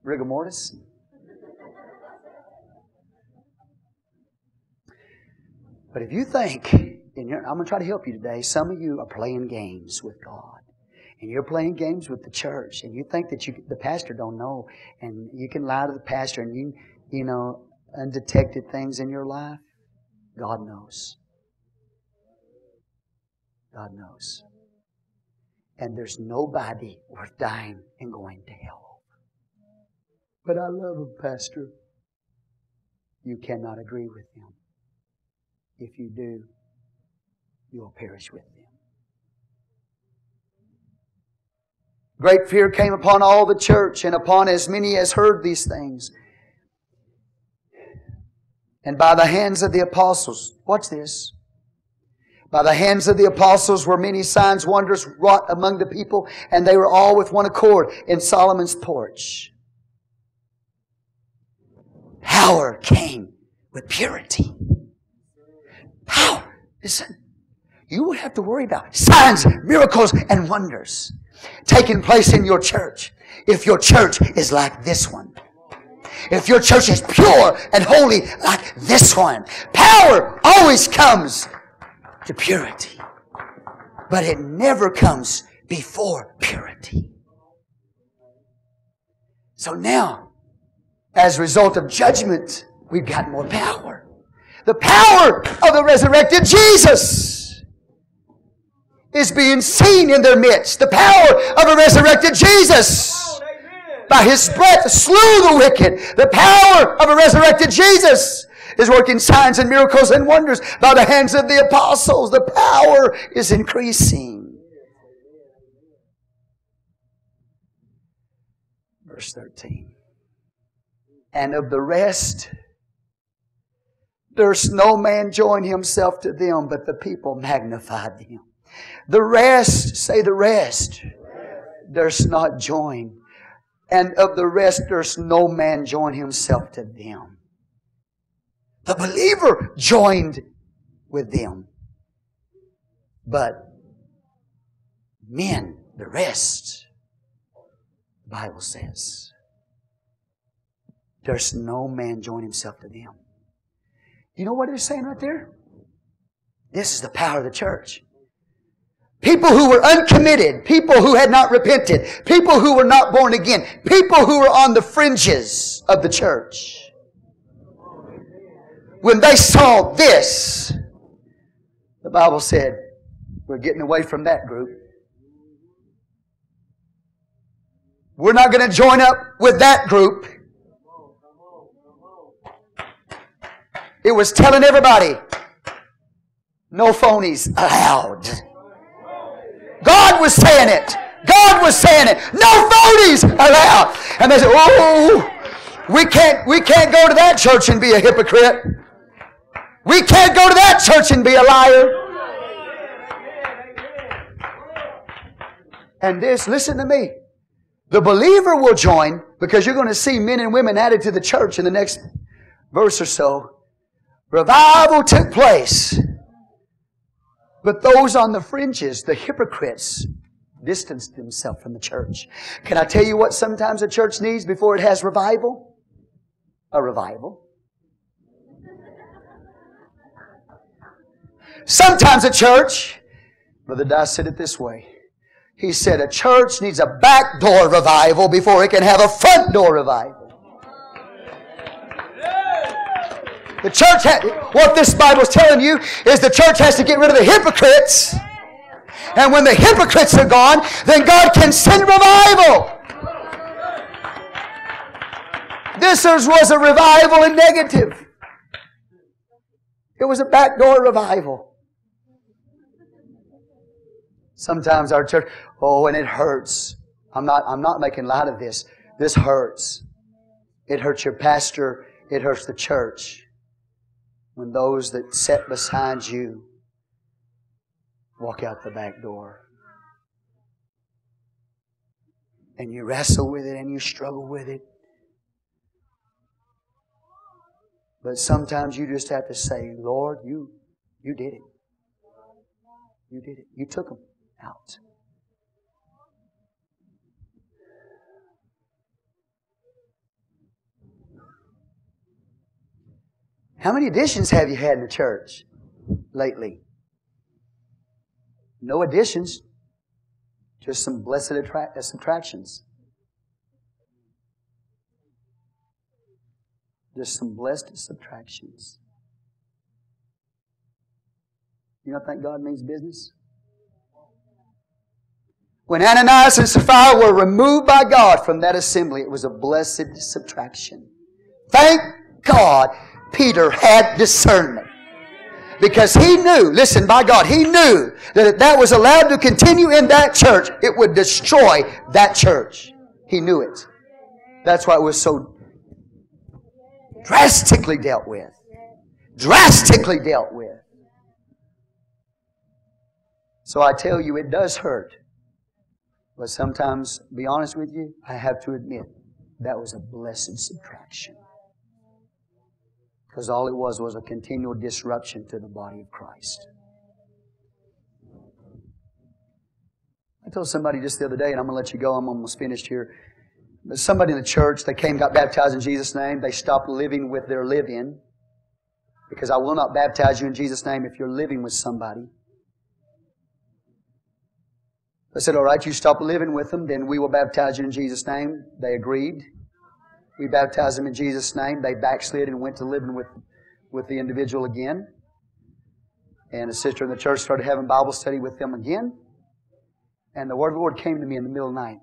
rigor 0.02 0.24
mortis. 0.24 0.76
But 5.92 6.02
if 6.02 6.12
you 6.12 6.24
think, 6.24 6.72
and 6.72 7.34
I'm 7.34 7.54
going 7.54 7.64
to 7.64 7.68
try 7.68 7.78
to 7.78 7.84
help 7.84 8.06
you 8.06 8.12
today, 8.12 8.42
some 8.42 8.70
of 8.70 8.80
you 8.80 9.00
are 9.00 9.06
playing 9.06 9.48
games 9.48 10.02
with 10.02 10.22
God. 10.22 10.60
And 11.20 11.30
you're 11.30 11.42
playing 11.42 11.74
games 11.74 12.08
with 12.08 12.22
the 12.22 12.30
church, 12.30 12.84
and 12.84 12.94
you 12.94 13.04
think 13.10 13.30
that 13.30 13.46
you, 13.46 13.64
the 13.68 13.74
pastor 13.74 14.14
don't 14.14 14.38
know, 14.38 14.68
and 15.00 15.28
you 15.34 15.48
can 15.48 15.64
lie 15.64 15.86
to 15.86 15.92
the 15.92 15.98
pastor, 15.98 16.42
and 16.42 16.54
you, 16.54 16.72
you 17.10 17.24
know, 17.24 17.64
undetected 17.98 18.70
things 18.70 19.00
in 19.00 19.08
your 19.10 19.26
life. 19.26 19.58
God 20.38 20.64
knows. 20.64 21.16
God 23.74 23.92
knows. 23.94 24.44
And 25.78 25.96
there's 25.96 26.18
nobody 26.20 26.98
worth 27.08 27.36
dying 27.38 27.80
and 27.98 28.12
going 28.12 28.42
to 28.46 28.52
hell. 28.52 29.00
But 30.46 30.56
I 30.56 30.68
love 30.68 30.98
him, 30.98 31.14
Pastor. 31.20 31.68
You 33.24 33.38
cannot 33.38 33.78
agree 33.80 34.06
with 34.06 34.26
him. 34.34 34.54
If 35.78 35.98
you 35.98 36.10
do, 36.10 36.44
you'll 37.72 37.94
perish 37.96 38.32
with 38.32 38.42
them. 38.42 38.64
Great 42.20 42.48
fear 42.48 42.68
came 42.68 42.92
upon 42.92 43.22
all 43.22 43.46
the 43.46 43.54
church 43.54 44.04
and 44.04 44.14
upon 44.14 44.48
as 44.48 44.68
many 44.68 44.96
as 44.96 45.12
heard 45.12 45.42
these 45.42 45.66
things. 45.66 46.10
And 48.82 48.98
by 48.98 49.14
the 49.14 49.26
hands 49.26 49.62
of 49.62 49.72
the 49.72 49.80
apostles, 49.80 50.54
watch 50.66 50.90
this. 50.90 51.32
By 52.50 52.62
the 52.62 52.74
hands 52.74 53.06
of 53.06 53.18
the 53.18 53.26
apostles 53.26 53.86
were 53.86 53.98
many 53.98 54.22
signs, 54.22 54.66
wonders 54.66 55.06
wrought 55.18 55.44
among 55.50 55.78
the 55.78 55.86
people, 55.86 56.26
and 56.50 56.66
they 56.66 56.76
were 56.76 56.86
all 56.86 57.14
with 57.14 57.32
one 57.32 57.44
accord 57.46 57.92
in 58.08 58.20
Solomon's 58.20 58.74
porch. 58.74 59.52
Power 62.22 62.78
came 62.82 63.34
with 63.72 63.88
purity. 63.88 64.54
Power. 66.08 66.44
Listen, 66.82 67.16
you 67.88 68.04
would 68.04 68.18
have 68.18 68.34
to 68.34 68.42
worry 68.42 68.64
about 68.64 68.94
signs, 68.94 69.46
miracles, 69.64 70.12
and 70.28 70.48
wonders 70.48 71.12
taking 71.64 72.02
place 72.02 72.32
in 72.32 72.44
your 72.44 72.58
church 72.58 73.12
if 73.46 73.64
your 73.64 73.78
church 73.78 74.20
is 74.36 74.52
like 74.52 74.84
this 74.84 75.10
one. 75.10 75.32
If 76.30 76.48
your 76.48 76.60
church 76.60 76.88
is 76.88 77.00
pure 77.02 77.56
and 77.72 77.84
holy 77.84 78.22
like 78.42 78.74
this 78.74 79.16
one. 79.16 79.44
Power 79.72 80.40
always 80.44 80.88
comes 80.88 81.48
to 82.26 82.34
purity. 82.34 82.98
But 84.10 84.24
it 84.24 84.38
never 84.40 84.90
comes 84.90 85.44
before 85.68 86.34
purity. 86.40 87.10
So 89.54 89.74
now, 89.74 90.30
as 91.14 91.38
a 91.38 91.42
result 91.42 91.76
of 91.76 91.88
judgment, 91.88 92.66
we've 92.90 93.06
got 93.06 93.30
more 93.30 93.44
power. 93.44 94.07
The 94.68 94.74
power 94.74 95.38
of 95.66 95.72
the 95.72 95.82
resurrected 95.82 96.44
Jesus 96.44 97.64
is 99.14 99.32
being 99.32 99.62
seen 99.62 100.10
in 100.10 100.20
their 100.20 100.38
midst. 100.38 100.78
The 100.78 100.88
power 100.88 101.40
of 101.56 101.72
a 101.72 101.74
resurrected 101.74 102.34
Jesus. 102.34 103.40
By 104.10 104.24
his 104.24 104.50
breath 104.50 104.90
slew 104.90 105.14
the 105.14 105.56
wicked. 105.56 106.18
The 106.18 106.28
power 106.30 107.00
of 107.00 107.08
a 107.08 107.16
resurrected 107.16 107.70
Jesus 107.70 108.44
is 108.76 108.90
working 108.90 109.18
signs 109.18 109.58
and 109.58 109.70
miracles 109.70 110.10
and 110.10 110.26
wonders 110.26 110.60
by 110.82 110.92
the 110.92 111.06
hands 111.06 111.34
of 111.34 111.48
the 111.48 111.64
apostles. 111.66 112.30
The 112.30 112.42
power 112.42 113.16
is 113.34 113.50
increasing. 113.50 114.58
Verse 119.06 119.32
13. 119.32 119.94
And 121.32 121.54
of 121.54 121.70
the 121.70 121.80
rest, 121.80 122.50
there's 124.38 124.72
no 124.72 124.96
man 124.96 125.32
joined 125.32 125.66
himself 125.66 126.20
to 126.20 126.32
them, 126.32 126.68
but 126.68 126.86
the 126.86 126.94
people 126.94 127.34
magnified 127.34 128.20
them. 128.20 128.44
The 129.08 129.22
rest, 129.22 129.96
say 129.96 130.22
the 130.22 130.32
rest, 130.32 131.02
there's 131.88 132.24
not 132.24 132.60
joined. 132.60 133.18
And 133.90 134.14
of 134.14 134.36
the 134.36 134.46
rest, 134.46 134.82
there's 134.88 135.18
no 135.18 135.48
man 135.48 135.84
join 135.84 136.14
himself 136.14 136.70
to 136.72 136.84
them. 136.84 137.38
The 138.84 138.94
believer 138.94 139.72
joined 139.76 140.40
with 141.08 141.32
them. 141.32 141.66
But 143.26 143.72
men, 145.28 145.78
the 145.96 146.06
rest, 146.06 146.86
the 148.24 148.30
Bible 148.30 148.60
says, 148.60 149.32
there's 151.24 151.52
no 151.52 151.88
man 151.88 152.22
join 152.22 152.44
himself 152.44 152.78
to 152.80 152.88
them. 152.88 153.14
You 154.38 154.44
know 154.44 154.52
what 154.52 154.68
it's 154.68 154.84
saying 154.84 155.02
right 155.02 155.18
there? 155.18 155.50
This 156.72 156.94
is 156.94 157.00
the 157.00 157.08
power 157.08 157.38
of 157.38 157.44
the 157.44 157.50
church. 157.50 158.04
People 159.20 159.48
who 159.48 159.68
were 159.68 159.84
uncommitted, 159.84 160.64
people 160.64 160.94
who 160.94 161.16
had 161.16 161.28
not 161.28 161.50
repented, 161.50 162.24
people 162.24 162.60
who 162.60 162.76
were 162.76 162.84
not 162.84 163.12
born 163.12 163.34
again, 163.34 163.66
people 163.84 164.24
who 164.24 164.38
were 164.38 164.48
on 164.48 164.74
the 164.74 164.80
fringes 164.80 165.82
of 165.88 166.04
the 166.04 166.08
church. 166.08 166.92
When 169.00 169.18
they 169.18 169.34
saw 169.34 169.92
this, 169.94 170.72
the 172.04 172.10
Bible 172.10 172.38
said, 172.38 172.78
we're 173.48 173.58
getting 173.58 173.80
away 173.80 174.04
from 174.04 174.22
that 174.24 174.46
group. 174.46 174.70
We're 178.16 178.34
not 178.34 178.52
going 178.52 178.70
to 178.70 178.74
join 178.74 179.00
up 179.00 179.16
with 179.40 179.58
that 179.58 179.88
group. 179.88 180.26
It 184.08 184.14
was 184.14 184.32
telling 184.32 184.64
everybody, 184.64 185.16
no 186.70 186.92
phonies 186.92 187.46
allowed. 187.58 188.26
God 189.84 190.18
was 190.18 190.32
saying 190.32 190.70
it. 190.70 190.96
God 191.26 191.60
was 191.60 191.76
saying 191.76 192.08
it. 192.08 192.16
No 192.32 192.70
phonies 192.70 193.22
allowed. 193.24 193.94
And 194.18 194.32
they 194.32 194.38
said, 194.38 194.48
oh, 194.50 195.30
we 195.90 196.06
can't, 196.06 196.48
we 196.48 196.62
can't 196.62 196.90
go 196.90 197.06
to 197.06 197.12
that 197.12 197.36
church 197.36 197.68
and 197.68 197.82
be 197.82 197.92
a 197.92 198.00
hypocrite. 198.00 198.64
We 199.84 200.00
can't 200.00 200.34
go 200.34 200.48
to 200.48 200.54
that 200.54 200.82
church 200.82 201.10
and 201.10 201.22
be 201.22 201.34
a 201.34 201.42
liar. 201.42 201.92
And 206.00 206.22
this, 206.22 206.48
listen 206.48 206.78
to 206.78 206.86
me. 206.86 207.10
The 207.90 208.00
believer 208.00 208.56
will 208.56 208.74
join 208.74 209.22
because 209.38 209.66
you're 209.66 209.74
going 209.74 209.88
to 209.88 209.94
see 209.94 210.18
men 210.18 210.40
and 210.40 210.50
women 210.50 210.78
added 210.78 211.02
to 211.02 211.10
the 211.10 211.20
church 211.20 211.58
in 211.58 211.66
the 211.66 211.70
next 211.70 212.00
verse 212.72 213.02
or 213.02 213.06
so. 213.06 213.57
Revival 214.30 215.02
took 215.02 215.32
place 215.32 215.98
but 217.68 217.82
those 217.82 218.16
on 218.16 218.32
the 218.32 218.40
fringes, 218.40 219.02
the 219.02 219.14
hypocrites, 219.14 220.06
distanced 220.64 221.16
themselves 221.16 221.62
from 221.62 221.74
the 221.74 221.78
church. 221.78 222.26
Can 222.64 222.78
I 222.78 222.84
tell 222.84 223.04
you 223.04 223.14
what 223.14 223.34
sometimes 223.34 223.82
a 223.82 223.88
church 223.88 224.22
needs 224.22 224.46
before 224.46 224.74
it 224.74 224.80
has 224.80 225.04
revival? 225.04 225.76
A 226.72 226.82
revival. 226.82 227.42
Sometimes 231.66 232.24
a 232.24 232.32
church, 232.32 233.00
Brother 233.66 233.84
Dice 233.84 234.12
said 234.12 234.26
it 234.26 234.38
this 234.38 234.58
way. 234.58 234.86
He 235.54 235.72
said 235.72 236.00
a 236.00 236.08
church 236.08 236.62
needs 236.62 236.80
a 236.80 236.86
back 236.86 237.38
door 237.38 237.68
revival 237.68 238.28
before 238.28 238.64
it 238.64 238.70
can 238.70 238.82
have 238.82 239.02
a 239.02 239.08
front 239.08 239.52
door 239.52 239.74
revival. 239.74 240.17
The 243.62 243.70
church, 243.70 244.04
ha- 244.04 244.50
what 244.52 244.76
this 244.76 244.94
Bible 244.94 245.22
is 245.22 245.28
telling 245.28 245.60
you 245.60 245.78
is 246.06 246.20
the 246.20 246.30
church 246.30 246.58
has 246.58 246.76
to 246.76 246.84
get 246.84 246.98
rid 246.98 247.10
of 247.10 247.16
the 247.16 247.24
hypocrites. 247.24 248.14
And 249.16 249.32
when 249.32 249.44
the 249.44 249.54
hypocrites 249.54 250.14
are 250.14 250.28
gone, 250.28 250.64
then 250.86 251.04
God 251.04 251.32
can 251.34 251.50
send 251.50 251.82
revival. 251.82 252.78
This 255.80 256.04
was 256.04 256.50
a 256.50 256.58
revival 256.58 257.24
in 257.24 257.34
negative. 257.34 258.06
It 260.00 260.04
was 260.04 260.20
a 260.20 260.24
backdoor 260.24 260.82
revival. 260.82 261.52
Sometimes 264.34 264.92
our 264.92 265.04
church, 265.04 265.28
oh, 265.60 265.88
and 265.88 265.96
it 265.96 266.06
hurts. 266.06 266.76
I'm 267.12 267.24
not, 267.24 267.42
I'm 267.46 267.60
not 267.60 267.80
making 267.80 268.04
light 268.04 268.28
of 268.28 268.38
this. 268.38 268.66
This 269.00 269.14
hurts. 269.14 269.82
It 270.68 270.78
hurts 270.78 271.04
your 271.04 271.14
pastor. 271.14 271.86
It 272.10 272.22
hurts 272.22 272.46
the 272.46 272.54
church. 272.54 273.27
When 274.38 274.52
those 274.52 274.92
that 274.92 275.16
sit 275.16 275.48
beside 275.48 276.06
you 276.06 276.44
walk 278.20 278.44
out 278.44 278.62
the 278.62 278.70
back 278.70 279.02
door. 279.02 279.48
And 282.56 282.72
you 282.72 282.84
wrestle 282.84 283.28
with 283.32 283.44
it 283.44 283.56
and 283.56 283.68
you 283.68 283.80
struggle 283.80 284.28
with 284.28 284.46
it. 284.46 284.60
But 288.04 288.16
sometimes 288.16 288.78
you 288.78 288.86
just 288.86 289.08
have 289.08 289.26
to 289.26 289.34
say, 289.34 289.72
Lord, 289.76 290.18
you, 290.24 290.52
you 291.02 291.16
did 291.16 291.34
it. 291.34 291.42
You 293.10 293.20
did 293.20 293.38
it. 293.40 293.46
You 293.56 293.66
took 293.66 293.88
them 293.88 293.98
out. 294.40 294.78
How 303.58 303.72
many 303.72 303.88
additions 303.88 304.30
have 304.30 304.48
you 304.48 304.56
had 304.56 304.74
in 304.74 304.82
the 304.82 304.88
church 304.88 305.44
lately? 306.12 306.60
No 308.60 308.82
additions, 308.82 309.42
just 310.60 310.82
some 310.82 311.02
blessed 311.02 311.32
attract- 311.32 311.76
uh, 311.76 311.82
subtractions. 311.82 312.64
Just 316.96 317.16
some 317.16 317.34
blessed 317.34 317.76
subtractions. 317.76 318.78
You 321.84 321.92
don't 321.92 322.04
think 322.04 322.22
God 322.22 322.40
means 322.40 322.62
business? 322.62 323.12
When 325.66 325.82
Ananias 325.82 326.38
and 326.38 326.48
Sapphira 326.48 326.96
were 326.96 327.14
removed 327.14 327.66
by 327.66 327.84
God 327.84 328.24
from 328.24 328.40
that 328.40 328.56
assembly, 328.56 329.02
it 329.02 329.10
was 329.10 329.24
a 329.24 329.30
blessed 329.30 329.96
subtraction. 329.96 330.90
Thank 331.50 331.80
God 332.22 332.70
Peter 333.12 333.50
had 333.50 333.96
discernment. 333.96 334.66
Because 335.60 335.92
he 335.94 336.16
knew, 336.16 336.50
listen, 336.52 336.86
by 336.86 337.02
God, 337.02 337.26
he 337.26 337.42
knew 337.42 337.92
that 338.14 338.26
if 338.26 338.38
that 338.38 338.58
was 338.58 338.72
allowed 338.72 339.08
to 339.08 339.18
continue 339.18 339.70
in 339.70 339.88
that 339.88 340.14
church, 340.14 340.50
it 340.62 340.76
would 340.76 340.94
destroy 340.94 341.62
that 341.92 342.14
church. 342.14 342.72
He 343.06 343.20
knew 343.20 343.40
it. 343.40 343.66
That's 344.44 344.66
why 344.66 344.76
it 344.76 344.82
was 344.82 345.00
so 345.00 345.34
drastically 347.04 347.76
dealt 347.76 348.06
with. 348.06 348.30
Drastically 349.16 349.98
dealt 349.98 350.32
with. 350.32 350.60
So 353.42 353.62
I 353.62 353.72
tell 353.72 354.00
you, 354.00 354.16
it 354.16 354.30
does 354.30 354.58
hurt. 354.58 354.94
But 356.16 356.28
sometimes, 356.28 357.00
be 357.14 357.26
honest 357.26 357.56
with 357.56 357.72
you, 357.72 357.94
I 358.06 358.14
have 358.14 358.40
to 358.44 358.52
admit, 358.52 358.82
that 359.40 359.58
was 359.58 359.72
a 359.72 359.78
blessed 359.78 360.38
subtraction. 360.38 361.16
Because 363.18 363.30
all 363.30 363.48
it 363.48 363.56
was 363.56 363.80
was 363.80 363.96
a 363.96 364.00
continual 364.00 364.54
disruption 364.54 365.26
to 365.26 365.40
the 365.40 365.48
body 365.48 365.80
of 365.80 365.90
Christ. 365.90 366.46
I 370.24 370.30
told 370.30 370.46
somebody 370.46 370.80
just 370.80 371.00
the 371.00 371.06
other 371.06 371.16
day, 371.16 371.32
and 371.32 371.40
I'm 371.40 371.46
going 371.46 371.48
to 371.48 371.54
let 371.54 371.74
you 371.74 371.80
go, 371.80 371.96
I'm 371.96 372.06
almost 372.06 372.38
finished 372.38 372.68
here. 372.68 372.94
But 373.64 373.80
somebody 373.80 374.12
in 374.12 374.20
the 374.20 374.24
church, 374.24 374.62
they 374.62 374.72
came, 374.72 374.98
got 374.98 375.14
baptized 375.14 375.52
in 375.52 375.58
Jesus' 375.58 375.96
name. 375.96 376.20
They 376.20 376.30
stopped 376.30 376.68
living 376.68 377.10
with 377.10 377.26
their 377.26 377.44
live 377.44 377.68
in. 377.68 377.98
Because 379.10 379.30
I 379.30 379.36
will 379.36 379.56
not 379.56 379.74
baptize 379.74 380.20
you 380.20 380.28
in 380.28 380.34
Jesus' 380.34 380.64
name 380.64 380.84
if 380.84 380.96
you're 380.96 381.10
living 381.10 381.42
with 381.42 381.54
somebody. 381.54 382.02
I 385.16 385.18
said, 385.18 385.34
All 385.34 385.42
right, 385.42 385.66
you 385.66 385.72
stop 385.72 386.00
living 386.00 386.34
with 386.34 386.52
them, 386.52 386.68
then 386.68 386.86
we 386.86 387.00
will 387.00 387.08
baptize 387.08 387.58
you 387.58 387.64
in 387.64 387.72
Jesus' 387.72 388.06
name. 388.06 388.44
They 388.62 388.74
agreed. 388.74 389.24
We 390.18 390.26
baptized 390.26 390.78
them 390.78 390.86
in 390.86 390.94
Jesus' 390.94 391.36
name. 391.36 391.62
They 391.62 391.74
backslid 391.74 392.28
and 392.28 392.40
went 392.40 392.56
to 392.56 392.64
living 392.64 392.94
with, 392.94 393.06
with 393.70 393.86
the 393.86 393.98
individual 393.98 394.44
again. 394.44 394.88
And 396.32 396.50
a 396.50 396.54
sister 396.54 396.84
in 396.84 396.90
the 396.90 396.96
church 396.96 397.20
started 397.20 397.44
having 397.44 397.66
Bible 397.66 397.92
study 397.92 398.18
with 398.18 398.38
them 398.38 398.54
again. 398.54 398.92
And 400.14 400.28
the 400.28 400.36
word 400.36 400.48
of 400.48 400.54
the 400.54 400.60
Lord 400.60 400.76
came 400.76 401.00
to 401.00 401.06
me 401.06 401.16
in 401.16 401.22
the 401.22 401.30
middle 401.30 401.48
of 401.48 401.54
the 401.54 401.60
night. 401.60 401.78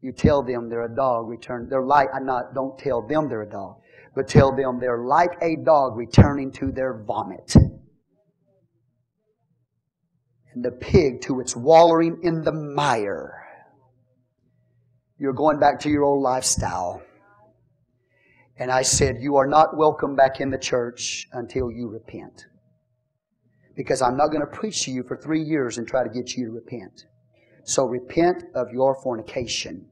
You 0.00 0.12
tell 0.12 0.42
them 0.42 0.68
they're 0.68 0.84
a 0.84 0.94
dog 0.94 1.28
return. 1.28 1.66
They're 1.68 1.82
like 1.82 2.08
I 2.14 2.20
not 2.20 2.54
don't 2.54 2.78
tell 2.78 3.00
them 3.06 3.28
they're 3.28 3.42
a 3.42 3.50
dog, 3.50 3.76
but 4.14 4.28
tell 4.28 4.54
them 4.54 4.78
they're 4.78 5.02
like 5.02 5.32
a 5.40 5.56
dog 5.64 5.96
returning 5.96 6.52
to 6.52 6.70
their 6.70 7.02
vomit. 7.02 7.56
And 10.52 10.62
the 10.64 10.70
pig 10.70 11.22
to 11.22 11.40
its 11.40 11.56
wallowing 11.56 12.20
in 12.22 12.42
the 12.42 12.52
mire. 12.52 13.43
You're 15.24 15.32
going 15.32 15.58
back 15.58 15.80
to 15.80 15.88
your 15.88 16.04
old 16.04 16.22
lifestyle. 16.22 17.00
And 18.58 18.70
I 18.70 18.82
said, 18.82 19.22
You 19.22 19.36
are 19.36 19.46
not 19.46 19.74
welcome 19.74 20.14
back 20.14 20.38
in 20.38 20.50
the 20.50 20.58
church 20.58 21.26
until 21.32 21.70
you 21.70 21.88
repent. 21.88 22.44
Because 23.74 24.02
I'm 24.02 24.18
not 24.18 24.26
going 24.26 24.42
to 24.42 24.46
preach 24.46 24.84
to 24.84 24.90
you 24.90 25.02
for 25.02 25.16
three 25.16 25.40
years 25.40 25.78
and 25.78 25.88
try 25.88 26.04
to 26.04 26.10
get 26.10 26.36
you 26.36 26.44
to 26.44 26.50
repent. 26.50 27.06
So 27.62 27.86
repent 27.86 28.44
of 28.54 28.70
your 28.70 28.96
fornication. 28.96 29.86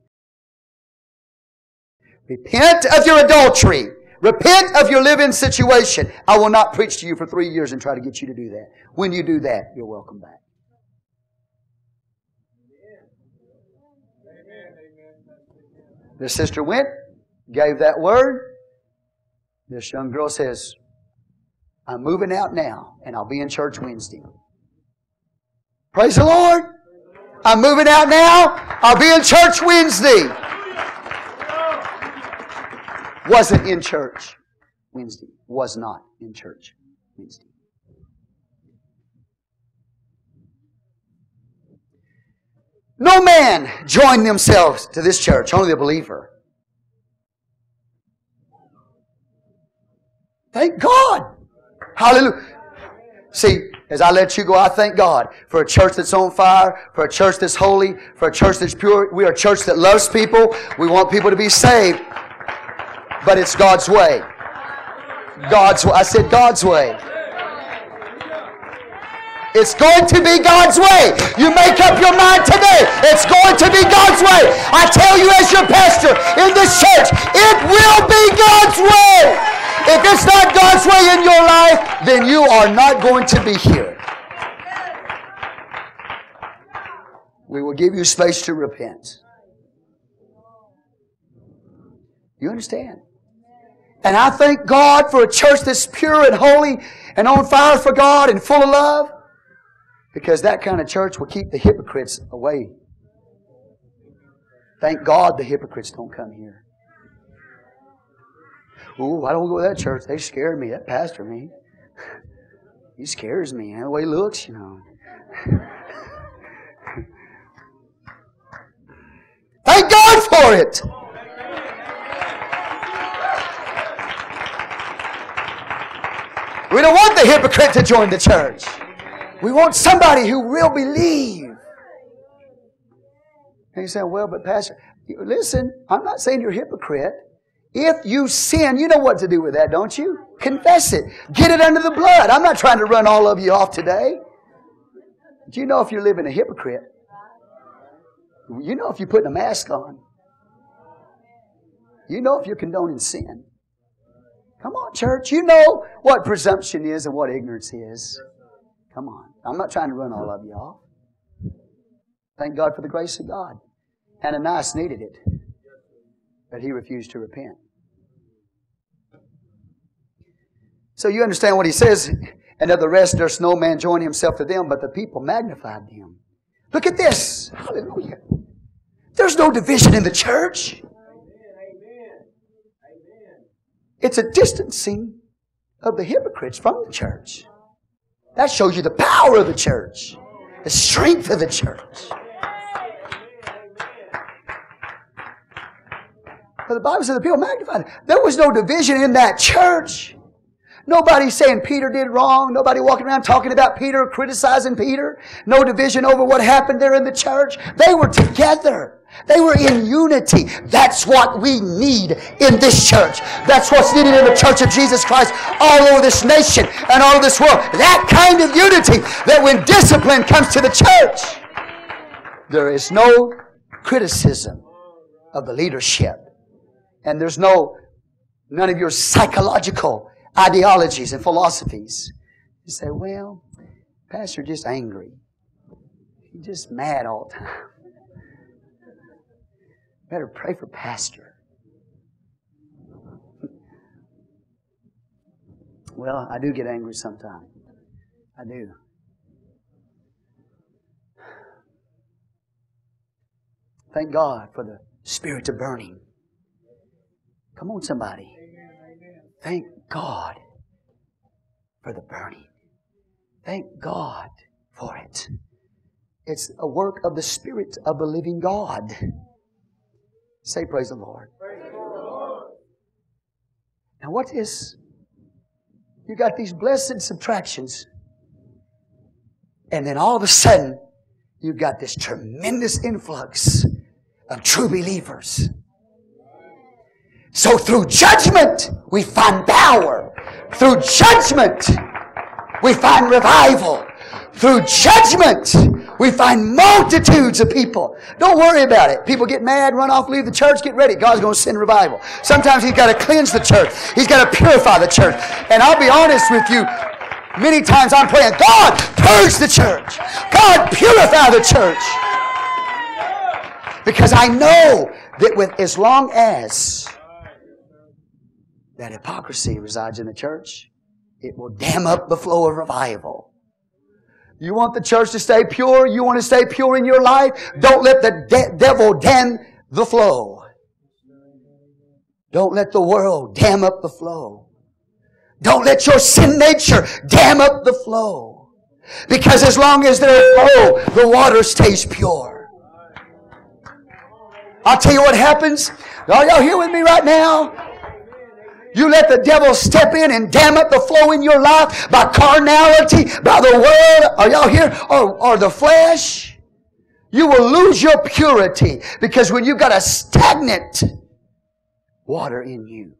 Repent 2.28 2.84
of 2.84 3.06
your 3.06 3.24
adultery. 3.24 3.86
Repent 4.20 4.76
of 4.76 4.90
your 4.90 5.02
living 5.02 5.32
situation. 5.32 6.12
I 6.28 6.36
will 6.36 6.50
not 6.50 6.74
preach 6.74 6.98
to 6.98 7.06
you 7.06 7.16
for 7.16 7.24
three 7.24 7.48
years 7.48 7.72
and 7.72 7.80
try 7.80 7.94
to 7.94 8.02
get 8.02 8.20
you 8.20 8.28
to 8.28 8.34
do 8.34 8.50
that. 8.50 8.68
When 8.96 9.14
you 9.14 9.22
do 9.22 9.40
that, 9.40 9.72
you're 9.74 9.86
welcome 9.86 10.20
back. 10.20 10.41
The 16.22 16.28
sister 16.28 16.62
went, 16.62 16.86
gave 17.50 17.80
that 17.80 17.98
word. 17.98 18.54
This 19.68 19.92
young 19.92 20.12
girl 20.12 20.28
says, 20.28 20.72
I'm 21.88 22.04
moving 22.04 22.32
out 22.32 22.54
now, 22.54 22.94
and 23.04 23.16
I'll 23.16 23.24
be 23.24 23.40
in 23.40 23.48
church 23.48 23.80
Wednesday. 23.80 24.22
Praise 25.92 26.14
the 26.14 26.24
Lord. 26.24 26.62
I'm 27.44 27.60
moving 27.60 27.88
out 27.88 28.08
now. 28.08 28.54
I'll 28.82 28.96
be 28.96 29.10
in 29.12 29.24
church 29.24 29.62
Wednesday. 29.62 30.28
Wasn't 33.28 33.66
in 33.66 33.80
church 33.80 34.36
Wednesday. 34.92 35.26
Was 35.48 35.76
not 35.76 36.04
in 36.20 36.32
church 36.32 36.76
Wednesday. 37.16 37.51
No 43.02 43.20
man 43.20 43.68
joined 43.84 44.24
themselves 44.24 44.86
to 44.86 45.02
this 45.02 45.18
church, 45.18 45.52
only 45.52 45.70
the 45.70 45.76
believer. 45.76 46.30
Thank 50.52 50.78
God. 50.78 51.34
Hallelujah. 51.96 52.60
See, 53.32 53.70
as 53.90 54.00
I 54.00 54.12
let 54.12 54.38
you 54.38 54.44
go, 54.44 54.54
I 54.54 54.68
thank 54.68 54.94
God 54.94 55.30
for 55.48 55.62
a 55.62 55.66
church 55.66 55.96
that's 55.96 56.14
on 56.14 56.30
fire, 56.30 56.92
for 56.94 57.04
a 57.04 57.10
church 57.10 57.38
that's 57.38 57.56
holy, 57.56 57.94
for 58.14 58.28
a 58.28 58.32
church 58.32 58.58
that's 58.58 58.72
pure. 58.72 59.12
We 59.12 59.24
are 59.24 59.32
a 59.32 59.36
church 59.36 59.64
that 59.64 59.78
loves 59.78 60.08
people. 60.08 60.54
We 60.78 60.86
want 60.86 61.10
people 61.10 61.30
to 61.30 61.36
be 61.36 61.48
saved. 61.48 62.00
But 63.26 63.36
it's 63.36 63.56
God's 63.56 63.88
way. 63.88 64.22
God's 65.50 65.84
way. 65.84 65.92
I 65.92 66.04
said 66.04 66.30
God's 66.30 66.64
way. 66.64 66.96
It's 69.54 69.74
going 69.74 70.06
to 70.08 70.18
be 70.24 70.40
God's 70.40 70.80
way. 70.80 71.12
You 71.36 71.52
make 71.52 71.76
up 71.84 72.00
your 72.00 72.16
mind 72.16 72.44
today. 72.48 72.88
It's 73.04 73.28
going 73.28 73.56
to 73.60 73.68
be 73.68 73.84
God's 73.84 74.24
way. 74.24 74.48
I 74.72 74.88
tell 74.88 75.18
you 75.20 75.28
as 75.36 75.52
your 75.52 75.66
pastor 75.68 76.16
in 76.40 76.56
this 76.56 76.80
church, 76.80 77.12
it 77.36 77.56
will 77.68 78.00
be 78.08 78.22
God's 78.32 78.78
way. 78.80 79.36
If 79.92 80.00
it's 80.08 80.24
not 80.24 80.54
God's 80.54 80.86
way 80.86 81.02
in 81.12 81.24
your 81.24 81.42
life, 81.44 82.06
then 82.06 82.26
you 82.26 82.42
are 82.42 82.72
not 82.72 83.02
going 83.02 83.26
to 83.26 83.44
be 83.44 83.54
here. 83.54 83.98
We 87.46 87.62
will 87.62 87.74
give 87.74 87.94
you 87.94 88.04
space 88.04 88.42
to 88.42 88.54
repent. 88.54 89.18
You 92.40 92.48
understand? 92.48 93.02
And 94.02 94.16
I 94.16 94.30
thank 94.30 94.66
God 94.66 95.10
for 95.10 95.24
a 95.24 95.30
church 95.30 95.60
that's 95.60 95.86
pure 95.86 96.24
and 96.24 96.34
holy 96.34 96.78
and 97.16 97.28
on 97.28 97.44
fire 97.44 97.76
for 97.76 97.92
God 97.92 98.30
and 98.30 98.42
full 98.42 98.62
of 98.62 98.70
love. 98.70 99.21
Because 100.12 100.42
that 100.42 100.60
kind 100.60 100.80
of 100.80 100.86
church 100.86 101.18
will 101.18 101.26
keep 101.26 101.50
the 101.50 101.58
hypocrites 101.58 102.20
away. 102.30 102.68
Thank 104.80 105.04
God 105.04 105.38
the 105.38 105.44
hypocrites 105.44 105.90
don't 105.90 106.12
come 106.14 106.32
here. 106.32 106.64
Ooh, 109.00 109.24
I 109.24 109.32
don't 109.32 109.48
go 109.48 109.58
to 109.62 109.68
that 109.68 109.78
church. 109.78 110.04
They 110.06 110.18
scare 110.18 110.56
me. 110.56 110.70
That 110.70 110.86
pastor, 110.86 111.24
me. 111.24 111.48
He 112.94 113.06
scares 113.06 113.54
me. 113.54 113.74
The 113.74 113.88
way 113.88 114.02
he 114.02 114.06
looks, 114.06 114.46
you 114.46 114.52
know. 114.54 114.78
Thank 119.64 119.90
God 119.90 120.22
for 120.24 120.54
it. 120.54 120.82
We 126.70 126.82
don't 126.82 126.94
want 126.94 127.16
the 127.16 127.26
hypocrite 127.26 127.72
to 127.72 127.82
join 127.82 128.10
the 128.10 128.18
church. 128.18 128.64
We 129.42 129.50
want 129.50 129.74
somebody 129.74 130.28
who 130.28 130.48
will 130.48 130.70
believe. 130.70 131.56
And 133.74 133.82
you 133.82 133.88
say, 133.88 134.02
well, 134.02 134.28
but 134.28 134.44
Pastor, 134.44 134.76
listen, 135.08 135.72
I'm 135.88 136.04
not 136.04 136.20
saying 136.20 136.40
you're 136.40 136.50
a 136.50 136.54
hypocrite. 136.54 137.14
If 137.74 138.04
you 138.04 138.28
sin, 138.28 138.76
you 138.76 138.86
know 138.86 138.98
what 138.98 139.18
to 139.18 139.28
do 139.28 139.40
with 139.40 139.54
that, 139.54 139.70
don't 139.70 139.96
you? 139.96 140.18
Confess 140.38 140.92
it. 140.92 141.04
Get 141.32 141.50
it 141.50 141.60
under 141.60 141.80
the 141.80 141.90
blood. 141.90 142.30
I'm 142.30 142.42
not 142.42 142.58
trying 142.58 142.78
to 142.78 142.84
run 142.84 143.06
all 143.06 143.26
of 143.26 143.40
you 143.40 143.52
off 143.52 143.70
today. 143.70 144.18
Do 145.48 145.60
you 145.60 145.66
know 145.66 145.80
if 145.80 145.90
you're 145.90 146.02
living 146.02 146.26
a 146.26 146.30
hypocrite? 146.30 146.82
You 148.48 148.74
know 148.74 148.90
if 148.90 148.98
you're 148.98 149.08
putting 149.08 149.26
a 149.26 149.30
mask 149.30 149.70
on. 149.70 149.98
You 152.08 152.20
know 152.20 152.38
if 152.38 152.46
you're 152.46 152.56
condoning 152.56 152.98
sin. 152.98 153.44
Come 154.62 154.74
on, 154.74 154.94
church. 154.94 155.32
You 155.32 155.42
know 155.42 155.86
what 156.02 156.24
presumption 156.24 156.84
is 156.86 157.06
and 157.06 157.14
what 157.14 157.30
ignorance 157.30 157.72
is. 157.72 158.20
Come 158.94 159.08
on. 159.08 159.32
I'm 159.44 159.56
not 159.56 159.70
trying 159.70 159.88
to 159.88 159.94
run 159.94 160.12
all 160.12 160.30
of 160.30 160.40
off. 160.54 160.76
Thank 162.38 162.56
God 162.56 162.74
for 162.74 162.82
the 162.82 162.88
grace 162.88 163.18
of 163.20 163.28
God. 163.28 163.58
Ananias 164.24 164.74
needed 164.74 165.00
it, 165.00 165.18
but 166.50 166.60
he 166.60 166.70
refused 166.70 167.10
to 167.12 167.18
repent. 167.18 167.56
So 170.94 171.08
you 171.08 171.22
understand 171.22 171.56
what 171.56 171.66
he 171.66 171.72
says, 171.72 172.10
and 172.60 172.70
of 172.70 172.80
the 172.80 172.88
rest 172.88 173.16
there's 173.16 173.40
no 173.40 173.56
man 173.56 173.78
joined 173.78 174.02
himself 174.02 174.36
to 174.36 174.44
them, 174.44 174.68
but 174.68 174.80
the 174.80 174.88
people 174.88 175.20
magnified 175.20 175.88
him. 175.88 176.18
Look 176.72 176.86
at 176.86 176.96
this. 176.96 177.50
Hallelujah. 177.54 178.18
There's 179.14 179.36
no 179.36 179.50
division 179.50 179.94
in 179.94 180.04
the 180.04 180.10
church. 180.10 180.82
Amen. 180.82 180.92
Amen. 182.84 183.44
It's 184.00 184.18
a 184.18 184.30
distancing 184.30 185.20
of 185.82 185.96
the 185.96 186.04
hypocrites 186.04 186.58
from 186.58 186.84
the 186.86 186.92
church. 186.92 187.46
That 188.36 188.50
shows 188.50 188.76
you 188.76 188.82
the 188.82 188.90
power 188.90 189.36
of 189.36 189.46
the 189.46 189.54
church, 189.54 190.16
the 190.64 190.70
strength 190.70 191.30
of 191.30 191.40
the 191.40 191.46
church. 191.46 192.08
But 196.68 196.74
the 196.74 196.80
Bible 196.80 197.04
says 197.04 197.16
the 197.16 197.20
people 197.20 197.36
magnified 197.36 197.82
it. 197.82 197.86
There 198.06 198.22
was 198.22 198.38
no 198.38 198.50
division 198.50 199.02
in 199.02 199.12
that 199.12 199.38
church. 199.38 200.16
Nobody 200.86 201.30
saying 201.30 201.60
Peter 201.60 201.90
did 201.90 202.08
wrong. 202.08 202.52
Nobody 202.52 202.80
walking 202.80 203.06
around 203.06 203.22
talking 203.22 203.52
about 203.52 203.76
Peter, 203.78 204.06
criticizing 204.06 204.74
Peter. 204.74 205.20
No 205.46 205.62
division 205.62 206.04
over 206.04 206.24
what 206.24 206.40
happened 206.40 206.80
there 206.80 206.94
in 206.94 207.04
the 207.04 207.12
church. 207.12 207.56
They 207.76 207.94
were 207.94 208.08
together. 208.08 209.01
They 209.26 209.40
were 209.40 209.56
in 209.56 209.86
unity. 209.86 210.44
That's 210.64 211.06
what 211.06 211.40
we 211.40 211.60
need 211.60 212.12
in 212.40 212.58
this 212.58 212.88
church. 212.88 213.20
That's 213.46 213.70
what's 213.70 213.94
needed 213.94 214.14
in 214.14 214.24
the 214.24 214.34
church 214.34 214.62
of 214.62 214.70
Jesus 214.70 215.04
Christ 215.04 215.32
all 215.60 215.82
over 215.88 216.02
this 216.02 216.24
nation 216.24 216.66
and 216.90 217.02
all 217.02 217.14
over 217.14 217.22
this 217.22 217.40
world. 217.40 217.58
That 217.74 218.06
kind 218.10 218.40
of 218.42 218.56
unity 218.56 218.98
that 219.26 219.42
when 219.42 219.64
discipline 219.64 220.24
comes 220.24 220.48
to 220.48 220.60
the 220.60 220.70
church, 220.70 221.38
there 222.50 222.72
is 222.72 222.90
no 222.90 223.32
criticism 223.82 224.62
of 225.32 225.46
the 225.46 225.52
leadership. 225.52 226.16
And 227.04 227.20
there's 227.20 227.38
no, 227.38 227.76
none 228.50 228.70
of 228.70 228.78
your 228.78 228.90
psychological 228.90 230.10
ideologies 230.38 231.12
and 231.12 231.22
philosophies. 231.22 232.12
You 232.64 232.72
say, 232.72 232.90
well, 232.90 233.44
Pastor 234.10 234.42
just 234.42 234.66
angry. 234.66 235.12
He's 236.32 236.46
just 236.46 236.70
mad 236.70 237.06
all 237.06 237.28
the 237.30 237.38
time. 237.38 237.71
Better 240.12 240.26
pray 240.26 240.52
for 240.52 240.66
Pastor. 240.66 241.36
Well, 245.96 246.28
I 246.30 246.38
do 246.38 246.52
get 246.52 246.66
angry 246.66 246.92
sometimes. 246.92 247.46
I 248.38 248.44
do. 248.44 248.72
Thank 253.94 254.12
God 254.12 254.50
for 254.54 254.64
the 254.64 254.80
spirit 255.04 255.48
of 255.48 255.58
burning. 255.58 255.98
Come 257.58 257.70
on, 257.70 257.80
somebody. 257.80 258.36
Thank 259.42 259.64
God 259.88 260.34
for 261.82 261.94
the 261.94 262.02
burning. 262.02 262.48
Thank 263.46 263.80
God 263.80 264.28
for 264.72 264.94
it. 264.94 265.26
It's 266.26 266.52
a 266.58 266.66
work 266.66 266.96
of 267.02 267.16
the 267.16 267.22
Spirit 267.22 267.78
of 267.86 267.96
the 267.96 268.04
living 268.04 268.40
God. 268.40 268.94
Say, 270.42 270.64
Praise 270.64 270.88
the 270.88 270.96
Lord. 270.96 271.30
Now, 274.02 274.10
what 274.10 274.34
is, 274.34 274.76
you 276.08 276.16
got 276.16 276.36
these 276.36 276.52
blessed 276.52 277.00
subtractions, 277.00 277.86
and 279.70 279.86
then 279.86 279.96
all 279.96 280.16
of 280.16 280.22
a 280.22 280.26
sudden, 280.26 280.78
you've 281.40 281.58
got 281.58 281.78
this 281.78 281.94
tremendous 281.94 282.84
influx 282.84 283.64
of 284.28 284.42
true 284.42 284.68
believers. 284.68 285.48
So 287.32 287.56
through 287.56 287.86
judgment, 287.86 288.70
we 288.90 289.02
find 289.02 289.46
power. 289.46 290.12
Through 290.54 290.80
judgment, 290.80 291.70
we 292.62 292.74
find 292.74 293.08
revival. 293.08 293.86
Through 294.34 294.62
judgment, 294.62 295.54
we 295.98 296.10
find 296.10 296.54
multitudes 296.54 297.40
of 297.40 297.50
people. 297.50 297.96
Don't 298.18 298.38
worry 298.38 298.62
about 298.62 298.90
it. 298.90 299.04
People 299.06 299.26
get 299.26 299.42
mad, 299.42 299.74
run 299.74 299.90
off, 299.90 300.08
leave 300.08 300.24
the 300.24 300.32
church, 300.32 300.62
get 300.62 300.74
ready. 300.74 300.94
God's 300.94 301.20
going 301.20 301.34
to 301.34 301.40
send 301.40 301.58
revival. 301.58 302.00
Sometimes 302.22 302.62
He's 302.62 302.72
got 302.72 302.86
to 302.86 303.04
cleanse 303.04 303.32
the 303.32 303.40
church. 303.40 303.70
He's 303.94 304.06
got 304.06 304.30
to 304.30 304.36
purify 304.36 304.78
the 304.78 304.86
church. 304.86 305.14
And 305.50 305.62
I'll 305.62 305.78
be 305.78 305.88
honest 305.88 306.30
with 306.30 306.48
you, 306.50 306.64
many 307.40 307.62
times 307.62 307.92
I'm 307.92 308.08
praying, 308.08 308.34
God, 308.38 308.78
purge 308.96 309.36
the 309.36 309.48
church. 309.48 309.98
God, 310.32 310.70
purify 310.72 311.30
the 311.30 311.42
church. 311.42 311.82
Because 313.84 314.12
I 314.12 314.28
know 314.28 314.92
that 315.18 315.36
with 315.36 315.58
as 315.58 315.76
long 315.76 316.10
as 316.14 316.88
that 318.78 318.92
hypocrisy 318.92 319.58
resides 319.58 319.98
in 319.98 320.06
the 320.06 320.14
church, 320.14 320.70
it 321.20 321.36
will 321.36 321.50
dam 321.50 321.86
up 321.86 322.08
the 322.08 322.16
flow 322.16 322.48
of 322.48 322.56
revival. 322.56 323.31
You 324.42 324.54
want 324.54 324.74
the 324.74 324.80
church 324.80 325.12
to 325.12 325.20
stay 325.20 325.44
pure? 325.48 325.86
You 325.86 326.02
want 326.02 326.18
to 326.18 326.22
stay 326.22 326.44
pure 326.44 326.76
in 326.76 326.84
your 326.84 327.00
life? 327.00 327.52
Don't 327.60 327.84
let 327.84 328.02
the 328.02 328.26
de- 328.28 328.56
devil 328.56 328.92
dam 328.92 329.38
the 329.70 329.86
flow. 329.86 330.42
Don't 332.32 332.52
let 332.52 332.72
the 332.72 332.80
world 332.80 333.36
dam 333.36 333.62
up 333.62 333.82
the 333.82 333.88
flow. 333.88 334.48
Don't 335.42 335.64
let 335.64 335.86
your 335.86 336.00
sin 336.00 336.40
nature 336.40 336.84
dam 337.06 337.40
up 337.40 337.62
the 337.62 337.72
flow. 337.84 338.48
Because 339.08 339.44
as 339.44 339.56
long 339.56 339.86
as 339.86 340.00
there's 340.00 340.34
flow, 340.34 340.82
the 341.00 341.06
water 341.06 341.44
stays 341.44 341.86
pure. 341.86 342.50
I'll 344.64 344.78
tell 344.78 344.92
you 344.92 345.02
what 345.02 345.14
happens. 345.14 345.70
Are 346.08 346.26
y'all 346.26 346.42
here 346.42 346.58
with 346.58 346.72
me 346.72 346.80
right 346.80 347.04
now? 347.04 347.71
You 348.74 348.90
let 348.90 349.08
the 349.08 349.18
devil 349.18 349.54
step 349.54 349.94
in 349.94 350.10
and 350.10 350.32
dam 350.32 350.56
up 350.56 350.70
the 350.70 350.80
flow 350.80 351.12
in 351.12 351.22
your 351.22 351.40
life 351.40 351.90
by 351.90 352.04
carnality, 352.06 353.04
by 353.22 353.40
the 353.40 353.52
world. 353.52 354.14
Are 354.18 354.30
y'all 354.30 354.48
here? 354.48 354.76
Or, 354.88 355.18
or 355.18 355.36
the 355.36 355.50
flesh. 355.50 356.38
You 357.10 357.26
will 357.26 357.50
lose 357.50 357.82
your 357.82 358.02
purity 358.02 358.80
because 359.00 359.30
when 359.30 359.44
you've 359.44 359.58
got 359.58 359.72
a 359.72 359.80
stagnant 359.80 360.82
water 362.06 362.42
in 362.42 362.66
you, 362.66 362.94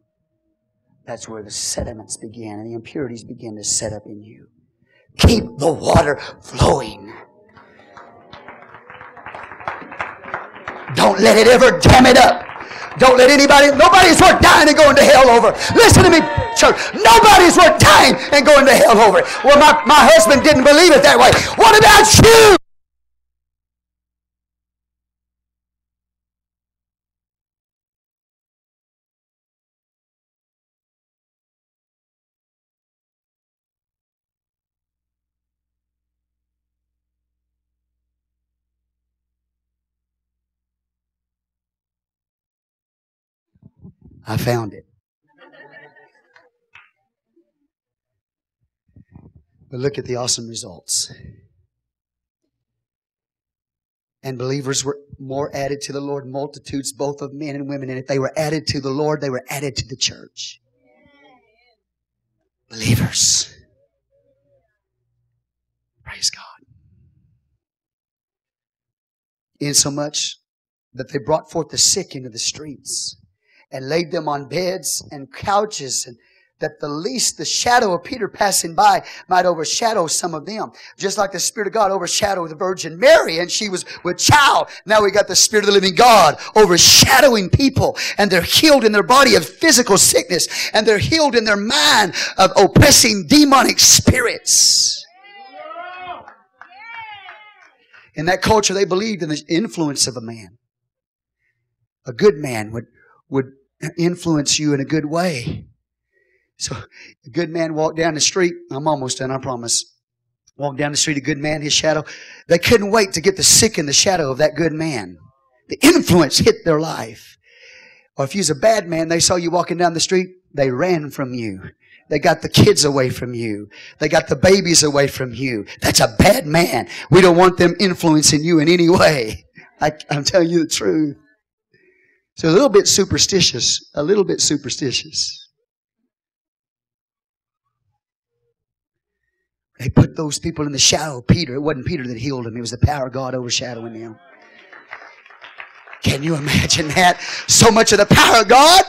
that's 1.05 1.27
where 1.27 1.41
the 1.41 1.49
sediments 1.49 2.17
begin 2.17 2.59
and 2.59 2.67
the 2.67 2.73
impurities 2.73 3.23
begin 3.23 3.55
to 3.55 3.63
set 3.63 3.91
up 3.91 4.03
in 4.05 4.23
you. 4.23 4.47
Keep 5.17 5.57
the 5.57 5.71
water 5.71 6.19
flowing. 6.41 7.13
Don't 10.95 11.19
let 11.19 11.37
it 11.37 11.47
ever 11.47 11.79
dam 11.79 12.05
it 12.05 12.17
up. 12.17 12.45
Don't 12.97 13.17
let 13.17 13.29
anybody, 13.29 13.73
nobody's 13.73 14.21
worth 14.21 14.39
dying 14.41 14.69
and 14.69 14.77
going 14.77 14.95
to 14.95 15.03
hell 15.03 15.29
over. 15.29 15.51
Listen 15.73 16.03
to 16.03 16.11
me, 16.11 16.21
church. 16.55 16.77
Nobody's 16.93 17.57
worth 17.57 17.77
dying 17.81 18.15
and 18.31 18.45
going 18.45 18.65
to 18.65 18.75
hell 18.75 18.99
over. 19.01 19.25
Well, 19.43 19.57
my, 19.59 19.81
my 19.85 20.01
husband 20.13 20.43
didn't 20.43 20.63
believe 20.63 20.93
it 20.93 21.03
that 21.03 21.17
way. 21.17 21.33
What 21.57 21.77
about 21.77 22.05
you? 22.21 22.62
I 44.25 44.37
found 44.37 44.73
it. 44.73 44.85
But 49.69 49.79
look 49.79 49.97
at 49.97 50.05
the 50.05 50.15
awesome 50.15 50.47
results. 50.47 51.11
And 54.21 54.37
believers 54.37 54.85
were 54.85 54.99
more 55.19 55.53
added 55.53 55.81
to 55.81 55.91
the 55.91 55.99
Lord, 55.99 56.25
multitudes 56.25 56.93
both 56.93 57.21
of 57.21 57.33
men 57.33 57.55
and 57.55 57.67
women. 57.67 57.89
And 57.89 57.99
if 57.99 58.07
they 58.07 58.19
were 58.19 58.31
added 58.37 58.67
to 58.67 58.79
the 58.79 58.91
Lord, 58.91 59.19
they 59.19 59.29
were 59.29 59.43
added 59.49 59.75
to 59.77 59.87
the 59.87 59.97
church. 59.97 60.61
Believers. 62.69 63.53
Praise 66.03 66.29
God. 66.29 66.43
In 69.59 69.73
so 69.73 69.91
much 69.91 70.37
that 70.93 71.11
they 71.11 71.19
brought 71.19 71.51
forth 71.51 71.69
the 71.69 71.77
sick 71.77 72.15
into 72.15 72.29
the 72.29 72.39
streets 72.39 73.17
and 73.73 73.89
laid 73.89 74.11
them 74.11 74.29
on 74.29 74.47
beds 74.47 75.05
and 75.11 75.33
couches 75.33 76.05
and 76.05 76.17
that 76.63 76.79
the 76.79 76.87
least 76.87 77.37
the 77.37 77.43
shadow 77.43 77.93
of 77.93 78.03
Peter 78.05 78.29
passing 78.29 78.73
by 78.73 79.05
might 79.27 79.45
overshadow 79.45 80.07
some 80.07 80.33
of 80.33 80.45
them. 80.45 80.71
Just 80.97 81.17
like 81.17 81.33
the 81.33 81.39
Spirit 81.39 81.67
of 81.67 81.73
God 81.73 81.91
overshadowed 81.91 82.49
the 82.49 82.55
Virgin 82.55 82.97
Mary 82.97 83.39
and 83.39 83.51
she 83.51 83.67
was 83.67 83.83
with 84.03 84.17
child. 84.17 84.69
Now 84.85 85.03
we 85.03 85.11
got 85.11 85.27
the 85.27 85.35
Spirit 85.35 85.63
of 85.63 85.67
the 85.67 85.73
living 85.73 85.93
God 85.93 86.39
overshadowing 86.55 87.49
people 87.49 87.97
and 88.17 88.31
they're 88.31 88.41
healed 88.41 88.85
in 88.85 88.93
their 88.93 89.03
body 89.03 89.35
of 89.35 89.45
physical 89.45 89.97
sickness 89.97 90.47
and 90.73 90.87
they're 90.87 90.99
healed 90.99 91.35
in 91.35 91.43
their 91.43 91.57
mind 91.57 92.13
of 92.37 92.51
oppressing 92.55 93.27
demonic 93.27 93.79
spirits. 93.79 95.05
In 98.15 98.27
that 98.27 98.41
culture, 98.41 98.73
they 98.73 98.85
believed 98.85 99.21
in 99.21 99.29
the 99.29 99.43
influence 99.49 100.07
of 100.07 100.15
a 100.15 100.21
man. 100.21 100.59
A 102.05 102.13
good 102.13 102.35
man 102.35 102.71
would, 102.71 102.85
would 103.27 103.53
influence 103.97 104.59
you 104.59 104.73
in 104.73 104.79
a 104.79 104.85
good 104.85 105.05
way. 105.05 105.65
So 106.57 106.75
a 107.25 107.29
good 107.29 107.49
man 107.49 107.73
walked 107.73 107.97
down 107.97 108.13
the 108.13 108.21
street. 108.21 108.53
I'm 108.71 108.87
almost 108.87 109.17
done, 109.17 109.31
I 109.31 109.37
promise. 109.37 109.85
Walked 110.55 110.77
down 110.77 110.91
the 110.91 110.97
street, 110.97 111.17
a 111.17 111.21
good 111.21 111.39
man, 111.39 111.61
his 111.61 111.73
shadow. 111.73 112.03
They 112.47 112.59
couldn't 112.59 112.91
wait 112.91 113.13
to 113.13 113.21
get 113.21 113.37
the 113.37 113.43
sick 113.43 113.77
in 113.77 113.85
the 113.85 113.93
shadow 113.93 114.31
of 114.31 114.37
that 114.37 114.55
good 114.55 114.73
man. 114.73 115.17
The 115.69 115.79
influence 115.81 116.37
hit 116.37 116.63
their 116.63 116.79
life. 116.79 117.37
Or 118.15 118.25
if 118.25 118.35
you 118.35 118.39
was 118.39 118.51
a 118.51 118.55
bad 118.55 118.87
man, 118.87 119.07
they 119.07 119.19
saw 119.19 119.35
you 119.35 119.49
walking 119.49 119.77
down 119.77 119.93
the 119.93 119.99
street, 119.99 120.29
they 120.53 120.69
ran 120.69 121.09
from 121.09 121.33
you. 121.33 121.71
They 122.09 122.19
got 122.19 122.41
the 122.41 122.49
kids 122.49 122.85
away 122.85 123.09
from 123.09 123.33
you. 123.33 123.69
They 123.99 124.09
got 124.09 124.27
the 124.27 124.35
babies 124.35 124.83
away 124.83 125.07
from 125.07 125.33
you. 125.33 125.65
That's 125.81 125.99
a 125.99 126.15
bad 126.19 126.45
man. 126.45 126.87
We 127.09 127.21
don't 127.21 127.37
want 127.37 127.57
them 127.57 127.75
influencing 127.79 128.43
you 128.43 128.59
in 128.59 128.69
any 128.69 128.89
way. 128.89 129.45
I, 129.81 129.93
I'm 130.09 130.23
telling 130.23 130.49
you 130.49 130.63
the 130.63 130.69
truth. 130.69 131.17
So 132.35 132.49
a 132.49 132.51
little 132.51 132.69
bit 132.69 132.87
superstitious, 132.87 133.89
a 133.93 134.03
little 134.03 134.23
bit 134.23 134.41
superstitious. 134.41 135.39
They 139.79 139.89
put 139.89 140.15
those 140.15 140.39
people 140.39 140.65
in 140.65 140.71
the 140.71 140.79
shadow 140.79 141.19
of 141.19 141.27
Peter. 141.27 141.55
It 141.55 141.59
wasn't 141.59 141.85
Peter 141.85 142.07
that 142.07 142.17
healed 142.17 142.47
him, 142.47 142.57
it 142.57 142.61
was 142.61 142.71
the 142.71 142.77
power 142.77 143.07
of 143.07 143.13
God 143.13 143.35
overshadowing 143.35 143.95
him. 143.95 144.17
Can 146.03 146.21
you 146.21 146.35
imagine 146.35 146.87
that? 146.89 147.21
So 147.47 147.71
much 147.71 147.91
of 147.91 147.99
the 147.99 148.05
power 148.05 148.41
of 148.41 148.47
God. 148.47 148.83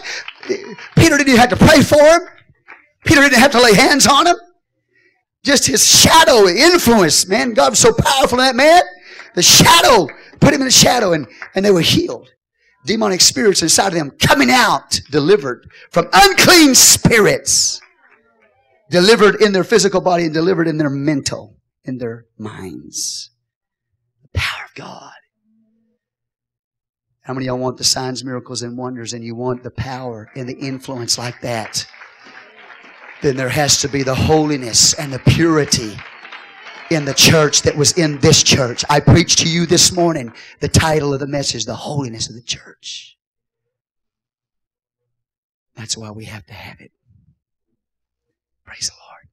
Peter 0.97 1.17
didn't 1.17 1.29
even 1.29 1.41
have 1.41 1.51
to 1.51 1.57
pray 1.57 1.83
for 1.83 2.03
him. 2.03 2.21
Peter 3.05 3.21
didn't 3.21 3.39
have 3.39 3.53
to 3.53 3.61
lay 3.61 3.75
hands 3.75 4.07
on 4.07 4.27
him. 4.27 4.37
Just 5.45 5.67
his 5.67 5.87
shadow 5.87 6.49
influence, 6.49 7.29
man. 7.29 7.53
God 7.53 7.71
was 7.71 7.79
so 7.79 7.93
powerful 7.93 8.39
in 8.39 8.45
that 8.47 8.57
man. 8.57 8.83
The 9.35 9.43
shadow 9.43 10.09
put 10.41 10.55
him 10.55 10.61
in 10.61 10.67
the 10.67 10.71
shadow 10.71 11.13
and, 11.13 11.27
and 11.55 11.65
they 11.65 11.71
were 11.71 11.83
healed. 11.83 12.34
Demonic 12.87 13.21
spirits 13.21 13.63
inside 13.63 13.89
of 13.89 13.95
them 13.95 14.11
coming 14.11 14.51
out, 14.51 15.01
delivered 15.11 15.71
from 15.91 16.09
unclean 16.13 16.75
spirits 16.75 17.81
delivered 18.91 19.41
in 19.43 19.53
their 19.53 19.65
physical 19.65 20.01
body 20.01 20.25
and 20.25 20.35
delivered 20.35 20.69
in 20.69 20.79
their 20.79 20.91
mental, 20.91 21.57
in 21.85 21.99
their 21.99 22.27
minds. 22.39 23.31
The 24.23 24.29
power 24.35 24.65
of 24.67 24.75
God. 24.75 25.13
How 27.23 27.33
many 27.33 27.47
of 27.47 27.55
y'all 27.55 27.59
want 27.59 27.79
the 27.79 27.85
signs, 27.85 28.23
miracles, 28.23 28.63
and 28.63 28.77
wonders, 28.77 29.15
and 29.15 29.25
you 29.25 29.35
want 29.35 29.63
the 29.63 29.71
power 29.71 30.31
and 30.37 30.49
the 30.49 30.59
influence 30.59 31.17
like 31.17 31.41
that? 31.41 31.87
Then 33.23 33.37
there 33.37 33.49
has 33.49 33.81
to 33.81 33.89
be 33.89 34.03
the 34.03 34.15
holiness 34.15 34.93
and 34.95 35.13
the 35.13 35.19
purity 35.19 35.97
in 36.91 37.05
the 37.05 37.15
church 37.15 37.63
that 37.63 37.77
was 37.77 37.93
in 37.93 38.19
this 38.21 38.43
church. 38.43 38.85
I 38.91 39.01
preached 39.01 39.39
to 39.41 39.49
you 39.49 39.67
this 39.67 39.93
morning 39.93 40.33
the 40.61 40.69
title 40.69 41.15
of 41.15 41.21
the 41.21 41.27
message, 41.27 41.65
The 41.65 41.75
Holiness 41.75 42.29
of 42.29 42.35
the 42.35 42.43
Church. 42.43 43.17
That's 45.75 45.97
why 45.97 46.11
we 46.11 46.25
have 46.27 46.47
to 46.47 46.53
have 46.53 46.81
it. 46.81 46.93
Praise 48.65 48.89
the 48.89 48.95
Lord. 49.09 49.29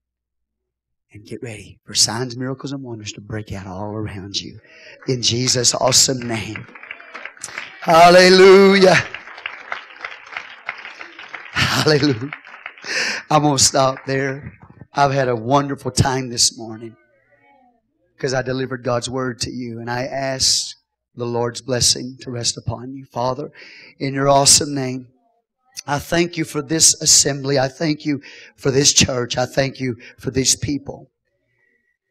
And 1.13 1.25
get 1.25 1.43
ready 1.43 1.79
for 1.83 1.93
signs, 1.93 2.35
miracles, 2.37 2.71
and 2.71 2.83
wonders 2.83 3.11
to 3.13 3.21
break 3.21 3.51
out 3.51 3.67
all 3.67 3.93
around 3.93 4.39
you. 4.39 4.59
In 5.07 5.21
Jesus' 5.21 5.73
awesome 5.75 6.27
name. 6.27 6.65
Hallelujah. 7.81 8.95
Hallelujah. 11.51 12.31
I'm 13.29 13.43
going 13.43 13.57
to 13.57 13.63
stop 13.63 14.05
there. 14.05 14.53
I've 14.93 15.11
had 15.11 15.29
a 15.29 15.35
wonderful 15.35 15.91
time 15.91 16.29
this 16.29 16.57
morning 16.57 16.95
because 18.22 18.35
I 18.35 18.43
delivered 18.43 18.84
God's 18.84 19.10
word 19.10 19.39
to 19.39 19.49
you 19.49 19.80
and 19.80 19.89
I 19.89 20.03
ask 20.03 20.76
the 21.15 21.26
Lord's 21.26 21.60
blessing 21.60 22.18
to 22.22 22.30
rest 22.30 22.56
upon 22.56 22.93
you. 22.93 23.03
Father, 23.03 23.49
in 23.98 24.14
your 24.14 24.30
awesome 24.30 24.76
name, 24.76 25.07
I 25.88 25.98
thank 25.98 26.38
you 26.38 26.43
for 26.43 26.61
this 26.61 26.93
assembly. 27.02 27.57
I 27.57 27.68
thank 27.68 28.06
you 28.06 28.22
for 28.56 28.69
this 28.69 28.93
church. 28.93 29.39
I 29.39 29.48
thank 29.48 29.80
you 29.80 29.98
for 30.19 30.30
these 30.30 30.56
people. 30.56 31.10